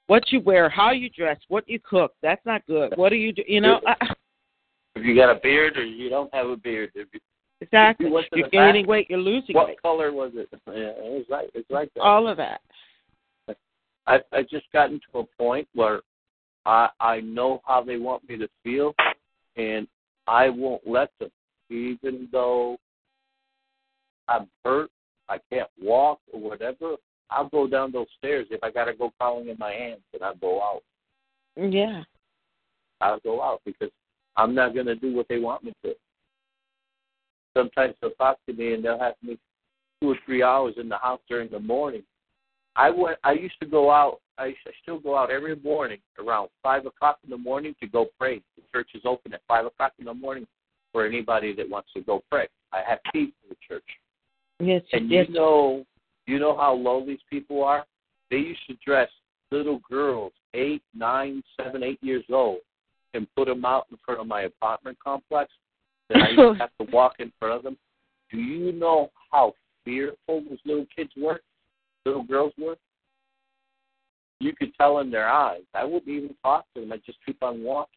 What 0.09 0.31
you 0.33 0.41
wear, 0.41 0.69
how 0.69 0.91
you 0.93 1.09
dress, 1.11 1.39
what 1.49 1.69
you 1.69 1.79
cook. 1.89 2.13
That's 2.23 2.45
not 2.45 2.67
good. 2.67 2.93
What 2.97 3.11
do 3.11 3.17
you 3.17 3.33
do? 3.33 3.43
You 3.47 3.61
know, 3.61 3.81
I, 3.87 3.95
If 4.97 5.05
you 5.05 5.15
got 5.15 5.31
a 5.35 5.41
beard 5.41 5.77
or 5.77 5.85
you 5.85 6.09
don't 6.11 6.33
have 6.35 6.49
a 6.49 6.57
beard. 6.57 6.91
If 6.95 7.09
you, 7.15 7.21
exactly. 7.61 8.07
if 8.07 8.11
you 8.11 8.15
went 8.15 8.27
to 8.33 8.39
You're 8.39 8.47
the 8.49 8.57
bath- 8.57 8.73
gaining 8.75 8.87
weight, 8.87 9.09
you're 9.09 9.19
losing 9.19 9.55
What 9.55 9.69
weight. 9.69 9.83
color 9.83 10.13
was 10.13 10.33
it? 10.35 10.49
Yeah, 10.67 10.73
it 10.75 11.13
was 11.13 11.25
like 11.29 11.51
it's 11.55 11.71
like 11.71 11.91
that. 11.95 12.01
All 12.03 12.27
of 12.29 12.37
that. 12.39 12.61
I 14.07 14.19
I 14.33 14.43
just 14.43 14.67
gotten 14.73 15.01
to 15.13 15.21
a 15.21 15.25
point 15.39 15.69
where 15.75 16.01
I 16.67 16.89
I 16.99 17.21
know 17.21 17.61
how 17.65 17.83
they 17.85 17.97
want 17.99 18.29
me 18.29 18.37
to 18.39 18.49
feel, 18.65 18.95
and 19.57 19.87
I 20.27 20.49
won't 20.49 20.83
let 20.87 21.11
them, 21.21 21.31
even 21.71 22.29
though 22.33 22.79
I'm 24.29 24.49
hurt, 24.65 24.91
I 25.29 25.39
can't 25.51 25.69
walk 25.81 26.21
or 26.33 26.41
whatever. 26.41 26.97
I'll 27.31 27.49
go 27.49 27.67
down 27.67 27.93
those 27.93 28.07
stairs 28.19 28.47
if 28.51 28.63
I 28.63 28.71
gotta 28.71 28.95
go 28.95 29.13
crawling 29.19 29.49
in 29.49 29.57
my 29.59 29.73
hands, 29.73 30.03
and 30.13 30.23
I 30.23 30.35
go 30.41 30.63
out. 30.63 30.83
Yeah. 31.57 32.03
I'll 33.01 33.21
go 33.21 33.43
out 33.43 33.61
because 33.65 33.91
I'm 34.37 34.55
not 34.55 34.75
gonna 34.75 34.95
do 34.95 35.15
what 35.15 35.29
they 35.29 35.39
want 35.39 35.65
me 35.65 35.73
to. 35.85 35.95
Sometimes 37.57 37.95
they'll 38.01 38.13
talk 38.13 38.39
to 38.47 38.53
me 38.55 38.75
and 38.75 38.85
they'll 38.85 38.99
have 38.99 39.15
me 39.23 39.39
two 40.01 40.11
or 40.11 40.17
three 40.25 40.43
hours 40.43 40.75
in 40.79 40.89
the 40.89 40.97
house 40.97 41.21
during 41.29 41.51
the 41.51 41.61
morning. 41.61 42.03
I 42.77 42.91
went. 42.91 43.19
I 43.23 43.33
used 43.33 43.61
to 43.61 43.67
go 43.67 43.91
out. 43.91 44.21
I, 44.39 44.47
used, 44.47 44.61
I 44.67 44.71
still 44.83 44.99
go 44.99 45.17
out 45.17 45.31
every 45.31 45.57
morning 45.57 45.99
around 46.19 46.49
five 46.63 46.87
o'clock 46.87 47.19
in 47.25 47.31
the 47.31 47.37
morning 47.37 47.75
to 47.81 47.87
go 47.87 48.07
pray. 48.19 48.43
The 48.57 48.63
church 48.73 48.91
is 48.95 49.03
open 49.05 49.35
at 49.35 49.43
five 49.47 49.67
o'clock 49.67 49.93
in 49.99 50.07
the 50.07 50.15
morning 50.15 50.47
for 50.93 51.07
anybody 51.07 51.55
that 51.55 51.69
wants 51.69 51.91
to 51.95 52.01
go 52.01 52.23
pray. 52.31 52.49
I 52.73 52.81
have 52.89 52.99
keys 53.13 53.33
to 53.43 53.51
the 53.51 53.57
church. 53.67 53.85
Yes, 54.61 54.83
And 54.93 55.11
yes. 55.11 55.27
you 55.29 55.35
know, 55.35 55.85
you 56.27 56.39
know 56.39 56.57
how 56.57 56.73
low 56.73 57.05
these 57.05 57.21
people 57.29 57.65
are. 57.65 57.85
They 58.31 58.39
used 58.39 58.61
to 58.69 58.77
dress 58.85 59.09
little 59.51 59.81
girls, 59.91 60.33
eight, 60.55 60.83
nine, 60.95 61.43
seven, 61.57 61.83
eight 61.83 61.99
years 62.03 62.25
old, 62.31 62.59
and 63.15 63.27
put 63.37 63.47
them 63.47 63.65
out 63.65 63.87
in 63.91 63.99
front 64.05 64.21
of 64.21 64.27
my 64.27 64.43
apartment 64.43 64.99
complex. 65.03 65.51
That 66.09 66.23
I 66.23 66.29
used 66.31 66.39
to 66.39 66.55
have 66.59 66.71
to 66.81 66.93
walk 66.93 67.15
in 67.19 67.33
front 67.39 67.55
of 67.55 67.63
them. 67.63 67.77
Do 68.31 68.39
you 68.39 68.73
know 68.73 69.11
how 69.31 69.55
fearful 69.85 70.43
those 70.49 70.59
little 70.65 70.87
kids 70.95 71.11
were, 71.17 71.41
little 72.07 72.25
girls 72.25 72.53
were. 72.59 72.77
You 74.41 74.55
could 74.57 74.75
tell 74.75 74.99
in 74.99 75.11
their 75.11 75.29
eyes. 75.29 75.63
I 75.75 75.85
wouldn't 75.85 76.09
even 76.09 76.35
talk 76.43 76.65
to 76.75 76.81
them. 76.81 76.93
I'd 76.93 77.05
just 77.05 77.19
keep 77.25 77.43
on 77.43 77.63
walking. 77.63 77.93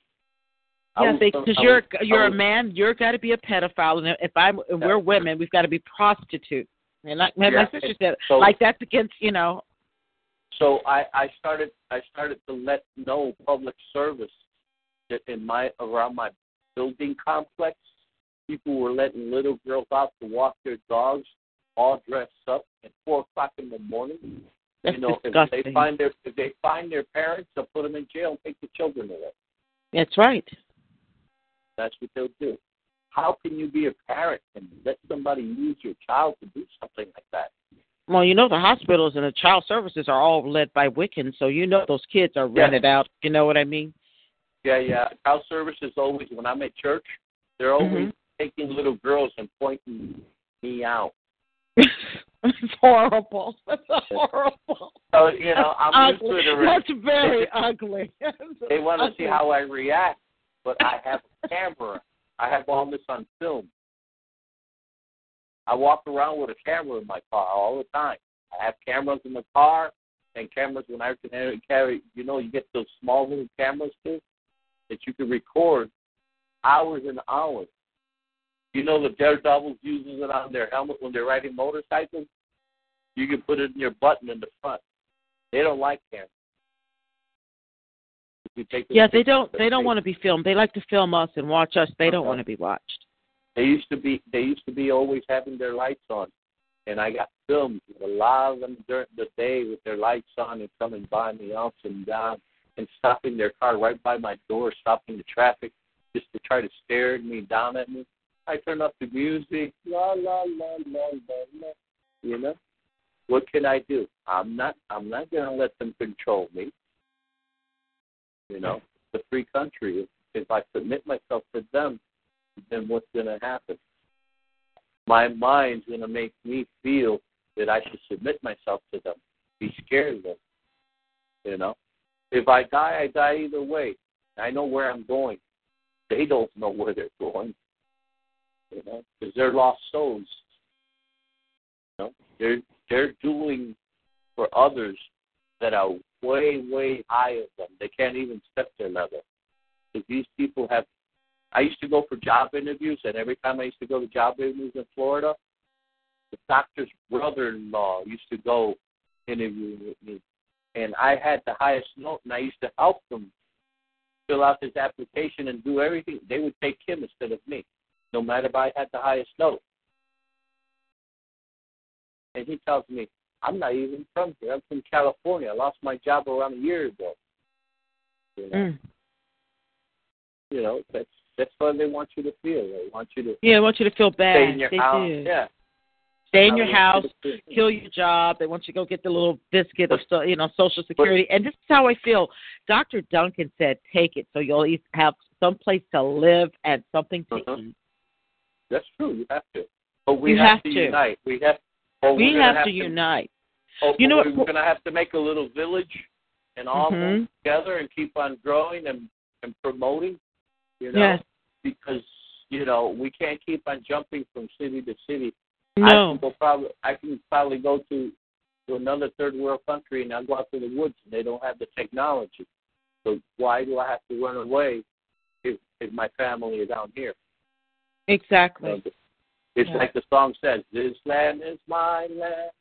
Yeah, 1.01 1.17
because 1.19 1.55
I 1.57 1.61
you're 1.61 1.81
was- 1.91 2.07
you're 2.07 2.25
a 2.25 2.31
man. 2.31 2.71
You're 2.73 2.93
got 2.93 3.11
to 3.11 3.19
be 3.19 3.33
a 3.33 3.37
pedophile, 3.37 3.97
and 3.97 4.15
if 4.21 4.31
I'm 4.35 4.59
and 4.69 4.81
we're 4.81 4.97
women, 4.99 5.37
we've 5.37 5.49
got 5.49 5.63
to 5.63 5.67
be 5.67 5.79
prostitutes. 5.79 6.69
And 7.03 7.19
like 7.19 7.37
my, 7.37 7.49
my 7.49 7.65
sister 7.71 7.93
said, 8.01 8.15
so- 8.27 8.37
like 8.37 8.57
that's 8.59 8.81
against 8.81 9.13
you 9.19 9.31
know. 9.31 9.61
So 10.57 10.79
I, 10.85 11.03
I 11.13 11.27
started 11.37 11.71
I 11.91 11.99
started 12.11 12.39
to 12.47 12.53
let 12.55 12.85
know 12.95 13.33
public 13.45 13.75
service 13.91 14.31
that 15.09 15.21
in 15.27 15.45
my 15.45 15.71
around 15.79 16.15
my 16.15 16.29
building 16.75 17.15
complex, 17.23 17.77
people 18.47 18.79
were 18.79 18.91
letting 18.91 19.31
little 19.31 19.59
girls 19.67 19.87
out 19.93 20.13
to 20.21 20.27
walk 20.27 20.55
their 20.63 20.77
dogs, 20.89 21.25
all 21.75 22.01
dressed 22.07 22.31
up 22.47 22.65
at 22.85 22.91
four 23.03 23.21
o'clock 23.21 23.51
in 23.57 23.69
the 23.69 23.79
morning. 23.79 24.41
That's 24.83 24.95
you 24.95 25.01
know, 25.01 25.15
if 25.15 25.23
disgusting. 25.23 25.61
they 25.65 25.73
find 25.73 25.97
their 25.97 26.11
if 26.23 26.35
they 26.35 26.53
find 26.61 26.89
their 26.89 27.03
parents, 27.03 27.49
they'll 27.55 27.67
put 27.73 27.83
them 27.83 27.95
in 27.95 28.07
jail 28.13 28.29
and 28.31 28.39
take 28.45 28.61
the 28.61 28.69
children 28.77 29.09
away. 29.09 29.31
That's 29.91 30.17
right. 30.17 30.47
That's 31.77 31.95
what 31.99 32.09
they'll 32.15 32.27
do. 32.39 32.57
How 33.09 33.37
can 33.41 33.57
you 33.57 33.67
be 33.69 33.87
a 33.87 33.91
parent 34.07 34.41
and 34.55 34.67
let 34.85 34.97
somebody 35.07 35.41
use 35.41 35.77
your 35.81 35.93
child 36.05 36.35
to 36.41 36.47
do 36.47 36.65
something 36.81 37.05
like 37.15 37.25
that? 37.31 37.51
Well, 38.07 38.23
you 38.23 38.35
know 38.35 38.47
the 38.47 38.59
hospitals 38.59 39.15
and 39.15 39.23
the 39.23 39.31
child 39.31 39.63
services 39.67 40.05
are 40.07 40.21
all 40.21 40.49
led 40.49 40.71
by 40.73 40.89
Wiccans, 40.89 41.33
so 41.39 41.47
you 41.47 41.65
know 41.65 41.85
those 41.87 42.05
kids 42.11 42.33
are 42.35 42.47
Yeah. 42.47 42.63
rented 42.63 42.85
out. 42.85 43.07
You 43.23 43.29
know 43.31 43.45
what 43.45 43.57
I 43.57 43.63
mean? 43.63 43.93
Yeah, 44.63 44.77
yeah. 44.77 45.09
Child 45.25 45.43
services 45.47 45.93
always 45.97 46.29
when 46.29 46.45
I'm 46.45 46.61
at 46.61 46.75
church, 46.75 47.05
they're 47.57 47.73
always 47.73 48.09
Mhm. 48.09 48.13
taking 48.37 48.69
little 48.69 48.95
girls 48.95 49.31
and 49.37 49.49
pointing 49.59 50.23
me 50.61 50.83
out. 50.83 51.13
it's 51.77 52.73
horrible. 52.81 53.55
That's 53.67 53.81
horrible. 54.09 54.93
So 55.13 55.29
you 55.29 55.55
know, 55.55 55.73
I'm 55.79 55.93
That's 56.11 56.21
used 56.21 56.31
to 56.31 56.37
it 56.37 56.47
already. 56.47 56.65
That's 56.65 57.03
very 57.03 57.49
ugly. 57.53 58.11
They 58.69 58.79
want 58.79 59.01
to 59.01 59.15
see 59.17 59.27
how 59.27 59.49
I 59.49 59.59
react, 59.59 60.19
but 60.65 60.75
I 60.81 60.99
have 61.05 61.21
a 61.43 61.47
camera. 61.47 62.01
I 62.39 62.49
have 62.49 62.67
all 62.67 62.89
this 62.89 62.99
on 63.07 63.25
film. 63.39 63.67
I 65.67 65.75
walk 65.75 66.03
around 66.07 66.41
with 66.41 66.49
a 66.49 66.55
camera 66.65 66.99
in 66.99 67.07
my 67.07 67.21
car 67.31 67.47
all 67.47 67.77
the 67.77 67.85
time. 67.97 68.17
I 68.51 68.65
have 68.65 68.73
cameras 68.85 69.21
in 69.23 69.33
the 69.33 69.45
car 69.53 69.91
and 70.35 70.53
cameras 70.53 70.85
when 70.87 71.01
I 71.01 71.13
can 71.21 71.61
carry. 71.67 72.01
You 72.13 72.23
know, 72.23 72.39
you 72.39 72.51
get 72.51 72.67
those 72.73 72.85
small 73.01 73.29
little 73.29 73.47
cameras 73.57 73.91
too 74.03 74.19
that 74.89 74.99
you 75.07 75.13
can 75.13 75.29
record 75.29 75.89
hours 76.63 77.03
and 77.07 77.19
hours. 77.29 77.67
You 78.73 78.83
know, 78.83 79.01
the 79.01 79.09
Daredevils 79.09 79.77
uses 79.81 80.21
it 80.21 80.29
on 80.29 80.51
their 80.51 80.69
helmet 80.71 80.97
when 80.99 81.13
they're 81.13 81.25
riding 81.25 81.55
motorcycles. 81.55 82.27
You 83.15 83.27
can 83.27 83.41
put 83.41 83.59
it 83.59 83.71
in 83.73 83.79
your 83.79 83.91
button 83.91 84.29
in 84.29 84.39
the 84.39 84.47
front. 84.61 84.81
They 85.51 85.59
don't 85.59 85.79
like 85.79 86.01
cameras. 86.11 86.29
You 88.55 88.63
take 88.71 88.87
Yeah, 88.89 89.07
they 89.11 89.23
don't. 89.23 89.51
They 89.57 89.69
don't 89.69 89.83
want 89.83 89.97
to 89.97 90.01
be 90.03 90.17
filmed. 90.21 90.45
They 90.45 90.55
like 90.55 90.73
to 90.73 90.81
film 90.89 91.13
us 91.13 91.29
and 91.35 91.47
watch 91.47 91.75
us. 91.77 91.89
They 91.99 92.09
don't 92.09 92.21
Uh-huh. 92.21 92.29
want 92.29 92.39
to 92.39 92.45
be 92.45 92.55
watched. 92.55 93.05
They 93.55 93.63
used 93.63 93.89
to 93.89 93.97
be 93.97 94.21
they 94.31 94.41
used 94.41 94.65
to 94.65 94.71
be 94.71 94.91
always 94.91 95.23
having 95.29 95.57
their 95.57 95.73
lights 95.73 96.03
on, 96.09 96.31
and 96.87 96.99
I 96.99 97.11
got 97.11 97.29
filmed 97.47 97.81
a 98.03 98.07
lot 98.07 98.53
of 98.53 98.59
them 98.61 98.77
during 98.87 99.07
the 99.15 99.27
day 99.37 99.63
with 99.63 99.83
their 99.83 99.97
lights 99.97 100.31
on 100.37 100.61
and 100.61 100.69
coming 100.79 101.07
by 101.09 101.33
me 101.33 101.53
up 101.53 101.73
and 101.83 102.05
down 102.05 102.41
and 102.77 102.87
stopping 102.97 103.37
their 103.37 103.51
car 103.61 103.77
right 103.77 104.01
by 104.03 104.17
my 104.17 104.37
door, 104.49 104.73
stopping 104.81 105.17
the 105.17 105.23
traffic 105.23 105.71
just 106.15 106.31
to 106.33 106.39
try 106.39 106.61
to 106.61 106.69
stare 106.83 107.15
at 107.15 107.23
me 107.23 107.41
down 107.41 107.77
at 107.77 107.87
me. 107.89 108.05
I 108.47 108.57
turn 108.57 108.81
up 108.81 108.93
the 108.99 109.07
music, 109.07 109.73
la 109.85 110.13
la 110.13 110.43
la 110.43 110.77
la 110.85 111.07
la 111.11 111.37
la. 111.61 111.67
You 112.21 112.37
know, 112.37 112.55
what 113.27 113.49
can 113.51 113.65
I 113.65 113.79
do? 113.87 114.07
I'm 114.27 114.55
not 114.55 114.75
I'm 114.89 115.09
not 115.09 115.29
gonna 115.31 115.53
let 115.53 115.77
them 115.79 115.93
control 115.97 116.49
me. 116.53 116.71
You 118.49 118.59
know, 118.59 118.81
the 119.13 119.21
free 119.29 119.45
country. 119.53 120.01
If, 120.01 120.09
if 120.33 120.51
I 120.51 120.61
submit 120.75 121.05
myself 121.05 121.43
to 121.53 121.63
them, 121.73 121.99
then 122.69 122.87
what's 122.87 123.07
going 123.13 123.25
to 123.25 123.39
happen? 123.41 123.77
My 125.07 125.27
mind's 125.27 125.85
going 125.85 126.01
to 126.01 126.07
make 126.07 126.33
me 126.43 126.65
feel 126.83 127.19
that 127.57 127.69
I 127.69 127.81
should 127.81 127.99
submit 128.11 128.41
myself 128.43 128.81
to 128.93 128.99
them, 129.03 129.15
be 129.59 129.73
scared 129.85 130.17
of 130.17 130.23
them. 130.23 130.35
You 131.43 131.57
know, 131.57 131.75
if 132.31 132.47
I 132.47 132.63
die, 132.63 132.99
I 133.01 133.07
die 133.07 133.37
either 133.45 133.61
way. 133.61 133.95
I 134.37 134.49
know 134.49 134.65
where 134.65 134.91
I'm 134.91 135.05
going. 135.05 135.37
They 136.09 136.25
don't 136.25 136.49
know 136.57 136.69
where 136.69 136.93
they're 136.93 137.09
going. 137.19 137.53
You 138.71 138.81
know, 138.85 139.03
because 139.19 139.33
they're 139.35 139.53
lost 139.53 139.79
souls. 139.91 140.25
You 141.97 142.05
know, 142.05 142.11
they're 142.39 142.59
they're 142.89 143.13
doing 143.21 143.75
for 144.35 144.49
others 144.57 144.97
that 145.61 145.73
are 145.73 145.91
way 146.25 146.63
way 146.69 147.03
high 147.07 147.31
of 147.31 147.47
them. 147.57 147.67
They 147.79 147.89
can't 147.89 148.15
even 148.15 148.41
step 148.51 148.71
their 148.77 148.89
level. 148.89 149.21
Because 149.93 150.05
these 150.09 150.25
people 150.37 150.67
have 150.69 150.85
I 151.53 151.61
used 151.61 151.79
to 151.81 151.87
go 151.87 152.03
for 152.09 152.17
job 152.17 152.49
interviews, 152.53 152.99
and 153.05 153.15
every 153.15 153.37
time 153.37 153.59
I 153.59 153.63
used 153.63 153.79
to 153.79 153.87
go 153.87 153.99
to 153.99 154.07
job 154.07 154.39
interviews 154.39 154.73
in 154.75 154.85
Florida, 154.93 155.33
the 156.31 156.37
doctor's 156.49 156.89
brother-in-law 157.09 158.01
used 158.05 158.27
to 158.29 158.37
go 158.37 158.75
interview 159.27 159.77
with 159.87 159.97
me, 160.05 160.19
and 160.75 160.93
I 160.95 161.15
had 161.15 161.41
the 161.45 161.53
highest 161.57 161.87
note, 161.95 162.19
and 162.25 162.33
I 162.33 162.39
used 162.39 162.59
to 162.61 162.71
help 162.77 163.01
them 163.09 163.31
fill 164.27 164.43
out 164.43 164.57
his 164.61 164.75
application 164.75 165.47
and 165.47 165.63
do 165.63 165.79
everything. 165.79 166.19
They 166.27 166.39
would 166.39 166.55
take 166.61 166.79
him 166.85 167.03
instead 167.03 167.31
of 167.31 167.39
me, 167.47 167.63
no 168.11 168.21
matter 168.21 168.47
if 168.47 168.55
I 168.55 168.73
had 168.75 168.89
the 168.91 168.99
highest 168.99 169.29
note. 169.39 169.61
And 172.33 172.45
he 172.45 172.59
tells 172.65 172.83
me, 172.89 173.07
"I'm 173.43 173.59
not 173.59 173.73
even 173.73 174.05
from 174.13 174.35
here. 174.41 174.53
I'm 174.53 174.61
from 174.69 174.81
California. 174.89 175.49
I 175.49 175.53
lost 175.53 175.77
my 175.81 175.97
job 175.97 176.27
around 176.27 176.53
a 176.53 176.57
year 176.57 176.85
ago." 176.87 177.13
You 178.37 178.49
know, 178.49 178.57
Mm. 178.57 178.79
you 180.51 180.61
know 180.61 180.81
that's 180.91 181.09
that's 181.37 181.51
what 181.57 181.77
they 181.77 181.85
want 181.87 182.09
you 182.15 182.23
to 182.23 182.31
feel. 182.41 182.63
They 182.67 182.87
want 182.93 183.09
you 183.15 183.23
to 183.23 183.37
Yeah, 183.41 183.55
they 183.55 183.59
want 183.59 183.79
you 183.79 183.89
to 183.89 183.95
feel 183.95 184.11
bad. 184.11 184.35
stay 184.35 184.51
in 184.53 184.59
your 184.59 184.69
they 184.69 184.77
house. 184.77 185.07
do. 185.07 185.13
Yeah. 185.25 185.47
Stay 186.29 186.47
in 186.47 186.57
your 186.57 186.65
house, 186.65 187.05
you 187.23 187.31
to 187.31 187.41
feel. 187.43 187.55
kill 187.55 187.71
your 187.71 187.89
job. 187.91 188.37
They 188.39 188.47
want 188.47 188.67
you 188.67 188.73
to 188.73 188.75
go 188.79 188.83
get 188.85 189.03
the 189.03 189.09
little 189.09 189.39
biscuit 189.51 189.91
of 189.91 190.01
so- 190.09 190.21
you 190.21 190.35
know 190.35 190.49
Social 190.57 190.83
Security. 190.83 191.29
And 191.29 191.45
this 191.45 191.53
is 191.53 191.59
how 191.69 191.87
I 191.87 191.95
feel. 191.95 192.29
Dr. 192.67 193.01
Duncan 193.03 193.51
said, 193.57 193.79
"Take 193.93 194.17
it, 194.17 194.27
so 194.33 194.39
you'll 194.39 194.61
at 194.63 194.69
least 194.69 194.83
have 194.93 195.13
some 195.39 195.57
place 195.57 195.83
to 195.91 196.01
live 196.01 196.51
and 196.65 196.83
something 196.91 197.23
to 197.25 197.35
Uh-huh. 197.35 197.57
eat." 197.59 197.75
That's 198.69 198.87
true. 198.97 199.13
You 199.13 199.25
have 199.29 199.43
to. 199.53 199.65
But 200.05 200.15
we 200.15 200.31
have, 200.37 200.47
have 200.55 200.63
to, 200.63 200.73
to. 200.73 200.83
unite. 200.85 201.19
We 201.25 201.39
have. 201.39 201.59
Or 202.05 202.15
we 202.15 202.33
gonna 202.33 202.53
have, 202.53 202.65
to 202.65 202.71
unite. 202.71 203.31
Oh, 203.81 203.93
You 203.99 204.07
know 204.07 204.17
we're 204.17 204.31
what- 204.33 204.47
going 204.47 204.55
to 204.55 204.61
have 204.63 204.83
to 204.85 204.91
make 204.91 205.13
a 205.13 205.19
little 205.19 205.49
village 205.49 205.91
and 206.57 206.67
all 206.67 206.91
Mhm. 206.91 207.19
work 207.21 207.29
together 207.43 207.77
and 207.77 207.89
keep 207.91 208.15
on 208.17 208.35
growing 208.43 208.87
and, 208.87 209.09
and 209.43 209.53
promoting. 209.61 210.19
You 210.79 210.91
know, 210.91 210.99
Yes. 210.99 211.23
because 211.63 212.03
you 212.49 212.63
know 212.65 212.89
we 212.89 213.09
can't 213.11 213.43
keep 213.45 213.67
on 213.67 213.81
jumping 213.83 214.25
from 214.33 214.47
city 214.57 214.81
to 214.83 214.95
city. 215.07 215.33
I 215.77 215.93
No. 215.93 216.11
can 216.11 216.17
go 216.17 216.31
probably 216.31 216.69
I 216.83 216.95
can 216.95 217.19
probably 217.29 217.57
go 217.57 217.79
to 217.89 218.11
to 218.67 218.75
another 218.75 219.09
third 219.11 219.35
world 219.35 219.61
country 219.67 220.01
and 220.03 220.11
I'll 220.13 220.23
go 220.23 220.35
out 220.37 220.49
to 220.51 220.59
the 220.59 220.67
woods 220.75 220.95
and 221.03 221.13
they 221.13 221.21
don't 221.23 221.43
have 221.43 221.59
the 221.59 221.67
technology. 221.77 222.45
So 223.03 223.19
why 223.37 223.63
do 223.63 223.77
I 223.79 223.87
have 223.87 224.01
to 224.09 224.23
run 224.23 224.37
away 224.37 224.83
if 225.43 225.57
if 225.79 225.91
my 225.91 226.07
family 226.09 226.57
is 226.59 226.69
down 226.69 226.91
here? 226.95 227.13
Exactly. 228.07 228.81
It's 229.55 229.69
Yeah. 229.69 229.77
like 229.77 229.93
the 229.93 230.03
song 230.09 230.33
says, 230.41 230.63
"This 230.71 230.97
land 231.05 231.41
is 231.43 231.57
my 231.67 232.07
land." 232.07 232.51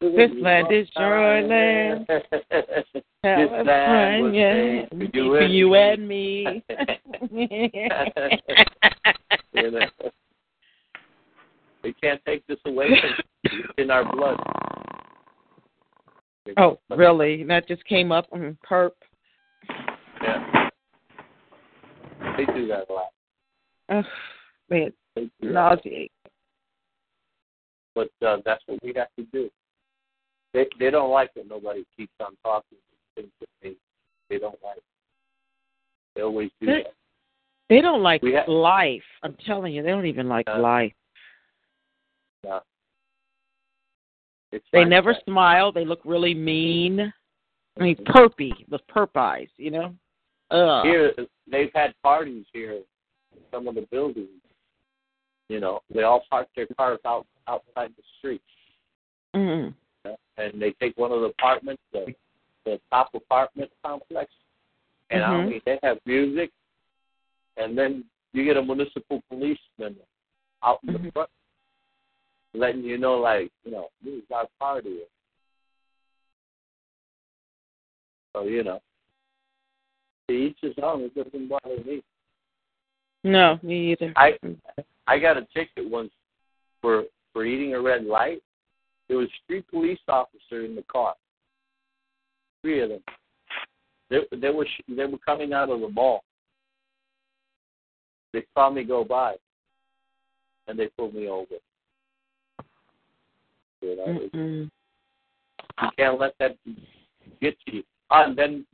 This 0.00 0.30
land 0.34 0.70
is 0.70 0.88
your 0.94 1.42
land. 1.42 2.06
this 2.08 3.50
land 3.66 4.22
was 4.22 4.32
made 4.32 4.88
for 4.90 5.04
you, 5.16 5.24
for 5.30 5.38
and, 5.38 5.54
you 5.54 5.70
me. 5.70 5.76
and 5.88 6.08
me. 6.08 6.62
You 9.52 9.70
know? 9.70 9.86
They 11.82 11.92
can't 11.92 12.20
take 12.26 12.46
this 12.46 12.58
away 12.66 12.88
from. 13.00 13.10
It's 13.44 13.68
in 13.78 13.90
our 13.90 14.04
blood. 14.04 14.38
oh, 16.58 16.78
really? 16.90 17.42
That 17.44 17.66
just 17.66 17.84
came 17.86 18.12
up. 18.12 18.30
Mm, 18.32 18.58
perp. 18.68 18.90
Yeah. 20.22 20.68
They 22.36 22.44
do 22.52 22.66
that 22.66 22.86
a 22.90 22.92
lot. 22.92 23.12
Ugh, 23.88 24.04
man, 24.68 24.92
nauseate. 25.40 26.12
But 27.96 28.10
uh, 28.24 28.36
that's 28.44 28.62
what 28.66 28.78
we 28.84 28.92
have 28.94 29.08
to 29.18 29.24
do. 29.32 29.50
They 30.54 30.66
they 30.78 30.90
don't 30.90 31.10
like 31.10 31.30
it. 31.34 31.46
Nobody 31.48 31.84
keeps 31.96 32.12
on 32.20 32.36
talking 32.44 32.78
things 33.16 33.30
that 33.40 33.48
they 33.62 33.74
they 34.30 34.38
don't 34.38 34.58
like. 34.62 34.78
They 36.14 36.22
always 36.22 36.50
do 36.60 36.66
They- 36.66 36.82
that. 36.84 36.92
They 37.68 37.80
don't 37.80 38.00
like 38.02 38.22
We 38.22 38.32
ha- 38.34 38.48
life. 38.48 39.02
I'm 39.24 39.34
telling 39.44 39.74
you, 39.74 39.82
they 39.82 39.88
don't 39.90 40.06
even 40.06 40.28
like 40.28 40.46
Uh, 40.48 40.60
life. 40.60 40.92
No. 42.44 42.60
It's 44.52 44.64
They 44.72 44.80
like 44.80 44.88
never 44.88 45.14
that. 45.14 45.24
smile. 45.24 45.72
They 45.72 45.84
look 45.84 46.00
really 46.04 46.32
mean. 46.32 47.12
I 47.76 47.82
mean, 47.82 47.96
perpy, 47.96 48.52
the 48.68 48.78
perp 48.88 49.16
eyes, 49.16 49.48
you 49.56 49.72
know. 49.72 49.94
Ugh. 50.52 50.84
Here, 50.86 51.12
they've 51.50 51.72
had 51.74 51.92
parties 52.02 52.46
here. 52.52 52.74
in 52.74 52.84
Some 53.50 53.66
of 53.66 53.74
the 53.74 53.82
buildings, 53.90 54.28
you 55.48 55.58
know, 55.58 55.80
they 55.92 56.04
all 56.04 56.22
park 56.30 56.46
their 56.54 56.68
cars 56.78 57.00
out 57.04 57.26
outside 57.48 57.90
the 57.96 58.02
street. 58.18 58.42
Mm. 59.34 59.74
and 60.38 60.60
they 60.62 60.72
take 60.72 60.96
one 60.96 61.10
of 61.12 61.20
the 61.20 61.26
apartments, 61.26 61.82
the 61.92 62.14
the 62.64 62.80
top 62.90 63.10
apartment 63.14 63.70
complex, 63.84 64.30
and 65.10 65.22
I 65.22 65.30
Mhm. 65.30 65.50
mean 65.50 65.62
they 65.64 65.78
have 65.82 65.98
music, 66.04 66.50
and 67.56 67.76
then 67.76 68.04
you 68.32 68.44
get 68.44 68.56
a 68.56 68.62
municipal 68.62 69.22
policeman 69.28 69.96
out 70.62 70.80
in 70.84 70.92
the 70.94 71.12
front, 71.12 71.30
letting 72.54 72.82
you 72.84 72.98
know 72.98 73.18
like 73.18 73.50
you 73.64 73.70
know 73.72 73.90
this 74.02 74.14
is 74.14 74.30
our 74.30 74.46
party. 74.58 75.00
So 78.32 78.44
you 78.44 78.62
know, 78.62 78.80
to 80.28 80.34
each 80.34 80.58
his 80.60 80.74
own. 80.82 81.02
It 81.02 81.14
doesn't 81.14 81.48
bother 81.48 81.82
me. 81.84 82.02
No, 83.24 83.58
me 83.62 83.92
either. 83.92 84.12
I 84.16 84.38
I 85.06 85.18
got 85.18 85.36
a 85.36 85.46
ticket 85.54 85.88
once 85.88 86.12
for 86.80 87.04
for 87.36 87.44
eating 87.44 87.74
a 87.74 87.80
red 87.80 88.06
light. 88.06 88.42
There 89.08 89.18
was 89.18 89.28
three 89.46 89.60
police 89.60 89.98
officers 90.08 90.70
in 90.70 90.74
the 90.74 90.82
car. 90.90 91.12
Three 92.62 92.80
of 92.80 92.88
them. 92.88 93.00
They 94.08 94.20
they 94.40 94.48
were 94.48 94.66
they 94.88 95.04
were 95.04 95.18
coming 95.18 95.52
out 95.52 95.68
of 95.68 95.80
the 95.80 95.88
mall. 95.90 96.24
They 98.32 98.42
saw 98.54 98.70
me 98.70 98.84
go 98.84 99.04
by, 99.04 99.34
and 100.66 100.78
they 100.78 100.88
pulled 100.96 101.14
me 101.14 101.28
over. 101.28 101.56
You, 103.82 103.96
know, 103.96 104.28
you 104.32 104.70
can't 105.98 106.18
let 106.18 106.32
that 106.40 106.56
get 107.42 107.54
to 107.66 107.76
you. 107.76 107.82
Ah, 108.10 108.24
and 108.24 108.38
then 108.38 108.64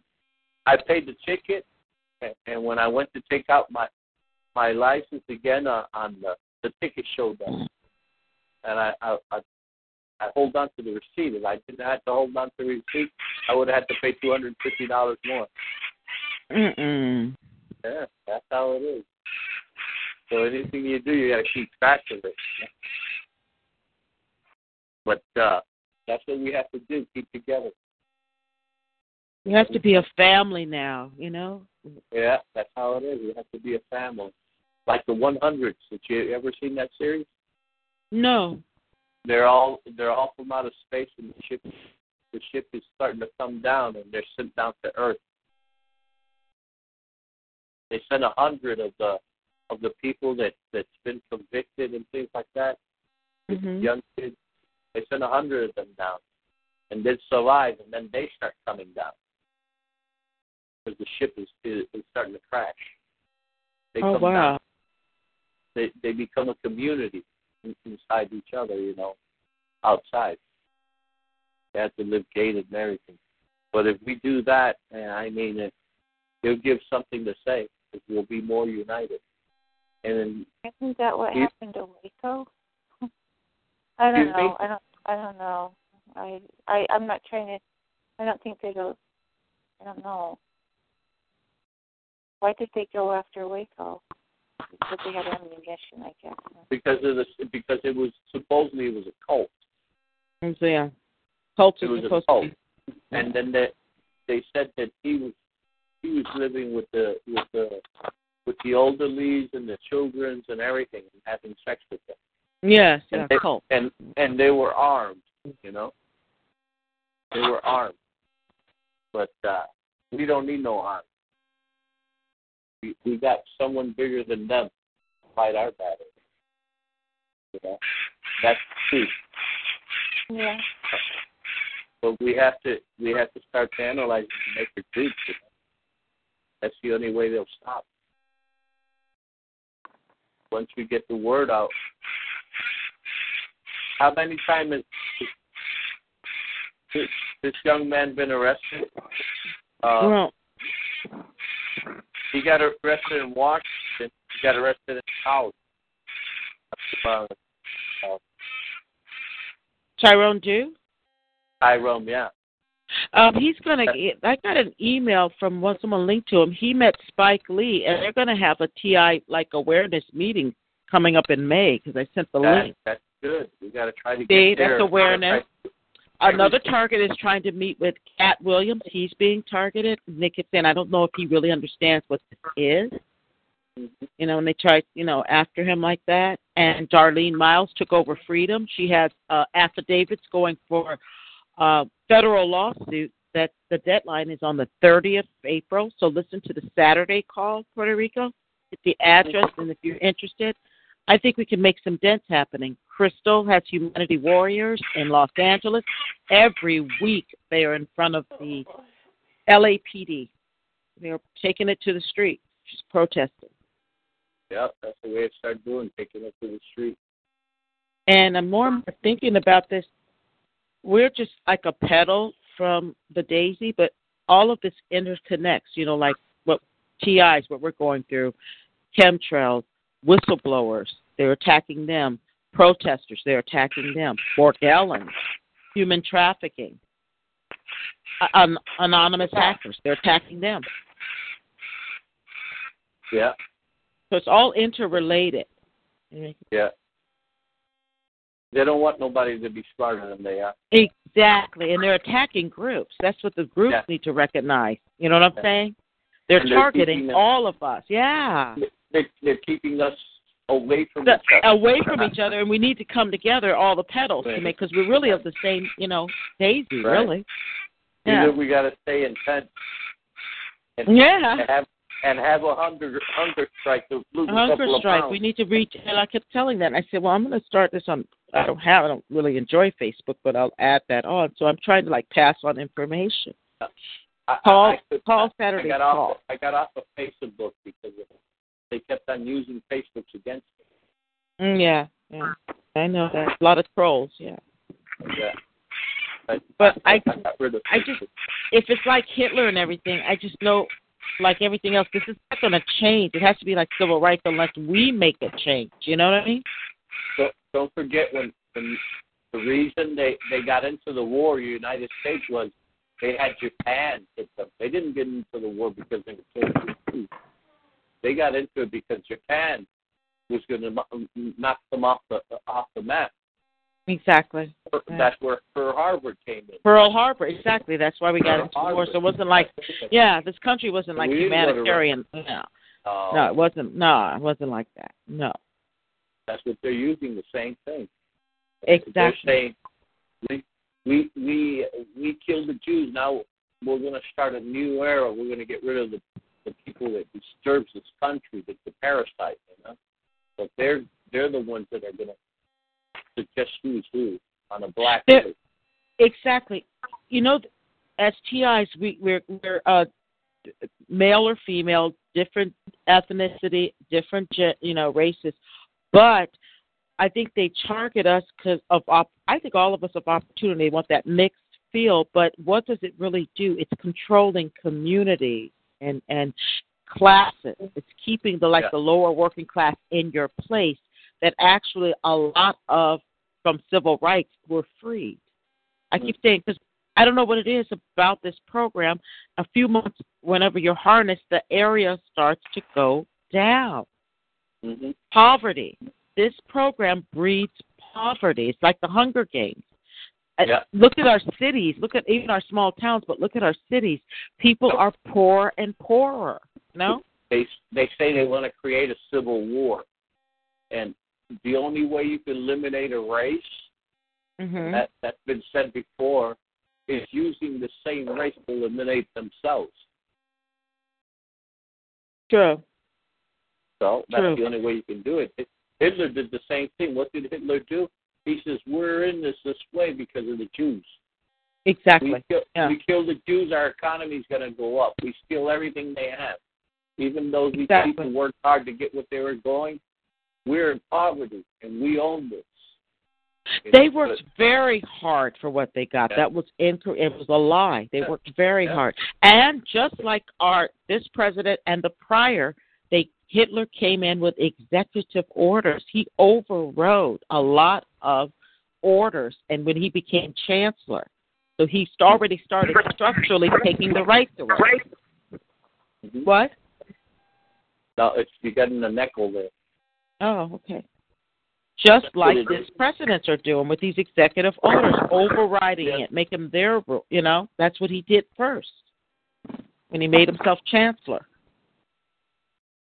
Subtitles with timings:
[0.66, 1.66] I paid the ticket,
[2.20, 3.88] and, and when I went to take out my
[4.54, 7.68] my license again uh, on the the ticket showed up,
[8.64, 9.40] and I I I,
[10.20, 11.36] I hold on to the receipt.
[11.36, 13.10] If I didn't have to hold on to the receipt,
[13.48, 15.46] I would have had to pay two hundred and fifty dollars more.
[16.50, 17.34] Mm-mm.
[17.84, 19.04] Yeah, that's how it is.
[20.30, 22.34] So anything you do, you got to keep track of it.
[25.04, 25.60] But uh
[26.06, 27.70] that's what we have to do: keep together.
[29.44, 31.62] We have to be a family now, you know.
[32.12, 33.20] Yeah, that's how it is.
[33.20, 34.32] We have to be a family.
[34.86, 35.74] Like the 100s.
[35.90, 37.26] Did you ever seen that series?
[38.12, 38.62] No.
[39.24, 41.60] They're all they're all from outer space, and the ship
[42.32, 45.16] the ship is starting to come down, and they're sent down to Earth.
[47.90, 49.16] They sent a hundred of the
[49.70, 52.78] of the people that that's been convicted and things like that.
[53.50, 53.82] Mhm.
[53.82, 54.36] Young kids.
[54.92, 56.18] They sent a hundred of them down,
[56.90, 59.12] and they survive, and then they start coming down
[60.84, 62.74] because the ship is, is is starting to crash.
[63.94, 64.32] They Oh come wow.
[64.32, 64.58] down.
[65.74, 67.24] They they become a community
[67.64, 68.74] inside each other.
[68.78, 69.14] You know,
[69.84, 70.38] outside.
[71.74, 73.16] They have to live gated and everything.
[73.72, 75.72] But if we do that, and I mean, it,
[76.42, 77.68] it'll give something to say.
[77.94, 79.20] It will be more united.
[80.04, 80.46] And then,
[80.80, 82.46] Isn't that what You- happened to Waco?
[83.98, 84.42] I don't Excuse me?
[84.42, 84.56] know.
[84.60, 84.82] I don't.
[85.06, 85.72] I don't know.
[86.16, 86.40] I.
[86.68, 86.86] I.
[86.90, 87.58] I'm not trying to.
[88.18, 88.96] I don't think they go.
[89.80, 90.38] I don't know.
[92.40, 94.02] Why did they go after Waco?
[94.70, 96.34] Because they had ammunition, I guess.
[96.70, 99.50] because of this, because it was supposedly it was a cult.
[100.58, 100.88] So, yeah.
[101.56, 102.94] Cults It are was a cult, to be.
[103.12, 103.68] and then they
[104.26, 105.32] they said that he was
[106.02, 107.80] he was living with the with the
[108.46, 112.16] with the elderlies and the childrens and everything, and having sex with them.
[112.62, 113.62] Yes, yeah, and they, cult.
[113.70, 115.20] and and they were armed,
[115.62, 115.92] you know.
[117.34, 117.94] They were armed,
[119.12, 119.64] but uh,
[120.10, 121.06] we don't need no arms.
[122.82, 126.06] We we got someone bigger than them to fight our battle.
[127.52, 127.78] You know,
[128.42, 129.08] that's the truth.
[130.30, 130.58] Yeah.
[132.00, 135.12] But we have to we have to start to analyze and make a group.
[135.28, 135.48] You know?
[136.60, 137.84] That's the only way they'll stop.
[140.50, 141.70] Once we get the word out.
[143.98, 144.82] How many times has
[146.92, 147.08] this,
[147.42, 148.84] this young man been arrested?
[149.82, 150.32] Uh, well,
[152.32, 153.64] he got arrested in Washington.
[153.98, 155.52] He got arrested in House.
[157.06, 157.26] Uh,
[160.00, 160.72] Tyrone Jew?
[161.60, 162.28] Tyrone, yeah.
[163.14, 163.86] Um, he's gonna.
[163.86, 166.52] Get, I got an email from one someone linked to him.
[166.52, 170.54] He met Spike Lee, and they're gonna have a TI like awareness meeting
[170.90, 172.76] coming up in May because I sent the That, link.
[172.84, 173.50] that's good.
[173.62, 174.78] We got to try to See, get there.
[174.78, 175.42] that's awareness.
[176.22, 178.82] Another target is trying to meet with Katt Williams.
[178.86, 179.98] He's being targeted.
[180.06, 182.90] Nick is saying, I don't know if he really understands what this is.
[184.18, 186.38] You know, and they tried, you know, after him like that.
[186.56, 188.66] And Darlene Miles took over Freedom.
[188.76, 190.98] She has uh, affidavits going for
[191.58, 195.90] uh, federal lawsuit that the deadline is on the 30th of April.
[195.98, 198.30] So listen to the Saturday call, Puerto Rico.
[198.70, 200.54] Get the address, and if you're interested,
[201.08, 202.76] I think we can make some dents happening.
[202.94, 205.82] Crystal has Humanity Warriors in Los Angeles.
[206.30, 208.64] Every week they are in front of the
[209.48, 210.28] LAPD.
[211.00, 213.48] They're taking it to the street, She's protesting.
[214.50, 216.96] Yeah, that's the way it started doing, taking it to the street.
[218.06, 219.84] And I'm more and more thinking about this.
[220.82, 223.92] We're just like a petal from the daisy, but
[224.28, 226.60] all of this interconnects, you know, like what
[227.02, 228.34] TIs, what we're going through,
[228.98, 229.64] chemtrails,
[230.06, 232.18] whistleblowers, they're attacking them,
[232.52, 234.56] protesters, they're attacking them, Fort
[235.74, 236.78] human trafficking,
[238.34, 240.60] an- anonymous hackers, they're attacking them.
[243.12, 243.32] Yeah,
[244.10, 245.44] So it's all interrelated.
[246.10, 246.68] yeah.
[248.54, 250.54] They don't want nobody to be smarter than they are.
[250.72, 252.94] Exactly, and they're attacking groups.
[253.00, 253.82] That's what the groups Yeah.
[253.88, 254.76] need to recognize.
[254.98, 255.42] You know what I'm Yeah.
[255.42, 255.76] saying?
[256.28, 257.82] They're And they're targeting all of us.
[257.88, 258.54] Yeah.
[258.92, 259.98] They, they're keeping us
[260.48, 261.48] away from The- each other.
[261.48, 264.58] away from each other, and we need to come together, all the petals, to make
[264.58, 266.08] because we're really of the same, you know,
[266.38, 266.92] daisy, Right.
[267.00, 267.24] really.
[268.06, 268.28] Either Yeah.
[268.30, 269.48] we got to stay intense
[270.78, 271.32] and, Yeah.
[271.40, 271.66] and have
[272.04, 275.08] and have a hunger hunger strike to lose A a hunger strike.
[275.08, 276.66] We need to reach, and I kept telling that.
[276.66, 278.04] And I said, well, I'm going to start this on.
[278.34, 278.84] I don't have.
[278.84, 281.32] I don't really enjoy Facebook, but I'll add that on.
[281.36, 283.32] So I'm trying to like pass on information.
[283.60, 283.68] I-
[284.44, 286.10] Call I, I, call I Saturday got call.
[286.12, 286.16] off.
[286.28, 288.06] I got off of Facebook because of,
[288.72, 290.46] they kept on using Facebook against
[291.38, 291.46] me.
[291.46, 292.32] Mm, yeah, yeah.
[292.74, 293.36] I know that.
[293.40, 294.10] A lot of trolls.
[294.18, 294.38] Yeah.
[295.16, 295.32] Yeah.
[296.28, 298.02] I, But I, I got rid of I just,
[298.50, 300.66] if it's like Hitler and everything, I just know,
[301.20, 303.10] like everything else, this is not going to change.
[303.14, 305.70] It has to be like civil rights unless we make a change.
[305.82, 306.42] You know what I mean?
[307.18, 308.78] Don't, don't forget when, when
[309.32, 312.50] the reason they they got into the war, the United States was
[313.02, 314.46] they had Japan hit them.
[314.58, 317.08] They didn't get into the war because they were Jews.
[318.02, 319.66] They got into it because Japan
[320.28, 320.74] was going to
[321.38, 323.12] knock them off the off the map.
[323.88, 324.54] Exactly.
[324.96, 326.58] That's where Pearl Harbor came in.
[326.62, 327.76] Pearl Harbor, exactly.
[327.76, 328.86] That's why we got Pearl into war.
[328.86, 329.50] So it wasn't like,
[329.90, 332.04] yeah, this country wasn't like We didn't go to humanitarian.
[332.14, 332.42] No,
[332.84, 333.74] Uh, no, it wasn't.
[333.74, 334.92] No, it wasn't like that.
[335.08, 335.32] No,
[336.28, 337.16] That's what they're using.
[337.16, 337.88] The same thing.
[338.68, 338.92] exactly.
[338.94, 339.54] They're saying
[340.30, 340.44] we
[340.86, 341.66] we we
[341.96, 342.92] we killed the Jews.
[342.92, 343.22] Now
[343.64, 345.12] we're going to start a new era.
[345.12, 346.00] We're going to get rid of the
[346.44, 349.38] the people that disturbs this country, the, the parasite.
[349.58, 349.76] You know,
[350.36, 350.82] but they're
[351.12, 352.14] they're the ones that are going to
[353.16, 354.18] suggest who's who
[354.50, 355.36] on a black list.
[355.98, 356.66] Exactly.
[357.08, 357.38] You know,
[357.98, 359.84] as TIs, we, we're we're uh,
[360.88, 362.52] male or female, different
[362.88, 364.28] ethnicity, different
[364.60, 365.34] you know races,
[365.92, 366.30] but
[366.98, 370.70] I think they target us because of op- I think all of us have opportunity
[370.70, 371.38] want that mixed
[371.70, 373.56] feel, but what does it really do?
[373.58, 375.50] It's controlling communities
[375.82, 376.32] and and
[376.88, 377.56] classes.
[377.74, 378.70] It's keeping the like Yeah.
[378.72, 380.78] the lower working class in your place.
[381.20, 383.00] That actually a lot of
[383.42, 385.18] from civil rights were freed.
[385.90, 386.60] I keep saying because
[386.96, 389.00] I don't know what it is about this program.
[389.38, 393.86] A few months, whenever you're harnessed, the area starts to go down.
[394.64, 394.90] Mm-hmm.
[395.12, 395.78] Poverty.
[396.16, 397.52] This program breeds
[397.92, 398.48] poverty.
[398.48, 399.62] It's like the Hunger Games.
[400.48, 400.62] Uh, Yeah.
[400.72, 401.76] Look at our cities.
[401.78, 404.00] Look at even our small towns, but look at our cities.
[404.38, 406.40] People are poor and poorer.
[406.74, 407.02] No.
[407.30, 409.84] They they say they want to create a civil war,
[410.70, 410.94] and
[411.44, 413.42] the only way you can eliminate a race
[414.40, 414.72] Mm-hmm.
[414.72, 416.36] that that's been said before
[416.88, 419.70] is using the same race to eliminate themselves.
[422.30, 422.60] True.
[423.80, 424.36] So that's True.
[424.36, 425.32] the only way you can do it.
[425.78, 426.94] Hitler did the same thing.
[426.94, 427.88] What did Hitler do?
[428.24, 430.84] He says we're in this this way because of the Jews.
[431.64, 432.12] Exactly.
[432.12, 432.68] We kill, Yeah.
[432.68, 434.94] we kill the Jews, our economy's going to go up.
[435.02, 436.36] We steal everything they have.
[436.98, 437.92] Even though these Exactly.
[437.92, 439.78] people worked hard to get what they were going,
[440.44, 442.44] we're in poverty and we own this.
[443.64, 446.10] You They know, worked but- very hard for what they got.
[446.10, 446.16] Yeah.
[446.18, 447.88] That was inc- it was a lie.
[447.92, 448.08] They Yeah.
[448.10, 448.96] worked very hard.
[449.22, 452.54] And just like our this president and the prior,
[452.90, 455.82] they Hitler came in with executive orders.
[455.90, 458.30] He overrode a lot of
[458.82, 461.06] orders and when he became chancellor.
[461.58, 464.80] So he already started structurally taking the rights away.
[466.04, 466.24] Mhm.
[466.24, 466.50] What?
[467.96, 469.48] No, it's you got in the nickel there.
[470.20, 470.84] Oh, okay.
[471.78, 476.04] Just That's like this presidents are doing with these executive orders, overriding Yeah.
[476.04, 477.06] it, making them their rule.
[477.08, 478.70] You know, that's what he did first
[479.88, 481.26] when he made himself chancellor,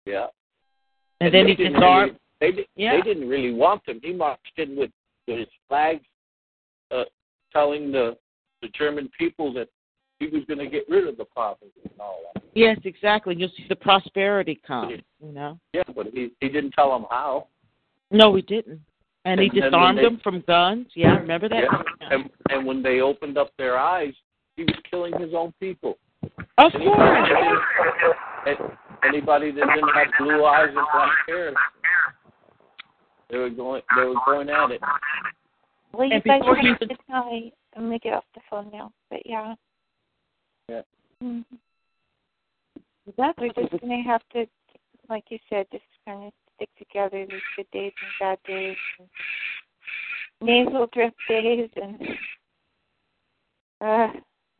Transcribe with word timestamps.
Yeah. 0.06 0.26
And, 1.20 1.32
then 1.34 1.44
they 1.46 1.54
he 1.54 1.64
disarmed. 1.68 2.12
Really, 2.12 2.18
they 2.40 2.52
di- 2.52 2.68
Yeah. 2.76 2.96
they 2.96 3.02
didn't 3.02 3.28
really 3.28 3.52
want 3.52 3.84
them. 3.86 4.00
He 4.02 4.12
marched 4.12 4.58
in 4.58 4.76
with, 4.76 4.90
with 5.28 5.38
his 5.40 5.48
flags, 5.68 6.04
uh, 6.90 7.04
telling 7.52 7.92
the 7.92 8.16
the 8.62 8.68
German 8.68 9.08
people 9.18 9.52
that 9.54 9.68
he 10.18 10.26
was 10.26 10.44
going 10.46 10.58
to 10.58 10.66
get 10.66 10.84
rid 10.88 11.08
of 11.08 11.16
the 11.16 11.24
poverty 11.24 11.70
and 11.82 11.98
all 11.98 12.20
that. 12.34 12.42
Yes, 12.54 12.76
exactly. 12.84 13.34
You'll 13.38 13.48
see 13.56 13.64
the 13.70 13.76
prosperity 13.76 14.60
come. 14.66 14.90
You 15.24 15.32
know. 15.32 15.58
Yeah, 15.72 15.82
but 15.94 16.06
he 16.12 16.30
he 16.40 16.48
didn't 16.48 16.72
tell 16.72 16.90
them 16.90 17.06
how. 17.10 17.46
No, 18.10 18.34
he 18.34 18.42
didn't, 18.42 18.80
and 19.24 19.40
he 19.40 19.46
And 19.48 19.54
then 19.56 19.62
when 19.62 19.70
disarmed 19.70 19.98
they- 19.98 20.02
them 20.02 20.20
from 20.22 20.40
guns. 20.46 20.86
Yeah, 20.94 21.16
remember 21.18 21.48
that? 21.48 21.62
Yeah. 21.62 22.08
And 22.10 22.30
and 22.50 22.66
when 22.66 22.82
they 22.82 23.00
opened 23.00 23.38
up 23.38 23.50
their 23.56 23.78
eyes, 23.78 24.14
he 24.56 24.64
was 24.64 24.74
killing 24.90 25.18
his 25.18 25.32
own 25.34 25.52
people. 25.60 25.96
Of 26.58 26.72
Anybody 26.74 27.32
course. 28.44 28.70
Anybody 29.06 29.50
that 29.52 29.66
didn't 29.74 29.94
have 29.94 30.08
blue 30.18 30.44
eyes 30.44 30.68
and 30.68 30.86
black 30.92 31.10
hair, 31.26 31.52
they 33.30 33.38
were 33.38 33.50
going 33.50 33.82
they 33.96 34.04
were 34.04 34.14
going 34.26 34.48
at 34.50 34.70
it. 34.70 34.80
Well, 35.92 36.06
you 36.06 36.14
And 36.14 36.24
guys 36.24 36.40
before 36.40 36.56
have 36.56 36.64
he 36.78 36.84
a 36.84 36.88
good 36.88 36.98
night. 37.08 37.52
I'm 37.76 37.84
gonna 37.84 37.98
get 37.98 38.14
off 38.14 38.24
the 38.34 38.40
phone 38.48 38.70
now, 38.72 38.92
but 39.10 39.20
yeah. 39.24 39.54
Yeah. 40.68 40.82
hmm 41.20 41.40
That's 43.16 43.38
We're 43.38 43.48
just 43.48 43.80
gonna 43.80 44.02
have 44.02 44.22
to, 44.34 44.46
like 45.08 45.24
you 45.30 45.38
said, 45.48 45.66
just 45.72 45.84
kind 46.06 46.26
of 46.26 46.32
stick 46.56 46.68
together 46.78 47.26
these 47.28 47.40
good 47.56 47.70
days 47.72 47.92
and 48.02 48.12
bad 48.20 48.38
days, 48.46 48.76
and 48.98 49.08
nasal 50.40 50.88
drip 50.92 51.14
days, 51.28 51.70
and 51.76 52.00
uh, 53.80 54.08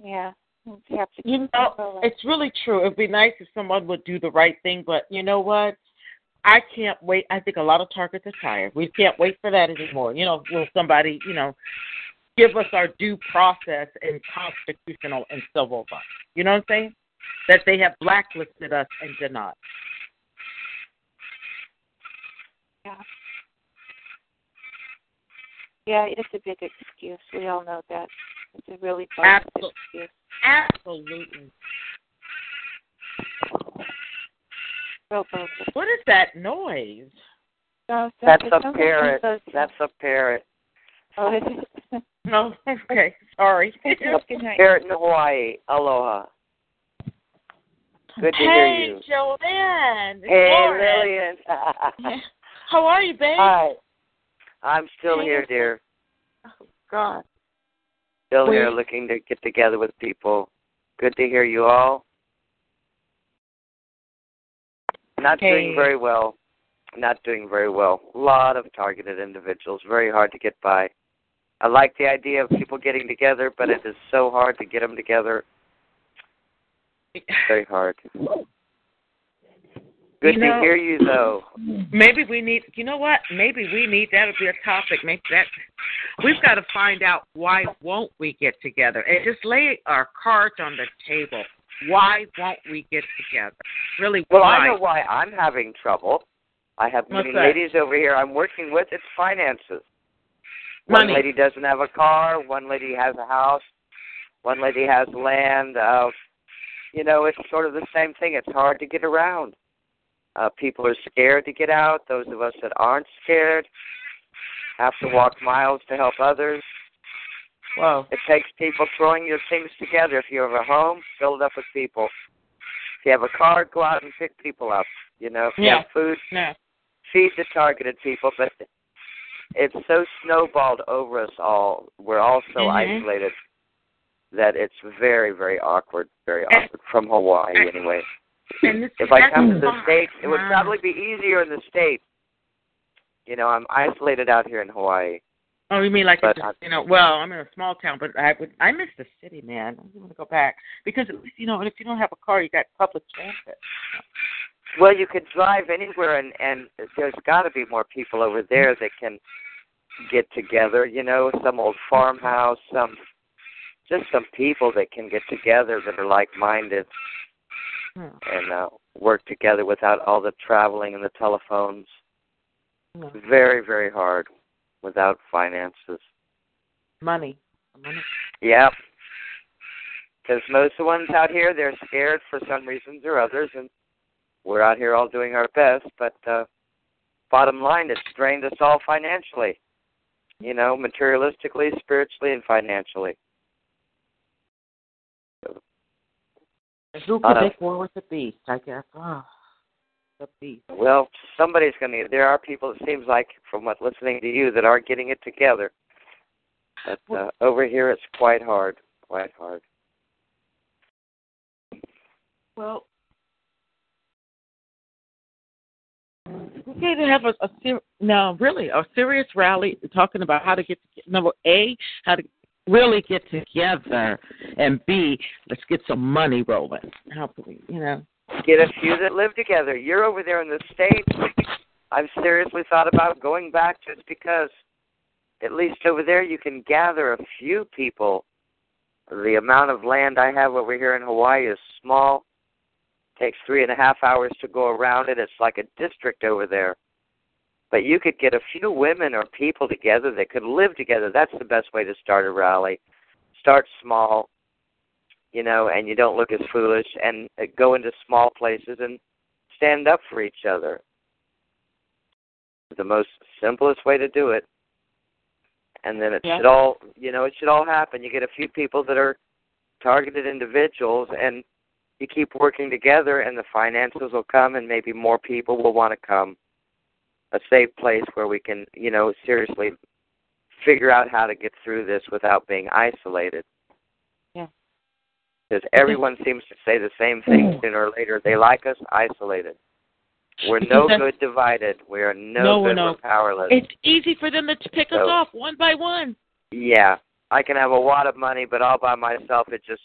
yeah, 0.03 0.33
we'll 0.65 0.81
just 0.89 0.99
have 0.99 1.09
to 1.17 1.23
You 1.25 1.49
know, 1.53 2.01
it's 2.03 2.25
really 2.25 2.53
true. 2.65 2.81
It'd 2.81 2.97
be 2.97 3.07
nice 3.07 3.33
if 3.41 3.49
someone 3.55 3.87
would 3.87 4.05
do 4.05 4.19
the 4.19 4.31
right 4.31 4.57
thing, 4.63 4.85
but 4.87 5.03
you 5.11 5.23
know 5.23 5.41
what? 5.41 5.77
I 6.45 6.61
can't 6.75 7.01
wait. 7.03 7.27
I 7.31 7.41
think 7.41 7.57
a 7.59 7.63
lot 7.63 7.81
of 7.81 7.89
targets 7.95 8.27
are 8.27 8.33
tired. 8.41 8.73
We 8.75 8.89
can't 8.89 9.19
wait 9.19 9.37
for 9.41 9.51
that 9.51 9.71
anymore. 9.71 10.15
You 10.15 10.25
know, 10.25 10.43
will 10.51 10.67
somebody, 10.75 11.19
you 11.27 11.35
know, 11.35 11.55
give 12.37 12.57
us 12.57 12.67
our 12.73 12.89
due 12.99 13.19
process 13.31 13.89
and 14.01 14.21
constitutional 14.35 15.25
and 15.31 15.43
civil 15.55 15.85
rights? 15.93 16.05
You 16.35 16.45
know 16.45 16.53
what 16.53 16.57
I'm 16.59 16.65
saying? 16.69 16.95
That 17.49 17.61
they 17.67 17.79
have 17.79 17.93
blacklisted 18.01 18.73
us 18.73 18.87
and 19.03 19.11
denied. 19.21 19.55
Yeah. 22.85 22.95
Yeah, 25.87 26.07
it's 26.09 26.29
a 26.33 26.39
big 26.45 26.59
excuse. 26.63 27.19
We 27.35 27.49
all 27.49 27.65
know 27.65 27.83
that. 27.89 28.09
It's 28.55 28.69
a 28.69 28.85
really 28.85 29.09
bogus 29.17 29.45
Absol- 29.59 29.71
excuse. 29.71 30.09
Absolutely. 30.45 31.51
Real. 35.11 35.25
What 35.73 35.85
is 35.89 35.99
that 36.07 36.37
noise? 36.37 37.11
No, 37.89 38.11
That's 38.23 38.43
it 38.45 38.53
a 38.53 38.57
like 38.67 38.75
parrot. 38.77 39.23
one 39.23 39.33
of 39.35 39.41
those- 39.45 39.53
That's 39.53 39.73
a 39.81 39.89
parrot. 40.01 40.45
Oh, 41.19 41.37
is? 41.37 41.43
No, 42.25 42.55
oh, 42.67 42.73
okay, 42.91 43.15
sorry. 43.37 43.75
Parrot 43.83 44.85
in 44.85 44.91
Hawaii. 44.91 45.57
Aloha. 45.69 46.27
Good 48.21 48.35
to 48.35 48.39
hear 48.39 48.67
you. 48.67 48.97
hey. 48.97 49.03
Joanne. 49.09 50.23
Hey, 50.25 50.51
Lauren. 50.51 50.99
Lillian. 51.01 51.37
How 52.71 52.87
are 52.87 53.03
you, 53.03 53.15
babe? 53.15 53.37
Hi. 53.39 53.73
I'm 54.63 54.87
still 54.99 55.19
Hey. 55.19 55.25
here, 55.25 55.47
dear. 55.47 55.81
Oh, 56.47 56.67
God. 56.91 57.25
Still 58.31 58.49
We- 58.49 58.57
here 58.57 58.71
looking 58.71 59.09
to 59.09 59.19
get 59.19 59.43
together 59.43 59.77
with 59.77 59.97
people. 59.99 60.49
Good 61.01 61.17
to 61.17 61.29
hear 61.29 61.43
you 61.43 61.65
all. 61.65 62.05
Not 65.19 65.41
doing 65.41 65.75
very 65.75 65.97
well. 65.97 66.37
Not 66.97 67.21
doing 67.25 67.49
very 67.49 67.69
well. 67.69 68.01
A 68.15 68.19
lot 68.19 68.57
of 68.57 68.73
targeted 68.73 69.19
individuals. 69.19 69.83
Very 69.83 70.13
hard 70.13 70.31
to 70.31 70.39
get 70.39 70.55
by. 70.61 70.89
I 71.61 71.67
like 71.67 71.97
the 71.99 72.07
idea 72.07 72.45
of 72.45 72.51
people 72.51 72.79
getting 72.79 73.09
together, 73.09 73.51
but 73.51 73.69
it 73.69 73.85
is 73.85 73.97
so 74.13 74.31
hard 74.31 74.57
to 74.59 74.65
get 74.65 74.81
them 74.81 74.95
together. 74.95 75.45
Very 77.49 77.65
hard. 77.65 77.97
Good 80.23 80.35
You 80.35 80.41
to 80.41 80.61
hear 80.61 80.77
you, 80.77 80.99
though. 80.99 81.43
Maybe 81.93 82.25
we 82.29 82.43
need. 82.43 82.63
You 82.75 82.85
know 82.85 82.99
what? 82.99 83.21
Maybe 83.35 83.67
we 83.73 83.87
need 83.87 84.09
that'll 84.13 84.35
be 84.39 84.49
a 84.49 84.65
topic. 84.65 85.01
Maybe 85.03 85.23
that 85.31 85.47
we've 86.23 86.41
got 86.43 86.55
to 86.55 86.65
find 86.75 87.03
out 87.03 87.23
why 87.33 87.65
won't 87.83 88.13
we 88.19 88.37
get 88.41 88.55
together 88.61 89.01
and 89.01 89.25
just 89.25 89.45
lay 89.45 89.81
our 89.87 90.09
cards 90.23 90.57
on 90.59 90.77
the 90.77 90.85
table. 91.09 91.43
Why 91.89 92.27
won't 92.39 92.59
we 92.71 92.87
get 92.93 93.05
together? 93.31 93.57
Really? 93.99 94.27
Well, 94.31 94.43
why? 94.43 94.57
I 94.59 94.67
know 94.67 94.77
why 94.79 95.01
I'm 95.03 95.33
having 95.33 95.73
trouble. 95.81 96.23
I 96.77 96.91
have 96.91 97.05
What's 97.09 97.25
many 97.25 97.33
that? 97.33 97.41
ladies 97.41 97.71
over 97.75 97.97
here 97.97 98.15
I'm 98.15 98.35
working 98.35 98.73
with. 98.73 98.89
It's 98.93 99.03
finances. 99.17 99.83
Money. 100.89 101.13
One 101.13 101.15
lady 101.15 101.33
doesn't 101.33 101.63
have 101.63 101.81
a 101.81 101.89
car. 101.89 102.43
One 102.47 102.69
lady 102.69 102.95
has 102.95 103.15
a 103.17 103.27
house. 103.27 103.63
One 104.43 104.61
lady 104.61 104.87
has 104.87 105.09
land. 105.15 105.79
Uh, 105.79 106.09
you 106.93 107.05
know, 107.05 107.25
it's 107.25 107.39
sort 107.51 107.67
of 107.67 107.73
the 107.73 107.87
same 107.95 108.13
thing. 108.15 108.35
It's 108.35 108.53
hard 108.53 108.79
to 108.81 108.87
get 108.87 109.05
around. 109.05 109.55
Uh, 110.37 110.49
people 110.57 110.87
are 110.87 110.97
scared 111.11 111.45
to 111.45 111.53
get 111.53 111.71
out. 111.71 112.07
Those 112.09 112.27
of 112.29 112.41
us 112.41 112.55
that 112.63 112.73
aren't 112.77 113.07
scared 113.23 113.67
have 114.79 114.95
to 115.03 115.09
walk 115.09 115.35
miles 115.43 115.81
to 115.89 115.97
help 115.97 116.15
others. 116.21 116.63
Whoa. 117.77 118.07
It 118.11 118.19
takes 118.29 118.49
people 118.59 118.87
throwing 118.97 119.27
your 119.27 119.41
things 119.49 119.71
together. 119.79 120.19
If 120.19 120.27
you 120.31 120.41
have 120.41 120.53
a 120.53 120.63
home, 120.63 121.01
fill 121.19 121.35
it 121.37 121.43
up 121.43 121.53
with 121.57 121.67
people. 121.73 122.05
If 122.05 123.07
you 123.07 123.13
have 123.13 123.23
a 123.23 123.29
car, 123.29 123.65
go 123.65 123.83
out 123.83 124.03
and 124.03 124.13
pick 124.19 124.37
people 124.39 124.73
up. 124.73 124.87
You 125.19 125.31
know, 125.31 125.49
if 125.49 125.59
you 125.59 125.65
Yeah. 125.65 125.79
have 125.79 125.91
food, 125.91 126.19
No. 126.33 126.55
feed 127.13 127.35
the 127.37 127.45
targeted 127.45 127.99
people. 128.01 128.33
But 128.37 128.53
it's 129.55 129.75
so 129.87 130.07
snowballed 130.23 130.83
over 130.89 131.21
us 131.21 131.39
all. 131.39 131.89
We're 131.99 132.19
all 132.19 132.43
so 132.53 132.67
Mhm. 132.67 132.71
isolated 132.71 133.33
that 134.33 134.57
it's 134.57 134.79
very, 134.81 135.33
very 135.33 135.59
awkward. 135.61 136.09
Very 136.27 136.47
awkward 136.47 136.81
from 136.91 137.09
Hawaii, 137.09 137.69
anyway. 137.69 138.05
And 138.63 138.83
this, 138.83 138.91
If 138.99 139.13
I 139.13 139.31
come 139.31 139.51
to 139.51 139.61
the 139.61 139.83
states, 139.85 140.13
it 140.23 140.27
would 140.29 140.41
probably 140.49 140.79
be 140.79 140.91
easier 140.91 141.43
in 141.43 141.49
the 141.49 141.61
states. 141.69 142.03
You 143.27 143.37
know, 143.37 143.49
I'm 143.49 143.67
isolated 143.71 144.29
out 144.29 144.47
here 144.47 144.61
in 144.63 144.69
Hawaii. 144.69 145.21
Oh, 145.71 145.81
you 145.83 145.91
mean 145.91 146.05
like 146.05 146.21
But 146.21 146.43
I- 146.43 146.53
you 146.63 146.69
know? 146.69 146.83
Well, 146.83 147.15
I'm 147.15 147.31
in 147.31 147.39
a 147.39 147.49
small 147.55 147.77
town, 147.77 147.99
but 147.99 148.19
I 148.19 148.35
would. 148.41 148.51
I 148.61 148.73
miss 148.73 148.89
the 148.99 149.07
city, 149.23 149.41
man. 149.41 149.77
I 149.79 149.99
want 149.99 150.11
to 150.11 150.17
go 150.17 150.25
back 150.25 150.57
because 150.85 151.09
at 151.09 151.23
least 151.23 151.39
you 151.39 151.47
know, 151.47 151.61
if 151.63 151.75
you 151.79 151.85
don't 151.85 151.99
have 151.99 152.13
a 152.13 152.17
car, 152.17 152.43
you 152.43 152.49
got 152.49 152.67
public 152.77 153.05
transit. 153.15 153.59
Well, 154.81 154.95
you 154.95 155.07
could 155.07 155.25
drive 155.33 155.71
anywhere, 155.71 156.19
and 156.19 156.33
and 156.41 156.69
there's 156.97 157.15
got 157.25 157.43
to 157.43 157.51
be 157.51 157.65
more 157.67 157.85
people 157.85 158.21
over 158.21 158.43
there 158.43 158.75
that 158.81 158.91
can 158.99 159.19
get 160.11 160.27
together. 160.33 160.87
You 160.87 161.05
know, 161.05 161.31
some 161.45 161.61
old 161.61 161.77
farmhouse, 161.89 162.59
some 162.73 162.97
just 163.89 164.05
some 164.11 164.25
people 164.35 164.73
that 164.75 164.91
can 164.91 165.09
get 165.09 165.23
together 165.29 165.81
that 165.85 165.99
are 165.99 166.07
like-minded 166.07 166.87
Hmm. 167.97 168.07
and 168.31 168.53
uh, 168.53 168.69
work 168.99 169.25
together 169.27 169.65
without 169.65 170.01
all 170.07 170.21
the 170.21 170.33
traveling 170.47 170.95
and 170.95 171.05
the 171.05 171.11
telephones. 171.19 171.87
Hmm. 172.97 173.07
Very, 173.29 173.65
very 173.65 173.91
hard 173.91 174.29
without 174.83 175.19
finances. 175.31 175.99
Money. 177.03 177.37
Money. 177.83 178.01
Yep. 178.43 178.73
Because 180.23 180.43
most 180.51 180.73
of 180.73 180.79
the 180.79 180.85
ones 180.85 181.09
out 181.11 181.31
here, 181.31 181.55
they're 181.55 181.77
scared 181.87 182.21
for 182.29 182.41
some 182.49 182.67
reasons 182.67 183.03
or 183.05 183.19
others, 183.19 183.51
and 183.55 183.69
we're 184.45 184.63
out 184.63 184.77
here 184.77 184.95
all 184.95 185.09
doing 185.09 185.35
our 185.35 185.49
best. 185.55 185.87
But 185.99 186.15
uh, 186.27 186.45
bottom 187.31 187.61
line, 187.61 187.91
it's 187.91 188.01
drained 188.17 188.45
us 188.45 188.53
all 188.61 188.81
financially. 188.87 189.59
You 190.39 190.55
know, 190.55 190.77
materialistically, 190.77 191.79
spiritually, 191.81 192.33
and 192.33 192.45
financially. 192.45 193.17
Who 197.07 197.21
can 197.21 197.41
make 197.41 197.61
war 197.61 197.79
with 197.79 197.95
the 197.95 198.03
beast? 198.11 198.39
I 198.49 198.59
guess. 198.59 198.85
Oh, 198.95 199.25
the 200.19 200.29
beast. 200.41 200.63
Well, 200.71 201.09
somebody's 201.37 201.75
going 201.79 201.93
to. 201.93 202.09
There 202.11 202.27
are 202.27 202.39
people. 202.39 202.73
It 202.73 202.83
seems 202.87 203.07
like, 203.07 203.29
from 203.51 203.65
what 203.65 203.81
listening 203.81 204.21
to 204.21 204.29
you, 204.29 204.51
that 204.53 204.65
are 204.65 204.81
getting 204.81 205.11
it 205.11 205.19
together. 205.23 205.73
But 206.87 207.15
uh, 207.15 207.31
over 207.41 207.67
here, 207.67 207.91
it's 207.91 208.03
quite 208.17 208.43
hard. 208.43 208.79
Quite 209.09 209.31
hard. 209.39 209.63
Well, 212.57 212.87
we 216.67 216.75
need 216.75 216.97
to 216.97 217.07
have 217.07 217.25
a, 217.25 217.35
a 217.45 217.51
ser- 217.63 217.81
no, 218.01 218.37
really, 218.39 218.69
a 218.69 218.85
serious 218.95 219.27
rally 219.35 219.79
talking 219.95 220.23
about 220.23 220.43
how 220.43 220.55
to 220.55 220.63
get 220.63 220.79
number 221.07 221.31
a 221.47 221.77
how 222.05 222.15
to 222.17 222.23
really 222.71 223.03
get 223.03 223.23
together, 223.31 224.19
and 224.57 224.81
b 224.87 225.19
let's 225.49 225.63
get 225.69 225.81
some 225.87 226.01
money 226.01 226.43
rolling. 226.43 226.91
How 227.13 227.27
can 227.27 227.45
we, 227.47 227.61
you 227.69 227.81
know? 227.81 228.03
Get 228.47 228.61
a 228.61 228.73
few 228.81 228.97
that 228.99 229.13
live 229.13 229.35
together. 229.35 229.77
You're 229.77 230.05
over 230.05 230.23
there 230.23 230.41
in 230.41 230.49
the 230.49 230.61
states. 230.73 231.49
I've 231.91 232.09
seriously 232.23 232.63
thought 232.71 232.93
about 232.93 233.21
going 233.21 233.51
back 233.51 233.79
just 233.87 234.07
because, 234.07 234.49
at 235.43 235.53
least 235.53 235.85
over 235.85 236.03
there, 236.05 236.23
you 236.23 236.39
can 236.39 236.63
gather 236.67 237.13
a 237.13 237.25
few 237.39 237.67
people. 237.75 238.25
The 239.11 239.37
amount 239.39 239.73
of 239.73 239.85
land 239.85 240.19
I 240.19 240.31
have 240.31 240.55
over 240.55 240.73
here 240.75 240.95
in 240.95 241.03
Hawaii 241.03 241.51
is 241.51 241.59
small. 241.83 242.25
Takes 243.19 243.39
three 243.45 243.65
and 243.65 243.73
a 243.73 243.75
half 243.75 243.97
hours 244.05 244.31
to 244.41 244.49
go 244.49 244.69
around 244.69 245.09
it. 245.09 245.19
It's 245.19 245.33
like 245.41 245.59
a 245.59 245.83
district 245.83 246.23
over 246.23 246.47
there. 246.47 246.77
But 247.71 247.85
you 247.85 248.01
could 248.01 248.19
get 248.19 248.35
a 248.35 248.41
few 248.53 248.71
women 248.71 249.15
or 249.15 249.25
people 249.27 249.69
together 249.69 250.11
that 250.13 250.31
could 250.31 250.43
live 250.43 250.77
together. 250.77 251.11
That's 251.13 251.33
the 251.39 251.45
best 251.45 251.73
way 251.73 251.85
to 251.85 251.95
start 252.03 252.27
a 252.27 252.31
rally. 252.31 252.81
Start 253.39 253.67
small, 253.83 254.29
you 255.33 255.43
know, 255.43 255.69
and 255.69 255.87
you 255.87 255.95
don't 255.95 256.17
look 256.17 256.33
as 256.33 256.41
foolish, 256.53 256.87
and 257.03 257.29
uh, 257.41 257.45
go 257.57 257.75
into 257.75 257.93
small 258.07 258.31
places 258.37 258.79
and 258.81 258.99
stand 259.57 259.87
up 259.87 260.01
for 260.11 260.21
each 260.21 260.45
other. 260.49 260.81
The 262.77 262.85
most 262.85 263.09
simplest 263.41 263.85
way 263.85 263.99
to 263.99 264.09
do 264.09 264.31
it. 264.31 264.45
And 265.85 266.01
then 266.01 266.13
it 266.13 266.23
Yeah. 266.25 266.37
should 266.37 266.47
all, 266.47 266.79
you 266.97 267.13
know, 267.13 267.25
it 267.25 267.35
should 267.39 267.49
all 267.49 267.65
happen. 267.65 268.03
You 268.03 268.11
get 268.11 268.23
a 268.23 268.29
few 268.29 268.49
people 268.49 268.83
that 268.85 268.99
are 268.99 269.17
targeted 269.83 270.27
individuals, 270.27 271.09
and 271.19 271.43
you 272.01 272.07
keep 272.07 272.35
working 272.35 272.69
together, 272.69 273.21
and 273.21 273.39
the 273.39 273.45
finances 273.53 274.13
will 274.13 274.25
come, 274.25 274.57
and 274.57 274.67
maybe 274.67 274.93
more 274.93 275.19
people 275.19 275.57
will 275.63 275.73
want 275.73 275.93
to 275.93 276.07
come. 276.07 276.37
A 277.33 277.41
safe 277.49 277.75
place 277.77 278.03
where 278.15 278.27
we 278.27 278.41
can, 278.41 278.67
you 278.75 278.91
know, 278.91 279.13
seriously 279.25 279.71
figure 280.65 280.91
out 280.91 281.09
how 281.09 281.27
to 281.27 281.35
get 281.35 281.53
through 281.65 281.87
this 281.87 282.03
without 282.11 282.47
being 282.47 282.69
isolated. 282.71 283.45
Yeah. 284.35 284.47
Because 285.49 285.63
everyone 285.73 286.17
seems 286.25 286.43
to 286.49 286.55
say 286.65 286.79
the 286.79 286.91
same 286.99 287.23
thing 287.23 287.53
mm. 287.53 287.61
sooner 287.61 287.87
or 287.87 287.93
later. 287.97 288.21
They 288.25 288.37
like 288.37 288.67
us 288.67 288.77
isolated. 288.93 289.57
We're 290.49 290.61
no 290.61 290.89
good 290.89 291.19
divided. 291.21 291.77
We 291.89 292.03
are 292.03 292.15
no, 292.15 292.43
No, 292.43 292.61
we're 292.61 292.71
good. 292.71 292.77
no- 292.77 292.97
powerless. 293.03 293.49
It's 293.51 293.69
easy 293.85 294.17
for 294.19 294.31
them 294.31 294.47
to 294.47 294.69
pick 294.71 294.89
us 294.93 294.99
off 294.99 295.29
one 295.33 295.57
by 295.57 295.75
one. 295.75 296.17
Yeah, 296.51 296.97
I 297.31 297.43
can 297.43 297.57
have 297.57 297.71
a 297.71 297.81
wad 297.81 298.07
of 298.07 298.17
money, 298.17 298.45
but 298.45 298.63
all 298.63 298.79
by 298.79 298.95
myself, 298.95 299.49
it 299.53 299.63
just 299.65 299.83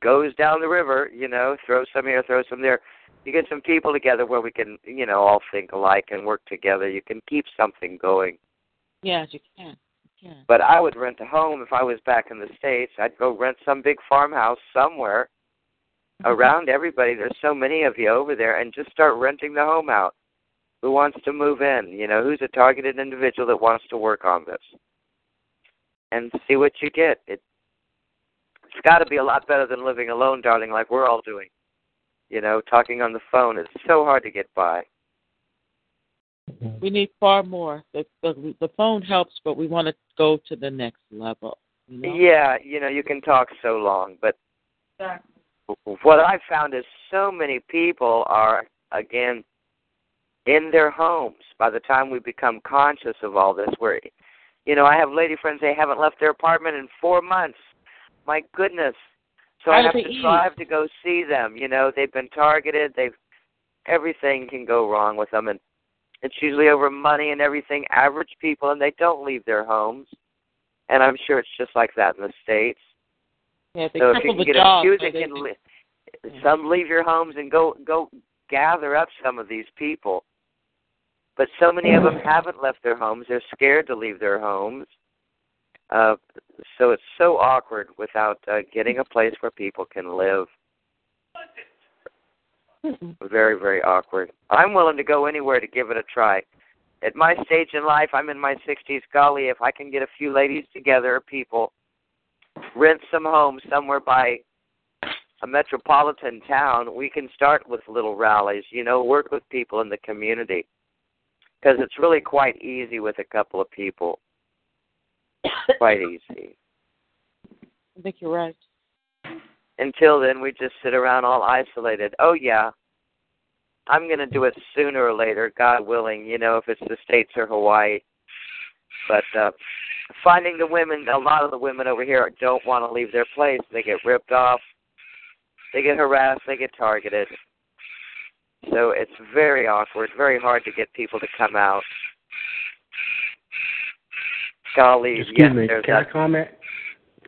goes 0.00 0.34
down 0.36 0.60
the 0.60 0.68
river. 0.68 1.10
You 1.14 1.28
know, 1.28 1.56
throw 1.66 1.84
some 1.94 2.06
here, 2.06 2.22
throw 2.26 2.42
some 2.48 2.62
there. 2.62 2.80
You 3.24 3.32
get 3.32 3.46
some 3.48 3.60
people 3.60 3.92
together 3.92 4.26
where 4.26 4.40
we 4.40 4.50
can, 4.50 4.78
you 4.84 5.06
know, 5.06 5.20
all 5.20 5.40
think 5.52 5.72
alike 5.72 6.06
and 6.10 6.24
work 6.24 6.40
together. 6.46 6.88
You 6.88 7.02
can 7.02 7.20
keep 7.28 7.44
something 7.56 7.98
going. 8.00 8.38
Yes, 9.02 9.28
you 9.30 9.40
can. 9.56 9.76
Can. 10.20 10.44
But 10.48 10.60
I 10.60 10.80
would 10.80 10.96
rent 10.96 11.18
a 11.20 11.26
home 11.26 11.62
if 11.62 11.72
I 11.72 11.82
was 11.82 11.98
back 12.04 12.26
in 12.30 12.38
the 12.38 12.48
States. 12.58 12.92
I'd 12.98 13.16
go 13.18 13.36
rent 13.36 13.56
some 13.64 13.80
big 13.80 13.96
farmhouse 14.08 14.58
somewhere 14.72 15.28
mm-hmm. 16.22 16.30
around 16.30 16.68
everybody. 16.68 17.14
There's 17.14 17.36
so 17.40 17.54
many 17.54 17.84
of 17.84 17.96
you 17.96 18.10
over 18.10 18.36
there, 18.36 18.60
and 18.60 18.72
just 18.72 18.90
start 18.90 19.16
renting 19.16 19.54
the 19.54 19.64
home 19.64 19.88
out. 19.88 20.14
Who 20.82 20.92
wants 20.92 21.18
to 21.24 21.32
move 21.32 21.60
in? 21.60 21.88
You 21.90 22.06
know, 22.06 22.22
who's 22.22 22.40
a 22.42 22.48
targeted 22.48 22.98
individual 22.98 23.46
that 23.48 23.60
wants 23.60 23.84
to 23.90 23.98
work 23.98 24.24
on 24.24 24.44
this? 24.46 24.80
And 26.12 26.30
see 26.48 26.56
what 26.56 26.72
you 26.80 26.90
get. 26.90 27.20
It, 27.26 27.40
it's 28.64 28.88
got 28.88 28.98
to 28.98 29.06
be 29.06 29.16
a 29.16 29.24
lot 29.24 29.46
better 29.46 29.66
than 29.66 29.84
living 29.84 30.10
alone, 30.10 30.40
darling, 30.42 30.70
like 30.70 30.90
we're 30.90 31.08
all 31.08 31.20
doing. 31.22 31.48
You 32.30 32.40
know, 32.40 32.60
talking 32.68 33.02
on 33.02 33.12
the 33.12 33.20
phone 33.30 33.58
is 33.58 33.66
so 33.86 34.04
hard 34.04 34.22
to 34.22 34.30
get 34.30 34.48
by. 34.54 34.82
We 36.80 36.90
need 36.90 37.10
far 37.18 37.42
more. 37.42 37.82
The, 37.92 38.04
the 38.22 38.54
the 38.60 38.68
phone 38.76 39.02
helps, 39.02 39.40
but 39.44 39.56
we 39.56 39.66
want 39.66 39.88
to 39.88 39.94
go 40.16 40.38
to 40.48 40.56
the 40.56 40.70
next 40.70 41.00
level. 41.10 41.58
You 41.88 42.00
know? 42.00 42.14
Yeah, 42.14 42.56
you 42.62 42.80
know, 42.80 42.88
you 42.88 43.02
can 43.02 43.20
talk 43.20 43.48
so 43.62 43.76
long, 43.76 44.16
but 44.20 44.36
what 46.02 46.20
I've 46.20 46.40
found 46.48 46.74
is 46.74 46.84
so 47.10 47.30
many 47.30 47.60
people 47.68 48.24
are 48.26 48.64
again 48.92 49.44
in 50.46 50.70
their 50.72 50.90
homes 50.90 51.36
by 51.58 51.70
the 51.70 51.80
time 51.80 52.10
we 52.10 52.18
become 52.18 52.60
conscious 52.66 53.16
of 53.22 53.36
all 53.36 53.54
this 53.54 53.68
where 53.78 54.00
you 54.64 54.74
know 54.74 54.86
i 54.86 54.96
have 54.96 55.10
lady 55.10 55.36
friends 55.40 55.60
they 55.60 55.74
haven't 55.74 56.00
left 56.00 56.18
their 56.18 56.30
apartment 56.30 56.74
in 56.74 56.88
four 57.00 57.20
months 57.20 57.58
my 58.26 58.42
goodness 58.54 58.94
so 59.64 59.70
i 59.70 59.82
have 59.82 59.92
to 59.92 60.20
drive 60.20 60.54
to 60.56 60.64
go 60.64 60.86
see 61.04 61.24
them 61.28 61.56
you 61.56 61.68
know 61.68 61.90
they've 61.94 62.12
been 62.12 62.28
targeted 62.28 62.92
they've 62.96 63.14
everything 63.86 64.46
can 64.48 64.64
go 64.64 64.90
wrong 64.90 65.16
with 65.16 65.30
them 65.30 65.48
and 65.48 65.58
it's 66.22 66.36
usually 66.42 66.68
over 66.68 66.90
money 66.90 67.30
and 67.30 67.40
everything 67.40 67.84
average 67.90 68.30
people 68.40 68.70
and 68.70 68.80
they 68.80 68.92
don't 68.98 69.24
leave 69.24 69.44
their 69.44 69.64
homes 69.64 70.06
and 70.88 71.02
i'm 71.02 71.16
sure 71.26 71.38
it's 71.38 71.48
just 71.58 71.74
like 71.74 71.90
that 71.96 72.16
in 72.16 72.22
the 72.22 72.32
states. 72.42 72.80
Yeah, 73.74 73.88
they 73.92 74.00
so 74.00 74.10
if 74.10 74.24
you 74.24 74.34
can 74.34 74.44
get 74.44 74.56
job, 74.56 74.80
a 74.80 74.82
few 74.82 74.98
that 74.98 75.12
they 75.12 75.20
can 75.22 75.42
li- 75.42 76.40
some 76.42 76.68
leave 76.68 76.88
your 76.88 77.04
homes 77.04 77.34
and 77.38 77.50
go 77.50 77.76
go 77.84 78.10
gather 78.48 78.96
up 78.96 79.08
some 79.24 79.38
of 79.38 79.48
these 79.48 79.66
people. 79.76 80.24
But 81.36 81.48
so 81.60 81.72
many 81.72 81.94
of 81.94 82.02
them 82.02 82.18
haven't 82.24 82.62
left 82.62 82.82
their 82.82 82.96
homes 82.96 83.26
they're 83.28 83.42
scared 83.54 83.86
to 83.86 83.94
leave 83.96 84.18
their 84.18 84.40
homes 84.40 84.86
uh 85.90 86.16
so 86.78 86.90
it's 86.90 87.02
so 87.18 87.38
awkward 87.38 87.88
without 87.98 88.38
uh, 88.50 88.58
getting 88.72 88.98
a 88.98 89.04
place 89.04 89.34
where 89.40 89.50
people 89.50 89.84
can 89.84 90.16
live 90.16 90.46
very 93.30 93.58
very 93.58 93.82
awkward 93.82 94.30
i'm 94.50 94.72
willing 94.72 94.96
to 94.96 95.04
go 95.04 95.26
anywhere 95.26 95.60
to 95.60 95.66
give 95.66 95.90
it 95.90 95.96
a 95.96 96.02
try 96.04 96.42
at 97.02 97.14
my 97.14 97.34
stage 97.44 97.70
in 97.74 97.84
life 97.84 98.10
i'm 98.12 98.30
in 98.30 98.38
my 98.38 98.54
60s 98.66 99.02
golly 99.12 99.48
if 99.48 99.60
i 99.60 99.70
can 99.70 99.90
get 99.90 100.02
a 100.02 100.08
few 100.16 100.32
ladies 100.32 100.64
together 100.72 101.16
or 101.16 101.20
people 101.20 101.72
rent 102.74 103.00
some 103.10 103.24
homes 103.24 103.62
somewhere 103.68 104.00
by 104.00 104.38
a 105.42 105.46
metropolitan 105.46 106.40
town, 106.46 106.94
we 106.94 107.08
can 107.08 107.28
start 107.34 107.68
with 107.68 107.80
little 107.88 108.16
rallies, 108.16 108.64
you 108.70 108.84
know, 108.84 109.02
work 109.02 109.30
with 109.30 109.48
people 109.48 109.80
in 109.80 109.88
the 109.88 109.96
community. 109.98 110.66
Because 111.60 111.78
it's 111.80 111.98
really 111.98 112.20
quite 112.20 112.60
easy 112.62 113.00
with 113.00 113.18
a 113.18 113.24
couple 113.24 113.60
of 113.60 113.70
people. 113.70 114.18
Quite 115.78 116.00
easy. 116.00 116.56
I 117.54 118.02
think 118.02 118.16
you're 118.20 118.32
right. 118.32 118.56
Until 119.78 120.20
then, 120.20 120.40
we 120.40 120.52
just 120.52 120.74
sit 120.82 120.94
around 120.94 121.24
all 121.24 121.42
isolated. 121.42 122.14
Oh, 122.18 122.34
yeah. 122.34 122.70
I'm 123.88 124.06
going 124.06 124.18
to 124.18 124.26
do 124.26 124.44
it 124.44 124.54
sooner 124.76 125.04
or 125.04 125.14
later, 125.14 125.52
God 125.56 125.86
willing, 125.86 126.24
you 126.24 126.38
know, 126.38 126.58
if 126.58 126.68
it's 126.68 126.80
the 126.80 126.96
States 127.04 127.30
or 127.36 127.46
Hawaii. 127.46 128.00
But 129.08 129.24
uh, 129.38 129.50
finding 130.22 130.58
the 130.58 130.66
women, 130.66 131.06
a 131.12 131.18
lot 131.18 131.42
of 131.42 131.50
the 131.50 131.58
women 131.58 131.86
over 131.86 132.04
here 132.04 132.30
don't 132.40 132.64
want 132.66 132.84
to 132.84 132.92
leave 132.92 133.12
their 133.12 133.26
place. 133.34 133.60
They 133.72 133.82
get 133.82 134.04
ripped 134.04 134.32
off, 134.32 134.60
they 135.72 135.82
get 135.82 135.96
harassed, 135.96 136.42
they 136.46 136.56
get 136.56 136.70
targeted. 136.76 137.26
So 138.70 138.90
it's 138.90 139.10
very 139.34 139.66
awkward, 139.66 140.10
very 140.16 140.38
hard 140.38 140.64
to 140.64 140.72
get 140.72 140.92
people 140.92 141.18
to 141.18 141.26
come 141.38 141.56
out. 141.56 141.82
Golly, 144.76 145.20
Excuse 145.20 145.38
yes, 145.38 145.54
me. 145.54 145.68
Can 145.84 145.94
I 145.94 146.04
comment? 146.04 146.48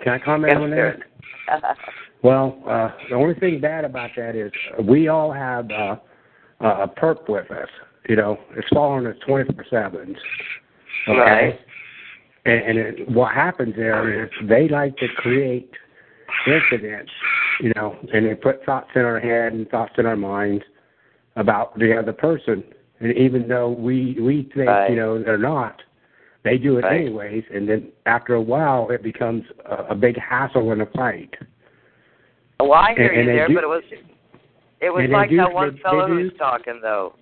Can 0.02 0.12
I 0.12 0.18
comment 0.18 0.52
Yes, 0.52 0.62
on 0.62 0.70
that? 0.70 1.76
Well, 2.22 2.62
uh, 2.68 2.90
the 3.10 3.16
only 3.16 3.34
thing 3.34 3.60
bad 3.60 3.84
about 3.84 4.10
that 4.16 4.36
is 4.36 4.52
we 4.84 5.08
all 5.08 5.32
have 5.32 5.68
uh, 5.72 5.96
uh, 6.60 6.84
a 6.84 6.88
perp 6.88 7.28
with 7.28 7.50
us. 7.50 7.68
You 8.08 8.14
know, 8.14 8.38
it's 8.56 8.68
following 8.72 9.06
us 9.08 9.16
24 9.26 9.64
7. 9.68 10.16
Okay? 11.08 11.18
Right. 11.18 11.58
And, 12.44 12.60
and 12.60 12.78
it, 12.78 13.10
what 13.10 13.34
happens 13.34 13.74
there 13.76 14.24
is 14.24 14.30
they 14.48 14.68
like 14.68 14.96
to 14.98 15.08
create 15.16 15.70
incidents, 16.46 17.10
you 17.60 17.72
know, 17.74 17.96
and 18.12 18.26
they 18.26 18.34
put 18.36 18.64
thoughts 18.64 18.90
in 18.94 19.02
our 19.02 19.18
head 19.18 19.52
and 19.52 19.68
thoughts 19.68 19.94
in 19.98 20.06
our 20.06 20.16
minds 20.16 20.62
about 21.34 21.76
the 21.78 21.96
other 21.98 22.12
person. 22.12 22.62
And 23.00 23.16
even 23.16 23.48
though 23.48 23.70
we 23.70 24.16
we 24.20 24.48
think, 24.54 24.68
Right. 24.68 24.90
you 24.90 24.96
know, 24.96 25.20
they're 25.22 25.38
not, 25.38 25.82
they 26.44 26.58
do 26.58 26.78
it 26.78 26.82
Right. 26.84 27.00
anyways. 27.02 27.44
And 27.52 27.68
then 27.68 27.88
after 28.06 28.34
a 28.34 28.40
while, 28.42 28.90
it 28.90 29.02
becomes 29.02 29.44
a, 29.64 29.90
a 29.90 29.94
big 29.94 30.16
hassle 30.18 30.72
and 30.72 30.82
a 30.82 30.86
fight. 30.86 31.34
Well, 32.60 32.72
I 32.74 32.94
hear 32.94 33.08
And- 33.08 33.20
and 33.20 33.28
you 33.28 33.34
there, 33.36 33.48
do- 33.48 33.54
but 33.54 33.64
it 33.64 33.68
was 33.68 33.82
it 34.80 34.90
was 34.92 35.08
like 35.10 35.30
do- 35.30 35.36
that 35.36 35.52
one 35.52 35.74
they- 35.74 35.80
fellow 35.82 36.08
they 36.08 36.14
do- 36.14 36.28
who's 36.28 36.38
talking 36.38 36.80
though. 36.82 37.14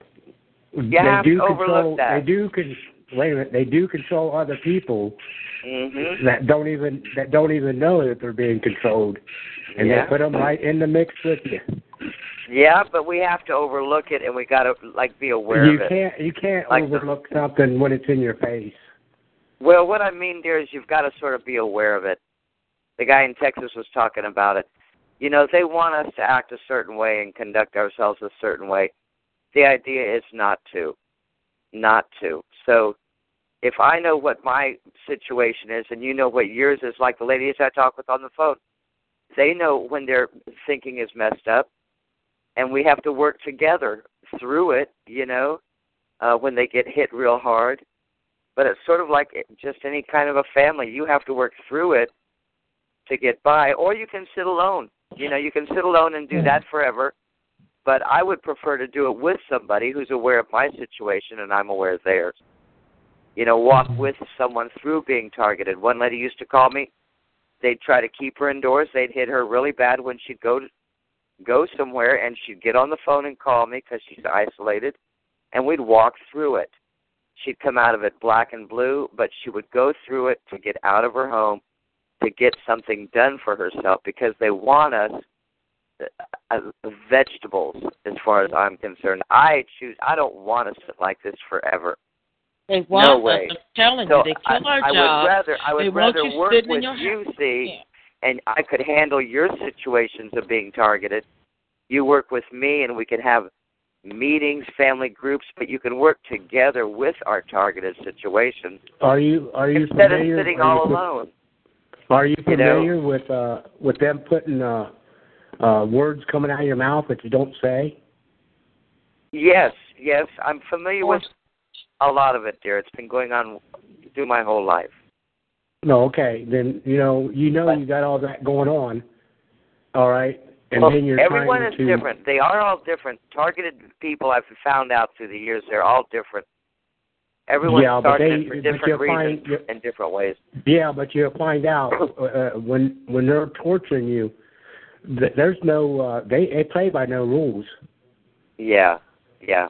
they 0.75 0.97
have 0.97 1.25
do 1.25 1.35
to 1.37 1.47
control. 1.47 1.53
overlook 1.53 1.97
that. 1.99 2.21
They 2.21 2.27
do 2.27 2.49
con- 2.51 2.77
wait 3.15 3.33
a 3.33 3.37
minute. 3.37 3.53
They 3.53 3.65
do 3.65 3.89
control 3.89 4.35
other 4.37 4.57
people 4.63 5.17
Mhm. 5.65 6.25
that 6.25 6.47
don't 6.47 6.69
even 6.69 7.03
that 7.17 7.31
don't 7.31 7.53
even 7.53 7.79
know 7.79 8.07
that 8.07 8.21
they're 8.21 8.33
being 8.33 8.61
controlled, 8.61 9.19
and 9.77 9.89
Yeah. 9.89 10.03
they 10.05 10.09
put 10.09 10.19
them 10.21 10.33
right 10.35 10.61
in 10.61 10.79
the 10.79 10.87
mix 10.87 11.15
with 11.25 11.45
you. 11.45 11.61
Yeah, 12.49 12.83
but 12.91 13.07
we 13.07 13.19
have 13.19 13.45
to 13.45 13.53
overlook 13.55 14.11
it, 14.11 14.23
and 14.23 14.35
we 14.35 14.45
got 14.45 14.63
to 14.65 14.75
like 14.95 15.17
be 15.19 15.31
aware 15.31 15.65
You 15.67 15.75
of 15.75 15.81
it. 15.83 15.83
You 15.85 15.89
can't 15.89 16.21
you 16.21 16.33
can't 16.33 16.71
Like 16.71 16.89
the- 16.89 16.97
overlook 16.97 17.29
something 17.33 17.79
when 17.79 17.93
it's 17.93 18.09
in 18.09 18.21
your 18.21 18.35
face. 18.35 18.75
Well, 19.61 19.87
what 19.87 20.01
I 20.01 20.11
mean, 20.11 20.41
dear, 20.41 20.59
is 20.59 20.69
you've 20.73 20.87
got 20.87 21.03
to 21.03 21.11
sort 21.21 21.35
of 21.35 21.45
be 21.45 21.57
aware 21.57 21.95
of 21.95 22.05
it. 22.07 22.19
The 22.99 23.05
guy 23.05 23.25
in 23.25 23.35
Texas 23.35 23.71
was 23.77 23.87
talking 23.93 24.25
about 24.25 24.57
it. 24.57 24.69
You 25.19 25.29
know, 25.29 25.47
they 25.53 25.65
want 25.65 25.95
us 25.95 26.13
to 26.17 26.23
act 26.23 26.53
a 26.53 26.59
certain 26.67 26.97
way 26.97 27.23
and 27.23 27.35
conduct 27.35 27.77
ourselves 27.77 28.23
a 28.23 28.31
certain 28.41 28.69
way. 28.69 28.91
The 29.55 29.65
idea 29.65 30.17
is 30.17 30.23
not 30.33 30.61
to. 30.73 30.95
Not 31.75 32.07
to. 32.21 32.43
So 32.65 32.97
if 33.63 33.75
I 33.79 34.01
know 34.01 34.17
what 34.17 34.43
my 34.43 34.77
situation 35.07 35.71
is 35.71 35.85
and 35.91 36.03
you 36.03 36.15
know 36.15 36.29
what 36.29 36.49
yours 36.49 36.81
is, 36.83 36.95
like 36.99 37.19
the 37.19 37.25
ladies 37.25 37.55
I 37.61 37.69
talk 37.69 37.99
with 37.99 38.09
on 38.09 38.23
the 38.23 38.31
phone, 38.35 38.57
they 39.37 39.53
know 39.53 39.87
when 39.89 40.07
their 40.07 40.29
thinking 40.67 40.99
is 40.99 41.11
messed 41.15 41.47
up, 41.47 41.69
and 42.57 42.73
we 42.73 42.83
have 42.83 43.03
to 43.03 43.13
work 43.13 43.41
together 43.43 44.05
through 44.39 44.73
it, 44.73 44.91
you 45.07 45.27
know, 45.27 45.61
uh, 46.21 46.35
when 46.35 46.55
they 46.55 46.67
get 46.67 46.89
hit 46.89 47.13
real 47.13 47.39
hard 47.39 47.83
but 48.57 48.67
it's 48.67 48.81
sort 48.87 49.01
of 49.01 49.09
like 49.09 49.31
just 49.61 49.79
any 49.85 50.03
kind 50.03 50.29
of 50.29 50.37
a 50.37 50.45
family. 50.53 50.91
You 50.91 51.07
have 51.07 51.25
to 51.27 51.35
work 51.35 51.53
through 51.69 51.93
it 51.93 52.11
to 53.09 53.17
get 53.17 53.43
by, 53.43 53.73
or 53.73 53.95
you 53.95 54.07
can 54.07 54.27
sit 54.35 54.47
alone. 54.47 54.89
You 55.17 55.29
know, 55.29 55.37
you 55.37 55.51
can 55.51 55.67
sit 55.75 55.85
alone 55.85 56.15
and 56.15 56.29
do 56.29 56.43
that 56.43 56.65
forever. 56.71 57.15
But 57.85 58.03
I 58.07 58.23
would 58.23 58.43
prefer 58.43 58.77
to 58.77 58.87
do 58.87 59.11
it 59.11 59.19
with 59.19 59.39
somebody 59.51 59.91
who's 59.91 60.11
aware 60.11 60.39
of 60.39 60.47
my 60.53 60.69
situation 60.79 61.41
and 61.41 61.53
I'm 61.53 61.71
aware 61.71 61.95
of 61.95 62.01
theirs. 62.05 62.35
You 63.37 63.45
know, 63.45 63.59
walk 63.59 63.87
mm-hmm. 63.87 63.99
with 63.99 64.17
someone 64.37 64.69
through 64.81 65.05
being 65.07 65.31
targeted. 65.31 65.81
One 65.81 65.99
lady 65.99 66.17
used 66.17 66.39
to 66.39 66.45
call 66.45 66.71
me. 66.71 66.91
They'd 67.63 67.81
try 67.81 68.01
to 68.01 68.09
keep 68.09 68.39
her 68.39 68.51
indoors. 68.51 68.89
They'd 68.93 69.13
hit 69.13 69.29
her 69.29 69.47
really 69.47 69.73
bad 69.73 70.01
when 70.01 70.19
she'd 70.27 70.41
go 70.41 70.61
to, 70.61 70.67
go 71.45 71.67
somewhere, 71.77 72.25
and 72.25 72.37
she'd 72.45 72.63
get 72.63 72.77
on 72.77 72.91
the 72.91 72.97
phone 73.05 73.27
and 73.27 73.39
call 73.39 73.67
me 73.67 73.79
because 73.79 74.01
she's 74.09 74.25
isolated, 74.31 74.97
and 75.53 75.65
we'd 75.65 75.81
walk 75.81 76.15
through 76.31 76.57
it 76.57 76.71
she'd 77.45 77.59
come 77.61 77.79
out 77.79 77.95
of 77.95 78.03
it 78.03 78.19
black 78.21 78.53
and 78.53 78.69
blue, 78.69 79.09
but 79.17 79.31
she 79.43 79.51
would 79.51 79.71
go 79.71 79.93
through 80.07 80.29
it 80.29 80.41
to 80.51 80.59
get 80.59 80.77
out 80.83 81.05
of 81.05 81.15
her 81.15 81.29
home, 81.29 81.61
to 82.23 82.31
get 82.31 82.55
something 82.67 83.09
done 83.13 83.39
for 83.45 83.57
herself 83.57 84.01
because 84.05 84.35
they 84.41 84.51
want 84.51 84.95
us 84.95 85.13
uh, 86.51 86.61
vegetables 87.09 87.77
as 88.07 88.15
far 88.25 88.45
as 88.45 88.51
I'm 88.57 88.77
concerned. 88.77 89.23
I 89.31 89.65
choose 89.79 89.97
I 90.07 90.15
don't 90.15 90.35
want 90.35 90.75
to 90.75 90.81
sit 90.87 90.97
like 91.01 91.19
this 91.23 91.35
forever. 91.49 91.97
They 92.69 92.87
want 92.89 93.07
no 93.07 93.19
us. 93.19 93.23
way. 93.23 93.49
I'm 93.51 93.57
telling 93.77 94.09
so 94.09 94.19
you, 94.19 94.25
they 94.25 94.35
kill 94.47 94.67
I, 94.67 94.71
our 94.71 94.85
I 94.85 94.95
job. 94.95 95.23
would 95.23 95.29
rather 95.29 95.59
I 95.67 95.75
would 95.75 95.85
they 95.85 95.89
want 95.89 96.17
rather 96.17 96.29
you 96.29 96.39
work 96.39 96.53
with 96.67 96.83
you, 96.83 97.25
house. 97.25 97.35
see, 97.39 97.81
and 98.23 98.41
I 98.47 98.63
could 98.63 98.81
handle 98.81 99.21
your 99.21 99.49
situations 99.65 100.31
of 100.35 100.49
being 100.49 100.73
targeted. 100.73 101.25
You 101.89 102.05
work 102.05 102.31
with 102.31 102.45
me 102.53 102.85
and 102.85 102.97
we 102.97 103.05
could 103.05 103.21
have 103.21 103.49
meetings, 104.05 104.65
family 104.77 105.09
groups, 105.09 105.45
but 105.57 105.69
you 105.69 105.79
can 105.79 105.99
work 105.99 106.19
together 106.31 106.89
with 106.89 107.17
our 107.27 107.43
targeted 107.43 107.95
situations 108.05 108.81
Are 109.01 109.19
you 109.21 109.51
are 109.55 109.71
you 109.71 109.83
instead 109.83 110.13
of 110.13 110.21
sitting 110.37 110.61
all 110.61 110.87
alone. 110.87 111.29
Are 112.09 112.27
you 112.27 112.37
You 112.47 112.57
know? 112.57 112.81
familiar 112.81 113.01
with 113.01 113.31
uh 113.31 113.63
with 113.81 113.99
them 113.99 114.21
putting 114.21 114.63
uh 114.63 114.91
uh 115.61 115.85
words 115.85 116.23
coming 116.31 116.51
out 116.51 116.61
of 116.61 116.67
your 116.67 116.77
mouth 116.77 117.07
that 117.09 117.23
you 117.23 117.31
don't 117.31 117.55
say? 117.63 117.99
Yes, 119.33 119.73
yes, 119.99 120.27
I'm 120.45 120.61
familiar 120.69 121.07
with 121.07 121.23
a 122.01 122.09
lot 122.09 122.35
of 122.35 122.47
it, 122.47 122.59
dear. 122.63 122.79
It's 122.79 122.91
been 122.97 123.07
going 123.07 123.33
on 123.33 123.61
through 124.15 124.27
my 124.27 124.43
whole 124.43 124.65
life. 124.65 124.91
No, 125.85 126.03
okay. 126.05 126.47
Then 126.51 126.83
you 126.85 126.97
know 126.97 127.31
you 127.33 127.51
know 127.51 127.71
you 127.73 127.87
got 127.87 128.03
all 128.03 128.19
that 128.21 128.45
going 128.45 128.69
on. 128.69 129.03
All 129.95 130.11
right, 130.11 130.41
and 130.71 130.83
well, 130.83 130.91
then 130.91 131.05
you're 131.05 131.19
everyone 131.21 131.63
is 131.65 131.75
to. 131.77 131.85
different. 131.87 132.25
They 132.25 132.39
are 132.39 132.61
all 132.61 132.81
different. 132.85 133.21
Targeted 133.35 133.75
people, 134.01 134.31
I've 134.31 134.45
found 134.63 134.93
out 134.93 135.11
through 135.17 135.29
the 135.29 135.39
years, 135.39 135.63
they're 135.69 135.83
all 135.83 136.05
different. 136.13 136.47
Everyone's 137.49 137.83
Yeah, 137.83 138.01
targeted 138.01 138.45
they- 138.45 138.49
for 138.49 138.61
different 138.61 139.01
reasons 139.01 139.47
find- 139.47 139.71
in 139.71 139.79
different 139.81 140.13
ways. 140.13 140.37
Yeah, 140.67 140.93
but 140.93 141.15
you'll 141.15 141.33
find 141.33 141.67
out 141.67 141.93
uh, 142.19 142.51
when 142.59 142.99
when 143.07 143.27
they're 143.27 143.47
torturing 143.63 144.07
you. 144.07 144.31
That 145.19 145.35
there's 145.35 145.57
no 145.65 146.01
uh, 146.01 146.21
they 146.29 146.47
they 146.47 146.63
play 146.65 146.91
by 146.91 147.07
no 147.07 147.25
rules. 147.25 147.65
Yeah, 148.59 148.99
yeah. 149.41 149.69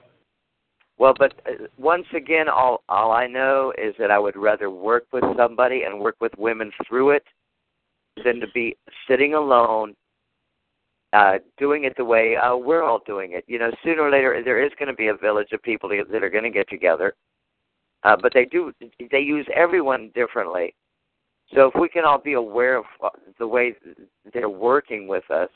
Well, 0.99 1.15
but 1.17 1.35
uh, 1.47 1.67
once 1.79 2.07
again, 2.15 2.49
all 2.49 2.83
all 2.89 3.13
I 3.13 3.27
know 3.29 3.73
is 3.79 3.95
that 3.99 4.11
I 4.11 4.19
would 4.19 4.37
rather 4.37 4.69
work 4.71 5.07
with 5.13 5.25
somebody 5.37 5.85
and 5.85 6.01
work 6.01 6.17
with 6.21 6.33
women 6.37 6.73
through 6.87 7.11
it 7.11 7.25
than 8.25 8.41
to 8.41 8.49
be 8.53 8.77
sitting 9.09 9.35
alone, 9.35 9.95
uh, 11.13 11.39
doing 11.59 11.85
it 11.85 11.97
the 11.97 12.05
way 12.05 12.37
uh, 12.37 12.57
we're 12.57 12.83
all 12.83 13.01
doing 13.07 13.33
it. 13.33 13.45
You 13.47 13.59
know, 13.59 13.71
sooner 13.83 14.03
or 14.03 14.11
later 14.11 14.43
there 14.45 14.65
is 14.65 14.73
going 14.79 14.89
to 14.89 14.95
be 14.95 15.09
a 15.09 15.15
village 15.15 15.49
of 15.53 15.63
people 15.63 15.89
that 15.89 16.23
are 16.23 16.31
going 16.31 16.45
to 16.45 16.51
get 16.51 16.69
together, 16.69 17.15
uh, 18.05 18.17
but 18.21 18.33
they 18.33 18.45
do 18.45 18.73
they 19.11 19.21
use 19.21 19.47
everyone 19.55 20.11
differently. 20.15 20.75
So 21.55 21.67
if 21.67 21.81
we 21.81 21.89
can 21.89 22.05
all 22.05 22.21
be 22.21 22.35
aware 22.35 22.77
of 22.77 22.85
uh, 23.03 23.09
the 23.39 23.47
way 23.47 23.75
they're 24.33 24.49
working 24.49 25.09
with 25.09 25.29
us, 25.31 25.49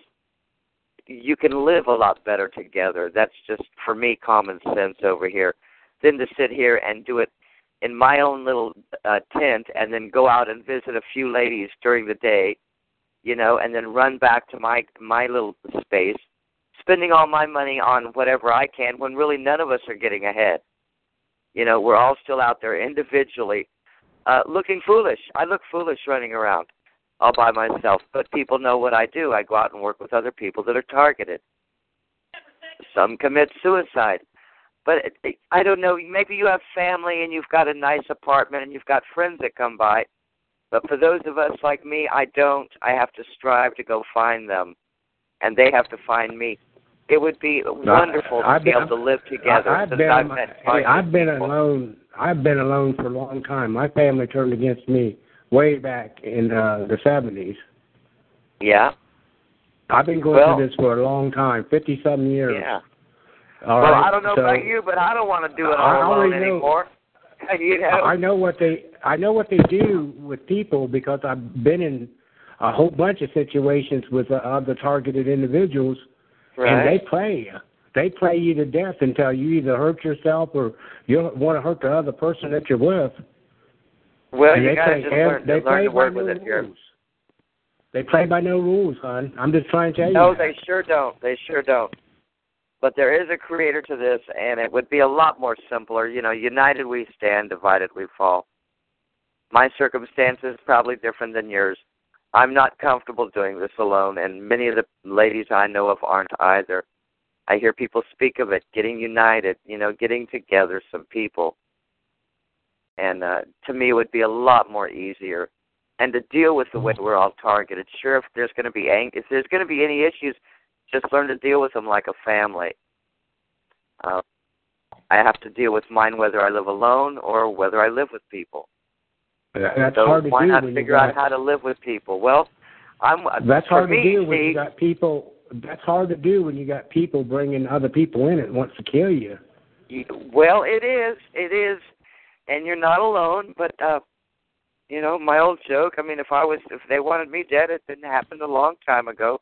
you 1.07 1.37
can 1.37 1.65
live 1.65 1.87
a 1.87 1.93
lot 1.93 2.25
better 2.25 2.49
together. 2.49 3.13
That's 3.15 3.33
just 3.47 3.63
for 3.85 3.95
me 3.95 4.17
common 4.17 4.59
sense 4.75 4.97
over 5.05 5.29
here, 5.29 5.55
than 6.03 6.19
to 6.19 6.27
sit 6.37 6.51
here 6.51 6.79
and 6.79 7.05
do 7.05 7.19
it 7.19 7.31
in 7.83 7.95
my 7.95 8.21
own 8.21 8.45
little 8.45 8.73
uh, 9.05 9.21
tent 9.39 9.67
and 9.75 9.93
then 9.93 10.09
go 10.09 10.29
out 10.29 10.49
and 10.49 10.65
visit 10.65 10.97
a 10.97 11.01
few 11.13 11.31
ladies 11.31 11.69
during 11.83 12.07
the 12.07 12.15
day, 12.15 12.57
you 13.25 13.35
know, 13.35 13.59
and 13.59 13.75
then 13.75 13.93
run 13.93 14.19
back 14.19 14.49
to 14.51 14.61
my 14.61 14.85
my 15.01 15.27
little 15.27 15.57
space, 15.81 16.17
spending 16.79 17.11
all 17.11 17.27
my 17.27 17.47
money 17.47 17.81
on 17.81 18.05
whatever 18.13 18.53
I 18.53 18.67
can 18.69 18.99
when 18.99 19.15
really 19.15 19.39
none 19.39 19.61
of 19.61 19.71
us 19.71 19.81
are 19.89 19.95
getting 19.95 20.27
ahead. 20.27 20.61
You 21.55 21.65
know, 21.65 21.81
we're 21.81 21.97
all 21.97 22.17
still 22.23 22.41
out 22.41 22.61
there 22.61 22.81
individually, 22.81 23.69
uh, 24.27 24.43
looking 24.47 24.81
foolish. 24.87 25.21
I 25.35 25.45
look 25.45 25.63
foolish 25.71 26.01
running 26.07 26.33
around 26.33 26.67
all 27.21 27.33
by 27.35 27.51
myself, 27.51 28.03
but 28.13 28.31
people 28.33 28.59
know 28.59 28.77
what 28.77 28.93
I 28.93 29.07
do. 29.07 29.33
I 29.33 29.43
go 29.43 29.57
out 29.57 29.73
and 29.73 29.83
work 29.83 30.01
with 30.01 30.13
other 30.13 30.33
people 30.33 30.63
that 30.65 30.77
are 30.77 30.83
targeted. 30.83 31.41
Some 32.95 33.17
commit 33.17 33.51
suicide. 33.63 34.21
But 34.85 34.97
I 35.51 35.63
don't 35.63 35.81
know, 35.81 35.97
maybe 35.97 36.35
you 36.35 36.45
have 36.47 36.61
family 36.75 37.23
and 37.23 37.33
you've 37.33 37.49
got 37.51 37.69
a 37.69 37.73
nice 37.73 38.05
apartment 38.11 38.65
and 38.65 38.73
you've 38.73 38.85
got 38.85 39.03
friends 39.15 39.39
that 39.41 39.55
come 39.55 39.79
by. 39.79 40.05
But 40.75 40.89
for 40.89 40.97
those 40.97 41.21
of 41.25 41.39
us 41.39 41.53
like 41.63 41.85
me, 41.87 42.09
I 42.13 42.25
don't. 42.35 42.69
I 42.83 42.91
have 42.91 43.13
to 43.13 43.23
strive 43.37 43.77
to 43.77 43.85
go 43.85 44.03
find 44.13 44.51
them, 44.51 44.75
and 45.41 45.57
they 45.57 45.71
have 45.73 45.89
to 45.91 45.97
find 46.05 46.37
me. 46.37 46.59
It 47.09 47.21
would 47.21 47.39
be 47.39 47.63
wonderful 47.65 48.41
to 48.41 48.45
I've 48.49 48.65
be 48.65 48.73
been- 48.73 48.83
able 48.83 48.97
to 48.97 49.01
live 49.05 49.21
together. 49.31 49.71
I, 49.71 49.83
I've 49.83 49.91
been 49.91 50.11
I've 50.11 50.27
hey, 50.65 50.85
I've 50.85 51.13
been 51.13 51.29
alone. 51.29 51.97
I've 52.19 52.43
been 52.43 52.59
alone 52.59 52.95
for 52.97 53.07
a 53.07 53.11
long 53.11 53.45
time. 53.45 53.71
My 53.71 53.87
family 53.87 54.27
turned 54.27 54.53
against 54.53 54.89
me 54.89 55.17
way 55.53 55.79
back 55.79 56.19
in 56.25 56.51
uh, 56.51 56.87
the 56.89 56.99
seventies. 57.05 57.55
Yeah. 58.61 58.95
I've 59.91 60.07
been 60.07 60.21
going 60.21 60.39
Well- 60.39 60.57
through 60.57 60.67
this 60.67 60.75
for 60.75 60.99
a 60.99 61.05
long 61.05 61.31
time, 61.31 61.67
fifty 61.71 62.01
some 62.03 62.27
years. 62.27 62.57
Yeah. 62.61 62.81
All 63.65 63.81
well, 63.81 63.93
right, 63.93 64.09
I 64.09 64.11
don't 64.11 64.25
know 64.25 64.35
so 64.35 64.43
about 64.43 64.65
you, 64.65 64.83
but 64.85 64.99
I 64.99 65.15
don't 65.15 65.29
want 65.29 65.49
to 65.49 65.57
do 65.57 65.71
it 65.71 65.75
I 65.77 66.01
all 66.03 66.15
alone 66.15 66.31
know- 66.31 66.37
anymore. 66.37 66.89
you 67.61 67.81
know. 67.81 67.89
I 67.89 68.17
know 68.17 68.35
what 68.35 68.59
they 68.59 68.87
I 69.05 69.17
know 69.17 69.33
what 69.33 69.51
they 69.51 69.59
do 69.69 70.13
with 70.19 70.47
people 70.47 70.89
because 70.89 71.21
I've 71.25 71.63
been 71.63 71.83
in 71.83 72.09
a 72.61 72.73
whole 72.73 72.91
bunch 72.91 73.21
of 73.21 73.31
situations 73.35 74.05
with 74.11 74.31
uh, 74.31 74.37
other 74.37 74.75
targeted 74.75 75.29
individuals, 75.29 75.99
and 76.57 76.87
they 76.87 76.99
play 77.09 77.47
you. 77.47 77.59
They 77.95 78.11
play 78.11 78.37
you 78.37 78.55
to 78.55 78.65
death 78.65 78.97
until 79.01 79.33
you 79.33 79.51
either 79.59 79.77
hurt 79.77 80.03
yourself 80.05 80.51
or 80.55 80.73
you 81.07 81.31
want 81.37 81.57
to 81.57 81.63
hurt 81.63 81.81
the 81.81 81.93
other 81.93 82.13
person 82.13 82.51
that 82.51 82.69
you're 82.69 82.79
with. 82.79 83.13
Well, 84.33 84.55
And 84.55 84.65
you 84.65 84.75
got 84.75 84.87
to 84.87 85.01
just 85.01 85.13
learn, 85.13 85.47
they 85.47 85.53
learn 85.55 85.63
play 85.63 85.83
to 85.85 85.91
work 85.91 86.15
with 86.15 86.27
no 86.27 86.33
it 86.33 86.43
here. 86.43 86.69
They 87.93 88.03
play 88.03 88.27
by 88.27 88.41
no 88.41 88.59
rules, 88.59 88.97
hon. 89.01 89.33
I'm 89.39 89.53
just 89.53 89.69
trying 89.69 89.93
to 89.93 90.01
tell 90.01 90.09
you. 90.09 90.15
No, 90.15 90.35
they 90.35 90.57
sure 90.67 90.83
don't. 90.83 91.21
They 91.23 91.39
sure 91.47 91.63
don't. 91.63 91.95
But 92.85 92.97
there 92.97 93.19
is 93.19 93.31
a 93.31 93.39
creator 93.39 93.81
to 93.81 93.97
this, 93.97 94.21
and 94.39 94.61
it 94.61 94.71
would 94.71 94.91
be 94.91 94.99
a 94.99 95.09
lot 95.09 95.41
more 95.41 95.57
simpler. 95.71 96.07
You 96.07 96.21
know, 96.21 96.33
united 96.33 96.85
we 96.85 97.07
stand, 97.17 97.49
divided 97.49 97.89
we 97.97 98.05
fall. 98.15 98.47
My 99.51 99.71
circumstances 99.79 100.57
are 100.57 100.67
probably 100.67 100.97
different 100.97 101.33
than 101.33 101.49
yours. 101.49 101.79
I'm 102.35 102.53
not 102.53 102.77
comfortable 102.77 103.31
doing 103.31 103.59
this 103.59 103.73
alone, 103.79 104.19
and 104.19 104.47
many 104.47 104.69
of 104.69 104.75
the 104.75 104.85
ladies 105.03 105.47
I 105.51 105.67
know 105.67 105.89
of 105.89 105.97
aren't 106.03 106.33
either. 106.41 106.85
I 107.49 107.57
hear 107.57 107.73
people 107.73 108.03
speak 108.13 108.39
of 108.39 108.53
it, 108.53 108.67
getting 108.75 109.01
united, 109.01 109.57
you 109.65 109.79
know, 109.79 109.95
getting 109.99 110.27
together, 110.27 110.83
some 110.93 111.07
people. 111.07 111.57
And 112.99 113.25
uh, 113.25 113.41
to 113.65 113.73
me, 113.73 113.89
it 113.89 113.95
would 113.95 114.11
be 114.11 114.21
a 114.21 114.29
lot 114.29 114.71
more 114.71 114.91
easier. 114.91 115.49
And 116.01 116.13
to 116.13 116.21
deal 116.31 116.55
with 116.55 116.69
the 116.75 116.81
way 116.81 116.93
we're 117.01 117.17
all 117.17 117.33
targeted. 117.41 117.87
Sure, 118.03 118.19
if 118.19 118.25
there's 118.35 118.53
going 118.55 118.65
to 118.65 118.71
be 118.71 118.91
ang- 118.91 119.13
if 119.15 119.25
there's 119.31 119.47
going 119.51 119.63
to 119.63 119.67
be 119.67 119.83
any 119.83 120.03
issues, 120.03 120.37
just 121.01 121.13
learn 121.13 121.29
to 121.29 121.37
deal 121.37 121.61
with 121.61 121.73
them 121.73 121.87
like 121.87 122.07
a 122.07 122.13
family. 122.25 122.73
Uh, 124.03 124.21
I 125.11 125.17
have 125.17 125.41
to 125.41 125.51
deal 125.51 125.73
with 125.73 125.85
mine 125.91 126.17
whether 126.17 126.41
I 126.41 126.51
live 126.51 126.67
alone 126.67 127.19
or 127.19 127.55
whether 127.55 127.81
I 127.81 127.89
live 127.89 128.09
with 128.13 128.23
people. 128.31 128.69
That- 129.55 129.77
That's 129.77 129.97
so 129.97 130.07
hard 130.07 130.25
to 130.25 130.31
why 130.31 130.43
do 130.43 130.53
not 130.53 130.65
figure 130.65 130.97
out 130.97 131.15
how 131.15 131.29
to 131.29 131.39
live 131.39 131.63
with 131.63 131.81
people? 131.81 132.21
Well, 132.21 132.49
I'm 133.01 133.27
That's 133.47 133.67
hard 133.67 133.91
me, 133.91 134.03
to 134.03 134.13
do 134.13 134.25
when 134.25 134.39
you 134.41 134.55
got 134.55 134.77
people. 134.77 135.33
That's 135.53 135.83
hard 135.83 136.09
to 136.09 136.17
do 136.17 136.43
when 136.43 136.57
you 136.57 136.65
got 136.65 136.89
people 136.91 137.23
bringing 137.23 137.67
other 137.67 137.89
people 137.89 138.29
in 138.29 138.39
that 138.39 138.53
wants 138.53 138.77
to 138.77 138.83
kill 138.83 139.11
you. 139.11 139.39
You- 139.89 140.07
Well, 140.33 140.63
it 140.63 140.83
is. 140.83 141.19
It 141.35 141.53
is. 141.53 141.81
And 142.49 142.67
you're 142.67 142.77
not 142.77 143.01
alone, 143.01 143.55
but 143.57 143.73
uh 143.81 144.01
you 144.91 145.01
know, 145.01 145.19
my 145.19 145.39
old 145.39 145.59
joke, 145.67 145.95
I 145.99 146.03
mean 146.03 146.19
if 146.19 146.31
I 146.31 146.45
was 146.45 146.61
if 146.71 146.81
they 146.89 147.01
wanted 147.01 147.31
me 147.31 147.45
dead, 147.49 147.71
it 147.71 147.83
didn't 147.89 148.05
happen 148.05 148.41
a 148.43 148.47
long 148.47 148.75
time 148.85 149.09
ago. 149.09 149.41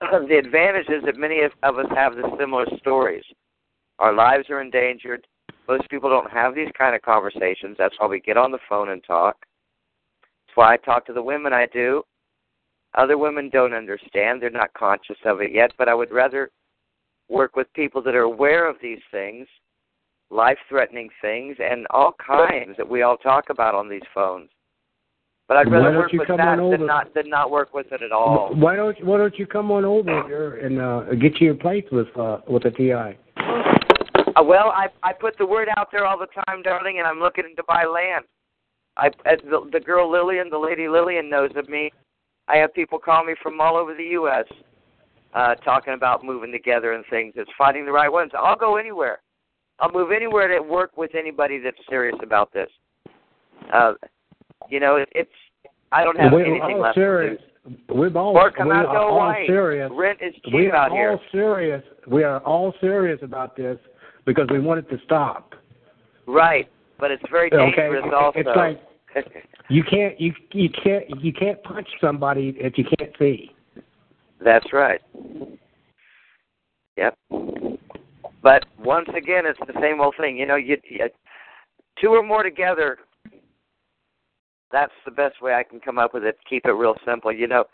The 0.00 0.38
advantage 0.38 0.88
is 0.88 1.02
that 1.04 1.16
many 1.16 1.40
of, 1.42 1.52
of 1.62 1.78
us 1.78 1.90
have 1.94 2.16
the 2.16 2.28
similar 2.38 2.66
stories. 2.78 3.24
Our 3.98 4.14
lives 4.14 4.48
are 4.48 4.62
endangered. 4.62 5.26
Most 5.68 5.88
people 5.90 6.08
don't 6.08 6.30
have 6.30 6.54
these 6.54 6.70
kind 6.76 6.94
of 6.94 7.02
conversations. 7.02 7.76
That's 7.78 7.94
why 7.98 8.06
we 8.06 8.20
get 8.20 8.36
on 8.36 8.50
the 8.50 8.58
phone 8.68 8.90
and 8.90 9.04
talk. 9.04 9.36
That's 10.22 10.56
why 10.56 10.72
I 10.72 10.76
talk 10.78 11.06
to 11.06 11.12
the 11.12 11.22
women 11.22 11.52
I 11.52 11.66
do. 11.66 12.02
Other 12.94 13.18
women 13.18 13.50
don't 13.50 13.74
understand. 13.74 14.42
They're 14.42 14.50
not 14.50 14.72
conscious 14.74 15.18
of 15.24 15.40
it 15.40 15.52
yet, 15.52 15.70
but 15.78 15.88
I 15.88 15.94
would 15.94 16.10
rather 16.10 16.50
work 17.28 17.54
with 17.54 17.72
people 17.74 18.02
that 18.02 18.16
are 18.16 18.22
aware 18.22 18.68
of 18.68 18.76
these 18.82 18.98
things, 19.12 19.46
life 20.30 20.58
threatening 20.68 21.08
things, 21.22 21.56
and 21.60 21.86
all 21.90 22.14
kinds 22.26 22.76
that 22.76 22.88
we 22.88 23.02
all 23.02 23.16
talk 23.16 23.50
about 23.50 23.74
on 23.74 23.88
these 23.88 24.02
phones. 24.12 24.50
But 25.50 25.56
I'd 25.56 25.72
rather 25.72 25.90
don't 25.90 25.96
work 25.96 26.12
you 26.12 26.20
with 26.20 26.28
come 26.28 26.36
that 26.36 26.58
than 26.58 26.86
not 26.86 27.12
than 27.12 27.28
not 27.28 27.50
work 27.50 27.74
with 27.74 27.90
it 27.90 28.02
at 28.02 28.12
all. 28.12 28.54
Why 28.54 28.76
don't 28.76 29.04
Why 29.04 29.18
don't 29.18 29.36
you 29.36 29.48
come 29.48 29.72
on 29.72 29.84
over 29.84 30.22
here 30.28 30.58
and 30.64 30.80
uh, 30.80 31.12
get 31.14 31.40
you 31.40 31.50
a 31.50 31.54
place 31.56 31.82
with 31.90 32.06
uh, 32.16 32.38
with 32.46 32.66
a 32.66 32.70
TI? 32.70 33.18
Uh, 34.36 34.44
well, 34.44 34.70
I 34.70 34.86
I 35.02 35.12
put 35.12 35.36
the 35.38 35.46
word 35.46 35.66
out 35.76 35.88
there 35.90 36.06
all 36.06 36.16
the 36.16 36.28
time, 36.46 36.62
darling, 36.62 36.98
and 37.00 37.06
I'm 37.08 37.18
looking 37.18 37.52
to 37.56 37.64
buy 37.66 37.84
land. 37.84 38.26
I 38.96 39.08
as 39.26 39.40
the, 39.42 39.68
the 39.72 39.80
girl 39.80 40.08
Lillian, 40.08 40.50
the 40.50 40.56
lady 40.56 40.86
Lillian 40.86 41.28
knows 41.28 41.50
of 41.56 41.68
me. 41.68 41.90
I 42.46 42.58
have 42.58 42.72
people 42.72 43.00
call 43.00 43.24
me 43.24 43.34
from 43.42 43.60
all 43.60 43.76
over 43.76 43.92
the 43.92 44.10
U.S. 44.20 44.44
Uh, 45.34 45.56
talking 45.56 45.94
about 45.94 46.24
moving 46.24 46.52
together 46.52 46.92
and 46.92 47.04
things. 47.10 47.32
It's 47.34 47.50
finding 47.58 47.84
the 47.86 47.92
right 47.92 48.12
ones. 48.12 48.30
I'll 48.38 48.54
go 48.54 48.76
anywhere. 48.76 49.18
I'll 49.80 49.90
move 49.90 50.12
anywhere 50.12 50.46
to 50.46 50.62
work 50.62 50.96
with 50.96 51.16
anybody 51.16 51.58
that's 51.58 51.76
serious 51.88 52.18
about 52.22 52.52
this. 52.52 52.68
Uh, 53.74 53.94
you 54.68 54.80
know, 54.80 54.96
it, 54.96 55.08
it's 55.12 55.30
I 55.92 56.04
don't 56.04 56.18
have 56.18 56.32
we're 56.32 56.44
anything 56.44 56.78
left 56.80 56.94
serious. 56.94 57.40
to 57.88 57.94
We're 57.94 58.16
all 58.16 58.36
Or 58.36 58.50
come 58.50 58.68
we 58.68 58.74
out 58.74 58.86
are 58.86 58.96
all 58.96 59.34
serious. 59.46 59.90
Rent 59.94 60.18
is 60.22 60.34
cheap 60.44 60.54
we 60.54 60.66
are 60.70 60.76
out 60.76 60.90
all 60.90 60.96
here. 60.96 61.18
serious. 61.32 61.82
We 62.06 62.22
are 62.24 62.40
all 62.40 62.74
serious 62.80 63.18
about 63.22 63.56
this 63.56 63.78
because 64.24 64.46
we 64.50 64.60
want 64.60 64.78
it 64.80 64.90
to 64.90 64.98
stop. 65.04 65.54
Right, 66.26 66.68
but 66.98 67.10
it's 67.10 67.22
very 67.30 67.48
Okay, 67.52 67.74
dangerous 67.76 68.04
also. 68.14 68.38
it's 68.38 68.48
like 68.54 68.80
you 69.68 69.82
can't 69.82 70.20
you 70.20 70.32
you 70.52 70.68
can't 70.70 71.04
you 71.22 71.32
can't 71.32 71.60
punch 71.64 71.88
somebody 72.00 72.52
that 72.62 72.78
you 72.78 72.84
can't 72.98 73.12
see. 73.18 73.50
That's 74.42 74.72
right. 74.72 75.00
Yep. 76.96 77.18
But 78.42 78.64
once 78.78 79.08
again, 79.16 79.44
it's 79.46 79.58
the 79.66 79.78
same 79.80 80.00
old 80.00 80.14
thing. 80.18 80.36
You 80.36 80.46
know, 80.46 80.56
you, 80.56 80.76
you 80.88 81.08
two 82.00 82.08
or 82.08 82.22
more 82.22 82.42
together. 82.42 82.98
That's 84.72 84.92
the 85.04 85.10
best 85.10 85.42
way 85.42 85.54
I 85.54 85.62
can 85.62 85.80
come 85.80 85.98
up 85.98 86.14
with 86.14 86.24
it. 86.24 86.38
Keep 86.48 86.66
it 86.66 86.72
real 86.72 86.94
simple. 87.04 87.32
You 87.32 87.48
know, 87.48 87.64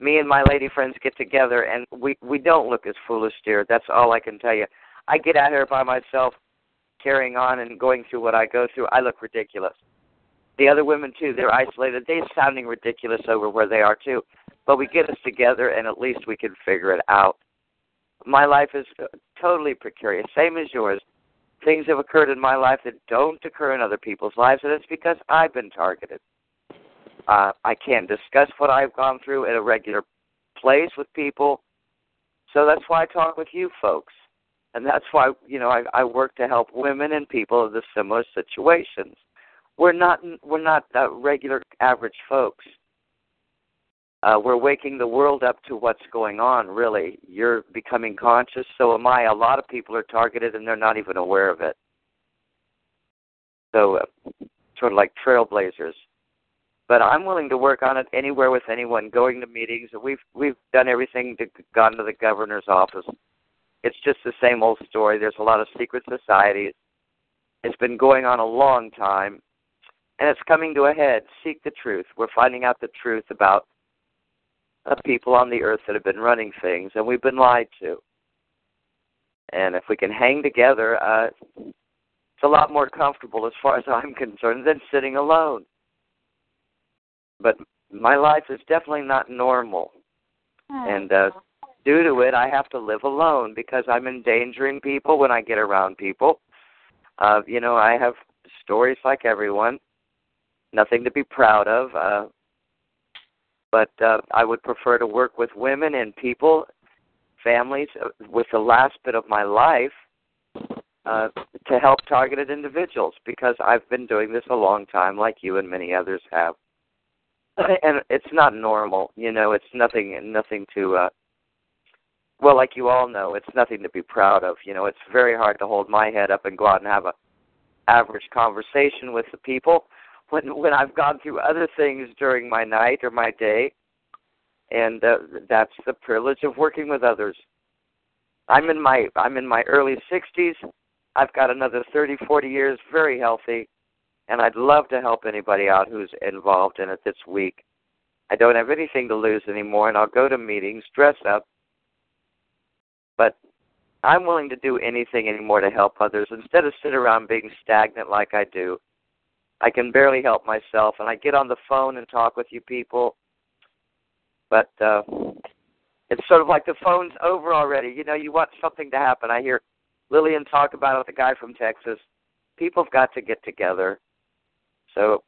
me 0.00 0.18
and 0.18 0.28
my 0.28 0.42
lady 0.48 0.68
friends 0.68 0.94
get 1.02 1.16
together, 1.16 1.62
and 1.62 1.86
we 1.96 2.16
we 2.22 2.38
don't 2.38 2.70
look 2.70 2.86
as 2.86 2.94
foolish, 3.06 3.34
dear. 3.44 3.64
That's 3.68 3.84
all 3.92 4.12
I 4.12 4.20
can 4.20 4.38
tell 4.38 4.54
you. 4.54 4.66
I 5.08 5.18
get 5.18 5.36
out 5.36 5.50
here 5.50 5.66
by 5.66 5.82
myself, 5.82 6.34
carrying 7.02 7.36
on 7.36 7.60
and 7.60 7.78
going 7.78 8.04
through 8.08 8.22
what 8.22 8.34
I 8.34 8.46
go 8.46 8.66
through, 8.74 8.86
I 8.92 9.00
look 9.00 9.22
ridiculous. 9.22 9.74
The 10.58 10.68
other 10.68 10.84
women 10.84 11.12
too, 11.18 11.32
they're 11.34 11.54
isolated. 11.54 12.04
They're 12.06 12.26
sounding 12.34 12.66
ridiculous 12.66 13.22
over 13.28 13.48
where 13.48 13.68
they 13.68 13.80
are 13.80 13.96
too. 13.96 14.22
But 14.66 14.76
we 14.78 14.86
get 14.86 15.08
us 15.08 15.16
together, 15.24 15.70
and 15.70 15.86
at 15.86 15.98
least 15.98 16.26
we 16.26 16.36
can 16.36 16.54
figure 16.64 16.92
it 16.92 17.00
out. 17.08 17.38
My 18.26 18.44
life 18.44 18.70
is 18.74 18.86
uh, 19.02 19.06
totally 19.40 19.74
precarious, 19.74 20.26
same 20.36 20.58
as 20.58 20.66
yours. 20.74 21.00
Things 21.64 21.86
have 21.86 21.98
occurred 21.98 22.30
in 22.30 22.38
my 22.38 22.56
life 22.56 22.80
that 22.84 22.94
don't 23.08 23.42
occur 23.44 23.74
in 23.74 23.80
other 23.80 23.96
people's 23.96 24.34
lives, 24.36 24.60
and 24.62 24.72
it's 24.72 24.84
because 24.88 25.16
I've 25.28 25.54
been 25.54 25.70
targeted. 25.70 26.20
Uh, 27.28 27.52
I 27.64 27.74
can't 27.74 28.08
discuss 28.08 28.50
what 28.58 28.70
I've 28.70 28.94
gone 28.94 29.18
through 29.24 29.46
at 29.46 29.54
a 29.54 29.62
regular 29.62 30.02
place 30.60 30.90
with 30.96 31.06
people, 31.14 31.62
so 32.52 32.66
that's 32.66 32.82
why 32.88 33.02
I 33.02 33.06
talk 33.06 33.36
with 33.36 33.48
you 33.52 33.70
folks, 33.80 34.12
and 34.74 34.84
that's 34.84 35.04
why 35.12 35.32
you 35.46 35.58
know 35.58 35.68
I, 35.68 35.82
I 35.92 36.04
work 36.04 36.34
to 36.36 36.48
help 36.48 36.68
women 36.74 37.12
and 37.12 37.28
people 37.28 37.66
in 37.66 37.72
the 37.72 37.82
similar 37.96 38.24
situations. 38.34 39.14
We're 39.78 39.92
not 39.92 40.20
we're 40.42 40.62
not 40.62 40.84
uh, 40.94 41.10
regular 41.10 41.62
average 41.80 42.16
folks 42.28 42.64
uh, 44.22 44.38
we're 44.42 44.56
waking 44.56 44.98
the 44.98 45.06
world 45.06 45.42
up 45.42 45.62
to 45.64 45.76
what's 45.76 46.02
going 46.12 46.40
on, 46.40 46.68
really. 46.68 47.18
You're 47.26 47.64
becoming 47.72 48.14
conscious, 48.14 48.66
so 48.76 48.94
am 48.94 49.06
I. 49.06 49.24
A 49.24 49.34
lot 49.34 49.58
of 49.58 49.66
people 49.68 49.96
are 49.96 50.02
targeted 50.02 50.54
and 50.54 50.66
they're 50.66 50.76
not 50.76 50.98
even 50.98 51.16
aware 51.16 51.48
of 51.48 51.62
it. 51.62 51.76
So, 53.72 53.96
uh, 53.96 54.44
sort 54.78 54.92
of 54.92 54.96
like 54.96 55.12
trailblazers. 55.24 55.94
But 56.90 57.02
I'm 57.02 57.24
willing 57.24 57.48
to 57.50 57.56
work 57.56 57.82
on 57.84 57.96
it 57.96 58.08
anywhere 58.12 58.50
with 58.50 58.64
anyone, 58.68 59.10
going 59.10 59.40
to 59.42 59.46
meetings. 59.46 59.90
We've 60.02 60.18
we've 60.34 60.56
done 60.72 60.88
everything 60.88 61.36
to 61.36 61.46
gone 61.72 61.92
to 61.92 62.02
the 62.02 62.14
governor's 62.20 62.64
office. 62.66 63.04
It's 63.84 63.96
just 64.04 64.18
the 64.24 64.32
same 64.42 64.64
old 64.64 64.78
story. 64.88 65.16
There's 65.16 65.36
a 65.38 65.44
lot 65.44 65.60
of 65.60 65.68
secret 65.78 66.02
societies. 66.10 66.72
It's 67.62 67.76
been 67.76 67.96
going 67.96 68.24
on 68.24 68.40
a 68.40 68.44
long 68.44 68.90
time, 68.90 69.40
and 70.18 70.28
it's 70.28 70.40
coming 70.48 70.74
to 70.74 70.86
a 70.86 70.92
head. 70.92 71.22
Seek 71.44 71.62
the 71.62 71.70
truth. 71.80 72.06
We're 72.16 72.26
finding 72.34 72.64
out 72.64 72.80
the 72.80 72.90
truth 73.00 73.24
about 73.30 73.68
of 74.84 74.98
people 75.04 75.36
on 75.36 75.48
the 75.48 75.62
earth 75.62 75.80
that 75.86 75.94
have 75.94 76.02
been 76.02 76.18
running 76.18 76.50
things, 76.60 76.90
and 76.96 77.06
we've 77.06 77.22
been 77.22 77.36
lied 77.36 77.68
to. 77.82 77.98
And 79.52 79.76
if 79.76 79.84
we 79.88 79.96
can 79.96 80.10
hang 80.10 80.42
together, 80.42 81.00
uh, 81.00 81.28
it's 81.56 82.42
a 82.42 82.48
lot 82.48 82.72
more 82.72 82.88
comfortable, 82.88 83.46
as 83.46 83.52
far 83.62 83.78
as 83.78 83.84
I'm 83.86 84.12
concerned, 84.12 84.66
than 84.66 84.80
sitting 84.92 85.14
alone. 85.14 85.66
But 87.40 87.56
my 87.92 88.16
life 88.16 88.44
is 88.50 88.60
definitely 88.68 89.02
not 89.02 89.30
normal, 89.30 89.92
and 90.68 91.12
uh, 91.12 91.30
due 91.84 92.02
to 92.02 92.20
it, 92.20 92.34
I 92.34 92.48
have 92.48 92.68
to 92.70 92.78
live 92.78 93.02
alone 93.04 93.54
because 93.54 93.84
I'm 93.88 94.06
endangering 94.06 94.80
people 94.80 95.18
when 95.18 95.30
I 95.30 95.40
get 95.40 95.58
around 95.58 95.96
people. 95.96 96.40
Uh, 97.18 97.40
you 97.46 97.60
know, 97.60 97.76
I 97.76 97.98
have 97.98 98.14
stories 98.62 98.98
like 99.04 99.24
everyone, 99.24 99.78
nothing 100.72 101.04
to 101.04 101.10
be 101.10 101.24
proud 101.24 101.66
of. 101.66 101.94
Uh, 101.94 102.28
but 103.72 103.90
uh, 104.02 104.18
I 104.32 104.44
would 104.44 104.62
prefer 104.62 104.98
to 104.98 105.06
work 105.06 105.38
with 105.38 105.50
women 105.54 105.94
and 105.96 106.14
people, 106.16 106.66
families, 107.42 107.88
uh, 108.04 108.08
with 108.28 108.46
the 108.52 108.58
last 108.58 108.94
bit 109.04 109.14
of 109.14 109.28
my 109.28 109.42
life 109.42 109.92
uh, 111.06 111.28
to 111.66 111.78
help 111.78 112.00
targeted 112.08 112.50
individuals 112.50 113.14
because 113.24 113.54
I've 113.60 113.88
been 113.88 114.06
doing 114.06 114.32
this 114.32 114.44
a 114.50 114.54
long 114.54 114.86
time, 114.86 115.16
like 115.16 115.36
you 115.40 115.58
and 115.58 115.68
many 115.68 115.94
others 115.94 116.22
have. 116.32 116.54
And 117.58 118.00
it's 118.08 118.32
not 118.32 118.54
normal, 118.54 119.12
you 119.16 119.32
know. 119.32 119.52
It's 119.52 119.64
nothing, 119.74 120.18
nothing 120.32 120.66
to. 120.74 120.96
uh 120.96 121.08
well, 122.42 122.56
like 122.56 122.74
you 122.74 122.88
all 122.88 123.06
know, 123.06 123.34
it's 123.34 123.54
nothing 123.54 123.82
to 123.82 123.90
be 123.90 124.00
proud 124.00 124.44
of. 124.44 124.56
You 124.64 124.72
know, 124.72 124.86
it's 124.86 124.98
very 125.12 125.36
hard 125.36 125.58
to 125.58 125.66
hold 125.66 125.90
my 125.90 126.10
head 126.10 126.30
up 126.30 126.46
and 126.46 126.56
go 126.56 126.66
out 126.66 126.80
and 126.80 126.86
have 126.86 127.04
a 127.04 127.12
average 127.88 128.28
conversation 128.32 129.12
with 129.12 129.26
the 129.30 129.38
people 129.38 129.86
when 130.30 130.56
when 130.56 130.72
I've 130.72 130.94
gone 130.94 131.18
through 131.22 131.40
other 131.40 131.68
things 131.76 132.08
during 132.18 132.48
my 132.48 132.64
night 132.64 133.00
or 133.02 133.10
my 133.10 133.32
day, 133.38 133.72
and 134.70 135.02
uh, 135.04 135.18
that's 135.48 135.72
the 135.86 135.92
privilege 135.92 136.42
of 136.44 136.56
working 136.56 136.88
with 136.88 137.02
others. 137.02 137.36
I'm 138.48 138.70
in 138.70 138.80
my 138.80 139.08
I'm 139.16 139.36
in 139.36 139.46
my 139.46 139.62
early 139.62 139.96
60s. 140.10 140.54
I've 141.16 141.32
got 141.32 141.50
another 141.50 141.84
30, 141.92 142.16
40 142.26 142.48
years, 142.48 142.78
very 142.92 143.18
healthy, 143.18 143.68
and 144.30 144.40
I'd 144.40 144.54
love 144.54 144.88
to 144.88 145.00
help 145.00 145.24
anybody 145.26 145.68
out 145.68 145.88
who's 145.88 146.10
involved 146.22 146.78
in 146.78 146.88
it 146.88 147.00
this 147.04 147.16
week. 147.26 147.64
I 148.30 148.36
don't 148.36 148.54
have 148.54 148.70
anything 148.70 149.08
to 149.08 149.16
lose 149.16 149.42
anymore, 149.48 149.88
and 149.88 149.98
I'll 149.98 150.06
go 150.06 150.28
to 150.28 150.38
meetings, 150.38 150.84
dress 150.94 151.16
up, 151.28 151.46
but 153.18 153.36
I'm 154.04 154.24
willing 154.24 154.48
to 154.50 154.56
do 154.56 154.78
anything 154.78 155.28
anymore 155.28 155.60
to 155.60 155.68
help 155.68 155.96
others 156.00 156.28
instead 156.30 156.64
of 156.64 156.72
sit 156.80 156.94
around 156.94 157.26
being 157.26 157.50
stagnant 157.60 158.08
like 158.08 158.32
I 158.32 158.44
do. 158.44 158.78
I 159.60 159.68
can 159.68 159.90
barely 159.90 160.22
help 160.22 160.46
myself, 160.46 160.94
and 161.00 161.08
I 161.08 161.16
get 161.16 161.34
on 161.34 161.48
the 161.48 161.56
phone 161.68 161.96
and 161.96 162.08
talk 162.08 162.36
with 162.36 162.46
you 162.50 162.60
people. 162.60 163.16
But 164.48 164.70
uh, 164.80 165.02
it's 166.08 166.26
sort 166.28 166.40
of 166.40 166.46
like 166.46 166.64
the 166.64 166.74
phone's 166.82 167.12
over 167.22 167.52
already. 167.52 167.88
You 167.88 168.04
know, 168.04 168.14
you 168.14 168.32
want 168.32 168.50
something 168.60 168.90
to 168.92 168.96
happen. 168.96 169.30
I 169.30 169.42
hear 169.42 169.60
Lillian 170.08 170.44
talk 170.44 170.72
about 170.72 171.00
it, 171.00 171.06
the 171.06 171.12
guy 171.12 171.34
from 171.34 171.52
Texas. 171.54 171.98
People 172.56 172.84
have 172.84 172.92
got 172.92 173.12
to 173.14 173.20
get 173.20 173.42
together. 173.44 173.98
So 174.94 175.22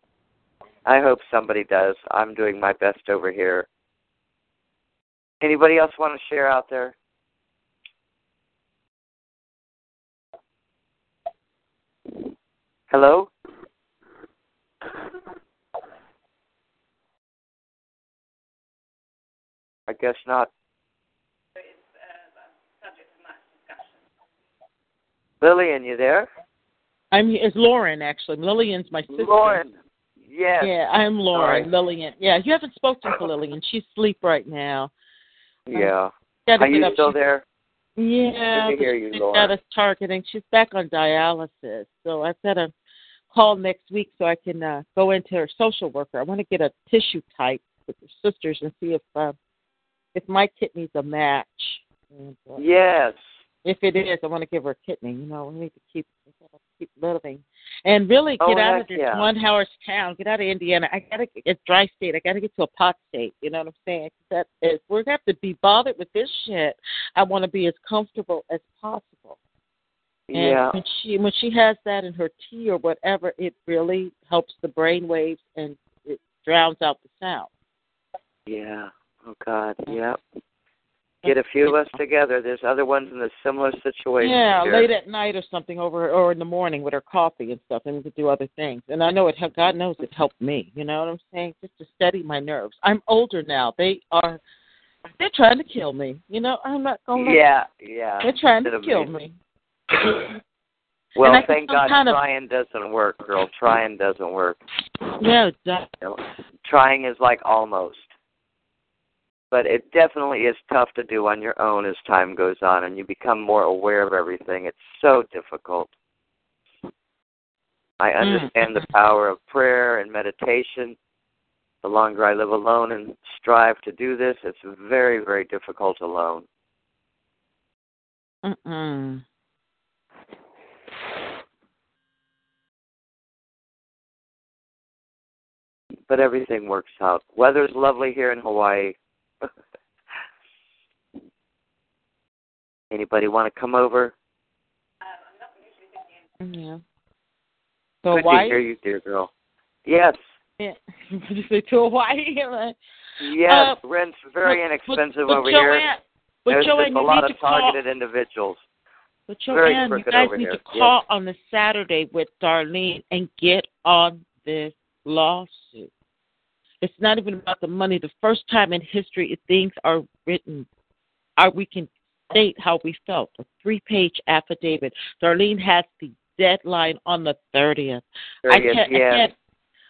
I 0.84 1.00
hope 1.00 1.20
somebody 1.31 1.65
does. 1.65 1.94
I'm 2.10 2.34
doing 2.34 2.58
my 2.58 2.73
best 2.73 3.08
over 3.08 3.31
here. 3.31 3.68
Anybody 5.42 5.78
else 5.78 5.92
want 5.99 6.18
to 6.18 6.34
share 6.34 6.49
out 6.49 6.68
there? 6.70 6.94
Hello? 12.86 13.28
I 19.89 19.92
guess 20.00 20.15
not. 20.26 20.50
Lillian, 25.41 25.84
you 25.84 25.97
there? 25.97 26.28
I'm 27.12 27.31
it's 27.31 27.55
Lauren 27.57 28.02
actually. 28.02 28.39
Lillian's 28.39 28.91
my 28.91 29.02
sister. 29.02 29.24
Lauren. 29.24 29.74
Yes. 30.16 30.65
Yeah, 30.66 30.89
I'm 30.91 31.18
Lauren. 31.18 31.65
Sorry. 31.65 31.70
Lillian. 31.70 32.15
Yeah, 32.18 32.39
you 32.42 32.52
haven't 32.52 32.74
spoken 32.74 33.12
to 33.18 33.26
Lillian. 33.26 33.60
She's 33.70 33.82
asleep 33.92 34.18
right 34.23 34.49
now. 34.49 34.91
Yeah. 35.68 36.08
Gotta 36.47 36.65
Are 36.65 36.68
you 36.68 36.82
still 36.94 37.08
She's- 37.08 37.15
there? 37.15 37.44
Yeah, 37.94 38.68
Good 38.70 38.76
to 38.76 38.82
hear 38.82 38.94
you, 38.94 39.12
she's 39.12 39.20
Lauren. 39.20 39.34
got 39.34 39.50
us 39.50 39.60
targeting. 39.74 40.24
She's 40.32 40.42
back 40.50 40.74
on 40.74 40.89
dialysis, 40.89 41.84
so 42.02 42.23
I've 42.23 42.41
got 42.42 42.55
to 42.55 42.73
call 43.32 43.55
next 43.55 43.91
week 43.91 44.10
so 44.16 44.24
I 44.24 44.34
can 44.34 44.62
uh, 44.62 44.82
go 44.97 45.10
into 45.10 45.34
her 45.34 45.47
social 45.58 45.91
worker. 45.91 46.18
I 46.18 46.23
want 46.23 46.41
to 46.41 46.44
get 46.44 46.62
a 46.62 46.73
tissue 46.91 47.20
type 47.36 47.60
with 47.86 47.97
her 48.00 48.07
sisters 48.31 48.58
and 48.62 48.73
see 48.81 48.94
if 48.94 49.02
uh, 49.15 49.32
if 50.15 50.26
my 50.26 50.47
kidney's 50.58 50.89
a 50.94 51.02
match. 51.02 51.47
And, 52.18 52.34
uh, 52.50 52.57
Yes. 52.58 53.12
If 53.65 53.78
it 53.82 53.94
is, 53.94 54.18
I 54.23 54.26
want 54.26 54.42
to 54.42 54.47
give 54.47 54.65
her 54.65 54.70
a 54.70 54.76
kidney. 54.86 55.12
You 55.12 55.26
know, 55.26 55.47
we 55.47 55.60
need 55.60 55.74
to 55.74 55.81
keep 55.92 56.07
keep 56.78 56.91
living, 57.00 57.42
and 57.84 58.08
really 58.08 58.36
Oh, 58.41 58.49
get 58.49 58.58
out 58.58 58.81
of 58.81 58.89
this 58.89 58.99
yeah. 59.00 59.16
one 59.16 59.36
Howard's 59.36 59.70
town. 59.86 60.16
Get 60.16 60.26
out 60.26 60.41
of 60.41 60.47
Indiana. 60.47 60.89
I 60.92 60.99
gotta 60.99 61.26
get 61.44 61.65
dry 61.65 61.86
state. 61.97 62.16
I 62.16 62.20
gotta 62.24 62.41
get 62.41 62.55
to 62.57 62.65
a 62.65 62.66
pot 62.66 62.97
state. 63.08 63.34
You 63.41 63.50
know 63.50 63.58
what 63.58 63.68
I'm 63.68 63.74
saying? 63.84 64.10
That 64.31 64.49
is, 64.62 64.81
we're 64.89 65.05
gonna 65.05 65.18
have 65.18 65.34
to 65.34 65.41
be 65.41 65.52
bothered 65.62 65.97
with 65.99 66.12
this 66.12 66.28
shit. 66.44 66.76
I 67.15 67.23
want 67.23 67.44
to 67.44 67.49
be 67.50 67.66
as 67.66 67.74
comfortable 67.89 68.44
as 68.50 68.60
possible. 68.81 69.39
And 70.28 70.36
Yeah. 70.36 70.70
when 70.73 70.82
she 71.02 71.18
when 71.18 71.32
she 71.32 71.50
has 71.50 71.76
that 71.84 72.05
in 72.05 72.12
her 72.15 72.31
tea 72.50 72.68
or 72.70 72.78
whatever, 72.78 73.32
it 73.39 73.55
really 73.66 74.12
helps 74.28 74.55
the 74.62 74.68
brain 74.68 75.07
waves 75.07 75.42
and 75.57 75.76
it 76.05 76.20
drowns 76.44 76.81
out 76.82 76.99
the 77.02 77.08
sound. 77.20 77.49
Yeah. 78.47 78.89
Oh 79.26 79.36
God. 79.44 79.76
Yep. 79.86 80.20
Get 81.25 81.39
a 81.39 81.44
few 81.52 81.68
of 81.68 81.75
us 81.75 81.86
together. 81.97 82.42
There's 82.42 82.60
other 82.67 82.84
ones 82.84 83.09
in 83.12 83.23
a 83.23 83.28
similar 83.44 83.70
situation. 83.83 84.31
Yeah, 84.31 84.62
here. 84.65 84.73
late 84.73 84.91
at 84.91 85.09
night 85.09 85.36
or 85.36 85.42
something 85.51 85.78
over 85.78 86.10
or 86.10 86.33
in 86.33 86.39
the 86.39 86.44
morning 86.44 86.83
with 86.83 86.92
her 86.94 87.01
coffee 87.01 87.52
and 87.52 87.60
stuff 87.67 87.83
and 87.86 87.97
we 87.97 88.02
could 88.02 88.15
do 88.17 88.28
other 88.28 88.49
things. 88.57 88.83
And 88.89 89.05
I 89.05 89.10
know 89.10 89.28
it 89.28 89.36
God 89.55 89.76
knows 89.76 89.94
it 90.01 90.12
helped 90.12 90.41
me. 90.41 90.73
You 90.75 90.84
know 90.84 91.01
what 91.01 91.09
I'm 91.10 91.18
saying? 91.33 91.55
Just 91.60 91.78
to 91.78 91.86
steady 91.94 92.23
my 92.25 92.41
nerves. 92.41 92.76
I'm 92.83 93.02
older 93.07 93.44
now. 93.44 93.73
They 93.78 94.01
are 94.10 94.41
they're 95.18 95.31
trying 95.34 95.59
to 95.59 95.65
kill 95.65 95.92
me. 95.92 96.17
You 96.28 96.41
know, 96.41 96.59
I'm 96.65 96.83
not 96.83 97.01
gonna 97.07 97.33
Yeah. 97.33 97.65
Yeah. 97.81 98.18
They're 98.23 98.34
trying 98.41 98.65
to 98.65 98.81
kill 98.84 99.07
me. 99.07 99.33
Well, 101.15 101.42
thank 101.47 101.68
God 101.68 101.89
kind 101.89 102.09
of- 102.09 102.15
trying 102.15 102.49
doesn't 102.49 102.91
work, 102.91 103.18
girl. 103.18 103.49
Trying 103.59 103.99
doesn't 103.99 104.33
work. 104.33 104.57
Yeah, 105.20 105.51
that, 105.67 105.91
You 106.01 106.09
know, 106.09 106.17
trying 106.65 107.05
is 107.05 107.17
like 107.20 107.41
almost 107.44 107.99
but 109.52 109.66
it 109.66 109.84
definitely 109.92 110.44
is 110.44 110.56
tough 110.72 110.89
to 110.94 111.05
do 111.05 111.26
on 111.26 111.42
your 111.42 111.60
own 111.60 111.84
as 111.84 111.94
time 112.06 112.34
goes 112.34 112.56
on 112.62 112.84
and 112.84 112.97
you 112.97 113.05
become 113.05 113.39
more 113.39 113.64
aware 113.64 114.05
of 114.05 114.14
everything. 114.14 114.64
It's 114.64 114.76
so 115.02 115.24
difficult. 115.31 115.90
I 118.00 118.10
mm. 118.10 118.16
understand 118.16 118.74
the 118.74 118.86
power 118.90 119.28
of 119.28 119.47
prayer 119.47 120.00
and 120.00 120.10
meditation. 120.10 120.97
The 121.82 121.89
longer 121.89 122.24
I 122.24 122.32
live 122.32 122.48
alone 122.48 122.92
and 122.92 123.14
strive 123.39 123.78
to 123.82 123.92
do 123.92 124.16
this, 124.16 124.36
it's 124.42 124.56
very, 124.89 125.22
very 125.22 125.44
difficult 125.44 126.00
alone. 126.00 126.44
Mm-mm. 128.42 129.22
But 136.08 136.20
everything 136.20 136.68
works 136.68 136.90
out. 137.02 137.22
Weather's 137.36 137.70
lovely 137.74 138.14
here 138.14 138.32
in 138.32 138.39
Hawaii. 138.39 138.94
Anybody 142.92 143.28
want 143.28 143.52
to 143.52 143.60
come 143.60 143.74
over? 143.74 144.14
Yeah. 146.40 146.78
So 148.04 148.14
Good 148.16 148.22
Hawaii? 148.22 148.38
to 148.40 148.46
hear 148.46 148.58
you, 148.58 148.76
dear 148.82 149.00
girl. 149.00 149.32
Yes, 149.86 150.14
Yeah. 150.58 150.72
Did 151.10 151.36
you 151.36 151.44
say 151.48 151.60
to 151.60 151.76
Hawaii? 151.84 152.34
yes. 153.22 153.52
Uh, 153.52 153.74
Rent's 153.88 154.16
very 154.34 154.60
but- 154.60 154.66
inexpensive 154.66 155.28
but 155.28 155.36
over 155.38 155.50
Joanne, 155.50 155.78
here. 155.80 155.94
But 156.44 156.50
There's 156.52 156.66
Joanne, 156.66 156.86
just 156.88 156.96
a 156.96 157.00
lot 157.00 157.22
of 157.24 157.30
to 157.30 157.36
call. 157.38 157.60
targeted 157.60 157.90
individuals. 157.90 158.56
But 159.28 159.38
Joanne, 159.38 159.88
you 159.90 160.02
guys 160.04 160.28
need 160.32 160.40
here. 160.40 160.52
to 160.52 160.58
call 160.58 161.04
on 161.08 161.24
the 161.24 161.34
Saturday 161.50 162.08
with 162.12 162.26
Darlene 162.42 163.04
and 163.12 163.28
get 163.38 163.64
on 163.84 164.24
this 164.44 164.72
lawsuit. 165.04 165.92
It's 166.82 166.92
not 166.98 167.18
even 167.18 167.34
about 167.34 167.60
the 167.60 167.68
money. 167.68 167.98
The 167.98 168.10
first 168.20 168.42
time 168.50 168.72
in 168.72 168.82
history 168.82 169.32
if 169.32 169.38
things 169.46 169.72
are 169.84 170.02
written, 170.26 170.66
are 171.38 171.50
we 171.50 171.64
can 171.64 171.88
state 172.30 172.56
how 172.58 172.80
we 172.84 172.94
felt. 173.06 173.30
A 173.38 173.44
three-page 173.62 174.20
affidavit. 174.26 174.92
Darlene 175.22 175.60
has 175.60 175.84
the 176.00 176.10
deadline 176.38 176.98
on 177.06 177.24
the 177.24 177.36
thirtieth. 177.52 178.02
I 178.44 178.58
30th, 178.58 178.74
can't. 178.74 178.78
I 178.94 178.98
yes. 178.98 179.14
can't 179.16 179.32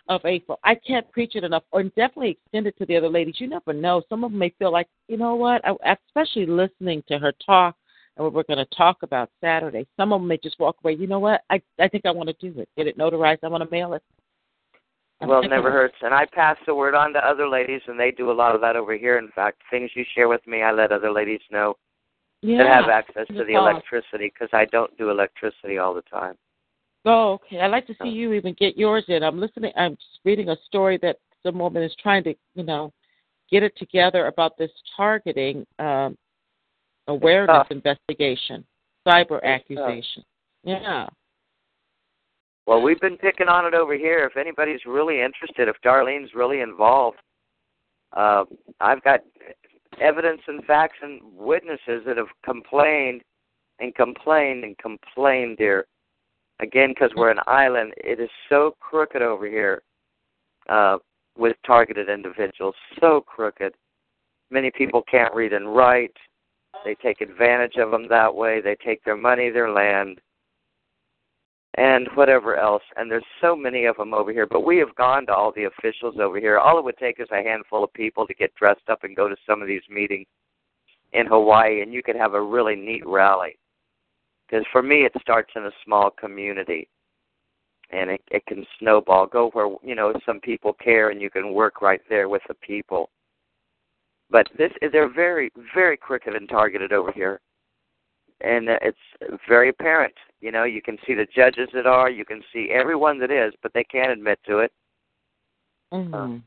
of 0.09 0.25
April. 0.25 0.59
I 0.65 0.75
can't 0.75 1.11
preach 1.13 1.37
it 1.37 1.45
enough, 1.45 1.63
or 1.71 1.83
definitely 1.85 2.31
extend 2.31 2.67
it 2.67 2.77
to 2.79 2.87
the 2.87 2.97
other 2.97 3.09
ladies. 3.09 3.37
You 3.39 3.49
never 3.49 3.73
know. 3.73 4.03
Some 4.09 4.25
of 4.25 4.31
them 4.31 4.39
may 4.39 4.53
feel 4.59 4.73
like, 4.73 4.89
you 5.09 5.17
know 5.17 5.35
what? 5.35 5.63
I, 5.65 5.97
especially 6.09 6.47
listening 6.47 7.03
to 7.09 7.19
her 7.19 7.33
talk 7.45 7.77
and 8.17 8.25
what 8.25 8.35
we're 8.35 8.43
going 8.43 8.65
to 8.65 8.77
talk 8.77 9.03
about 9.03 9.31
Saturday. 9.41 9.87
Some 9.97 10.13
of 10.13 10.21
them 10.21 10.29
may 10.29 10.39
just 10.39 10.59
walk 10.59 10.77
away. 10.83 10.95
You 10.95 11.07
know 11.07 11.21
what? 11.21 11.43
I 11.51 11.63
I 11.79 11.89
think 11.89 12.05
I 12.05 12.11
want 12.11 12.29
to 12.29 12.53
do 12.53 12.61
it. 12.61 12.69
Get 12.77 12.87
it 12.87 12.99
notarized. 12.99 13.39
I 13.43 13.49
want 13.49 13.63
to 13.63 13.71
mail 13.71 13.95
it. 13.95 14.03
Well, 15.27 15.43
it 15.43 15.49
never 15.49 15.71
hurts. 15.71 15.95
And 16.03 16.13
I 16.13 16.27
pass 16.27 16.57
the 16.67 16.75
word 16.75 16.95
on 16.95 17.13
to 17.13 17.19
other 17.21 17.49
ladies, 17.49 17.81
and 17.87 17.99
they 17.99 18.11
do 18.11 18.31
a 18.31 18.33
lot 18.33 18.55
of 18.55 18.61
that 18.63 18.77
over 18.77 18.97
here. 18.97 19.19
In 19.19 19.29
fact, 19.29 19.63
things 19.71 19.91
you 19.95 20.05
share 20.15 20.29
with 20.29 20.45
me, 20.47 20.63
I 20.63 20.73
let 20.73 20.91
other 20.91 21.13
ladies 21.13 21.41
know 21.51 21.77
Yeah. 22.43 22.59
that 22.59 22.67
have 22.67 22.89
access 22.89 23.29
to 23.29 23.45
the 23.45 23.55
electricity 23.55 24.33
because 24.33 24.49
I 24.53 24.65
don't 24.65 24.97
do 24.99 25.11
electricity 25.11 25.79
all 25.79 25.95
the 25.95 26.03
time. 26.03 26.37
Oh, 27.05 27.33
okay. 27.35 27.61
I'd 27.61 27.71
like 27.71 27.87
to 27.87 27.95
see 28.03 28.09
you 28.09 28.33
even 28.33 28.55
get 28.55 28.77
yours 28.77 29.05
in. 29.09 29.23
I'm 29.23 29.41
listening. 29.41 29.73
I'm 29.77 29.97
just 29.97 30.21
reading 30.25 30.49
a 30.49 30.57
story 30.67 30.99
that 31.03 31.19
some 31.43 31.59
woman 31.59 31.83
is 31.83 31.95
trying 32.01 32.25
to, 32.25 32.35
you 32.55 32.63
know, 32.63 32.93
get 33.51 33.63
it 33.63 33.77
together 33.77 34.27
about 34.27 34.57
this 34.57 34.71
targeting 34.97 35.67
um, 35.79 36.17
awareness 37.09 37.67
investigation, 37.71 38.65
cyber 39.07 39.43
accusation. 39.43 40.25
Yeah. 40.65 41.07
Well, 42.67 42.81
we've 42.81 43.01
been 43.01 43.17
picking 43.17 43.49
on 43.49 43.67
it 43.67 43.75
over 43.75 43.95
here. 43.95 44.25
If 44.25 44.37
anybody's 44.37 44.85
really 44.87 45.21
interested, 45.21 45.69
if 45.69 45.77
Darlene's 45.85 46.35
really 46.35 46.61
involved, 46.61 47.19
uh, 48.17 48.45
I've 48.81 49.03
got 49.03 49.21
evidence 50.01 50.41
and 50.47 50.65
facts 50.65 50.99
and 51.03 51.21
witnesses 51.35 52.03
that 52.07 52.17
have 52.17 52.29
complained 52.45 53.23
and 53.81 53.95
complained 53.95 54.65
and 54.65 54.79
complained, 54.79 55.59
dear. 55.59 55.87
Again, 56.61 56.91
because 56.91 57.11
we're 57.17 57.31
an 57.31 57.41
island, 57.47 57.95
it 57.97 58.21
is 58.21 58.31
so 58.49 58.77
crooked 58.79 59.23
over 59.23 59.47
here 59.47 59.83
uh, 60.69 60.99
with 61.37 61.57
targeted 61.67 62.09
individuals. 62.09 62.75
So 63.01 63.21
crooked. 63.21 63.75
Many 64.51 64.71
people 64.71 65.03
can't 65.11 65.35
read 65.35 65.53
and 65.53 65.75
write. 65.75 66.17
They 66.85 66.95
take 66.95 67.21
advantage 67.21 67.77
of 67.77 67.91
them 67.91 68.07
that 68.09 68.33
way. 68.33 68.61
They 68.61 68.77
take 68.77 69.03
their 69.03 69.17
money, 69.17 69.51
their 69.51 69.73
land, 69.73 70.21
and 71.79 72.09
whatever 72.15 72.57
else. 72.57 72.83
And 72.97 73.11
there's 73.11 73.25
so 73.41 73.57
many 73.57 73.87
of 73.87 73.97
them 73.97 74.15
over 74.15 74.33
here. 74.33 74.47
But 74.47 74.65
we 74.65 74.79
have 74.79 74.95
gone 74.97 75.27
to 75.27 75.35
all 75.35 75.53
the 75.53 75.65
officials 75.65 76.17
over 76.21 76.39
here. 76.39 76.59
All 76.59 76.79
it 76.79 76.85
would 76.85 76.99
take 76.99 77.21
is 77.21 77.29
a 77.33 77.43
handful 77.43 77.83
of 77.83 77.93
people 77.93 78.27
to 78.27 78.35
get 78.35 78.55
dressed 78.55 78.89
up 78.89 79.05
and 79.05 79.17
go 79.17 79.29
to 79.29 79.37
some 79.47 79.63
of 79.63 79.69
these 79.69 79.83
meetings 79.91 80.27
in 81.13 81.27
Hawaii, 81.27 81.83
and 81.83 81.93
you 81.93 82.03
could 82.03 82.17
have 82.17 82.35
a 82.35 82.41
really 82.41 82.77
neat 82.77 83.07
rally. 83.07 83.59
Because 84.47 84.65
for 84.73 84.83
me, 84.83 85.05
it 85.05 85.13
starts 85.21 85.53
in 85.57 85.65
a 85.65 85.71
small 85.85 86.11
community, 86.11 86.89
and 87.91 88.11
it, 88.11 88.23
it 88.31 88.45
can 88.47 88.67
snowball. 88.79 89.27
Go 89.27 89.51
where 89.51 89.75
you 89.83 89.95
know 89.95 90.13
some 90.25 90.41
people 90.41 90.75
care, 90.75 91.11
and 91.11 91.21
you 91.21 91.31
can 91.31 91.53
work 91.53 91.83
right 91.83 92.01
there 92.09 92.29
with 92.29 92.43
the 92.49 92.55
people. 92.55 93.11
But 94.31 94.49
this, 94.57 94.73
they're 94.93 95.13
very, 95.13 95.53
very 95.75 95.99
crooked 95.99 96.35
and 96.35 96.49
targeted 96.49 96.93
over 96.93 97.13
here 97.13 97.41
and 98.43 98.69
it's 98.69 99.41
very 99.49 99.69
apparent. 99.69 100.15
You 100.43 100.51
know, 100.51 100.65
you 100.65 100.83
can 100.83 100.99
see 101.07 101.15
the 101.15 101.27
judges 101.35 101.69
that 101.73 101.87
are, 101.87 102.11
you 102.11 102.25
can 102.25 102.43
see 102.53 102.71
everyone 102.73 103.19
that 103.21 103.31
is, 103.31 103.55
but 103.63 103.73
they 103.73 103.85
can't 103.85 104.11
admit 104.11 104.41
to 104.47 104.59
it. 104.59 104.73
Mm-hmm. 105.95 106.39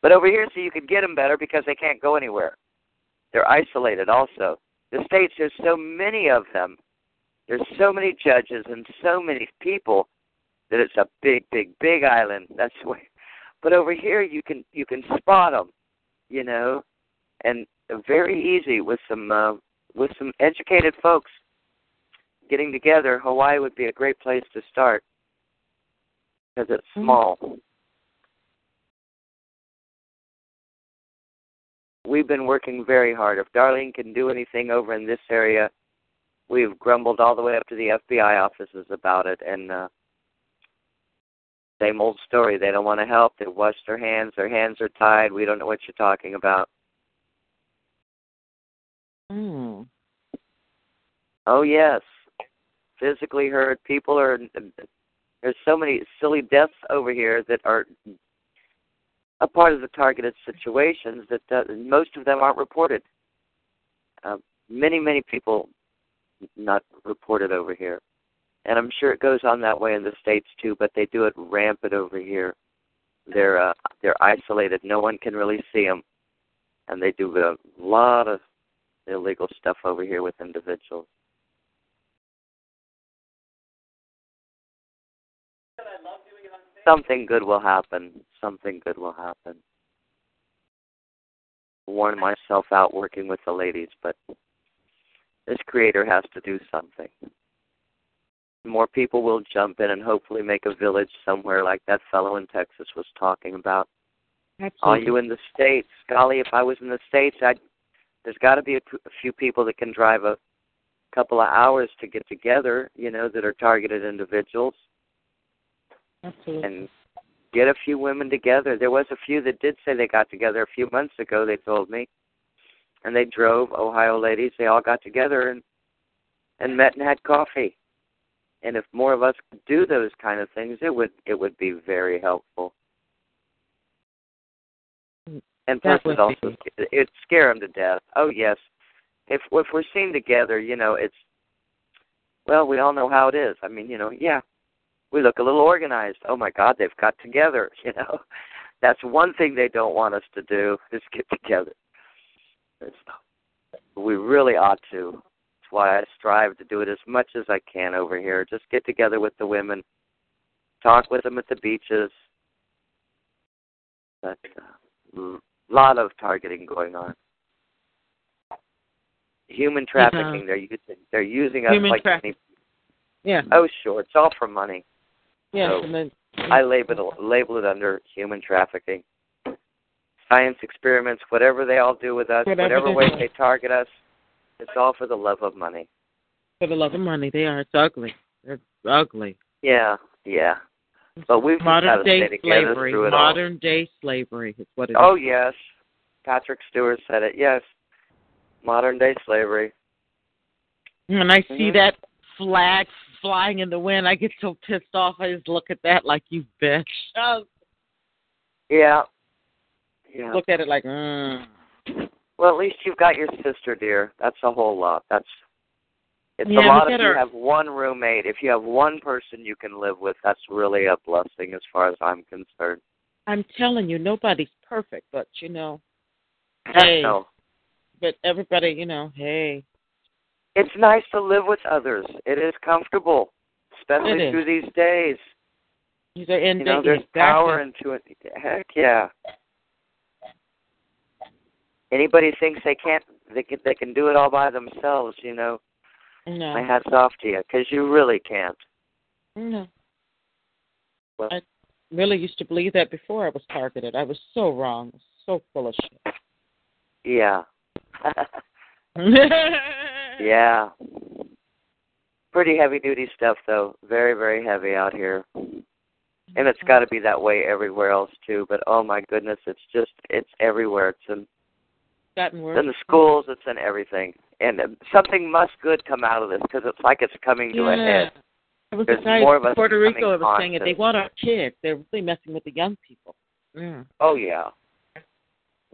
But 0.00 0.12
over 0.12 0.28
here, 0.28 0.46
see, 0.54 0.60
you 0.60 0.70
can 0.70 0.86
get 0.86 1.00
them 1.00 1.16
better 1.16 1.36
because 1.36 1.64
they 1.66 1.74
can't 1.74 2.00
go 2.00 2.14
anywhere. 2.14 2.56
They're 3.32 3.50
isolated 3.50 4.08
also. 4.08 4.60
The 4.92 5.02
states, 5.06 5.34
there's 5.36 5.52
so 5.64 5.76
many 5.76 6.30
of 6.30 6.44
them. 6.54 6.76
There's 7.48 7.66
so 7.76 7.92
many 7.92 8.16
judges 8.24 8.64
and 8.70 8.86
so 9.02 9.20
many 9.20 9.48
people 9.60 10.08
that 10.70 10.78
it's 10.78 10.96
a 10.96 11.06
big, 11.20 11.44
big, 11.50 11.70
big 11.80 12.04
island. 12.04 12.46
That's 12.56 12.74
why. 12.84 13.02
But 13.60 13.72
over 13.72 13.92
here, 13.92 14.22
you 14.22 14.40
can 14.42 14.64
you 14.72 14.86
can 14.86 15.02
spot 15.18 15.52
them, 15.52 15.68
you 16.30 16.44
know, 16.44 16.82
and 17.44 17.66
very 18.06 18.40
easy 18.40 18.80
with 18.80 19.00
some 19.06 19.30
uh, 19.30 19.54
with 19.94 20.12
some 20.16 20.32
educated 20.40 20.94
folks 21.02 21.30
getting 22.50 22.72
together. 22.72 23.18
Hawaii 23.20 23.58
would 23.58 23.74
be 23.74 23.86
a 23.86 23.92
great 23.92 24.18
place 24.20 24.42
to 24.52 24.60
start 24.70 25.02
because 26.54 26.68
it's 26.74 26.86
small. 26.94 27.38
We've 32.06 32.26
been 32.26 32.46
working 32.46 32.84
very 32.84 33.14
hard. 33.14 33.38
If 33.38 33.46
Darlene 33.54 33.94
can 33.94 34.12
do 34.12 34.30
anything 34.30 34.70
over 34.70 34.94
in 34.94 35.06
this 35.06 35.20
area, 35.30 35.70
we've 36.48 36.76
grumbled 36.78 37.20
all 37.20 37.36
the 37.36 37.42
way 37.42 37.56
up 37.56 37.66
to 37.68 37.76
the 37.76 37.98
FBI 38.10 38.42
offices 38.42 38.86
about 38.90 39.26
it, 39.26 39.40
and 39.46 39.70
uh, 39.70 39.88
same 41.80 42.00
old 42.00 42.18
story. 42.26 42.58
They 42.58 42.72
don't 42.72 42.84
want 42.84 43.00
to 43.00 43.06
help. 43.06 43.34
They 43.38 43.46
wash 43.46 43.76
their 43.86 43.98
hands. 43.98 44.32
Their 44.36 44.48
hands 44.48 44.80
are 44.80 44.88
tied. 44.90 45.32
We 45.32 45.44
don't 45.44 45.58
know 45.58 45.66
what 45.66 45.80
you're 45.86 45.94
talking 45.94 46.34
about. 46.34 46.68
Mm. 49.30 49.86
Oh 51.46 51.62
yes, 51.62 52.00
physically 53.00 53.48
hurt. 53.48 53.82
People 53.84 54.18
are. 54.18 54.38
There's 55.42 55.56
so 55.64 55.76
many 55.76 56.02
silly 56.20 56.42
deaths 56.42 56.72
over 56.90 57.12
here 57.12 57.42
that 57.48 57.60
are 57.64 57.86
a 59.40 59.48
part 59.48 59.72
of 59.72 59.80
the 59.80 59.88
targeted 59.88 60.34
situations 60.44 61.26
that 61.30 61.40
uh, 61.50 61.72
most 61.72 62.16
of 62.16 62.24
them 62.26 62.40
aren't 62.40 62.58
reported. 62.58 63.02
Uh, 64.22 64.36
many, 64.68 65.00
many 65.00 65.22
people 65.22 65.68
not 66.56 66.82
reported 67.04 67.52
over 67.52 67.74
here, 67.74 68.00
and 68.66 68.78
I'm 68.78 68.90
sure 69.00 69.12
it 69.12 69.20
goes 69.20 69.40
on 69.44 69.60
that 69.62 69.80
way 69.80 69.94
in 69.94 70.04
the 70.04 70.12
states 70.20 70.46
too. 70.60 70.76
But 70.78 70.90
they 70.94 71.06
do 71.06 71.24
it 71.24 71.32
rampant 71.36 71.94
over 71.94 72.20
here. 72.20 72.54
They're 73.26 73.60
uh, 73.60 73.74
they're 74.02 74.22
isolated. 74.22 74.80
No 74.84 75.00
one 75.00 75.16
can 75.18 75.34
really 75.34 75.62
see 75.72 75.86
them, 75.86 76.02
and 76.88 77.00
they 77.00 77.12
do 77.12 77.36
a 77.38 77.56
lot 77.78 78.28
of 78.28 78.40
illegal 79.06 79.48
stuff 79.56 79.78
over 79.84 80.04
here 80.04 80.22
with 80.22 80.34
individuals. 80.40 81.06
Something 86.90 87.24
good 87.24 87.44
will 87.44 87.60
happen. 87.60 88.10
Something 88.40 88.80
good 88.84 88.98
will 88.98 89.12
happen. 89.12 89.56
Worn 91.86 92.18
myself 92.18 92.66
out 92.72 92.92
working 92.92 93.28
with 93.28 93.38
the 93.46 93.52
ladies, 93.52 93.88
but 94.02 94.16
this 95.46 95.58
creator 95.66 96.04
has 96.04 96.24
to 96.34 96.40
do 96.40 96.58
something. 96.70 97.08
More 98.66 98.88
people 98.88 99.22
will 99.22 99.40
jump 99.52 99.78
in 99.78 99.90
and 99.90 100.02
hopefully 100.02 100.42
make 100.42 100.66
a 100.66 100.74
village 100.74 101.10
somewhere 101.24 101.62
like 101.62 101.80
that 101.86 102.00
fellow 102.10 102.36
in 102.36 102.46
Texas 102.48 102.88
was 102.96 103.06
talking 103.18 103.54
about. 103.54 103.88
Are 104.82 104.98
you 104.98 105.16
in 105.16 105.28
the 105.28 105.38
states, 105.54 105.88
golly, 106.08 106.40
if 106.40 106.48
I 106.52 106.62
was 106.62 106.76
in 106.80 106.88
the 106.90 106.98
states, 107.08 107.36
I'd 107.40 107.60
there's 108.24 108.36
got 108.42 108.56
to 108.56 108.62
be 108.62 108.74
a, 108.76 108.80
p- 108.80 108.98
a 109.06 109.10
few 109.22 109.32
people 109.32 109.64
that 109.64 109.78
can 109.78 109.92
drive 109.92 110.24
a 110.24 110.36
couple 111.14 111.40
of 111.40 111.48
hours 111.48 111.88
to 112.00 112.06
get 112.06 112.28
together, 112.28 112.90
you 112.94 113.10
know, 113.10 113.30
that 113.32 113.46
are 113.46 113.54
targeted 113.54 114.04
individuals, 114.04 114.74
Absolutely. 114.74 114.89
And 116.46 116.88
get 117.52 117.68
a 117.68 117.74
few 117.84 117.98
women 117.98 118.30
together. 118.30 118.76
There 118.76 118.90
was 118.90 119.06
a 119.10 119.16
few 119.26 119.42
that 119.42 119.60
did 119.60 119.76
say 119.84 119.94
they 119.94 120.06
got 120.06 120.30
together 120.30 120.62
a 120.62 120.74
few 120.74 120.88
months 120.92 121.14
ago. 121.18 121.44
They 121.44 121.56
told 121.56 121.90
me, 121.90 122.08
and 123.04 123.14
they 123.14 123.24
drove 123.24 123.72
Ohio 123.72 124.18
ladies. 124.18 124.52
They 124.58 124.66
all 124.66 124.80
got 124.80 125.02
together 125.02 125.50
and 125.50 125.62
and 126.58 126.76
met 126.76 126.94
and 126.94 127.02
had 127.02 127.22
coffee. 127.22 127.76
And 128.62 128.76
if 128.76 128.84
more 128.92 129.14
of 129.14 129.22
us 129.22 129.34
could 129.50 129.60
do 129.66 129.86
those 129.86 130.10
kind 130.20 130.40
of 130.40 130.48
things, 130.54 130.78
it 130.82 130.94
would 130.94 131.10
it 131.26 131.38
would 131.38 131.56
be 131.56 131.72
very 131.72 132.20
helpful. 132.20 132.74
And 135.66 135.80
plus, 135.80 136.00
would 136.04 136.14
it 136.14 136.20
also 136.20 136.56
it'd 136.92 137.10
scare 137.22 137.48
them 137.48 137.60
to 137.60 137.68
death. 137.68 138.00
Oh 138.16 138.28
yes, 138.28 138.56
if 139.28 139.40
if 139.52 139.66
we're 139.72 139.82
seen 139.94 140.12
together, 140.12 140.58
you 140.58 140.76
know, 140.76 140.94
it's 140.94 141.14
well, 142.46 142.66
we 142.66 142.78
all 142.78 142.92
know 142.92 143.08
how 143.08 143.28
it 143.28 143.34
is. 143.34 143.56
I 143.62 143.68
mean, 143.68 143.88
you 143.88 143.96
know, 143.96 144.10
yeah, 144.10 144.40
we 145.12 145.22
look 145.22 145.38
a 145.38 145.42
little 145.42 145.60
organized. 145.60 146.18
Oh 146.28 146.36
my 146.36 146.50
God, 146.50 146.76
they've 146.78 146.96
got 147.00 147.14
together. 147.22 147.70
You 147.84 147.92
know, 147.94 148.18
That's 148.82 149.02
one 149.02 149.34
thing 149.34 149.54
they 149.54 149.68
don't 149.68 149.94
want 149.94 150.14
us 150.14 150.22
to 150.34 150.42
do 150.42 150.76
is 150.92 151.02
get 151.12 151.26
together. 151.42 151.72
It's, 152.80 152.96
we 153.96 154.14
really 154.14 154.54
ought 154.54 154.80
to. 154.90 155.12
That's 155.12 155.72
why 155.72 155.98
I 155.98 156.04
strive 156.16 156.56
to 156.58 156.64
do 156.64 156.80
it 156.80 156.88
as 156.88 156.98
much 157.06 157.30
as 157.36 157.44
I 157.48 157.58
can 157.70 157.94
over 157.94 158.18
here. 158.18 158.46
Just 158.48 158.64
get 158.70 158.84
together 158.86 159.20
with 159.20 159.36
the 159.38 159.46
women, 159.46 159.82
talk 160.82 161.10
with 161.10 161.22
them 161.22 161.38
at 161.38 161.48
the 161.48 161.56
beaches. 161.56 162.10
But 164.22 164.38
a 165.16 165.20
uh, 165.20 165.38
lot 165.70 165.98
of 165.98 166.10
targeting 166.18 166.66
going 166.66 166.94
on. 166.94 167.14
Human 169.48 169.84
trafficking. 169.86 170.46
They're 170.46 170.56
using 170.56 170.78
they're 171.10 171.22
using 171.22 171.66
us 171.66 171.72
Human 171.72 171.90
like 171.90 172.02
trafficking. 172.02 172.34
any. 173.24 173.32
Yeah. 173.32 173.42
Oh, 173.52 173.66
sure. 173.82 174.00
It's 174.00 174.10
all 174.14 174.30
for 174.38 174.48
money. 174.48 174.84
Yes, 175.52 175.70
So, 175.70 175.82
and 175.84 175.94
then 175.94 176.10
I 176.50 176.62
label 176.62 177.12
it, 177.12 177.22
label 177.22 177.56
it 177.56 177.64
under 177.64 178.00
human 178.14 178.40
trafficking. 178.40 179.02
Science 180.32 180.56
experiments, 180.62 181.22
whatever 181.30 181.64
they 181.66 181.78
all 181.78 181.94
do 181.94 182.14
with 182.14 182.30
us, 182.30 182.46
Whatever 182.46 182.82
whatever 182.84 182.92
way 182.92 183.08
they 183.18 183.28
target 183.36 183.72
us, 183.72 183.88
it's 184.60 184.70
all 184.76 184.92
for 184.96 185.06
the 185.08 185.16
love 185.16 185.38
of 185.42 185.56
money. 185.56 185.88
for 186.60 186.68
the 186.68 186.76
love 186.76 186.94
of 186.94 187.00
money, 187.00 187.30
they 187.30 187.46
are. 187.46 187.60
It's 187.60 187.70
ugly. 187.74 188.14
They're 188.44 188.60
ugly. 188.88 189.36
Yeah, 189.62 189.96
yeah. 190.24 190.56
But 191.26 191.40
we've 191.40 191.60
Modern 191.60 192.04
day 192.04 192.28
slavery. 192.42 192.92
through 192.92 193.06
it 193.06 193.10
Modern 193.10 193.58
day 193.58 193.88
slavery 194.00 194.54
is 194.58 194.66
what 194.76 194.90
it 194.90 194.92
is. 194.92 194.96
all. 195.00 195.12
Oh 195.12 195.14
yes, 195.16 195.52
Patrick 196.24 196.60
Stewart 196.70 197.00
said 197.10 197.22
it. 197.24 197.34
Yes, 197.36 197.60
modern 198.64 198.98
day 198.98 199.14
slavery. 199.26 199.72
When 201.08 201.30
I 201.30 201.40
see 201.42 201.70
Mhm. 201.70 201.72
that 201.74 201.96
flag 202.36 202.86
flying 203.20 203.60
in 203.60 203.70
the 203.70 203.78
wind, 203.78 204.06
I 204.08 204.14
get 204.14 204.32
so 204.40 204.56
pissed 204.66 204.94
off. 204.94 205.16
I 205.18 205.32
just 205.34 205.48
look 205.48 205.70
at 205.70 205.78
that 205.82 206.04
like 206.04 206.24
you 206.28 206.44
bitch. 206.62 206.84
Oh, 207.16 207.44
Yeah. 208.68 209.02
Yeah. 210.12 210.32
look 210.32 210.48
at 210.48 210.60
it 210.60 210.68
like, 210.68 210.84
mm. 210.84 211.46
Well, 212.38 212.50
at 212.54 212.58
least 212.58 212.76
you've 212.84 212.96
got 212.96 213.16
your 213.16 213.28
sister, 213.44 213.74
dear. 213.74 214.12
That's 214.18 214.36
a 214.42 214.50
whole 214.50 214.78
lot. 214.78 215.04
That's 215.10 215.26
it's 216.38 216.50
Yeah, 216.50 216.60
a 216.60 216.68
lot 216.68 216.84
look 216.86 216.94
if 216.94 217.00
you 217.00 217.06
her. 217.06 217.18
have 217.18 217.32
one 217.34 217.68
roommate. 217.68 218.24
If 218.24 218.36
you 218.40 218.48
have 218.50 218.62
one 218.62 218.98
person 219.00 219.44
you 219.44 219.54
can 219.54 219.78
live 219.78 219.98
with, 220.00 220.16
that's 220.24 220.40
really 220.48 220.86
a 220.86 220.96
blessing 221.06 221.52
as 221.54 221.60
far 221.70 221.88
as 221.90 221.96
I'm 222.00 222.24
concerned. 222.24 222.80
I'm 223.26 223.44
telling 223.58 223.90
you, 223.90 223.98
nobody's 223.98 224.48
perfect, 224.66 225.06
but 225.12 225.28
you 225.40 225.50
know, 225.50 225.82
hey, 226.74 227.02
No. 227.02 227.26
but 228.00 228.14
everybody, 228.24 228.70
you 228.70 228.86
know, 228.86 229.12
hey, 229.14 229.62
It's 230.56 230.70
nice 230.76 231.04
to 231.12 231.20
live 231.20 231.44
with 231.46 231.60
others. 231.70 232.06
It 232.26 232.38
is 232.38 232.52
comfortable, 232.64 233.32
especially 233.80 234.24
is. 234.24 234.30
through 234.32 234.44
these 234.44 234.72
days. 234.74 235.16
these 236.16 236.28
are 236.28 236.38
in 236.38 236.58
You 236.58 236.64
know, 236.64 236.76
the- 236.82 236.86
there's 236.86 236.98
exactly. 237.00 237.20
power 237.22 237.60
into 237.60 237.90
it. 237.92 238.02
Heck 238.36 238.66
yeah. 238.74 239.08
Anybody 241.92 242.32
thinks 242.38 242.60
they 242.64 242.74
can't, 242.76 243.04
they 243.34 243.42
can, 243.42 243.58
they 243.64 243.74
can 243.74 243.92
do 243.92 244.08
it 244.08 244.16
all 244.16 244.30
by 244.30 244.50
themselves. 244.50 245.16
You 245.22 245.34
know, 245.34 245.60
No, 246.26 246.54
my 246.54 246.62
hat's 246.62 246.86
off 246.92 247.12
to 247.22 247.28
you 247.28 247.38
because 247.38 247.66
you 247.70 247.90
really 247.92 248.18
can't. 248.20 248.56
no. 249.36 249.66
Well- 251.18 251.28
I 251.32 251.40
really 251.92 252.16
used 252.16 252.38
to 252.38 252.44
believe 252.44 252.72
that 252.74 252.90
before 252.90 253.26
I 253.26 253.30
was 253.30 253.42
targeted. 253.52 253.94
I 253.96 254.02
was 254.04 254.18
so 254.34 254.50
wrong, 254.50 254.92
so 255.26 255.42
full 255.52 255.66
of 255.68 255.74
shit. 255.74 256.14
Yeah. 257.04 257.42
yeah. 260.20 260.68
Pretty 262.32 262.56
heavy 262.56 262.78
duty 262.78 263.08
stuff 263.16 263.36
though. 263.46 263.74
Very, 263.88 264.14
very 264.14 264.44
heavy 264.44 264.74
out 264.74 264.94
here. 264.94 265.24
And 265.34 266.46
it's 266.46 266.62
got 266.66 266.78
to 266.78 266.86
be 266.86 267.00
that 267.00 267.20
way 267.20 267.42
everywhere 267.44 267.90
else 267.90 268.10
too. 268.24 268.46
But 268.48 268.60
oh 268.66 268.84
my 268.84 269.00
goodness, 269.02 269.38
it's 269.46 269.60
just 269.72 269.90
it's 270.08 270.30
everywhere. 270.38 270.90
It's 270.90 270.98
in, 271.08 271.26
Gotten 272.16 272.42
worse. 272.42 272.56
it's 272.56 272.62
in 272.62 272.66
the 272.68 272.74
schools. 272.80 273.24
It's 273.28 273.42
in 273.48 273.58
everything. 273.58 274.12
And 274.40 274.60
uh, 274.60 274.66
something 274.92 275.30
must 275.30 275.52
good 275.60 275.84
come 275.84 276.04
out 276.04 276.22
of 276.22 276.30
this 276.30 276.40
because 276.42 276.62
it's 276.64 276.78
like 276.84 276.98
it's 277.00 277.12
coming 277.24 277.52
to 277.54 277.62
a 277.64 277.76
head. 277.76 278.12
There 278.70 278.78
was 278.78 278.86
There's 278.86 279.04
more 279.04 279.36
of 279.36 279.44
us 279.44 279.54
Puerto 279.56 279.78
Rico 279.80 280.16
was 280.16 280.36
saying 280.38 280.54
it. 280.54 280.62
They 280.64 280.74
want 280.74 280.96
our 280.96 281.10
kids. 281.20 281.56
They're 281.62 281.80
really 281.92 282.04
messing 282.04 282.32
with 282.32 282.44
the 282.44 282.52
young 282.52 282.76
people. 282.86 283.16
Yeah. 283.54 283.82
Oh 283.98 284.14
yeah. 284.14 284.50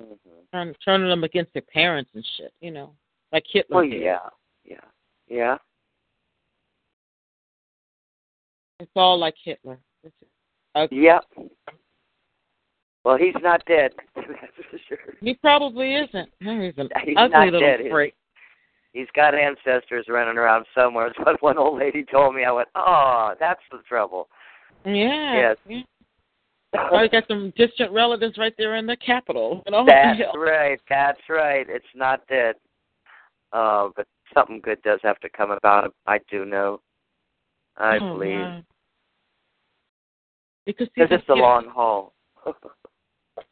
hmm 0.01 0.15
Turn, 0.53 0.75
turning 0.83 1.11
them 1.11 1.25
against 1.25 1.53
their 1.53 1.63
parents 1.63 2.11
and 2.15 2.25
shit, 2.39 2.53
you 2.61 2.71
know, 2.71 2.93
like 3.37 3.45
Hitler 3.53 3.77
Well, 3.83 3.91
did. 3.91 4.01
yeah, 4.01 4.19
yeah, 4.65 4.77
yeah. 5.29 5.57
It's 8.81 8.91
all 8.97 9.19
like 9.19 9.35
Hitler. 9.45 9.79
Ugly. 10.75 11.03
Yep. 11.03 11.25
Well, 13.05 13.19
he's 13.19 13.35
not 13.43 13.63
dead. 13.67 13.93
That's 14.17 14.27
for 14.71 14.79
sure. 14.89 14.99
He 15.21 15.35
probably 15.35 15.95
isn't. 15.97 16.31
He's 16.41 16.73
an 16.79 16.89
He's 17.05 17.15
ugly 17.19 17.51
little 17.51 17.61
dead. 17.61 17.81
Freak. 17.91 18.15
He's 18.95 19.07
got 19.15 19.35
ancestors 19.35 20.07
running 20.09 20.39
around 20.39 20.65
somewhere. 20.75 21.13
That's 21.19 21.27
what 21.27 21.43
one 21.43 21.59
old 21.59 21.79
lady 21.79 22.05
told 22.11 22.35
me. 22.35 22.45
I 22.45 22.53
went, 22.53 22.69
oh, 22.75 23.35
that's 23.39 23.61
the 23.71 23.79
trouble. 23.87 24.29
Yeah. 24.87 25.35
Yes. 25.35 25.57
yeah. 25.69 25.83
Probably 26.89 27.09
got 27.09 27.29
some 27.29 27.53
distant 27.57 27.93
relatives 27.93 28.39
right 28.39 28.55
there 28.57 28.77
in 28.77 28.87
the 28.87 28.97
capital. 28.97 29.63
You 29.67 29.73
know? 29.73 29.85
That's 29.87 30.21
right. 30.35 30.81
That's 30.89 31.21
right. 31.29 31.67
It's 31.69 31.85
not 31.95 32.27
dead. 32.29 32.57
Uh, 33.53 33.89
but 33.97 34.07
something 34.35 34.61
good 34.61 34.83
does 34.83 35.01
have 35.03 35.19
to 35.21 35.29
come 35.29 35.51
about. 35.51 35.95
I 36.07 36.19
do 36.31 36.45
know. 36.45 36.81
I 37.77 37.99
Oh, 37.99 38.15
believe. 38.15 38.47
wow. 38.47 38.63
Because 40.65 40.89
see, 40.89 41.03
it's 41.03 41.27
the 41.27 41.35
you- 41.35 41.43
long 41.43 41.67
haul. 41.69 42.13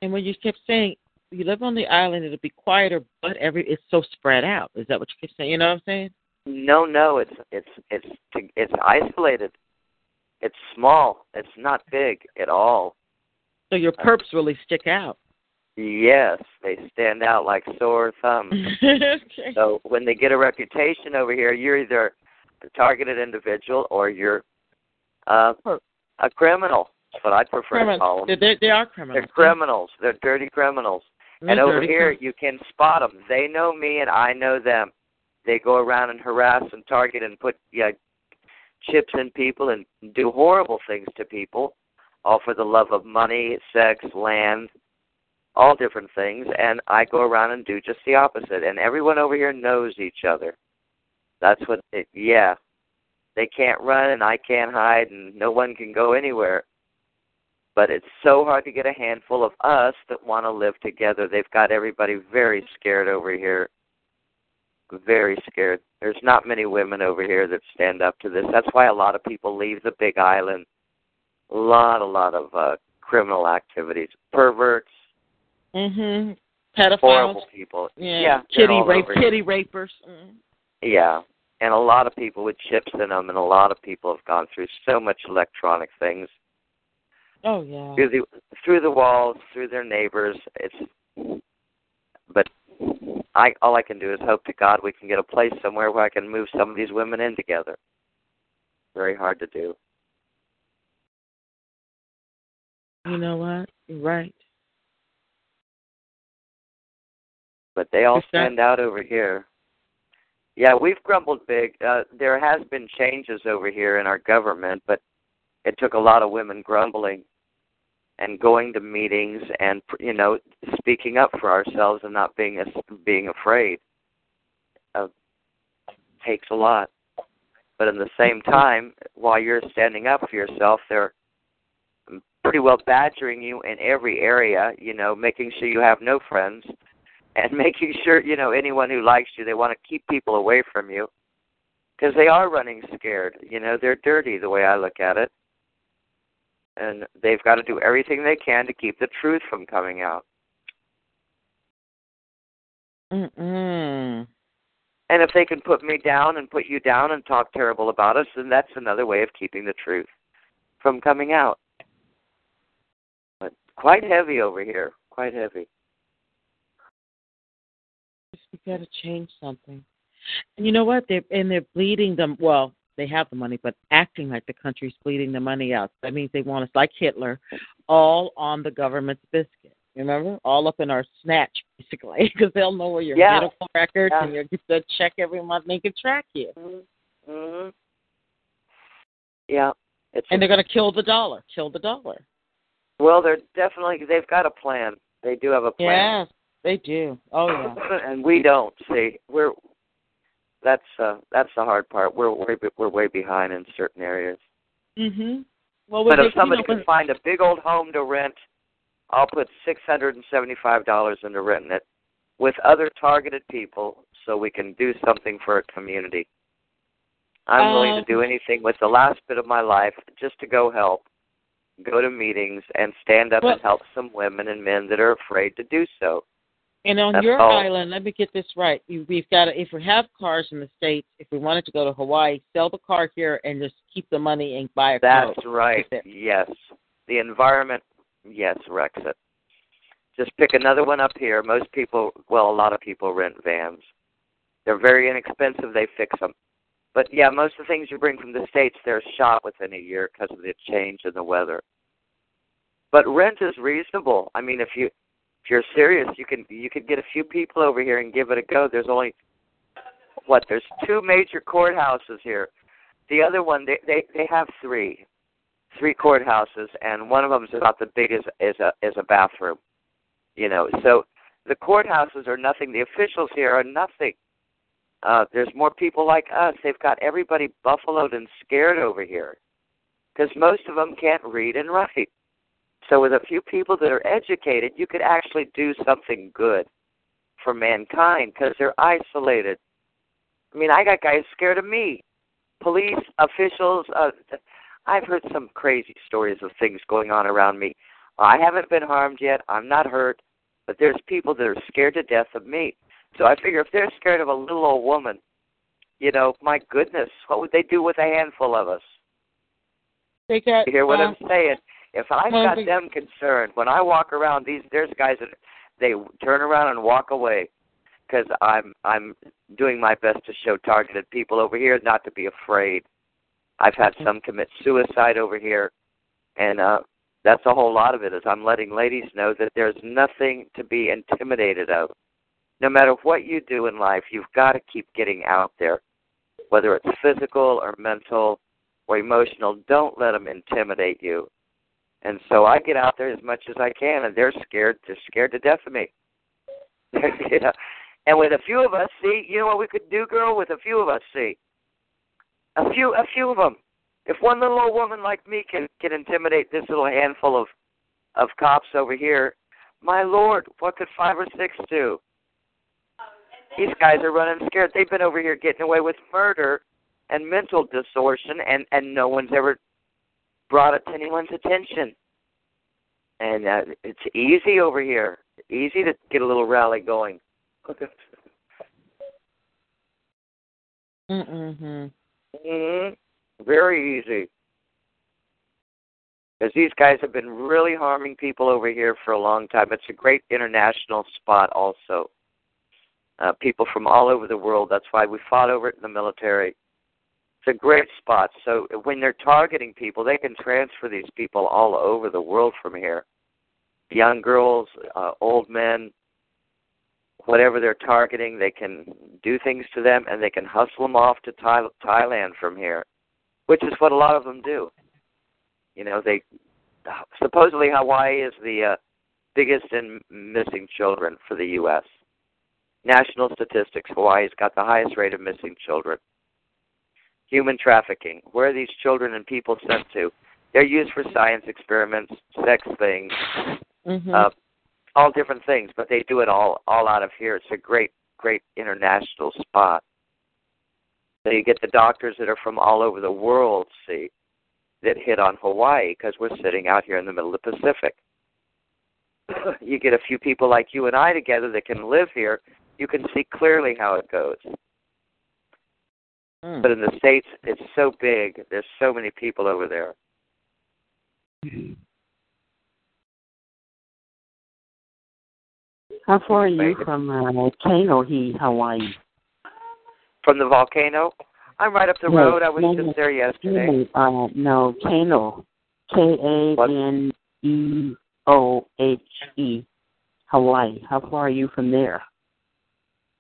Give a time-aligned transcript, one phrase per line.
[0.01, 0.97] And when you kept saying
[1.31, 4.71] you live on the island, it'll be quieter, but every it's so spread out.
[4.75, 5.51] Is that what you keep saying?
[5.51, 6.11] You know what I'm saying?
[6.47, 8.07] No, no, it's it's it's
[8.57, 9.53] it's isolated.
[10.41, 11.27] It's small.
[11.35, 12.97] It's not big at all.
[13.71, 15.19] So your perps really stick out.
[15.77, 18.53] Yes, they stand out like sore thumbs.
[18.83, 19.53] okay.
[19.55, 22.13] So when they get a reputation over here, you're either
[22.63, 24.45] a targeted individual or you're
[25.27, 25.55] uh,
[26.21, 26.91] a criminal.
[27.13, 28.39] That's what I prefer to call them.
[28.41, 29.15] They, they are criminals.
[29.21, 29.91] They're criminals.
[30.01, 31.03] They're dirty criminals.
[31.41, 32.23] They're and over here, criminals.
[32.23, 33.21] you can spot them.
[33.29, 34.91] They know me, and I know them.
[35.45, 37.91] They go around and harass and target and put yeah,
[38.83, 41.77] chips in people and do horrible things to people,
[42.25, 44.71] all for the love of money, sex, land,
[45.57, 46.47] all different things.
[46.59, 48.65] And I go around and do just the opposite.
[48.65, 50.57] And everyone over here knows each other.
[51.41, 51.81] That's what.
[51.93, 52.55] It, yeah,
[53.37, 56.65] they can't run, and I can't hide, and no one can go anywhere
[57.75, 61.27] but it's so hard to get a handful of us that want to live together.
[61.27, 63.69] They've got everybody very scared over here.
[65.05, 65.81] Very scared.
[66.01, 68.45] There's not many women over here that stand up to this.
[68.53, 70.67] That's why a lot of people leave the big island.
[71.51, 74.09] A lot, a lot of uh criminal activities.
[74.33, 74.91] Perverts,
[75.75, 76.37] Mhm.
[76.77, 77.01] Pedophiles.
[77.01, 77.89] horrible people.
[77.97, 78.21] Yeah.
[78.21, 79.93] yeah kitty rape, kitty rapers.
[80.09, 80.35] Mm.
[80.83, 81.23] Yeah.
[81.61, 84.25] And a lot of people with chips in them, and a lot of people have
[84.25, 86.29] gone through so much electronic things.
[87.45, 87.95] Oh yeah.
[87.95, 88.25] through the
[88.65, 90.37] through the walls, through their neighbors.
[90.57, 91.41] It's
[92.33, 92.49] but
[93.35, 95.93] I all I can do is hope to God we can get a place somewhere
[95.93, 97.77] where I can move some of these women in together.
[98.95, 99.75] Very hard to do.
[103.07, 103.69] You know what?
[103.87, 104.35] You're right.
[107.75, 109.47] But they all stand out over here.
[110.57, 111.75] Yeah, we've grumbled big.
[111.85, 115.01] Uh, there has been changes over here in our government, but
[115.65, 117.25] it took a lot of women grumbling
[118.19, 120.39] and going to meetings and you know
[120.79, 122.63] speaking up for ourselves and not being
[123.05, 123.81] being afraid
[124.95, 125.09] uh,
[126.25, 126.91] takes a lot.
[127.77, 131.13] But in the same time, while you're standing up for yourself, they're
[132.45, 134.73] pretty well badgering you in every area.
[134.79, 136.65] You know, making sure you have no friends,
[137.37, 139.45] and making sure you know anyone who likes you.
[139.45, 141.09] They want to keep people away from you
[141.97, 143.37] because they are running scared.
[143.49, 145.31] You know, they're dirty the way I look at it
[146.77, 150.25] and they've got to do everything they can to keep the truth from coming out.
[153.13, 154.27] Mm-mm.
[155.11, 158.17] And if they can put me down and put you down and talk terrible about
[158.17, 160.07] us, then that's another way of keeping the truth
[160.81, 161.59] from coming out.
[163.39, 165.69] But quite heavy over here, quite heavy.
[168.67, 169.85] Got to change something.
[170.57, 171.05] And you know what?
[171.09, 172.37] They're and they're bleeding them.
[172.41, 175.91] Well, they have the money, but acting like the country's bleeding the money out.
[176.03, 177.41] That means they want us, like Hitler,
[177.89, 179.77] all on the government's biscuit.
[179.97, 183.35] Remember, all up in our snatch, basically, because they'll know where your yeah.
[183.35, 184.25] medical records yeah.
[184.25, 185.65] and your the check every month.
[185.65, 186.51] And they can track you.
[187.29, 187.69] Mm-hmm.
[189.49, 189.73] Yeah,
[190.13, 191.45] it's and they're going to kill the dollar.
[191.55, 192.25] Kill the dollar.
[192.99, 194.95] Well, they're definitely they've got a plan.
[195.23, 196.21] They do have a plan.
[196.21, 196.29] Yes,
[196.65, 197.19] they do.
[197.31, 197.99] Oh yeah.
[198.11, 198.75] and we don't.
[198.91, 199.53] See, we're
[200.63, 202.17] that's uh that's the hard part.
[202.17, 204.39] We're way we're way behind in certain areas.
[204.99, 205.45] Mhm.
[205.89, 208.35] Well, but they, if somebody you know, can find a big old home to rent,
[209.11, 211.87] I'll put six hundred and seventy-five dollars into renting it
[212.39, 216.27] with other targeted people, so we can do something for a community.
[217.47, 220.47] I'm um, willing to do anything with the last bit of my life just to
[220.47, 221.03] go help,
[221.85, 225.13] go to meetings, and stand up well, and help some women and men that are
[225.13, 226.25] afraid to do so.
[226.87, 227.57] And on That's your all.
[227.57, 228.83] island, let me get this right.
[228.89, 231.73] You, we've got to, if we have cars in the states, if we wanted to
[231.73, 235.01] go to Hawaii, sell the car here and just keep the money and buy a
[235.01, 235.33] car.
[235.35, 235.87] That's right.
[236.05, 236.51] Yes.
[237.09, 237.83] The environment,
[238.23, 239.17] yes, wrecks it.
[240.17, 241.43] Just pick another one up here.
[241.43, 243.81] Most people, well, a lot of people rent vans.
[244.65, 245.73] They're very inexpensive.
[245.73, 246.33] They fix them.
[246.95, 249.79] But yeah, most of the things you bring from the states, they're shot within a
[249.79, 251.61] year because of the change in the weather.
[252.93, 254.31] But rent is reasonable.
[254.35, 254.89] I mean, if you
[255.45, 258.31] if you're serious, you can you could get a few people over here and give
[258.31, 258.67] it a go.
[258.71, 259.15] There's only
[260.25, 262.49] what there's two major courthouses here.
[263.11, 265.05] The other one they they they have three,
[265.79, 269.03] three courthouses, and one of them is about the big as as a as a
[269.03, 269.59] bathroom.
[270.35, 271.05] You know, so
[271.47, 272.73] the courthouses are nothing.
[272.73, 274.15] The officials here are nothing.
[275.03, 276.55] Uh, there's more people like us.
[276.65, 279.37] They've got everybody buffaloed and scared over here
[280.15, 282.09] because most of them can't read and write.
[282.91, 286.67] So, with a few people that are educated, you could actually do something good
[287.43, 289.59] for mankind because they're isolated.
[290.55, 292.03] I mean, I got guys scared of me.
[292.63, 293.87] Police officials.
[293.95, 294.11] Uh,
[294.87, 297.75] I've heard some crazy stories of things going on around me.
[298.19, 299.41] I haven't been harmed yet.
[299.49, 300.21] I'm not hurt,
[300.67, 302.77] but there's people that are scared to death of me.
[303.19, 305.19] So I figure if they're scared of a little old woman,
[306.01, 308.83] you know, my goodness, what would they do with a handful of us?
[310.29, 310.67] They got.
[310.67, 311.57] You hear what I'm saying?
[311.95, 315.29] If I've got them concerned, when I walk around, these there's guys that
[315.81, 317.49] they turn around and walk away
[318.07, 319.15] because I'm I'm
[319.57, 322.83] doing my best to show targeted people over here not to be afraid.
[323.61, 325.71] I've had some commit suicide over here,
[326.37, 326.81] and uh
[327.23, 328.13] that's a whole lot of it.
[328.13, 331.91] Is I'm letting ladies know that there's nothing to be intimidated of.
[332.61, 335.81] No matter what you do in life, you've got to keep getting out there,
[336.49, 338.41] whether it's physical or mental
[338.87, 339.59] or emotional.
[339.69, 341.29] Don't let them intimidate you.
[342.05, 344.77] And so I get out there as much as I can, and they're scared.
[344.87, 345.91] They're scared to death of me.
[346.93, 347.53] know?
[348.07, 350.37] And with a few of us, see, you know what we could do, girl?
[350.37, 351.39] With a few of us, see,
[352.57, 353.57] a few, a few of them.
[354.07, 357.49] If one little old woman like me can can intimidate this little handful of
[358.17, 359.35] of cops over here,
[359.83, 361.99] my lord, what could five or six do?
[363.57, 364.73] These guys are running scared.
[364.75, 366.63] They've been over here getting away with murder
[367.09, 369.59] and mental distortion, and and no one's ever
[370.55, 371.93] brought it to anyone's attention.
[373.19, 375.19] And uh, it's easy over here.
[375.51, 377.19] Easy to get a little rally going.
[381.11, 381.89] Mm-hmm.
[382.35, 382.89] hmm
[383.45, 384.31] Very easy.
[386.41, 389.67] Because these guys have been really harming people over here for a long time.
[389.71, 392.11] It's a great international spot, also.
[393.19, 394.69] Uh, people from all over the world.
[394.71, 396.57] That's why we fought over it in the military.
[397.47, 398.31] It's a great spot.
[398.45, 402.75] So when they're targeting people, they can transfer these people all over the world from
[402.75, 403.05] here.
[403.91, 404.67] Young girls,
[404.97, 405.91] uh, old men,
[407.27, 408.87] whatever they're targeting, they can
[409.23, 412.83] do things to them and they can hustle them off to Thai- Thailand from here,
[413.47, 414.71] which is what a lot of them do.
[415.75, 416.23] You know, they
[417.23, 418.77] supposedly Hawaii is the uh,
[419.35, 421.85] biggest in missing children for the U.S.
[422.85, 425.99] National statistics: Hawaii's got the highest rate of missing children.
[427.29, 430.11] Human trafficking: Where are these children and people sent to?
[430.53, 432.13] They're used for science experiments,
[432.45, 433.13] sex things,
[433.87, 434.15] Mm-hmm.
[434.15, 434.31] uh,
[434.97, 437.37] all different things, but they do it all all out of here.
[437.37, 439.83] It's a great, great international spot.
[441.27, 444.11] So you get the doctors that are from all over the world, see,
[444.83, 447.95] that hit on Hawaii because we're sitting out here in the middle of the Pacific.
[449.61, 452.41] you get a few people like you and I together that can live here,
[452.79, 454.37] you can see clearly how it goes.
[456.45, 456.61] Mm.
[456.61, 458.43] But in the States, it's so big.
[458.51, 459.95] There's so many people over there.
[466.07, 468.95] How far are you from uh, Kaneohe, Hawaii?
[470.23, 471.13] From the volcano,
[471.59, 472.43] I'm right up the No, road.
[472.43, 473.89] I was no, just there yesterday.
[473.95, 475.45] Uh, no, Kano.
[475.95, 477.95] K A N E
[478.27, 479.01] O H
[479.37, 479.65] E,
[480.27, 480.81] Hawaii.
[480.89, 482.03] How far are you from there?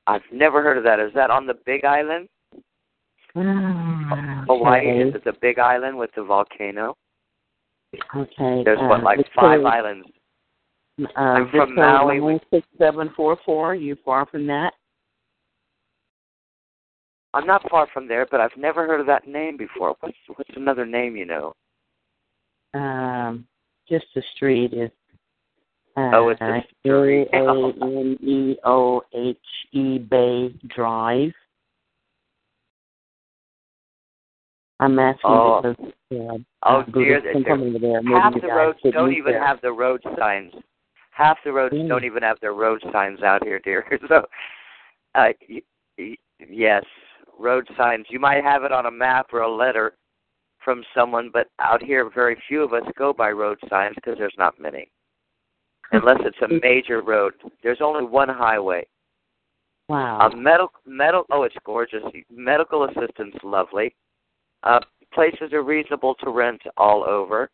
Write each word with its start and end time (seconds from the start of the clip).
I've 0.06 0.22
never 0.32 0.62
heard 0.62 0.76
of 0.76 0.84
that. 0.84 1.00
Is 1.00 1.12
that 1.14 1.30
on 1.30 1.46
the 1.46 1.54
Big 1.66 1.84
Island? 1.84 2.28
Hawaii 3.34 4.86
Okay. 4.86 5.08
is 5.08 5.14
it 5.14 5.24
the 5.24 5.32
Big 5.40 5.58
Island 5.58 5.98
with 5.98 6.10
the 6.14 6.22
volcano? 6.22 6.96
Okay. 8.14 8.62
There's 8.64 8.78
uh, 8.80 8.86
what, 8.86 9.02
like 9.02 9.18
five 9.34 9.64
islands. 9.64 10.06
Uh, 11.00 11.20
I'm 11.20 11.50
from 11.50 11.74
Maui. 11.74 12.40
six 12.52 12.66
seven 12.78 13.10
four 13.16 13.36
four. 13.44 13.74
You 13.74 13.96
far 14.04 14.26
from 14.26 14.46
that? 14.46 14.74
I'm 17.32 17.46
not 17.46 17.68
far 17.68 17.88
from 17.92 18.06
there, 18.06 18.26
but 18.30 18.40
I've 18.40 18.56
never 18.56 18.86
heard 18.86 19.00
of 19.00 19.06
that 19.06 19.26
name 19.26 19.56
before. 19.56 19.96
What's 20.00 20.16
what's 20.36 20.50
another 20.56 20.86
name 20.86 21.16
you 21.16 21.26
know? 21.26 21.54
Um, 22.74 23.46
just 23.88 24.06
the 24.14 24.22
street 24.36 24.72
is. 24.72 24.90
Uh, 25.96 26.10
Oh, 26.12 26.28
it's 26.28 26.40
the 26.40 26.62
street. 26.80 27.28
A 27.32 27.72
N 27.82 28.16
E 28.20 28.56
O 28.64 29.02
H 29.12 29.36
E 29.72 29.98
Bay 29.98 30.54
Drive. 30.74 31.32
I'm 34.80 34.98
asking 34.98 35.30
Oh. 35.30 35.62
because 35.62 35.94
Oh 36.10 36.78
uh, 36.78 36.82
dear, 36.82 37.20
Buddhists 37.20 37.28
can 37.32 37.42
there- 37.42 37.50
come 37.56 37.72
there. 37.80 38.02
Maybe 38.02 38.14
half 38.14 38.34
you 38.34 38.40
the 38.40 38.48
roads 38.48 38.78
don't 38.92 39.12
even 39.12 39.32
there. 39.32 39.44
have 39.46 39.60
the 39.60 39.72
road 39.72 40.02
signs. 40.18 40.52
Half 41.12 41.38
the 41.44 41.52
roads 41.52 41.74
Mm. 41.74 41.88
don't 41.88 42.04
even 42.04 42.22
have 42.22 42.38
their 42.40 42.54
road 42.54 42.82
signs 42.92 43.22
out 43.22 43.44
here, 43.44 43.58
dear. 43.60 43.84
So, 44.08 44.26
uh, 45.14 45.32
y- 45.48 45.62
y- 45.98 46.16
yes, 46.48 46.84
road 47.38 47.68
signs. 47.76 48.06
You 48.10 48.18
might 48.18 48.42
have 48.42 48.64
it 48.64 48.72
on 48.72 48.86
a 48.86 48.90
map 48.90 49.32
or 49.32 49.40
a 49.42 49.48
letter 49.50 49.94
from 50.58 50.84
someone, 50.94 51.30
but 51.32 51.48
out 51.60 51.82
here, 51.82 52.08
very 52.10 52.36
few 52.48 52.62
of 52.62 52.72
us 52.72 52.82
go 52.96 53.12
by 53.12 53.30
road 53.30 53.58
signs 53.68 53.94
because 53.96 54.18
there's 54.18 54.34
not 54.38 54.58
many. 54.58 54.90
Unless 55.92 56.20
it's 56.24 56.40
a 56.42 56.48
major 56.62 57.00
road, 57.02 57.34
there's 57.62 57.80
only 57.80 58.04
one 58.04 58.28
highway. 58.28 58.84
Wow. 59.88 60.18
A 60.20 60.34
medical, 60.34 60.80
medical. 60.86 61.26
Oh, 61.30 61.42
it's 61.42 61.54
gorgeous. 61.64 62.02
Medical 62.30 62.84
assistance, 62.84 63.36
lovely. 63.44 63.94
Uh, 64.64 64.80
places 65.12 65.52
are 65.52 65.62
reasonable 65.62 66.14
to 66.16 66.30
rent 66.30 66.60
all 66.76 67.04
over. 67.04 67.50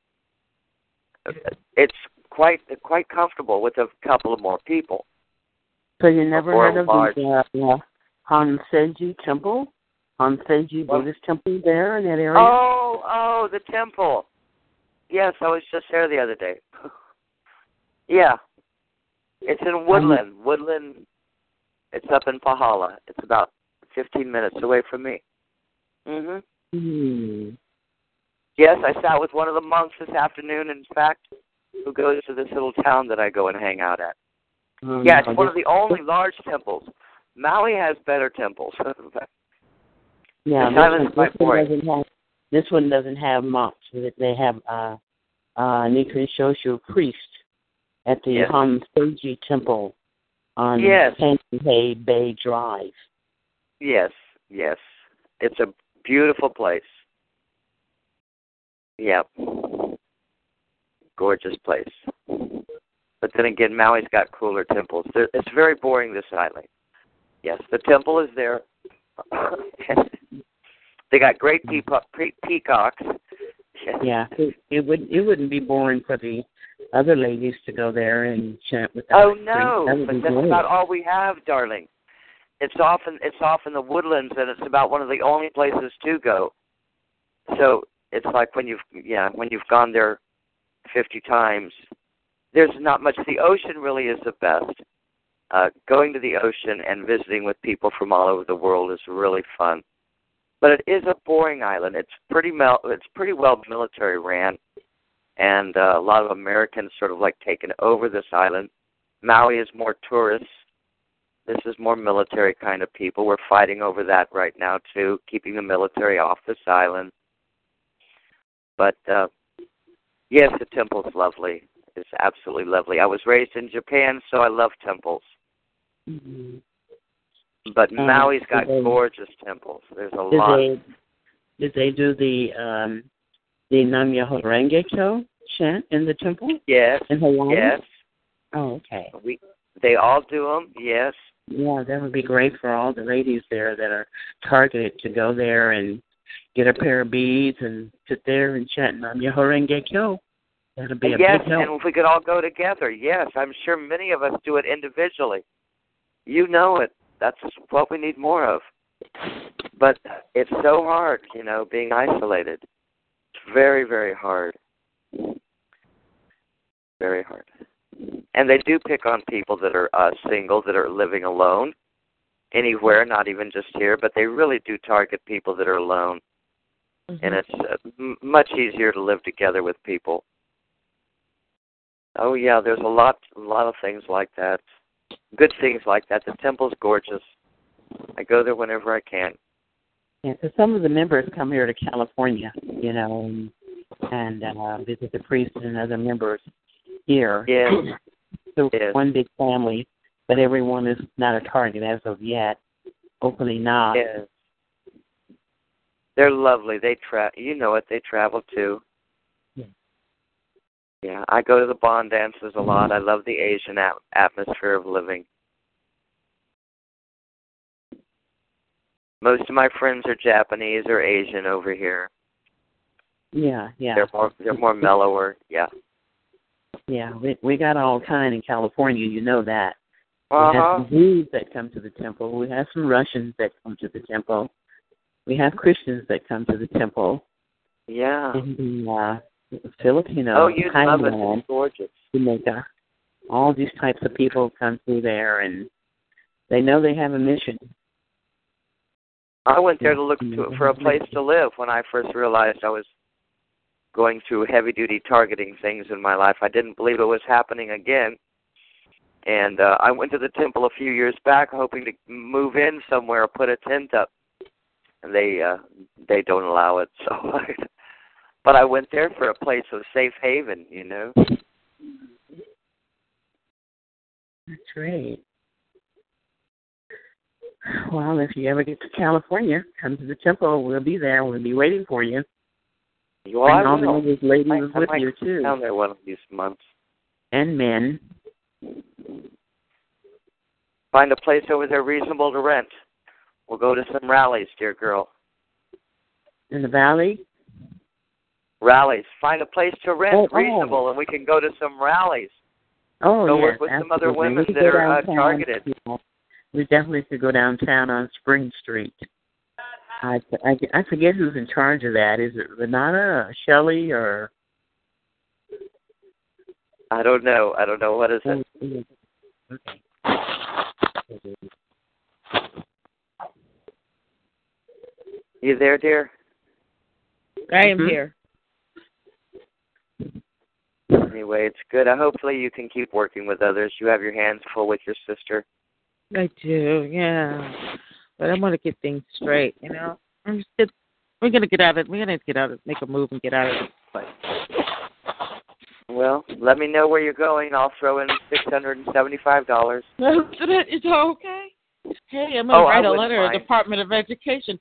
It's 1.76 1.92
quite 2.30 2.60
quite 2.82 3.08
comfortable 3.08 3.60
with 3.60 3.76
a 3.78 3.86
couple 4.06 4.32
of 4.32 4.40
more 4.40 4.58
people. 4.64 5.06
So 6.00 6.06
you 6.08 6.24
never 6.24 6.52
heard 6.52 6.78
of 6.78 6.86
large- 6.86 7.14
the 7.16 7.44
uh, 7.52 7.76
Hanseji 8.30 9.16
Temple? 9.24 9.72
Hanseji 10.20 10.86
Buddhist 10.86 11.22
Temple 11.24 11.60
there 11.64 11.98
in 11.98 12.04
that 12.04 12.18
area? 12.18 12.34
Oh, 12.38 13.02
oh, 13.04 13.48
the 13.50 13.60
temple. 13.70 14.26
Yes, 15.08 15.34
I 15.40 15.48
was 15.48 15.62
just 15.72 15.86
there 15.90 16.08
the 16.08 16.18
other 16.18 16.34
day. 16.36 16.60
yeah, 18.08 18.36
it's 19.40 19.62
in 19.62 19.86
Woodland. 19.86 20.34
Woodland. 20.44 21.06
It's 21.92 22.06
up 22.12 22.22
in 22.28 22.38
Pahala. 22.38 22.96
It's 23.08 23.18
about 23.22 23.50
15 23.94 24.30
minutes 24.30 24.56
away 24.62 24.82
from 24.88 25.02
me. 25.02 25.22
Mhm. 26.06 26.42
Hmm. 26.74 27.50
Yes, 28.56 28.76
I 28.84 28.92
sat 29.00 29.20
with 29.20 29.32
one 29.32 29.48
of 29.48 29.54
the 29.54 29.60
monks 29.60 29.94
this 29.98 30.14
afternoon. 30.14 30.70
In 30.70 30.84
fact, 30.94 31.26
who 31.84 31.92
goes 31.92 32.22
to 32.26 32.34
this 32.34 32.48
little 32.52 32.72
town 32.72 33.08
that 33.08 33.18
I 33.18 33.30
go 33.30 33.48
and 33.48 33.58
hang 33.58 33.80
out 33.80 34.00
at. 34.00 34.16
Oh, 34.82 35.02
yeah, 35.04 35.18
it's 35.20 35.36
one 35.36 35.48
of 35.48 35.54
the 35.54 35.64
only 35.66 36.02
large 36.02 36.34
temples. 36.48 36.84
Maui 37.36 37.74
has 37.74 37.96
better 38.06 38.30
temples. 38.30 38.74
Yeah, 40.46 40.70
this 40.70 40.76
one, 40.76 41.26
this 41.28 41.34
one 41.38 41.68
doesn't 41.68 41.86
have 41.86 42.04
this 42.50 42.64
one 42.70 42.88
doesn't 42.88 43.16
have 43.16 43.44
monks. 43.44 43.78
They 43.92 44.34
have 44.34 44.56
uh 44.66 44.96
uh 45.56 45.82
Nichiren 45.86 46.26
Shoshu 46.38 46.80
priest 46.88 47.18
at 48.06 48.22
the 48.24 48.32
Yes. 48.32 49.38
Temple 49.46 49.94
on 50.56 50.80
Yes. 50.80 51.14
Kaneohe 51.20 52.04
Bay 52.06 52.34
Drive. 52.42 52.90
Yes, 53.80 54.10
yes. 54.48 54.78
It's 55.40 55.60
a 55.60 55.66
beautiful 56.04 56.48
place. 56.48 56.82
Yep. 58.98 59.26
Gorgeous 61.16 61.56
place. 61.64 61.88
But 63.20 63.30
then 63.36 63.46
again, 63.46 63.72
Maui's 63.72 64.06
got 64.12 64.30
cooler 64.32 64.64
temples. 64.64 65.06
It's 65.14 65.48
very 65.54 65.74
boring, 65.74 66.12
this 66.14 66.24
island. 66.32 66.66
Yes, 67.42 67.60
the 67.70 67.78
temple 67.78 68.18
is 68.20 68.28
there. 68.34 68.62
they 71.10 71.18
got 71.18 71.38
great 71.38 71.64
peaco- 71.66 72.00
pe- 72.16 72.32
peacocks. 72.46 73.02
Yeah, 74.02 74.26
it, 74.32 74.54
it 74.68 74.84
would 74.84 75.10
it 75.10 75.22
wouldn't 75.22 75.48
be 75.48 75.58
boring 75.58 76.02
for 76.06 76.18
the 76.18 76.42
other 76.92 77.16
ladies 77.16 77.54
to 77.64 77.72
go 77.72 77.90
there 77.90 78.24
and 78.24 78.58
chant 78.68 78.94
with 78.94 79.08
the 79.08 79.14
Oh 79.16 79.32
no, 79.32 79.86
That 79.86 80.06
but 80.06 80.20
that's 80.22 80.34
great. 80.34 80.44
about 80.44 80.66
all 80.66 80.86
we 80.86 81.02
have, 81.02 81.42
darling. 81.46 81.88
It's 82.60 82.76
off 82.78 83.00
in 83.06 83.18
it's 83.22 83.40
off 83.40 83.62
in 83.66 83.72
the 83.72 83.80
woodlands, 83.80 84.34
and 84.36 84.50
it's 84.50 84.60
about 84.64 84.90
one 84.90 85.02
of 85.02 85.08
the 85.08 85.22
only 85.22 85.48
places 85.50 85.92
to 86.04 86.18
go. 86.18 86.52
So 87.58 87.82
it's 88.12 88.26
like 88.34 88.54
when 88.54 88.66
you've 88.66 88.80
yeah 88.92 89.28
when 89.34 89.48
you've 89.50 89.66
gone 89.68 89.92
there 89.92 90.20
fifty 90.92 91.20
times, 91.20 91.72
there's 92.52 92.70
not 92.78 93.02
much. 93.02 93.16
The 93.26 93.38
ocean 93.38 93.78
really 93.78 94.04
is 94.04 94.18
the 94.24 94.32
best. 94.40 94.80
Uh, 95.52 95.68
going 95.88 96.12
to 96.12 96.20
the 96.20 96.36
ocean 96.36 96.80
and 96.86 97.06
visiting 97.06 97.42
with 97.44 97.60
people 97.62 97.90
from 97.98 98.12
all 98.12 98.28
over 98.28 98.44
the 98.44 98.54
world 98.54 98.92
is 98.92 99.00
really 99.08 99.42
fun. 99.58 99.82
But 100.60 100.72
it 100.72 100.84
is 100.86 101.02
a 101.04 101.16
boring 101.26 101.62
island. 101.62 101.96
It's 101.96 102.12
pretty 102.30 102.52
mel- 102.52 102.80
it's 102.84 103.06
pretty 103.14 103.32
well 103.32 103.60
military 103.68 104.20
ran, 104.20 104.58
and 105.38 105.76
uh, 105.76 105.94
a 105.96 106.00
lot 106.00 106.24
of 106.24 106.30
Americans 106.30 106.92
sort 106.98 107.10
of 107.10 107.18
like 107.18 107.38
taken 107.40 107.72
over 107.80 108.08
this 108.08 108.26
island. 108.32 108.68
Maui 109.22 109.58
is 109.58 109.68
more 109.74 109.96
tourists. 110.08 110.46
This 111.50 111.72
is 111.72 111.78
more 111.80 111.96
military 111.96 112.54
kind 112.54 112.80
of 112.80 112.92
people. 112.92 113.26
We're 113.26 113.36
fighting 113.48 113.82
over 113.82 114.04
that 114.04 114.28
right 114.32 114.54
now 114.56 114.78
too, 114.94 115.18
keeping 115.28 115.56
the 115.56 115.62
military 115.62 116.16
off 116.18 116.38
this 116.46 116.56
island. 116.68 117.10
But 118.78 118.94
uh 119.12 119.26
yes, 120.30 120.52
the 120.60 120.66
temple's 120.66 121.12
lovely. 121.14 121.64
It's 121.96 122.08
absolutely 122.20 122.66
lovely. 122.66 123.00
I 123.00 123.06
was 123.06 123.20
raised 123.26 123.56
in 123.56 123.68
Japan, 123.68 124.20
so 124.30 124.38
I 124.42 124.48
love 124.48 124.70
temples. 124.84 125.22
Mhm. 126.08 126.60
But 127.74 127.90
Um, 127.98 128.06
Maui's 128.06 128.46
got 128.46 128.68
they- 128.68 128.80
gorgeous 128.82 129.28
temples. 129.44 129.82
There's 129.96 130.12
a 130.12 130.30
Did 130.30 130.36
lot. 130.38 130.56
they 130.56 130.80
did 131.58 131.72
they 131.74 131.90
do 131.90 132.14
the 132.14 132.52
um 132.54 133.02
the 133.70 133.82
Nam 133.84 134.12
Myoho 134.12 134.40
Renge 134.42 134.88
Kyo 134.88 135.24
chant 135.58 135.84
in 135.90 136.04
the 136.04 136.14
temple 136.14 136.60
Yes. 136.68 137.02
in 137.10 137.18
Hawaii? 137.18 137.56
Yes. 137.56 137.80
Oh, 138.52 138.74
okay. 138.76 139.10
We 139.24 139.40
they 139.82 139.96
all 139.96 140.20
do 140.20 140.44
them. 140.46 140.72
Yes. 140.78 141.14
Yeah, 141.48 141.82
that 141.86 142.00
would 142.00 142.12
be 142.12 142.22
great 142.22 142.52
for 142.60 142.72
all 142.72 142.92
the 142.92 143.02
ladies 143.02 143.42
there 143.50 143.74
that 143.76 143.90
are 143.90 144.06
targeted 144.48 144.98
to 145.00 145.08
go 145.08 145.34
there 145.34 145.72
and 145.72 146.00
get 146.54 146.68
a 146.68 146.74
pair 146.74 147.00
of 147.00 147.10
beads 147.10 147.58
and 147.60 147.90
sit 148.08 148.22
there 148.24 148.56
and 148.56 148.68
chant 148.68 149.00
Nam 149.00 149.18
Myoho 149.18 149.36
Renge 149.36 149.88
Kyo. 149.88 150.18
That'd 150.76 151.00
be 151.00 151.12
a 151.12 151.18
yes, 151.18 151.40
big 151.40 151.48
help. 151.48 151.66
and 151.66 151.78
if 151.78 151.84
we 151.84 151.92
could 151.92 152.04
all 152.04 152.20
go 152.20 152.40
together, 152.40 152.90
yes, 152.90 153.26
I'm 153.36 153.52
sure 153.64 153.76
many 153.76 154.12
of 154.12 154.22
us 154.22 154.32
do 154.44 154.56
it 154.56 154.64
individually. 154.64 155.40
You 156.26 156.46
know 156.46 156.76
it. 156.76 156.92
That's 157.20 157.38
what 157.70 157.90
we 157.90 157.98
need 157.98 158.16
more 158.16 158.46
of. 158.46 158.60
But 159.78 159.98
it's 160.34 160.50
so 160.62 160.84
hard, 160.84 161.20
you 161.34 161.42
know, 161.42 161.66
being 161.70 161.92
isolated. 161.92 162.62
It's 162.62 163.54
very, 163.54 163.84
very 163.84 164.14
hard. 164.14 164.54
Very 166.98 167.22
hard. 167.22 167.44
And 168.34 168.48
they 168.48 168.58
do 168.58 168.78
pick 168.78 169.06
on 169.06 169.22
people 169.28 169.56
that 169.58 169.74
are 169.74 169.90
uh, 169.92 170.10
single, 170.28 170.62
that 170.62 170.76
are 170.76 170.88
living 170.88 171.24
alone 171.24 171.72
anywhere, 172.52 173.04
not 173.04 173.28
even 173.28 173.50
just 173.50 173.68
here, 173.74 173.96
but 173.96 174.12
they 174.14 174.24
really 174.24 174.60
do 174.64 174.78
target 174.78 175.20
people 175.26 175.54
that 175.56 175.68
are 175.68 175.76
alone. 175.76 176.20
Mm-hmm. 177.10 177.24
And 177.24 177.34
it's 177.34 177.48
uh, 177.54 177.76
m- 177.98 178.16
much 178.22 178.50
easier 178.52 178.92
to 178.92 179.02
live 179.02 179.22
together 179.22 179.62
with 179.62 179.76
people. 179.84 180.24
Oh 182.18 182.34
yeah, 182.34 182.60
there's 182.60 182.80
a 182.80 182.88
lot, 182.88 183.18
a 183.36 183.40
lot 183.40 183.66
of 183.66 183.74
things 183.80 184.02
like 184.08 184.30
that. 184.36 184.60
Good 185.36 185.52
things 185.60 185.82
like 185.86 186.08
that. 186.08 186.24
The 186.24 186.32
temple's 186.42 186.72
gorgeous. 186.80 187.22
I 188.16 188.22
go 188.22 188.42
there 188.42 188.56
whenever 188.56 188.94
I 188.94 189.00
can. 189.00 189.32
Yeah, 190.22 190.32
because 190.32 190.50
some 190.56 190.74
of 190.74 190.82
the 190.82 190.88
members 190.88 191.28
come 191.34 191.50
here 191.50 191.66
to 191.66 191.74
California, 191.74 192.52
you 192.62 192.92
know, 192.92 193.24
and, 193.24 193.50
and 194.12 194.58
uh, 194.58 194.78
visit 194.78 195.12
the 195.12 195.20
priests 195.20 195.56
and 195.56 195.76
other 195.78 195.96
members 195.96 196.40
here. 197.10 197.44
Yes. 197.48 197.72
So 198.56 198.68
Yes. 198.72 198.92
one 198.92 199.12
big 199.12 199.28
family, 199.38 199.86
but 200.26 200.40
everyone 200.40 200.88
is 200.88 200.98
not 201.16 201.40
a 201.40 201.48
target 201.48 201.84
as 201.84 202.00
of 202.04 202.20
yet. 202.20 202.58
Hopefully 203.22 203.60
not. 203.60 203.94
Yes. 203.94 204.26
They're 206.16 206.32
lovely. 206.32 206.76
They 206.78 206.96
tra 207.08 207.30
you 207.36 207.54
know 207.54 207.76
it, 207.76 207.84
they 207.88 208.00
travel 208.00 208.42
too. 208.52 208.82
Yeah. 209.54 209.66
Yeah, 211.02 211.24
I 211.28 211.42
go 211.42 211.60
to 211.60 211.66
the 211.66 211.78
bon 211.80 212.08
dances 212.08 212.52
a 212.56 212.60
lot. 212.60 212.90
I 212.90 212.98
love 212.98 213.22
the 213.24 213.38
Asian 213.38 213.78
at- 213.78 213.92
atmosphere 214.14 214.74
of 214.74 214.84
living. 214.84 215.24
Most 219.22 219.48
of 219.48 219.54
my 219.54 219.68
friends 219.78 220.02
are 220.06 220.16
Japanese 220.16 220.84
or 220.88 221.00
Asian 221.00 221.46
over 221.46 221.72
here. 221.72 222.10
Yeah, 223.32 223.68
yeah. 223.78 223.94
They're 223.94 224.08
more 224.12 224.32
they're 224.40 224.54
more 224.54 224.74
mellower. 224.74 225.36
Yeah. 225.48 225.68
Yeah, 226.86 227.14
we 227.16 227.36
we 227.42 227.56
got 227.56 227.76
all 227.76 228.00
kind 228.00 228.34
in 228.34 228.42
California, 228.42 229.06
you 229.06 229.20
know 229.20 229.42
that. 229.42 229.76
We 230.30 230.36
Uh-huh. 230.36 230.52
have 230.52 230.76
some 230.76 230.88
Jews 230.90 231.28
that 231.32 231.52
come 231.52 231.70
to 231.70 231.80
the 231.80 231.90
temple. 231.90 232.36
We 232.38 232.48
have 232.50 232.66
some 232.72 232.86
Russians 232.86 233.34
that 233.38 233.52
come 233.62 233.76
to 233.80 233.88
the 233.88 234.00
temple. 234.00 234.50
We 235.26 235.36
have 235.36 235.56
Christians 235.56 236.06
that 236.08 236.26
come 236.28 236.44
to 236.46 236.56
the 236.56 236.66
temple. 236.78 237.24
Yeah. 237.86 238.32
And 238.34 238.56
the 238.56 238.90
uh, 238.90 239.58
Filipino, 239.82 240.44
Oh, 240.44 240.46
you'd 240.48 240.72
love 240.74 241.04
it. 241.04 241.12
It's 241.14 241.46
gorgeous. 241.48 241.90
Jamaica. 242.14 242.64
All 243.28 243.52
these 243.52 243.72
types 243.80 244.00
of 244.02 244.14
people 244.14 244.50
come 244.58 244.78
through 244.84 245.02
there, 245.02 245.40
and 245.40 245.68
they 246.48 246.60
know 246.60 246.80
they 246.80 246.94
have 246.94 247.12
a 247.12 247.18
mission. 247.18 247.58
I 249.46 249.58
went 249.58 249.80
there 249.80 249.94
to 249.94 250.02
look 250.02 250.20
to, 250.20 250.54
for 250.56 250.68
a 250.68 250.74
place 250.74 251.02
to 251.12 251.22
live 251.22 251.50
when 251.56 251.70
I 251.70 251.82
first 251.90 252.14
realized 252.14 252.60
I 252.62 252.68
was 252.68 252.84
going 253.94 254.20
through 254.26 254.46
heavy 254.46 254.72
duty 254.72 255.00
targeting 255.08 255.56
things 255.60 255.86
in 255.90 256.00
my 256.00 256.14
life. 256.14 256.36
I 256.42 256.48
didn't 256.48 256.76
believe 256.76 257.00
it 257.00 257.04
was 257.04 257.20
happening 257.26 257.70
again. 257.70 258.16
And 259.26 259.60
uh, 259.60 259.76
I 259.80 259.90
went 259.90 260.12
to 260.12 260.18
the 260.18 260.30
temple 260.30 260.64
a 260.64 260.70
few 260.78 260.92
years 260.92 261.14
back 261.24 261.50
hoping 261.50 261.84
to 261.84 261.92
move 262.08 262.56
in 262.56 262.80
somewhere 262.88 263.24
or 263.24 263.28
put 263.28 263.48
a 263.48 263.56
tent 263.68 263.92
up. 263.94 264.10
And 265.02 265.14
they 265.14 265.40
uh 265.42 265.56
they 266.08 266.22
don't 266.22 266.44
allow 266.44 266.78
it. 266.78 266.88
So 267.08 267.40
but 268.42 268.56
I 268.56 268.64
went 268.64 268.88
there 268.90 269.10
for 269.18 269.28
a 269.28 269.34
place 269.34 269.64
of 269.72 269.82
safe 269.92 270.14
haven, 270.22 270.64
you 270.70 270.84
know. 270.84 271.12
That's 274.46 274.60
great. 274.74 275.20
Well, 277.92 278.18
if 278.18 278.34
you 278.34 278.48
ever 278.48 278.62
get 278.62 278.80
to 278.80 278.88
California, 278.96 279.62
come 279.80 279.96
to 279.98 280.06
the 280.06 280.14
temple. 280.16 280.64
We'll 280.64 280.80
be 280.80 280.96
there. 280.96 281.24
We'll 281.24 281.42
be 281.42 281.52
waiting 281.54 281.84
for 281.86 282.02
you. 282.02 282.24
I 283.26 283.30
Bring 283.30 283.66
all 283.66 283.78
the 283.80 283.86
will. 283.86 284.28
ladies 284.28 284.50
I, 284.50 284.56
I 284.76 284.78
with 284.80 284.88
might 284.88 285.00
you 285.00 285.12
too, 285.22 285.42
down 285.42 285.60
there 285.60 285.74
one 285.74 285.90
of 285.90 285.98
these 286.06 286.16
months. 286.30 286.62
and 287.32 287.56
men. 287.56 288.00
Find 290.92 291.12
a 291.12 291.16
place 291.16 291.44
over 291.52 291.66
there 291.66 291.82
reasonable 291.82 292.32
to 292.32 292.40
rent. 292.40 292.66
We'll 293.48 293.58
go 293.58 293.74
to 293.74 293.82
some 293.92 294.10
rallies, 294.10 294.48
dear 294.58 294.74
girl. 294.74 295.08
In 296.50 296.62
the 296.62 296.68
valley. 296.68 297.20
Rallies. 298.60 299.04
Find 299.20 299.40
a 299.42 299.46
place 299.46 299.74
to 299.84 299.94
rent 299.94 300.14
Oh, 300.16 300.28
oh. 300.32 300.36
reasonable, 300.36 300.88
and 300.88 300.98
we 300.98 301.06
can 301.06 301.24
go 301.24 301.38
to 301.40 301.50
some 301.60 301.80
rallies. 301.80 302.30
Oh, 303.02 303.26
Go 303.26 303.36
yes, 303.36 303.42
work 303.42 303.60
with 303.60 303.70
some 303.78 303.92
other 303.92 304.12
women 304.12 304.44
that 304.52 304.64
are, 304.64 304.98
uh, 304.98 305.02
targeted. 305.02 305.62
We 306.52 306.64
definitely 306.64 307.02
could 307.02 307.20
go 307.20 307.30
downtown 307.30 307.88
on 307.90 308.10
Spring 308.20 308.50
Street. 308.60 308.92
I, 310.02 310.20
I, 310.44 310.58
I 310.72 310.82
forget 310.84 311.14
who's 311.14 311.36
in 311.36 311.46
charge 311.46 311.84
of 311.84 311.92
that. 311.92 312.20
Is 312.20 312.32
it 312.34 312.48
Renata 312.56 312.96
or 312.96 313.34
Shelley 313.46 313.90
or? 313.92 314.30
I 316.90 317.02
don't 317.02 317.22
know. 317.22 317.54
I 317.58 317.64
don't 317.66 317.80
know 317.80 317.96
what 317.96 318.10
is 318.10 318.20
it. 318.24 318.44
Okay. 318.62 318.86
You 325.42 325.58
there, 325.58 325.78
dear? 325.78 326.10
I 327.52 327.66
am 327.66 327.78
Mhm. 327.78 327.88
here. 327.88 328.14
Anyway, 330.90 331.46
it's 331.46 331.58
good. 331.70 331.88
Uh, 331.88 331.96
hopefully, 331.96 332.38
you 332.38 332.50
can 332.50 332.68
keep 332.68 332.92
working 332.92 333.26
with 333.26 333.42
others. 333.42 333.74
You 333.80 333.86
have 333.86 334.02
your 334.02 334.12
hands 334.12 334.42
full 334.52 334.66
with 334.66 334.80
your 334.86 334.96
sister. 335.06 335.44
I 336.16 336.28
do, 336.42 336.88
yeah. 336.90 337.76
But 338.20 338.28
I 338.28 338.38
want 338.38 338.52
to 338.52 338.58
get 338.58 338.76
things 338.82 339.02
straight, 339.14 339.54
you 339.62 339.70
know. 339.70 339.98
I'm 340.26 340.36
just 340.38 340.50
get, 340.58 340.68
we're 341.22 341.30
gonna 341.30 341.46
get 341.46 341.60
out 341.60 341.78
of 341.78 341.78
it. 341.78 341.88
we're 341.88 342.04
gonna 342.04 342.18
get 342.26 342.36
out 342.36 342.50
of 342.50 342.52
it. 342.52 342.60
make 342.66 342.76
a 342.82 342.86
move 342.86 343.08
and 343.12 343.22
get 343.22 343.32
out 343.32 343.46
of 343.46 343.54
this 343.62 343.70
place. 343.90 344.04
Well, 345.88 346.26
let 346.38 346.58
me 346.58 346.66
know 346.66 346.86
where 346.86 347.00
you're 347.00 347.14
going. 347.14 347.54
I'll 347.54 347.72
throw 347.80 348.00
in 348.00 348.08
six 348.28 348.42
hundred 348.44 348.76
and 348.76 348.86
seventy-five 348.92 349.46
dollars. 349.46 349.84
Is 349.98 350.82
that 350.82 350.86
okay? 350.86 351.46
Hey, 352.08 352.36
I'm 352.38 352.46
gonna 352.46 352.58
Oh, 352.58 352.64
write 352.64 352.84
a 352.84 352.90
letter 352.92 353.26
to 353.26 353.32
the 353.32 353.38
Department 353.38 353.80
of 353.80 353.90
Education. 353.90 354.58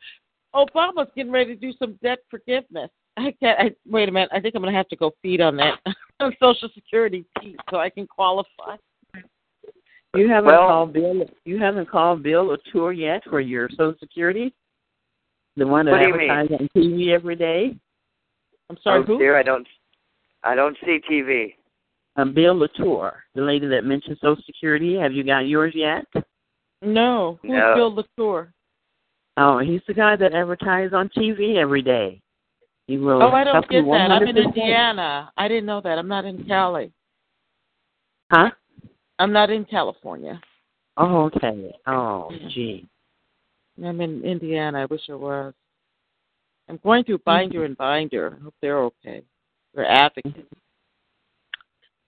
Obama's 0.55 1.09
getting 1.15 1.31
ready 1.31 1.53
to 1.53 1.59
do 1.59 1.73
some 1.77 1.99
debt 2.01 2.19
forgiveness. 2.31 2.89
I 3.17 3.33
can't. 3.41 3.59
I, 3.59 3.71
wait 3.85 4.07
a 4.07 4.11
minute. 4.11 4.29
I 4.31 4.39
think 4.39 4.55
I'm 4.55 4.61
gonna 4.61 4.75
have 4.75 4.87
to 4.87 4.95
go 4.95 5.11
feed 5.21 5.41
on 5.41 5.57
that 5.57 5.79
on 6.21 6.33
Social 6.41 6.69
Security 6.73 7.25
piece 7.41 7.57
so 7.69 7.77
I 7.77 7.89
can 7.89 8.07
qualify. 8.07 8.77
You 10.15 10.27
haven't 10.27 10.51
Well- 10.51 10.67
called 10.67 10.93
Bill. 10.93 11.29
You 11.45 11.59
haven't 11.59 11.87
called 11.87 12.23
Bill 12.23 12.51
O'Toole 12.51 12.93
yet 12.93 13.23
for 13.25 13.39
your 13.39 13.69
Social 13.69 13.95
Security. 13.99 14.53
The 15.55 15.67
one 15.67 15.85
that 15.85 15.91
What 15.91 16.01
do 16.01 16.07
you 16.07 16.15
mean? 16.15 16.29
advertises 16.29 16.69
on 16.75 16.81
TV 16.81 17.13
every 17.13 17.35
day. 17.35 17.75
I'm 18.69 18.77
sorry, 18.77 18.99
oh, 18.99 19.03
who? 19.03 19.19
dear, 19.19 19.37
I 19.37 19.43
don't. 19.43 19.67
I 20.43 20.55
don't 20.55 20.77
see 20.85 20.99
TV. 21.09 21.55
Um, 22.15 22.33
Bill 22.33 22.57
Latour, 22.57 23.23
the 23.35 23.41
lady 23.41 23.67
that 23.67 23.83
mentioned 23.83 24.17
Social 24.19 24.41
Security. 24.43 24.95
Have 24.95 25.13
you 25.13 25.23
got 25.23 25.47
yours 25.47 25.73
yet? 25.75 26.05
No, 26.81 27.39
who's 27.41 27.51
No. 27.51 27.75
Bill 27.75 27.93
Latour? 27.93 28.53
Oh, 29.37 29.59
he's 29.59 29.81
the 29.87 29.93
guy 29.93 30.15
that 30.15 30.33
advertises 30.33 30.93
on 30.93 31.09
TV 31.09 31.57
every 31.57 31.81
day. 31.81 32.21
He 32.87 32.97
will. 32.97 33.21
Oh, 33.21 33.29
I 33.29 33.43
don't 33.43 33.67
get 33.69 33.85
that. 33.85 34.11
i 34.11 34.17
am 34.17 34.27
in 34.27 34.37
Indiana. 34.37 35.31
I 35.37 35.47
didn't 35.47 35.65
know 35.65 35.81
that. 35.81 35.99
I'm 35.99 36.07
not 36.07 36.25
in 36.25 36.43
Cali. 36.45 36.91
Huh? 38.31 38.51
I'm 39.19 39.33
not 39.33 39.49
in 39.49 39.65
California. 39.65 40.39
Oh, 40.97 41.25
okay. 41.25 41.73
Oh, 41.85 42.31
gee. 42.49 42.87
I'm 43.83 44.01
in 44.01 44.23
Indiana. 44.23 44.81
I 44.81 44.85
wish 44.85 45.01
I 45.09 45.15
was. 45.15 45.53
I'm 46.67 46.79
going 46.83 47.03
through 47.03 47.19
Binder 47.19 47.65
and 47.65 47.77
Binder. 47.77 48.37
I 48.39 48.43
hope 48.43 48.53
they're 48.61 48.79
okay. 48.79 49.21
They're 49.73 49.89
advocates 49.89 50.37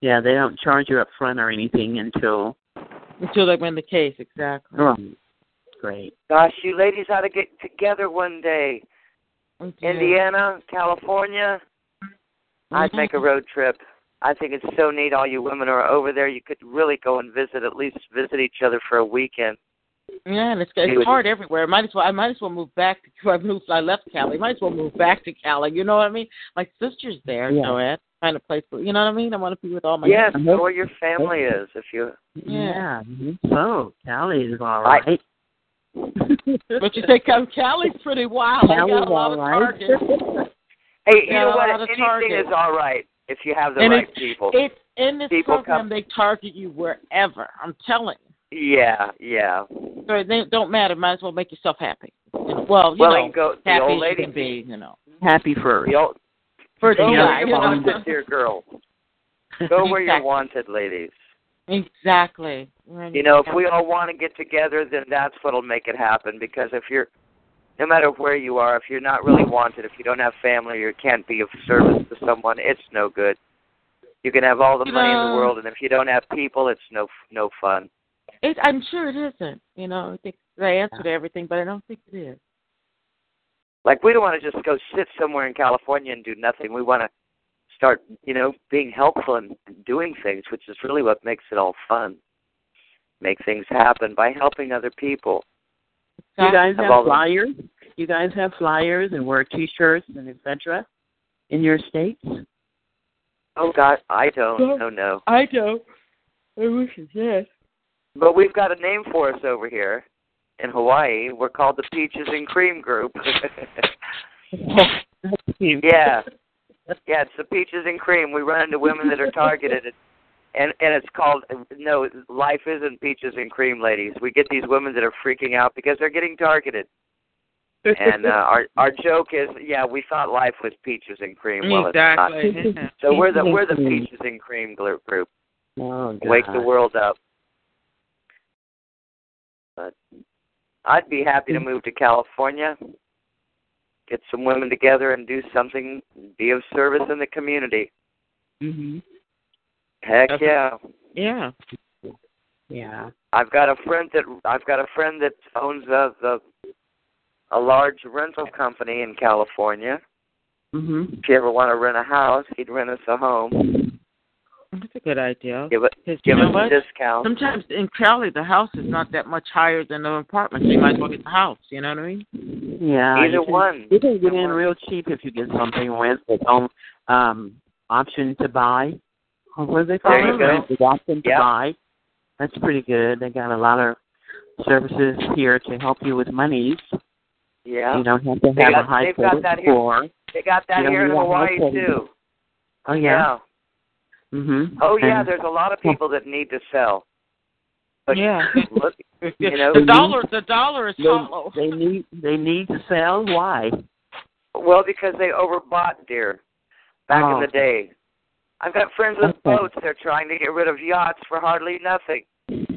Yeah, 0.02 0.22
they 0.22 0.34
don't 0.34 0.60
charge 0.60 0.88
you 0.90 1.00
up 1.00 1.08
front 1.18 1.40
or 1.40 1.50
anything 1.50 2.00
until. 2.00 2.58
until 3.22 3.46
they 3.46 3.56
win 3.56 3.76
the 3.76 3.82
case. 3.82 4.16
Exactly. 4.18 4.80
Oh, 4.80 4.96
great. 5.82 6.14
Gosh, 6.30 6.54
you 6.64 6.78
ladies 6.78 7.08
ought 7.10 7.22
to 7.22 7.30
get 7.30 7.48
together 7.62 8.10
one 8.10 8.42
day. 8.42 8.84
Indiana, 9.82 10.60
California. 10.70 11.60
I'd 12.72 12.94
make 12.94 13.14
a 13.14 13.20
road 13.20 13.46
trip. 13.54 13.78
I 14.24 14.34
think 14.36 14.54
it's 14.54 14.66
so 14.78 14.92
neat. 14.92 15.14
All 15.14 15.26
you 15.26 15.42
women 15.42 15.68
are 15.68 15.88
over 15.90 16.14
there. 16.14 16.28
You 16.28 16.42
could 16.46 16.58
really 16.64 16.98
go 17.04 17.20
and 17.20 17.34
visit, 17.34 17.64
at 17.64 17.76
least 17.76 17.98
visit 18.14 18.40
each 18.40 18.62
other 18.64 18.80
for 18.88 19.00
a 19.00 19.06
weekend. 19.06 19.58
Yeah, 20.26 20.52
and 20.52 20.62
it's, 20.62 20.72
You 20.76 21.00
it's 21.00 21.06
hard 21.06 21.26
everywhere. 21.26 21.64
I 21.64 21.66
might 21.68 21.86
as 21.86 21.92
well. 21.96 22.06
I 22.06 22.12
might 22.12 22.32
as 22.32 22.38
well 22.42 22.50
move 22.52 22.74
back. 22.76 22.98
To, 23.24 23.30
I 23.32 23.38
moved. 23.38 23.66
I 23.70 23.80
left 23.80 24.04
Cali. 24.12 24.38
Might 24.38 24.56
as 24.58 24.62
well 24.62 24.72
move 24.72 24.94
back 24.96 25.24
to 25.26 25.34
Cali. 25.34 25.72
You 25.72 25.84
know 25.84 25.96
what 25.98 26.08
I 26.08 26.10
mean? 26.10 26.28
My 26.56 26.68
sister's 26.80 27.16
there, 27.26 27.50
Yeah. 27.52 27.64
Joanne. 27.64 27.98
Find 28.20 28.36
a 28.38 28.40
place. 28.40 28.64
For, 28.70 28.80
you 28.80 28.94
know 28.94 29.04
what 29.04 29.10
I 29.12 29.14
mean? 29.14 29.34
I 29.34 29.38
want 29.38 29.60
to 29.60 29.68
be 29.68 29.74
with 29.74 29.84
all 29.86 29.98
my. 29.98 30.08
yes, 30.08 30.32
I'm 30.36 30.44
know 30.46 30.62
where 30.62 30.70
your 30.72 30.90
family 31.00 31.40
is. 31.40 31.68
If 31.74 31.86
you, 31.92 32.12
Yeah. 32.36 33.02
mhm. 33.04 33.40
So, 33.50 33.94
Cali 34.06 34.44
is 34.44 34.62
all 34.62 34.86
I- 34.86 35.18
but 35.96 36.96
you 36.96 37.04
think 37.08 37.28
I'm 37.28 37.48
Cali's 37.48 37.92
pretty 38.04 38.26
wild. 38.28 38.70
I 38.70 38.76
Cali's 38.76 38.94
got 38.94 39.08
a 39.08 39.12
lot 39.12 39.32
of 39.34 39.40
right. 39.40 39.52
targets. 39.80 40.04
hey, 41.08 41.24
you 41.28 41.34
know 41.34 41.48
a 41.52 41.56
what? 41.56 41.68
lot 41.70 41.82
Anything 41.82 41.98
targets. 41.98 42.48
is 42.48 42.54
all 42.56 42.72
right 42.74 43.06
if 43.32 43.40
you 43.46 43.54
have 43.56 43.76
the 43.76 43.82
And 43.82 43.92
right 43.92 44.04
it's- 44.04 44.18
people. 44.18 44.52
It's 44.54 44.76
in 44.98 45.18
this 45.18 45.30
People 45.30 45.56
program. 45.56 45.80
come- 45.82 45.90
They 45.90 46.04
target 46.16 46.54
you 46.54 46.70
wherever. 46.70 47.50
I'm 47.64 47.76
telling 47.88 48.18
you. 48.52 48.78
yeah, 48.78 49.12
yeah. 49.20 49.64
So 50.08 50.24
they 50.24 50.44
don't 50.52 50.70
matter. 50.70 50.96
Might 50.96 51.14
as 51.14 51.22
well 51.22 51.32
make 51.32 51.52
yourself 51.52 51.78
happy. 51.80 52.12
Well, 52.34 52.92
you 52.96 52.98
well, 53.00 53.12
know, 53.12 53.18
you 53.18 53.24
can 53.24 53.32
go. 53.32 53.56
The 53.64 53.70
happy 53.72 53.82
old 53.84 53.92
as 53.92 53.96
you 53.96 54.02
lady. 54.02 54.24
can 54.24 54.32
be. 54.34 54.66
You 54.68 54.78
know, 54.78 54.98
mm-hmm. 55.10 55.26
Happy 55.26 55.54
furry. 55.56 55.92
The 55.92 55.98
old. 55.98 56.18
for 56.80 56.94
The 56.94 57.02
the 57.02 57.08
old 57.08 57.16
guy. 57.18 57.40
lady 57.40 57.46
You 57.50 57.52
know. 57.56 57.60
wants 57.60 57.90
it, 57.90 58.06
dear 58.06 58.24
girl. 58.24 58.64
Go 59.70 59.86
where 59.86 60.02
you're 60.02 60.16
Exactly. 60.18 60.26
wanted, 60.26 60.70
ladies. 60.70 61.12
Exactly. 61.68 62.70
Right. 62.88 63.14
You 63.14 63.24
know, 63.24 63.38
if 63.46 63.54
we 63.56 63.66
all 63.68 63.86
want 63.86 64.10
to 64.12 64.18
get 64.18 64.36
together, 64.36 64.86
then 64.90 65.04
that's 65.10 65.36
what'll 65.42 65.62
make 65.62 65.88
it 65.88 65.96
happen. 65.96 66.38
Because 66.40 66.70
if 66.74 66.84
you're, 66.90 67.08
no 67.82 67.88
matter 67.88 68.12
where 68.12 68.36
you 68.36 68.60
are, 68.60 68.78
if 68.78 68.84
you're 68.90 69.02
not 69.02 69.26
really 69.26 69.44
wanted, 69.44 69.86
if 69.86 69.92
you 69.98 70.04
don't 70.04 70.20
have 70.20 70.34
family, 70.40 70.78
or 70.84 70.90
you 70.90 70.94
can't 71.02 71.28
be 71.28 71.42
of 71.42 71.50
service 71.66 72.06
to 72.10 72.16
someone, 72.24 72.58
it's 72.60 72.80
no 72.94 73.10
good. 73.10 73.36
You 74.24 74.32
can 74.32 74.44
have 74.44 74.62
all 74.62 74.78
the 74.78 74.86
money 74.86 75.10
in 75.10 75.32
the 75.32 75.36
world, 75.36 75.58
and 75.58 75.66
if 75.66 75.74
you 75.82 75.90
don't 75.90 76.06
have 76.06 76.24
people, 76.32 76.68
it's 76.68 76.80
no 76.92 77.08
no 77.32 77.50
fun. 77.60 77.90
It, 78.44 78.56
I'm 78.62 78.84
sure 78.92 79.10
it 79.10 79.16
isn't. 79.16 79.60
You 79.76 79.88
know, 79.88 80.14
I 80.14 80.18
think 80.18 80.36
the 80.58 80.66
answer 80.68 81.02
to 81.02 81.10
everything, 81.10 81.48
but 81.48 81.58
I 81.58 81.64
don't 81.64 81.84
think 81.88 82.00
it 82.14 82.18
is. 82.18 82.38
Like 83.84 84.04
we 84.04 84.14
don't 84.14 84.22
want 84.22 84.40
to 84.40 84.52
just 84.52 84.64
go 84.64 84.78
sit 84.96 85.08
somewhere 85.20 85.48
in 85.48 85.56
California 85.56 86.14
and 86.14 86.24
do 86.24 86.36
nothing. 86.38 86.72
We 86.72 86.84
want 86.84 87.02
to 87.02 87.10
start, 87.76 88.04
you 88.26 88.36
know, 88.36 88.54
being 88.70 88.92
helpful 88.92 89.38
and 89.38 89.56
doing 89.88 90.14
things, 90.22 90.44
which 90.52 90.70
is 90.70 90.78
really 90.84 91.02
what 91.02 91.26
makes 91.26 91.46
it 91.52 91.58
all 91.58 91.74
fun. 91.90 92.18
Make 93.22 93.44
things 93.44 93.66
happen 93.70 94.14
by 94.16 94.34
helping 94.34 94.72
other 94.72 94.92
people. 94.98 95.44
You 96.38 96.52
guys 96.52 96.76
Have 96.76 96.86
have 96.86 96.92
all 96.92 97.04
the- 97.04 97.10
flyers? 97.10 97.50
You 97.98 98.08
guys 98.08 98.32
have 98.36 98.52
flyers 98.58 99.12
and 99.14 99.26
wear 99.26 99.44
T-shirts 99.44 100.06
and 100.16 100.30
etc. 100.30 100.86
in 101.50 101.62
your 101.62 101.78
states? 101.90 102.22
Oh 103.58 103.72
God, 103.76 104.00
I 104.10 104.30
don't. 104.30 104.60
No. 104.60 104.74
Oh, 104.74 104.78
no, 104.78 104.90
no. 104.90 105.22
I 105.28 105.46
don't. 105.46 105.82
I 106.60 106.68
wish 106.68 106.92
it 106.98 107.12
did. 107.14 107.48
But 108.16 108.36
we've 108.36 108.54
got 108.54 108.78
a 108.78 108.82
name 108.82 109.04
for 109.12 109.34
us 109.34 109.40
over 109.44 109.70
here 109.70 110.06
in 110.64 110.70
Hawaii. 110.70 111.32
We're 111.32 111.50
called 111.50 111.78
the 111.78 111.84
Peaches 111.94 112.28
and 112.28 112.48
Cream 112.48 112.82
Group. 112.82 113.12
yeah. 115.60 116.22
Yeah, 117.08 117.22
it's 117.22 117.32
the 117.38 117.44
Peaches 117.46 117.86
and 117.86 118.00
Cream. 118.00 118.32
We 118.34 118.42
run 118.42 118.64
into 118.64 118.80
women 118.80 119.08
that 119.10 119.20
are 119.22 119.32
targeted 119.32 119.86
and 120.56 120.74
and 120.80 120.94
it's 120.94 121.08
called 121.16 121.44
no, 121.78 122.10
life 122.30 122.62
isn't 122.66 123.00
peaches 123.02 123.34
and 123.38 123.50
cream, 123.50 123.82
ladies. 123.82 124.14
We 124.22 124.32
get 124.32 124.48
these 124.50 124.64
women 124.68 124.94
that 124.96 125.04
are 125.04 125.14
freaking 125.26 125.56
out 125.56 125.74
because 125.76 125.98
they're 126.00 126.10
getting 126.10 126.36
targeted. 126.38 126.88
And 127.84 128.26
uh, 128.26 128.30
our 128.30 128.68
our 128.78 128.92
joke 129.04 129.30
is, 129.34 129.50
yeah, 129.62 129.86
we 129.86 130.04
thought 130.10 130.30
life 130.32 130.56
was 130.64 130.74
peaches 130.84 131.18
and 131.20 131.36
cream. 131.36 131.70
Well, 131.70 131.88
Exactly. 131.88 132.54
it's 132.56 132.76
not. 132.76 132.94
So 133.02 133.16
we're 133.16 133.34
the 133.34 133.44
we're 133.44 133.66
the 133.66 133.76
peaches 133.76 134.20
and 134.22 134.40
cream 134.40 134.76
group. 134.76 135.02
Oh, 135.80 136.18
Wake 136.24 136.46
the 136.52 136.62
world 136.62 136.96
up. 136.96 137.18
But 139.76 139.94
I'd 140.86 141.10
be 141.10 141.24
happy 141.24 141.54
to 141.54 141.60
move 141.60 141.82
to 141.84 141.92
California, 141.92 142.78
get 144.08 144.22
some 144.30 144.44
women 144.44 144.70
together 144.70 145.14
and 145.14 145.26
do 145.28 145.42
something, 145.54 146.02
be 146.38 146.52
of 146.52 146.62
service 146.76 147.08
in 147.10 147.18
the 147.20 147.28
community. 147.28 147.92
Mhm. 148.62 149.02
Heck 150.04 150.30
That's- 150.30 150.42
yeah. 150.42 150.78
Yeah. 151.14 151.52
Yeah. 152.70 153.10
I've 153.34 153.50
got 153.50 153.70
a 153.70 153.76
friend 153.88 154.10
that 154.14 154.24
I've 154.46 154.66
got 154.66 154.80
a 154.80 154.88
friend 154.94 155.22
that 155.22 155.34
owns 155.56 155.86
a 155.88 156.14
the 156.22 156.40
a 157.52 157.60
large 157.60 158.00
rental 158.06 158.48
company 158.48 159.02
in 159.02 159.16
California. 159.16 160.00
Mhm. 160.74 161.20
If 161.20 161.30
you 161.30 161.36
ever 161.36 161.52
want 161.52 161.70
to 161.70 161.76
rent 161.76 161.98
a 161.98 162.04
house, 162.04 162.46
he'd 162.56 162.70
rent 162.70 162.90
us 162.90 163.00
a 163.08 163.18
home. 163.18 164.00
That's 164.72 164.96
a 164.96 165.00
good 165.02 165.18
idea. 165.18 165.68
Give 165.70 165.84
it 165.84 165.94
give 166.06 166.20
you 166.24 166.36
know 166.36 166.48
us 166.48 166.54
what? 166.54 166.72
a 166.72 166.80
discount. 166.82 167.26
Sometimes 167.26 167.66
in 167.70 167.90
Cali, 167.90 168.30
the 168.30 168.44
house 168.44 168.70
is 168.76 168.88
not 168.88 169.12
that 169.12 169.28
much 169.28 169.50
higher 169.54 169.84
than 169.84 170.04
the 170.04 170.14
apartment. 170.14 170.64
So 170.64 170.72
you 170.72 170.80
might 170.80 170.96
as 170.96 171.02
well 171.02 171.10
get 171.10 171.26
the 171.26 171.30
house. 171.30 171.58
You 171.70 171.82
know 171.82 171.90
what 171.90 172.00
I 172.00 172.08
mean? 172.08 172.26
Yeah. 172.82 173.16
Either 173.18 173.34
you 173.34 173.44
can, 173.44 173.52
one. 173.52 173.88
You 173.92 174.00
can 174.00 174.18
get 174.20 174.34
in 174.34 174.50
real 174.50 174.74
cheap 174.74 175.10
if 175.10 175.26
you 175.26 175.32
get 175.32 175.50
something 175.58 175.92
rent 175.92 176.22
with 176.30 176.42
home 176.44 176.70
um 177.10 177.54
option 177.90 178.34
to 178.38 178.48
buy. 178.48 178.94
Or 179.58 179.66
What 179.66 179.80
do 179.82 179.86
they 179.88 180.00
call 180.00 180.14
There 180.14 180.28
you 180.28 180.36
it? 180.36 180.40
go. 180.40 180.48
Rent 180.48 180.70
with 180.70 180.82
option 180.82 181.22
to 181.22 181.30
Yep. 181.30 181.38
buy. 181.38 181.76
That's 182.40 182.58
pretty 182.60 182.82
good. 182.82 183.20
They 183.20 183.30
got 183.30 183.52
a 183.52 183.58
lot 183.58 183.78
of 183.78 183.98
services 184.64 185.20
here 185.36 185.60
to 185.60 185.78
help 185.80 185.98
you 186.02 186.16
with 186.16 186.32
monies. 186.32 186.78
Yeah. 187.64 187.98
You 187.98 188.04
don't 188.04 188.24
have 188.26 188.42
to 188.42 188.52
They 188.54 188.64
have 188.64 188.74
got- 188.74 188.84
a 188.84 188.88
high 188.88 189.06
they've 189.06 189.16
got 189.18 189.30
credit 189.32 189.44
that 189.44 189.60
here. 189.60 190.10
They 190.34 190.42
got 190.42 190.66
that 190.68 190.80
here 190.86 191.04
in 191.06 191.10
need 191.10 191.14
a 191.14 191.18
high 191.20 191.24
Hawaii 191.58 191.72
too. 191.72 192.10
Oh 192.88 192.94
yeah. 192.94 193.38
Mhm. 194.34 194.78
Oh 194.82 194.98
yeah, 194.98 195.20
And- 195.20 195.28
there's 195.28 195.44
a 195.44 195.50
lot 195.50 195.72
of 195.72 195.80
people 195.82 196.08
that 196.10 196.26
need 196.26 196.50
to 196.50 196.60
sell. 196.72 197.06
But 198.08 198.18
Yeah. 198.18 198.48
look, 198.72 198.96
you 199.40 199.52
know, 199.58 199.74
the 199.74 199.86
dollar, 199.86 200.24
the 200.32 200.42
dollar 200.42 200.88
is 200.90 200.96
They, 200.98 201.04
hollow. 201.04 201.52
they 201.56 201.68
need 201.70 202.06
they 202.12 202.38
need 202.38 202.68
to 202.70 202.80
sell. 202.90 203.26
Why? 203.26 203.70
Well, 204.56 204.84
because 204.86 205.14
they 205.18 205.30
overbought, 205.30 206.08
dear, 206.08 206.42
back 207.08 207.24
Oh. 207.24 207.36
in 207.36 207.42
the 207.42 207.48
day. 207.48 207.92
I've 208.60 208.74
got 208.74 208.92
friends 208.94 209.18
with 209.20 209.32
Okay. 209.32 209.40
boats. 209.58 209.76
They're 209.82 209.96
trying 209.96 210.28
to 210.30 210.38
get 210.38 210.52
rid 210.54 210.68
of 210.68 210.80
yachts 210.80 211.20
for 211.28 211.40
hardly 211.40 211.80
nothing. 211.80 212.24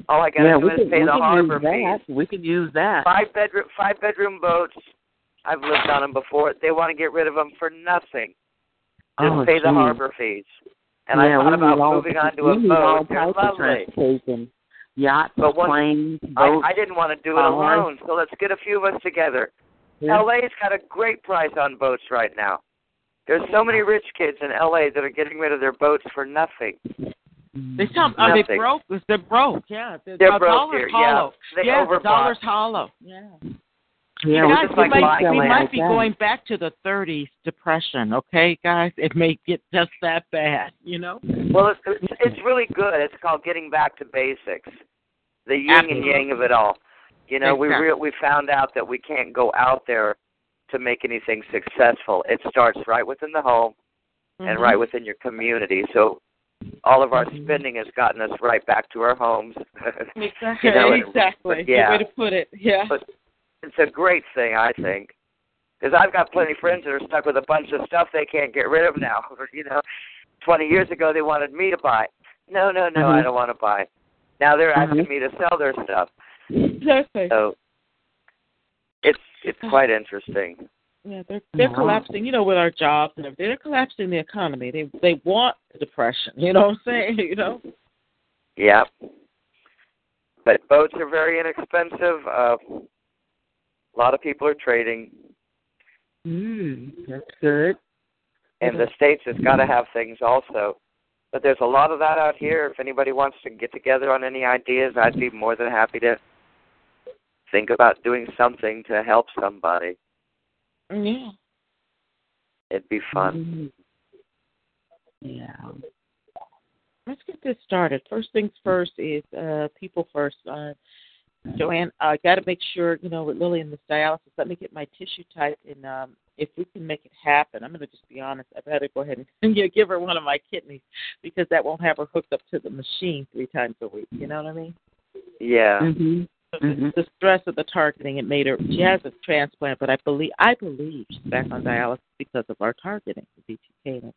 All 0.09 0.21
I 0.21 0.31
got 0.31 0.43
to 0.43 0.49
yeah, 0.49 0.59
do 0.59 0.67
we 0.67 0.73
is 0.73 0.79
could, 0.79 0.91
pay 0.91 1.05
the 1.05 1.13
harbor 1.13 1.59
fees. 1.61 1.69
that. 2.07 2.13
We 2.15 2.27
could 2.27 2.45
use 2.45 2.71
that. 2.75 3.05
Five 3.05 3.33
bedroom, 3.33 3.67
five 3.77 4.01
bedroom 4.01 4.41
boats. 4.41 4.75
I've 5.45 5.61
lived 5.61 5.89
on 5.91 6.03
them 6.03 6.13
before. 6.13 6.55
They 6.61 6.71
want 6.71 6.91
to 6.91 6.97
get 6.97 7.13
rid 7.13 7.27
of 7.27 7.35
them 7.35 7.51
for 7.59 7.71
nothing. 7.71 8.35
Just 9.21 9.33
oh, 9.33 9.45
pay 9.45 9.59
the 9.63 9.71
harbor 9.71 10.13
fees. 10.19 10.45
And 11.07 11.21
yeah, 11.21 11.39
I 11.39 11.43
thought 11.43 11.55
about 11.55 11.79
all, 11.79 11.95
moving 11.95 12.17
on 12.17 12.35
to 12.37 12.45
a 12.49 12.57
boat. 12.57 13.07
They're 13.09 13.27
lovely. 13.27 14.51
Yachts, 14.97 15.35
But 15.37 15.57
one- 15.57 15.69
planes, 15.69 16.21
I. 16.37 16.61
I 16.65 16.73
didn't 16.73 16.97
want 16.97 17.11
to 17.17 17.23
do 17.29 17.37
it 17.37 17.41
cars. 17.41 17.79
alone, 17.79 17.99
so 18.07 18.15
let's 18.15 18.31
get 18.39 18.51
a 18.51 18.57
few 18.57 18.79
of 18.85 18.95
us 18.95 19.01
together. 19.03 19.51
Yeah. 20.01 20.21
LA's 20.21 20.51
got 20.61 20.73
a 20.73 20.79
great 20.89 21.23
price 21.23 21.51
on 21.59 21.77
boats 21.77 22.03
right 22.11 22.33
now. 22.37 22.61
There's 23.27 23.43
so 23.53 23.65
many 23.65 23.81
rich 23.81 24.05
kids 24.17 24.37
in 24.43 24.51
LA 24.51 24.91
that 24.95 25.03
are 25.03 25.11
getting 25.11 25.39
rid 25.39 25.53
of 25.53 25.61
their 25.61 25.73
boats 25.73 26.05
for 26.15 26.25
nothing. 26.27 26.75
They 27.55 27.89
sound, 27.95 28.15
are 28.19 28.35
they 28.35 28.57
broke? 28.57 28.83
They're 29.09 29.19
broke. 29.19 29.65
Yeah. 29.69 29.99
The, 30.05 30.17
They're 30.19 30.39
broke 30.39 30.51
dollar's 30.53 30.79
here, 30.81 30.89
yeah. 30.89 31.15
hollow. 31.15 31.33
They 31.57 31.67
yeah, 31.67 31.87
the 31.89 31.99
dollar's 32.01 32.39
hollow. 32.43 32.91
Yeah. 33.01 33.29
Yeah, 34.25 34.43
guys, 34.49 34.51
we 34.51 34.67
just 34.67 34.75
could 34.75 34.83
we 34.83 34.89
like 34.89 35.01
might, 35.01 35.31
we 35.31 35.37
might 35.37 35.49
like 35.61 35.71
be 35.73 35.81
that. 35.81 35.89
going 35.89 36.13
back 36.19 36.47
to 36.47 36.57
the 36.57 36.73
30s 36.87 37.29
depression, 37.45 38.15
okay, 38.15 38.59
guys? 38.65 38.91
It 38.97 39.15
may 39.15 39.39
get 39.47 39.61
just 39.73 39.91
that 40.03 40.25
bad, 40.33 40.73
you 40.83 40.99
know? 40.99 41.21
Well, 41.53 41.69
it's, 41.69 41.81
it's, 41.87 42.13
it's 42.21 42.37
really 42.45 42.67
good. 42.75 42.95
It's 42.95 43.15
called 43.21 43.45
getting 43.45 43.69
back 43.71 43.99
to 43.99 44.05
basics, 44.07 44.71
the 45.47 45.57
yin 45.57 45.91
and 45.91 46.05
yang 46.05 46.31
of 46.33 46.41
it 46.41 46.53
all. 46.53 46.79
You 47.29 47.39
know, 47.39 47.55
we 47.55 47.69
Exactly. 47.69 47.87
re- 47.89 47.95
we 47.95 48.13
found 48.21 48.49
out 48.51 48.75
that 48.75 48.87
we 48.87 48.99
can't 48.99 49.33
go 49.33 49.53
out 49.57 49.83
there 49.87 50.17
to 50.71 50.79
make 50.79 51.05
anything 51.05 51.43
successful. 51.53 52.25
It 52.29 52.41
starts 52.49 52.79
right 52.87 53.07
within 53.07 53.31
the 53.33 53.43
home 53.43 53.75
and 54.39 54.59
Mhm. 54.59 54.63
right 54.63 54.79
within 54.79 55.05
your 55.05 55.17
community. 55.17 55.85
So 55.93 56.21
all 56.85 57.03
of 57.03 57.13
our 57.13 57.27
spending 57.43 57.77
has 57.77 57.87
gotten 57.97 58.21
us 58.21 58.31
right 58.41 58.65
back 58.67 58.89
to 58.91 59.01
our 59.03 59.15
homes. 59.15 59.55
Exactly. 60.17 60.33
you 60.63 60.75
know, 60.75 60.93
exactly. 60.93 61.65
yeah. 61.67 61.91
Good 61.91 61.93
way 61.93 61.99
to 61.99 62.15
put 62.17 62.33
it. 62.33 62.49
Yeah. 62.53 62.85
But 62.89 63.05
it's 63.63 63.75
a 63.79 63.91
great 63.91 64.25
thing, 64.35 64.55
I 64.55 64.73
think, 64.73 65.11
because 65.81 65.95
I've 65.99 66.13
got 66.13 66.31
plenty 66.33 66.53
of 66.53 66.59
friends 66.59 66.85
that 66.85 66.91
are 66.91 67.01
stuck 67.07 67.25
with 67.27 67.37
a 67.37 67.45
bunch 67.49 67.73
of 67.73 67.87
stuff 67.87 68.09
they 68.13 68.25
can't 68.27 68.53
get 68.53 68.69
rid 68.69 68.87
of 68.87 69.01
now. 69.01 69.21
you 69.53 69.65
know, 69.65 69.81
twenty 70.45 70.67
years 70.67 70.91
ago 70.91 71.13
they 71.13 71.23
wanted 71.23 71.53
me 71.53 71.71
to 71.71 71.79
buy. 71.79 72.07
No, 72.51 72.71
no, 72.71 72.89
no, 72.89 73.09
I 73.09 73.21
Mhm. 73.21 73.25
don't 73.25 73.35
want 73.35 73.51
to 73.51 73.55
buy. 73.55 73.87
Now 74.41 74.57
they're 74.57 74.73
asking 74.75 75.07
Mhm. 75.07 75.09
me 75.09 75.19
to 75.21 75.31
sell 75.39 75.57
their 75.59 75.73
stuff. 75.85 76.11
Exactly. 76.51 77.29
So 77.29 77.57
it's 79.03 79.19
it's 79.43 79.59
quite 79.71 79.91
interesting. 79.91 80.69
Yeah, 81.07 81.23
they're 81.29 81.43
they're 81.53 81.69
Wow. 81.71 81.75
collapsing. 81.77 82.25
You 82.25 82.33
know, 82.33 82.43
with 82.45 82.57
our 82.57 82.71
jobs 82.71 83.13
and 83.17 83.27
everything, 83.27 83.47
they're 83.49 83.57
collapsing 83.57 84.09
the 84.11 84.19
economy. 84.19 84.71
They 84.71 84.91
they 85.03 85.21
want 85.25 85.57
the 85.73 85.79
depression. 85.79 86.33
You 86.37 86.53
know 86.53 86.61
what 86.69 86.71
I'm 86.71 86.81
saying? 86.85 87.19
You 87.19 87.37
know. 87.37 87.61
Yeah. 88.57 88.85
But 90.45 90.67
boats 90.69 90.95
are 90.97 91.09
very 91.09 91.41
inexpensive. 91.41 92.27
Uh, 92.27 92.57
a 92.71 93.99
lot 93.99 94.15
of 94.15 94.21
people 94.21 94.47
are 94.47 94.55
trading, 94.55 95.11
Mm, 96.27 96.93
that's 97.07 97.31
good. 97.41 97.77
and 98.61 98.79
the 98.79 98.89
states 98.97 99.23
has 99.27 99.37
got 99.45 99.57
to 99.57 99.67
have 99.67 99.85
things 99.93 100.19
also. 100.23 100.79
But 101.33 101.43
there's 101.43 101.59
a 101.61 101.67
lot 101.67 101.91
of 101.91 101.99
that 101.99 102.17
out 102.19 102.35
here. 102.37 102.67
If 102.67 102.81
anybody 102.81 103.13
wants 103.13 103.37
to 103.45 103.51
get 103.51 103.73
together 103.73 104.11
on 104.13 104.23
any 104.25 104.45
ideas, 104.45 104.95
I'd 104.97 105.19
be 105.19 105.31
more 105.31 105.55
than 105.57 105.69
happy 105.71 105.99
to 106.01 106.17
think 107.51 107.71
about 107.71 108.03
doing 108.03 108.27
something 108.37 108.83
to 108.85 109.03
help 109.03 109.27
somebody. 109.41 109.97
Yeah. 110.91 111.31
It'd 112.71 112.89
be 112.89 113.01
fun. 113.13 113.73
Mm. 113.73 113.73
Yeah. 115.21 115.71
Let's 117.07 117.21
get 117.27 117.43
this 117.43 117.57
started. 117.65 118.03
First 118.09 118.31
things 118.33 118.51
first 118.63 118.93
is 118.99 119.23
uh 119.37 119.69
people 119.79 120.09
first. 120.13 120.37
Uh 120.51 120.73
Joanne, 121.57 121.93
I 122.01 122.17
got 122.25 122.37
to 122.37 122.43
make 122.47 122.61
sure, 122.73 122.99
you 123.03 123.11
know, 123.11 123.23
with 123.23 123.37
Lily 123.37 123.61
and 123.61 123.71
this 123.71 123.81
dialysis, 123.91 124.19
let 124.39 124.49
me 124.49 124.57
get 124.57 124.73
my 124.73 124.87
tissue 124.99 125.25
type, 125.37 125.59
and 125.69 125.85
um, 125.85 126.17
if 126.39 126.49
we 126.57 126.65
can 126.65 126.87
make 126.87 127.03
it 127.05 127.13
happen, 127.23 127.63
I'm 127.63 127.71
going 127.71 127.81
to 127.81 127.87
just 127.87 128.09
be 128.09 128.21
honest. 128.21 128.49
I 128.57 128.61
better 128.69 128.89
go 128.95 129.03
ahead 129.03 129.25
and 129.43 129.55
give 129.75 129.89
her 129.89 130.01
one 130.01 130.17
of 130.17 130.25
my 130.25 130.39
kidneys 130.51 130.81
because 131.23 131.47
that 131.51 131.65
won't 131.65 131.83
have 131.83 131.99
her 131.99 132.07
hooked 132.13 132.33
up 132.33 132.41
to 132.51 132.59
the 132.59 132.71
machine 132.71 133.27
three 133.33 133.47
times 133.47 133.77
a 133.83 133.89
week. 133.89 134.09
You 134.11 134.27
know 134.27 134.43
what 134.43 134.51
I 134.51 134.53
mean? 134.55 134.75
Yeah. 135.39 135.81
Mhm. 135.81 136.29
So 136.61 136.67
the, 136.67 136.75
mm-hmm. 136.75 136.89
the 136.97 137.07
stress 137.17 137.41
of 137.47 137.57
the 137.57 137.65
targeting, 137.65 138.19
it 138.19 138.27
made 138.27 138.47
her. 138.47 138.59
She 138.69 138.81
has 138.81 139.01
a 139.05 139.13
transplant, 139.25 139.79
but 139.79 139.91
I 139.91 139.97
believe 140.05 140.31
I 140.39 140.55
believe 140.55 141.07
she's 141.11 141.21
back 141.27 141.47
on 141.51 141.63
dialysis 141.63 141.99
because 142.19 142.45
of 142.49 142.57
our 142.61 142.75
targeting, 142.75 143.27
the 143.37 143.55
BTK 143.55 143.59
and 143.85 143.97
everything. 143.97 144.13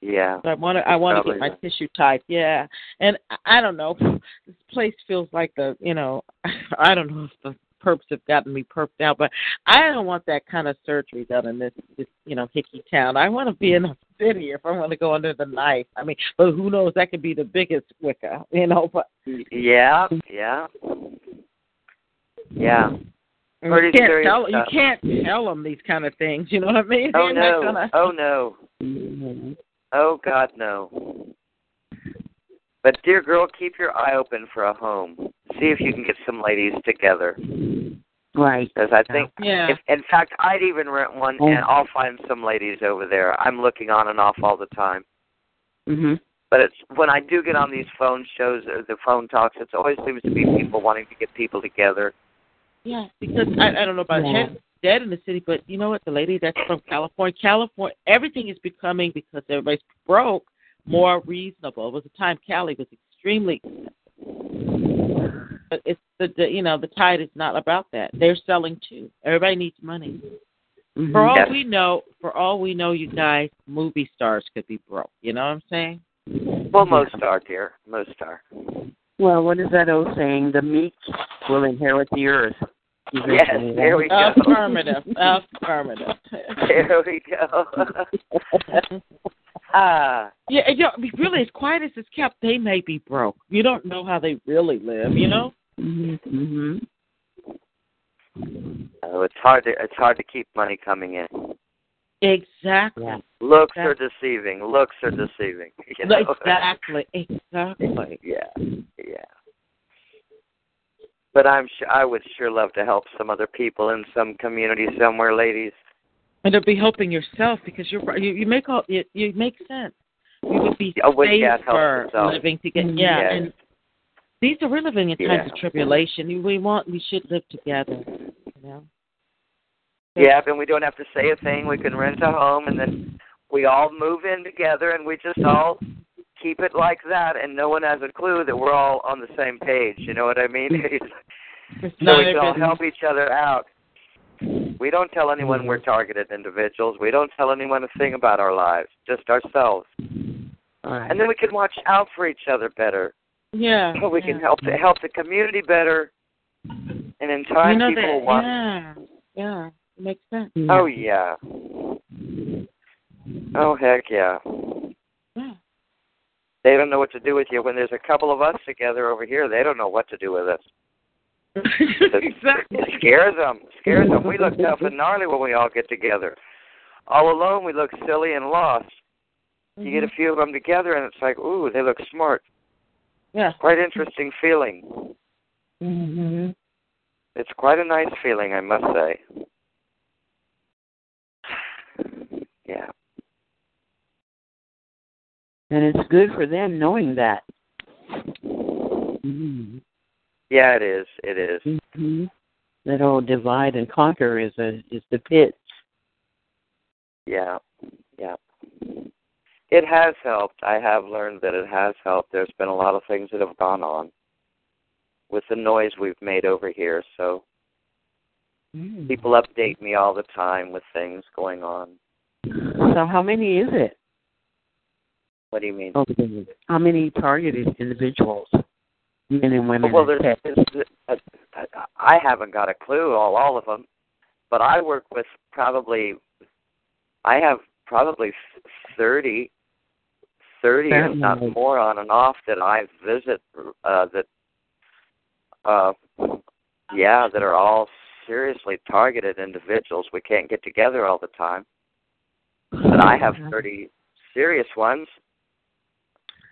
Yeah. 0.00 0.40
So 0.42 0.50
I 0.50 0.54
want 0.54 0.76
to 0.78 0.88
I 0.88 0.96
want 0.96 1.24
to 1.24 1.32
get 1.32 1.40
my 1.40 1.50
tissue 1.50 1.88
tied. 1.96 2.22
Yeah, 2.28 2.66
and 3.00 3.18
I- 3.30 3.58
I 3.58 3.60
don't 3.60 3.76
know. 3.76 3.96
This 4.46 4.56
place 4.70 4.94
feels 5.06 5.28
like 5.32 5.52
the 5.56 5.76
you 5.80 5.94
know 5.94 6.22
I 6.78 6.94
don't 6.94 7.10
know 7.10 7.24
if 7.24 7.30
the 7.42 7.54
perps 7.84 8.00
have 8.10 8.24
gotten 8.26 8.52
me 8.52 8.64
perped 8.64 9.00
out, 9.00 9.18
but 9.18 9.30
I 9.66 9.88
don't 9.88 10.06
want 10.06 10.26
that 10.26 10.46
kind 10.46 10.68
of 10.68 10.76
surgery 10.84 11.24
done 11.24 11.46
in 11.46 11.58
this 11.58 11.72
this 11.96 12.06
you 12.26 12.36
know 12.36 12.48
hickey 12.52 12.82
town. 12.90 13.16
I 13.16 13.28
want 13.28 13.48
to 13.48 13.54
be 13.54 13.74
in 13.74 13.84
a 13.84 13.96
city 14.18 14.50
if 14.50 14.64
I 14.64 14.72
want 14.72 14.90
to 14.90 14.96
go 14.96 15.14
under 15.14 15.34
the 15.34 15.46
knife. 15.46 15.86
I 15.96 16.04
mean, 16.04 16.16
but 16.36 16.52
who 16.52 16.70
knows? 16.70 16.92
That 16.94 17.10
could 17.10 17.22
be 17.22 17.34
the 17.34 17.44
biggest 17.44 17.86
Wicca, 18.00 18.44
you 18.52 18.66
know. 18.66 18.90
But 18.92 19.08
Yeah, 19.26 20.08
yeah, 20.30 20.66
yeah. 22.50 22.90
you 23.62 23.70
can't 23.70 23.94
serious 23.96 24.26
tell 24.26 24.48
you 24.50 24.62
can't 24.70 25.00
tell 25.24 25.44
them 25.46 25.62
these 25.62 25.78
kind 25.86 26.04
of 26.04 26.14
things. 26.16 26.48
You 26.50 26.60
know 26.60 26.66
what 26.68 26.76
I 26.76 26.82
mean? 26.82 27.12
Oh 27.14 27.32
They're 27.32 27.52
no! 27.52 27.62
gonna- 27.62 27.90
Oh 27.92 28.10
no! 28.10 29.56
Oh 29.92 30.20
God, 30.24 30.50
no! 30.56 31.26
But 32.82 32.96
dear 33.02 33.20
girl, 33.22 33.46
keep 33.58 33.78
your 33.78 33.96
eye 33.96 34.14
open 34.16 34.46
for 34.54 34.64
a 34.64 34.72
home. 34.74 35.16
See 35.58 35.66
if 35.66 35.80
you 35.80 35.92
can 35.92 36.04
get 36.04 36.16
some 36.24 36.40
ladies 36.42 36.72
together. 36.84 37.36
Right. 38.36 38.70
Because 38.72 38.90
I 38.92 39.02
think, 39.12 39.30
Yeah. 39.42 39.68
if, 39.72 39.78
in 39.88 40.02
fact, 40.08 40.32
I'd 40.38 40.62
even 40.62 40.88
rent 40.88 41.14
one, 41.16 41.38
and 41.40 41.58
I'll 41.66 41.88
find 41.92 42.20
some 42.28 42.44
ladies 42.44 42.78
over 42.82 43.04
there. 43.06 43.38
I'm 43.40 43.60
looking 43.60 43.90
on 43.90 44.08
and 44.08 44.20
off 44.20 44.36
all 44.42 44.56
the 44.56 44.66
time. 44.76 45.04
Mhm. 45.88 46.20
But 46.50 46.60
it's 46.60 46.74
when 46.94 47.10
I 47.10 47.20
do 47.20 47.42
get 47.42 47.56
on 47.56 47.70
these 47.70 47.86
phone 47.98 48.24
shows 48.36 48.64
or 48.68 48.82
the 48.82 48.96
phone 49.04 49.26
talks, 49.28 49.56
it 49.58 49.68
always 49.74 49.98
seems 50.06 50.22
to 50.22 50.30
be 50.30 50.44
people 50.56 50.80
wanting 50.80 51.06
to 51.06 51.14
get 51.16 51.32
people 51.34 51.60
together. 51.60 52.14
Yeah, 52.88 53.06
because 53.20 53.46
I, 53.58 53.68
I 53.68 53.84
don't 53.84 53.96
know 53.96 54.02
about 54.02 54.24
Yeah. 54.24 54.32
dead, 54.32 54.58
dead 54.82 55.02
in 55.02 55.10
the 55.10 55.20
city, 55.26 55.40
but 55.46 55.60
you 55.68 55.76
know 55.76 55.90
what? 55.90 56.02
The 56.06 56.10
lady 56.10 56.38
that's 56.38 56.56
from 56.66 56.80
California, 56.88 57.34
California, 57.40 57.94
everything 58.06 58.48
is 58.48 58.58
becoming 58.60 59.10
because 59.14 59.42
everybody's 59.50 59.80
broke 60.06 60.46
more 60.86 61.20
reasonable. 61.26 61.88
It 61.88 61.92
was 61.92 62.06
a 62.06 62.16
time 62.16 62.38
Cali 62.46 62.74
was 62.78 62.86
extremely, 62.90 63.60
but 65.68 65.82
it's 65.84 66.00
the, 66.18 66.32
the 66.38 66.50
you 66.50 66.62
know 66.62 66.78
the 66.78 66.86
tide 66.86 67.20
is 67.20 67.28
not 67.34 67.56
about 67.56 67.86
that. 67.92 68.10
They're 68.14 68.36
selling 68.46 68.80
too. 68.88 69.10
Everybody 69.22 69.56
needs 69.56 69.76
money. 69.82 70.18
Mm-hmm. 70.96 71.12
For 71.12 71.26
all 71.26 71.36
Yes. 71.36 71.48
we 71.50 71.64
know, 71.64 72.02
for 72.22 72.34
all 72.34 72.58
we 72.58 72.72
know, 72.72 72.92
you 72.92 73.08
guys, 73.08 73.50
movie 73.66 74.10
stars 74.14 74.46
could 74.54 74.66
be 74.66 74.80
broke. 74.88 75.10
You 75.20 75.34
know 75.34 75.42
what 75.42 75.52
I'm 75.52 75.62
saying? 75.68 76.00
Well, 76.72 76.86
most 76.86 77.14
are, 77.22 77.40
dear. 77.40 77.72
Most 77.86 78.14
are. 78.22 78.42
Well, 79.18 79.42
what 79.42 79.58
is 79.58 79.68
that 79.72 79.90
old 79.90 80.08
saying? 80.16 80.52
The 80.52 80.62
meek 80.62 80.94
will 81.50 81.64
inherit 81.64 82.08
the 82.12 82.26
earth. 82.26 82.56
Yes, 83.12 83.48
there 83.76 83.96
we 83.96 84.08
go. 84.08 84.32
Affirmative. 84.36 85.02
Affirmative. 85.16 86.16
There 86.68 87.02
we 87.06 87.22
go. 87.28 87.64
ah. 89.74 90.30
Yeah, 90.50 90.70
you 90.70 90.84
know, 90.84 90.90
I 90.96 91.10
really, 91.18 91.42
as 91.42 91.48
quiet 91.52 91.82
as 91.82 91.90
it's 91.96 92.08
kept, 92.14 92.36
they 92.40 92.56
may 92.56 92.80
be 92.80 92.98
broke. 93.06 93.36
You 93.50 93.62
don't 93.62 93.84
know 93.84 94.02
how 94.04 94.18
they 94.18 94.40
really 94.46 94.78
live, 94.78 95.12
you 95.12 95.28
know? 95.28 95.52
Mm-hmm. 95.78 96.78
Oh, 99.02 99.22
it's 99.22 99.34
hard 99.42 99.64
to 99.64 99.70
it's 99.70 99.94
hard 99.96 100.16
to 100.16 100.22
keep 100.22 100.46
money 100.56 100.78
coming 100.82 101.14
in. 101.14 101.26
Exactly. 102.20 103.04
Looks 103.40 103.76
are 103.76 103.94
deceiving. 103.94 104.64
Looks 104.64 104.96
are 105.02 105.10
deceiving. 105.10 105.70
You 105.98 106.06
know? 106.06 106.18
Exactly. 106.18 107.06
Exactly. 107.14 108.18
yeah. 108.22 108.64
Yeah. 108.98 109.24
But 111.38 111.46
I'm 111.46 111.68
sure 111.78 111.88
I 111.88 112.04
would 112.04 112.22
sure 112.36 112.50
love 112.50 112.72
to 112.72 112.84
help 112.84 113.04
some 113.16 113.30
other 113.30 113.46
people 113.46 113.90
in 113.90 114.04
some 114.12 114.34
community 114.40 114.88
somewhere, 114.98 115.36
ladies. 115.36 115.70
And 116.42 116.52
to 116.52 116.60
be 116.60 116.74
helping 116.74 117.12
yourself 117.12 117.60
because 117.64 117.92
you're 117.92 118.18
you, 118.18 118.32
you 118.32 118.44
make 118.44 118.68
all 118.68 118.82
you, 118.88 119.04
you 119.12 119.32
make 119.36 119.56
sense. 119.68 119.94
You 120.42 120.60
would 120.62 120.78
be 120.78 120.92
Oh, 121.04 121.12
well, 121.14 121.28
yeah, 121.28 121.54
it 121.54 121.60
helps 121.64 122.10
safer 122.10 122.26
living 122.32 122.58
together. 122.58 122.90
Yeah, 122.90 123.20
Yes. 123.20 123.32
and 123.34 123.52
these 124.40 124.56
are 124.62 124.68
we're 124.68 124.80
living 124.80 125.10
in 125.10 125.16
times 125.16 125.30
Yeah. 125.30 125.52
of 125.52 125.54
tribulation. 125.54 126.42
We 126.42 126.58
want 126.58 126.90
we 126.90 127.00
should 127.08 127.30
live 127.30 127.46
together. 127.50 128.02
You 128.08 128.68
know. 128.68 128.82
Yeah, 130.16 130.40
and 130.44 130.58
we 130.58 130.66
don't 130.66 130.82
have 130.82 130.96
to 130.96 131.04
say 131.14 131.30
a 131.30 131.36
thing. 131.36 131.68
We 131.68 131.78
can 131.78 131.94
rent 131.94 132.20
a 132.20 132.32
home 132.32 132.66
and 132.66 132.76
then 132.76 133.16
we 133.52 133.64
all 133.64 133.92
move 133.96 134.24
in 134.24 134.42
together 134.42 134.90
and 134.90 135.06
we 135.06 135.16
just 135.18 135.38
all 135.44 135.78
keep 136.42 136.60
it 136.60 136.72
like 136.74 137.00
that 137.08 137.34
and 137.36 137.54
no 137.54 137.68
one 137.68 137.82
has 137.82 138.00
a 138.02 138.12
clue 138.12 138.44
that 138.44 138.56
we're 138.56 138.72
all 138.72 139.00
on 139.08 139.20
the 139.20 139.28
same 139.36 139.58
page. 139.58 139.96
You 139.98 140.14
know 140.14 140.24
what 140.24 140.38
I 140.38 140.48
mean? 140.48 140.70
so 141.80 141.88
not 142.00 142.18
we 142.18 142.24
can 142.24 142.38
all 142.38 142.54
help 142.54 142.82
each 142.82 143.02
other 143.08 143.30
out. 143.30 143.66
We 144.78 144.90
don't 144.90 145.10
tell 145.10 145.30
anyone 145.30 145.66
we're 145.66 145.78
mm-hmm. 145.78 145.84
targeted 145.84 146.30
individuals. 146.32 146.96
We 147.00 147.10
don't 147.10 147.30
tell 147.36 147.50
anyone 147.50 147.84
a 147.84 147.88
thing 147.98 148.14
about 148.14 148.40
our 148.40 148.54
lives, 148.54 148.88
just 149.06 149.28
ourselves. 149.28 149.86
And 150.84 151.20
then 151.20 151.28
we 151.28 151.34
can 151.34 151.52
watch 151.52 151.74
out 151.86 152.08
for 152.14 152.26
each 152.26 152.48
other 152.50 152.70
better. 152.70 153.14
Yeah. 153.52 153.94
So 154.00 154.08
we 154.12 154.22
can 154.22 154.38
help 154.40 154.60
the, 154.62 154.72
help 154.72 154.98
the 155.02 155.08
community 155.08 155.60
better. 155.60 156.12
And 156.68 157.30
in 157.30 157.44
time, 157.44 157.72
you 157.72 157.78
know 157.78 157.88
people 157.88 158.02
that, 158.02 158.12
will 158.12 158.24
want. 158.24 158.46
Yeah. 158.46 158.94
Yeah. 159.34 159.66
It 159.96 160.02
makes 160.02 160.20
sense. 160.30 160.50
Oh 160.70 160.86
yeah. 160.86 161.34
Oh 163.54 163.76
heck 163.76 164.04
yeah. 164.10 164.38
Yeah. 165.34 165.52
They 166.64 166.76
don't 166.76 166.90
know 166.90 166.98
what 166.98 167.12
to 167.12 167.20
do 167.20 167.34
with 167.34 167.48
you 167.50 167.62
when 167.62 167.76
there's 167.76 167.92
a 167.92 168.06
couple 168.06 168.32
of 168.32 168.42
us 168.42 168.56
together 168.66 169.08
over 169.10 169.24
here. 169.24 169.48
They 169.48 169.62
don't 169.62 169.78
know 169.78 169.88
what 169.88 170.08
to 170.08 170.16
do 170.16 170.32
with 170.32 170.48
us. 170.48 170.60
exactly. 171.56 172.78
It 172.78 172.88
scares 172.98 173.34
them. 173.36 173.60
Scares 173.80 174.08
them. 174.08 174.26
We 174.26 174.38
look 174.38 174.56
tough 174.58 174.80
and 174.80 174.96
gnarly 174.96 175.26
when 175.26 175.40
we 175.40 175.54
all 175.54 175.68
get 175.72 175.88
together. 175.88 176.36
All 177.06 177.30
alone, 177.30 177.64
we 177.64 177.72
look 177.72 177.90
silly 178.06 178.34
and 178.34 178.50
lost. 178.50 178.90
You 179.78 179.92
get 179.92 180.04
a 180.04 180.12
few 180.14 180.32
of 180.32 180.38
them 180.38 180.52
together, 180.52 180.94
and 180.94 181.04
it's 181.04 181.22
like, 181.22 181.38
ooh, 181.38 181.70
they 181.72 181.82
look 181.82 181.98
smart. 182.10 182.42
Yeah. 183.32 183.52
Quite 183.60 183.78
interesting 183.78 184.32
feeling. 184.40 185.14
Mm-hmm. 185.82 186.50
It's 187.36 187.50
quite 187.56 187.78
a 187.78 187.84
nice 187.84 188.08
feeling, 188.22 188.52
I 188.52 188.60
must 188.60 188.84
say. 188.92 189.20
Yeah. 192.66 192.86
And 195.70 195.84
it's 195.84 196.08
good 196.08 196.30
for 196.34 196.46
them 196.46 196.78
knowing 196.78 197.14
that. 197.16 197.42
Mm-hmm. 198.44 199.78
Yeah, 200.50 200.76
it 200.76 200.82
is. 200.82 201.06
It 201.22 201.38
is. 201.38 201.78
hmm 201.94 202.24
That 202.86 203.02
old 203.02 203.26
divide 203.26 203.76
and 203.76 203.90
conquer 203.90 204.38
is 204.38 204.52
a 204.58 204.82
is 204.90 205.02
the 205.10 205.18
pit. 205.18 205.54
Yeah. 207.26 207.58
Yeah. 208.18 208.36
It 209.70 209.84
has 209.86 210.14
helped. 210.24 210.60
I 210.62 210.78
have 210.80 211.04
learned 211.04 211.40
that 211.42 211.52
it 211.52 211.68
has 211.68 211.94
helped. 212.02 212.32
There's 212.32 212.50
been 212.58 212.68
a 212.68 212.74
lot 212.74 212.94
of 212.94 213.02
things 213.06 213.28
that 213.32 213.42
have 213.42 213.56
gone 213.58 213.82
on 213.82 214.10
with 215.30 215.44
the 215.50 215.56
noise 215.56 215.92
we've 216.00 216.20
made 216.22 216.46
over 216.46 216.70
here. 216.70 217.02
So 217.18 217.44
people 219.06 219.32
update 219.32 219.80
me 219.82 219.94
all 219.94 220.14
the 220.14 220.24
time 220.34 220.72
with 220.72 220.82
things 220.94 221.22
going 221.36 221.62
on. 221.62 221.90
So 222.46 223.06
how 223.06 223.22
many 223.22 223.58
is 223.58 223.68
it? 223.72 223.97
What 225.50 225.62
do 225.62 225.66
you 225.66 225.72
mean? 225.72 225.92
How 226.68 226.78
many 226.78 227.10
targeted 227.10 227.74
individuals, 227.78 228.48
men 229.30 229.52
and 229.52 229.68
women? 229.68 229.92
Well, 229.92 230.04
there's, 230.04 230.20
there's 230.44 230.84
uh, 231.08 231.16
I 231.96 232.18
haven't 232.22 232.52
got 232.52 232.68
a 232.68 232.74
clue 232.74 233.14
all 233.14 233.36
all 233.36 233.56
of 233.56 233.64
them, 233.64 233.86
but 234.50 234.60
I 234.60 234.82
work 234.82 235.04
with 235.14 235.26
probably 235.52 236.14
I 237.24 237.36
have 237.36 237.58
probably 237.86 238.32
thirty, 238.96 239.50
thirty 240.60 240.90
if 240.92 241.16
not 241.16 241.40
more 241.54 241.78
on 241.78 241.98
and 241.98 242.10
off 242.10 242.36
that 242.46 242.60
I 242.60 242.82
visit 243.04 243.40
uh 243.84 244.06
that 244.12 244.26
uh 245.64 245.92
yeah, 246.94 247.28
that 247.32 247.42
are 247.42 247.54
all 247.54 247.88
seriously 248.26 248.78
targeted 248.90 249.38
individuals. 249.38 250.06
We 250.12 250.20
can't 250.20 250.48
get 250.48 250.62
together 250.62 251.06
all 251.06 251.18
the 251.18 251.28
time. 251.28 251.64
But 252.70 253.02
I 253.02 253.16
have 253.16 253.34
thirty 253.50 253.88
serious 254.34 254.66
ones. 254.76 255.08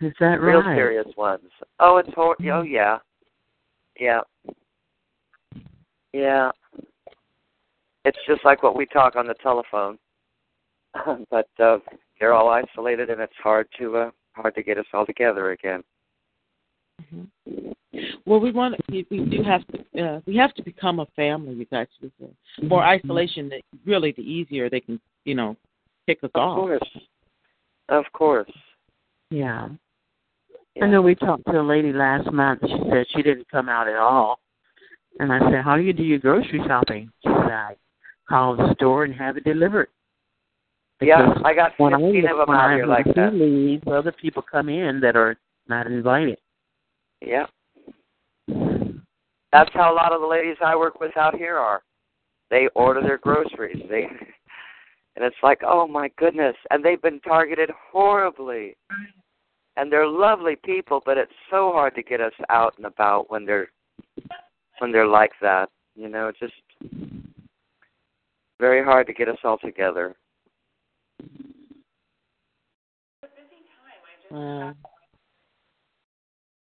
Is 0.00 0.12
that 0.20 0.40
real 0.40 0.60
right? 0.60 0.76
serious 0.76 1.06
ones. 1.16 1.44
Oh, 1.80 1.96
it's 1.96 2.10
hor- 2.14 2.36
oh 2.52 2.62
yeah, 2.62 2.98
yeah, 3.98 4.20
yeah. 6.12 6.50
It's 8.04 8.18
just 8.28 8.44
like 8.44 8.62
what 8.62 8.76
we 8.76 8.86
talk 8.86 9.16
on 9.16 9.26
the 9.26 9.34
telephone, 9.42 9.98
but 11.30 11.48
uh, 11.58 11.78
they're 12.20 12.34
all 12.34 12.48
isolated, 12.50 13.10
and 13.10 13.20
it's 13.20 13.32
hard 13.42 13.66
to 13.78 13.96
uh, 13.96 14.10
hard 14.32 14.54
to 14.54 14.62
get 14.62 14.78
us 14.78 14.84
all 14.92 15.06
together 15.06 15.52
again. 15.52 15.82
Well, 18.26 18.40
we 18.40 18.52
want 18.52 18.74
we, 18.90 19.06
we 19.10 19.24
do 19.24 19.42
have 19.42 19.62
to 19.68 20.02
uh, 20.04 20.20
we 20.26 20.36
have 20.36 20.52
to 20.54 20.62
become 20.62 21.00
a 21.00 21.06
family. 21.16 21.54
You 21.54 21.64
guys, 21.66 21.86
the 22.00 22.10
more 22.66 22.82
Mm-hmm. 22.82 23.06
isolation, 23.10 23.48
the, 23.48 23.62
really, 23.84 24.12
the 24.12 24.22
easier 24.22 24.68
they 24.68 24.80
can 24.80 25.00
you 25.24 25.34
know 25.34 25.56
kick 26.06 26.18
us 26.22 26.30
Of 26.34 26.40
off. 26.40 26.56
course, 26.58 26.90
of 27.88 28.04
course. 28.12 28.50
Yeah. 29.30 29.68
I 30.82 30.86
know 30.86 31.00
we 31.00 31.14
talked 31.14 31.46
to 31.46 31.60
a 31.60 31.62
lady 31.62 31.92
last 31.92 32.30
month. 32.32 32.60
She 32.66 32.76
said 32.90 33.06
she 33.14 33.22
didn't 33.22 33.50
come 33.50 33.68
out 33.68 33.88
at 33.88 33.96
all. 33.96 34.38
And 35.18 35.32
I 35.32 35.38
said, 35.50 35.64
How 35.64 35.76
do 35.76 35.82
you 35.82 35.92
do 35.92 36.02
your 36.02 36.18
grocery 36.18 36.60
shopping? 36.66 37.10
She 37.22 37.28
said, 37.28 37.52
I 37.52 37.76
call 38.28 38.56
the 38.56 38.74
store 38.74 39.04
and 39.04 39.14
have 39.14 39.36
it 39.36 39.44
delivered. 39.44 39.88
Yeah, 41.00 41.34
I 41.44 41.54
got 41.54 41.72
when 41.76 41.94
I, 41.94 41.98
15 41.98 42.28
of 42.28 42.46
them 42.46 42.54
out 42.54 42.74
here 42.74 42.86
like 42.86 43.04
that. 43.04 43.80
other 43.86 44.12
people 44.12 44.42
come 44.42 44.68
in 44.70 45.00
that 45.00 45.14
are 45.14 45.36
not 45.68 45.86
invited. 45.86 46.38
Yeah. 47.20 47.46
That's 48.48 49.70
how 49.74 49.92
a 49.92 49.94
lot 49.94 50.12
of 50.12 50.20
the 50.20 50.26
ladies 50.26 50.56
I 50.64 50.74
work 50.74 51.00
with 51.00 51.16
out 51.16 51.34
here 51.34 51.56
are. 51.56 51.82
They 52.50 52.68
order 52.74 53.02
their 53.02 53.18
groceries. 53.18 53.82
They 53.90 54.02
and 55.16 55.24
it's 55.24 55.36
like, 55.42 55.60
"Oh 55.66 55.86
my 55.86 56.10
goodness." 56.16 56.54
And 56.70 56.84
they've 56.84 57.00
been 57.00 57.20
targeted 57.20 57.70
horribly. 57.90 58.76
And 59.76 59.92
they're 59.92 60.06
lovely 60.06 60.56
people, 60.56 61.02
but 61.04 61.18
it's 61.18 61.32
so 61.50 61.70
hard 61.72 61.94
to 61.96 62.02
get 62.02 62.20
us 62.20 62.32
out 62.48 62.74
and 62.78 62.86
about 62.86 63.30
when 63.30 63.44
they're 63.44 63.68
when 64.78 64.90
they're 64.92 65.06
like 65.06 65.32
that. 65.42 65.68
You 65.94 66.08
know, 66.08 66.28
it's 66.28 66.38
just 66.38 66.54
very 68.58 68.82
hard 68.82 69.06
to 69.06 69.12
get 69.12 69.28
us 69.28 69.38
all 69.44 69.58
together. 69.58 70.16
Uh, 74.30 74.72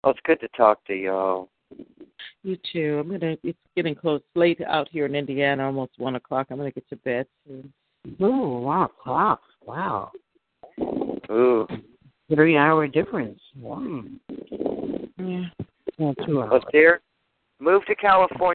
Well, 0.02 0.12
it's 0.12 0.20
good 0.24 0.40
to 0.40 0.48
talk 0.56 0.84
to 0.86 0.94
y'all. 0.94 1.50
you 2.42 2.56
too. 2.72 2.98
I'm 3.00 3.10
gonna. 3.10 3.36
It's 3.42 3.58
getting 3.76 3.94
close. 3.94 4.22
Late 4.34 4.60
out 4.66 4.88
here 4.90 5.06
in 5.06 5.14
Indiana, 5.14 5.66
almost 5.66 5.92
one 5.98 6.16
o'clock. 6.16 6.46
I'm 6.50 6.56
gonna 6.56 6.70
get 6.70 6.88
to 6.88 6.96
bed 6.96 7.26
soon. 7.46 7.72
Oh, 8.18 8.60
wow, 8.60 8.90
clock. 9.02 9.42
Wow. 9.64 10.12
Ooh. 11.30 11.66
Three 12.32 12.56
hour 12.56 12.86
difference. 12.86 13.40
Wow. 13.56 14.02
Yeah. 15.18 15.44
Yeah, 15.98 16.12
two 16.24 16.40
hours. 16.40 16.50
Well, 16.50 16.64
dear, 16.72 17.00
move 17.58 17.84
to 17.86 17.94
California. 17.94 18.54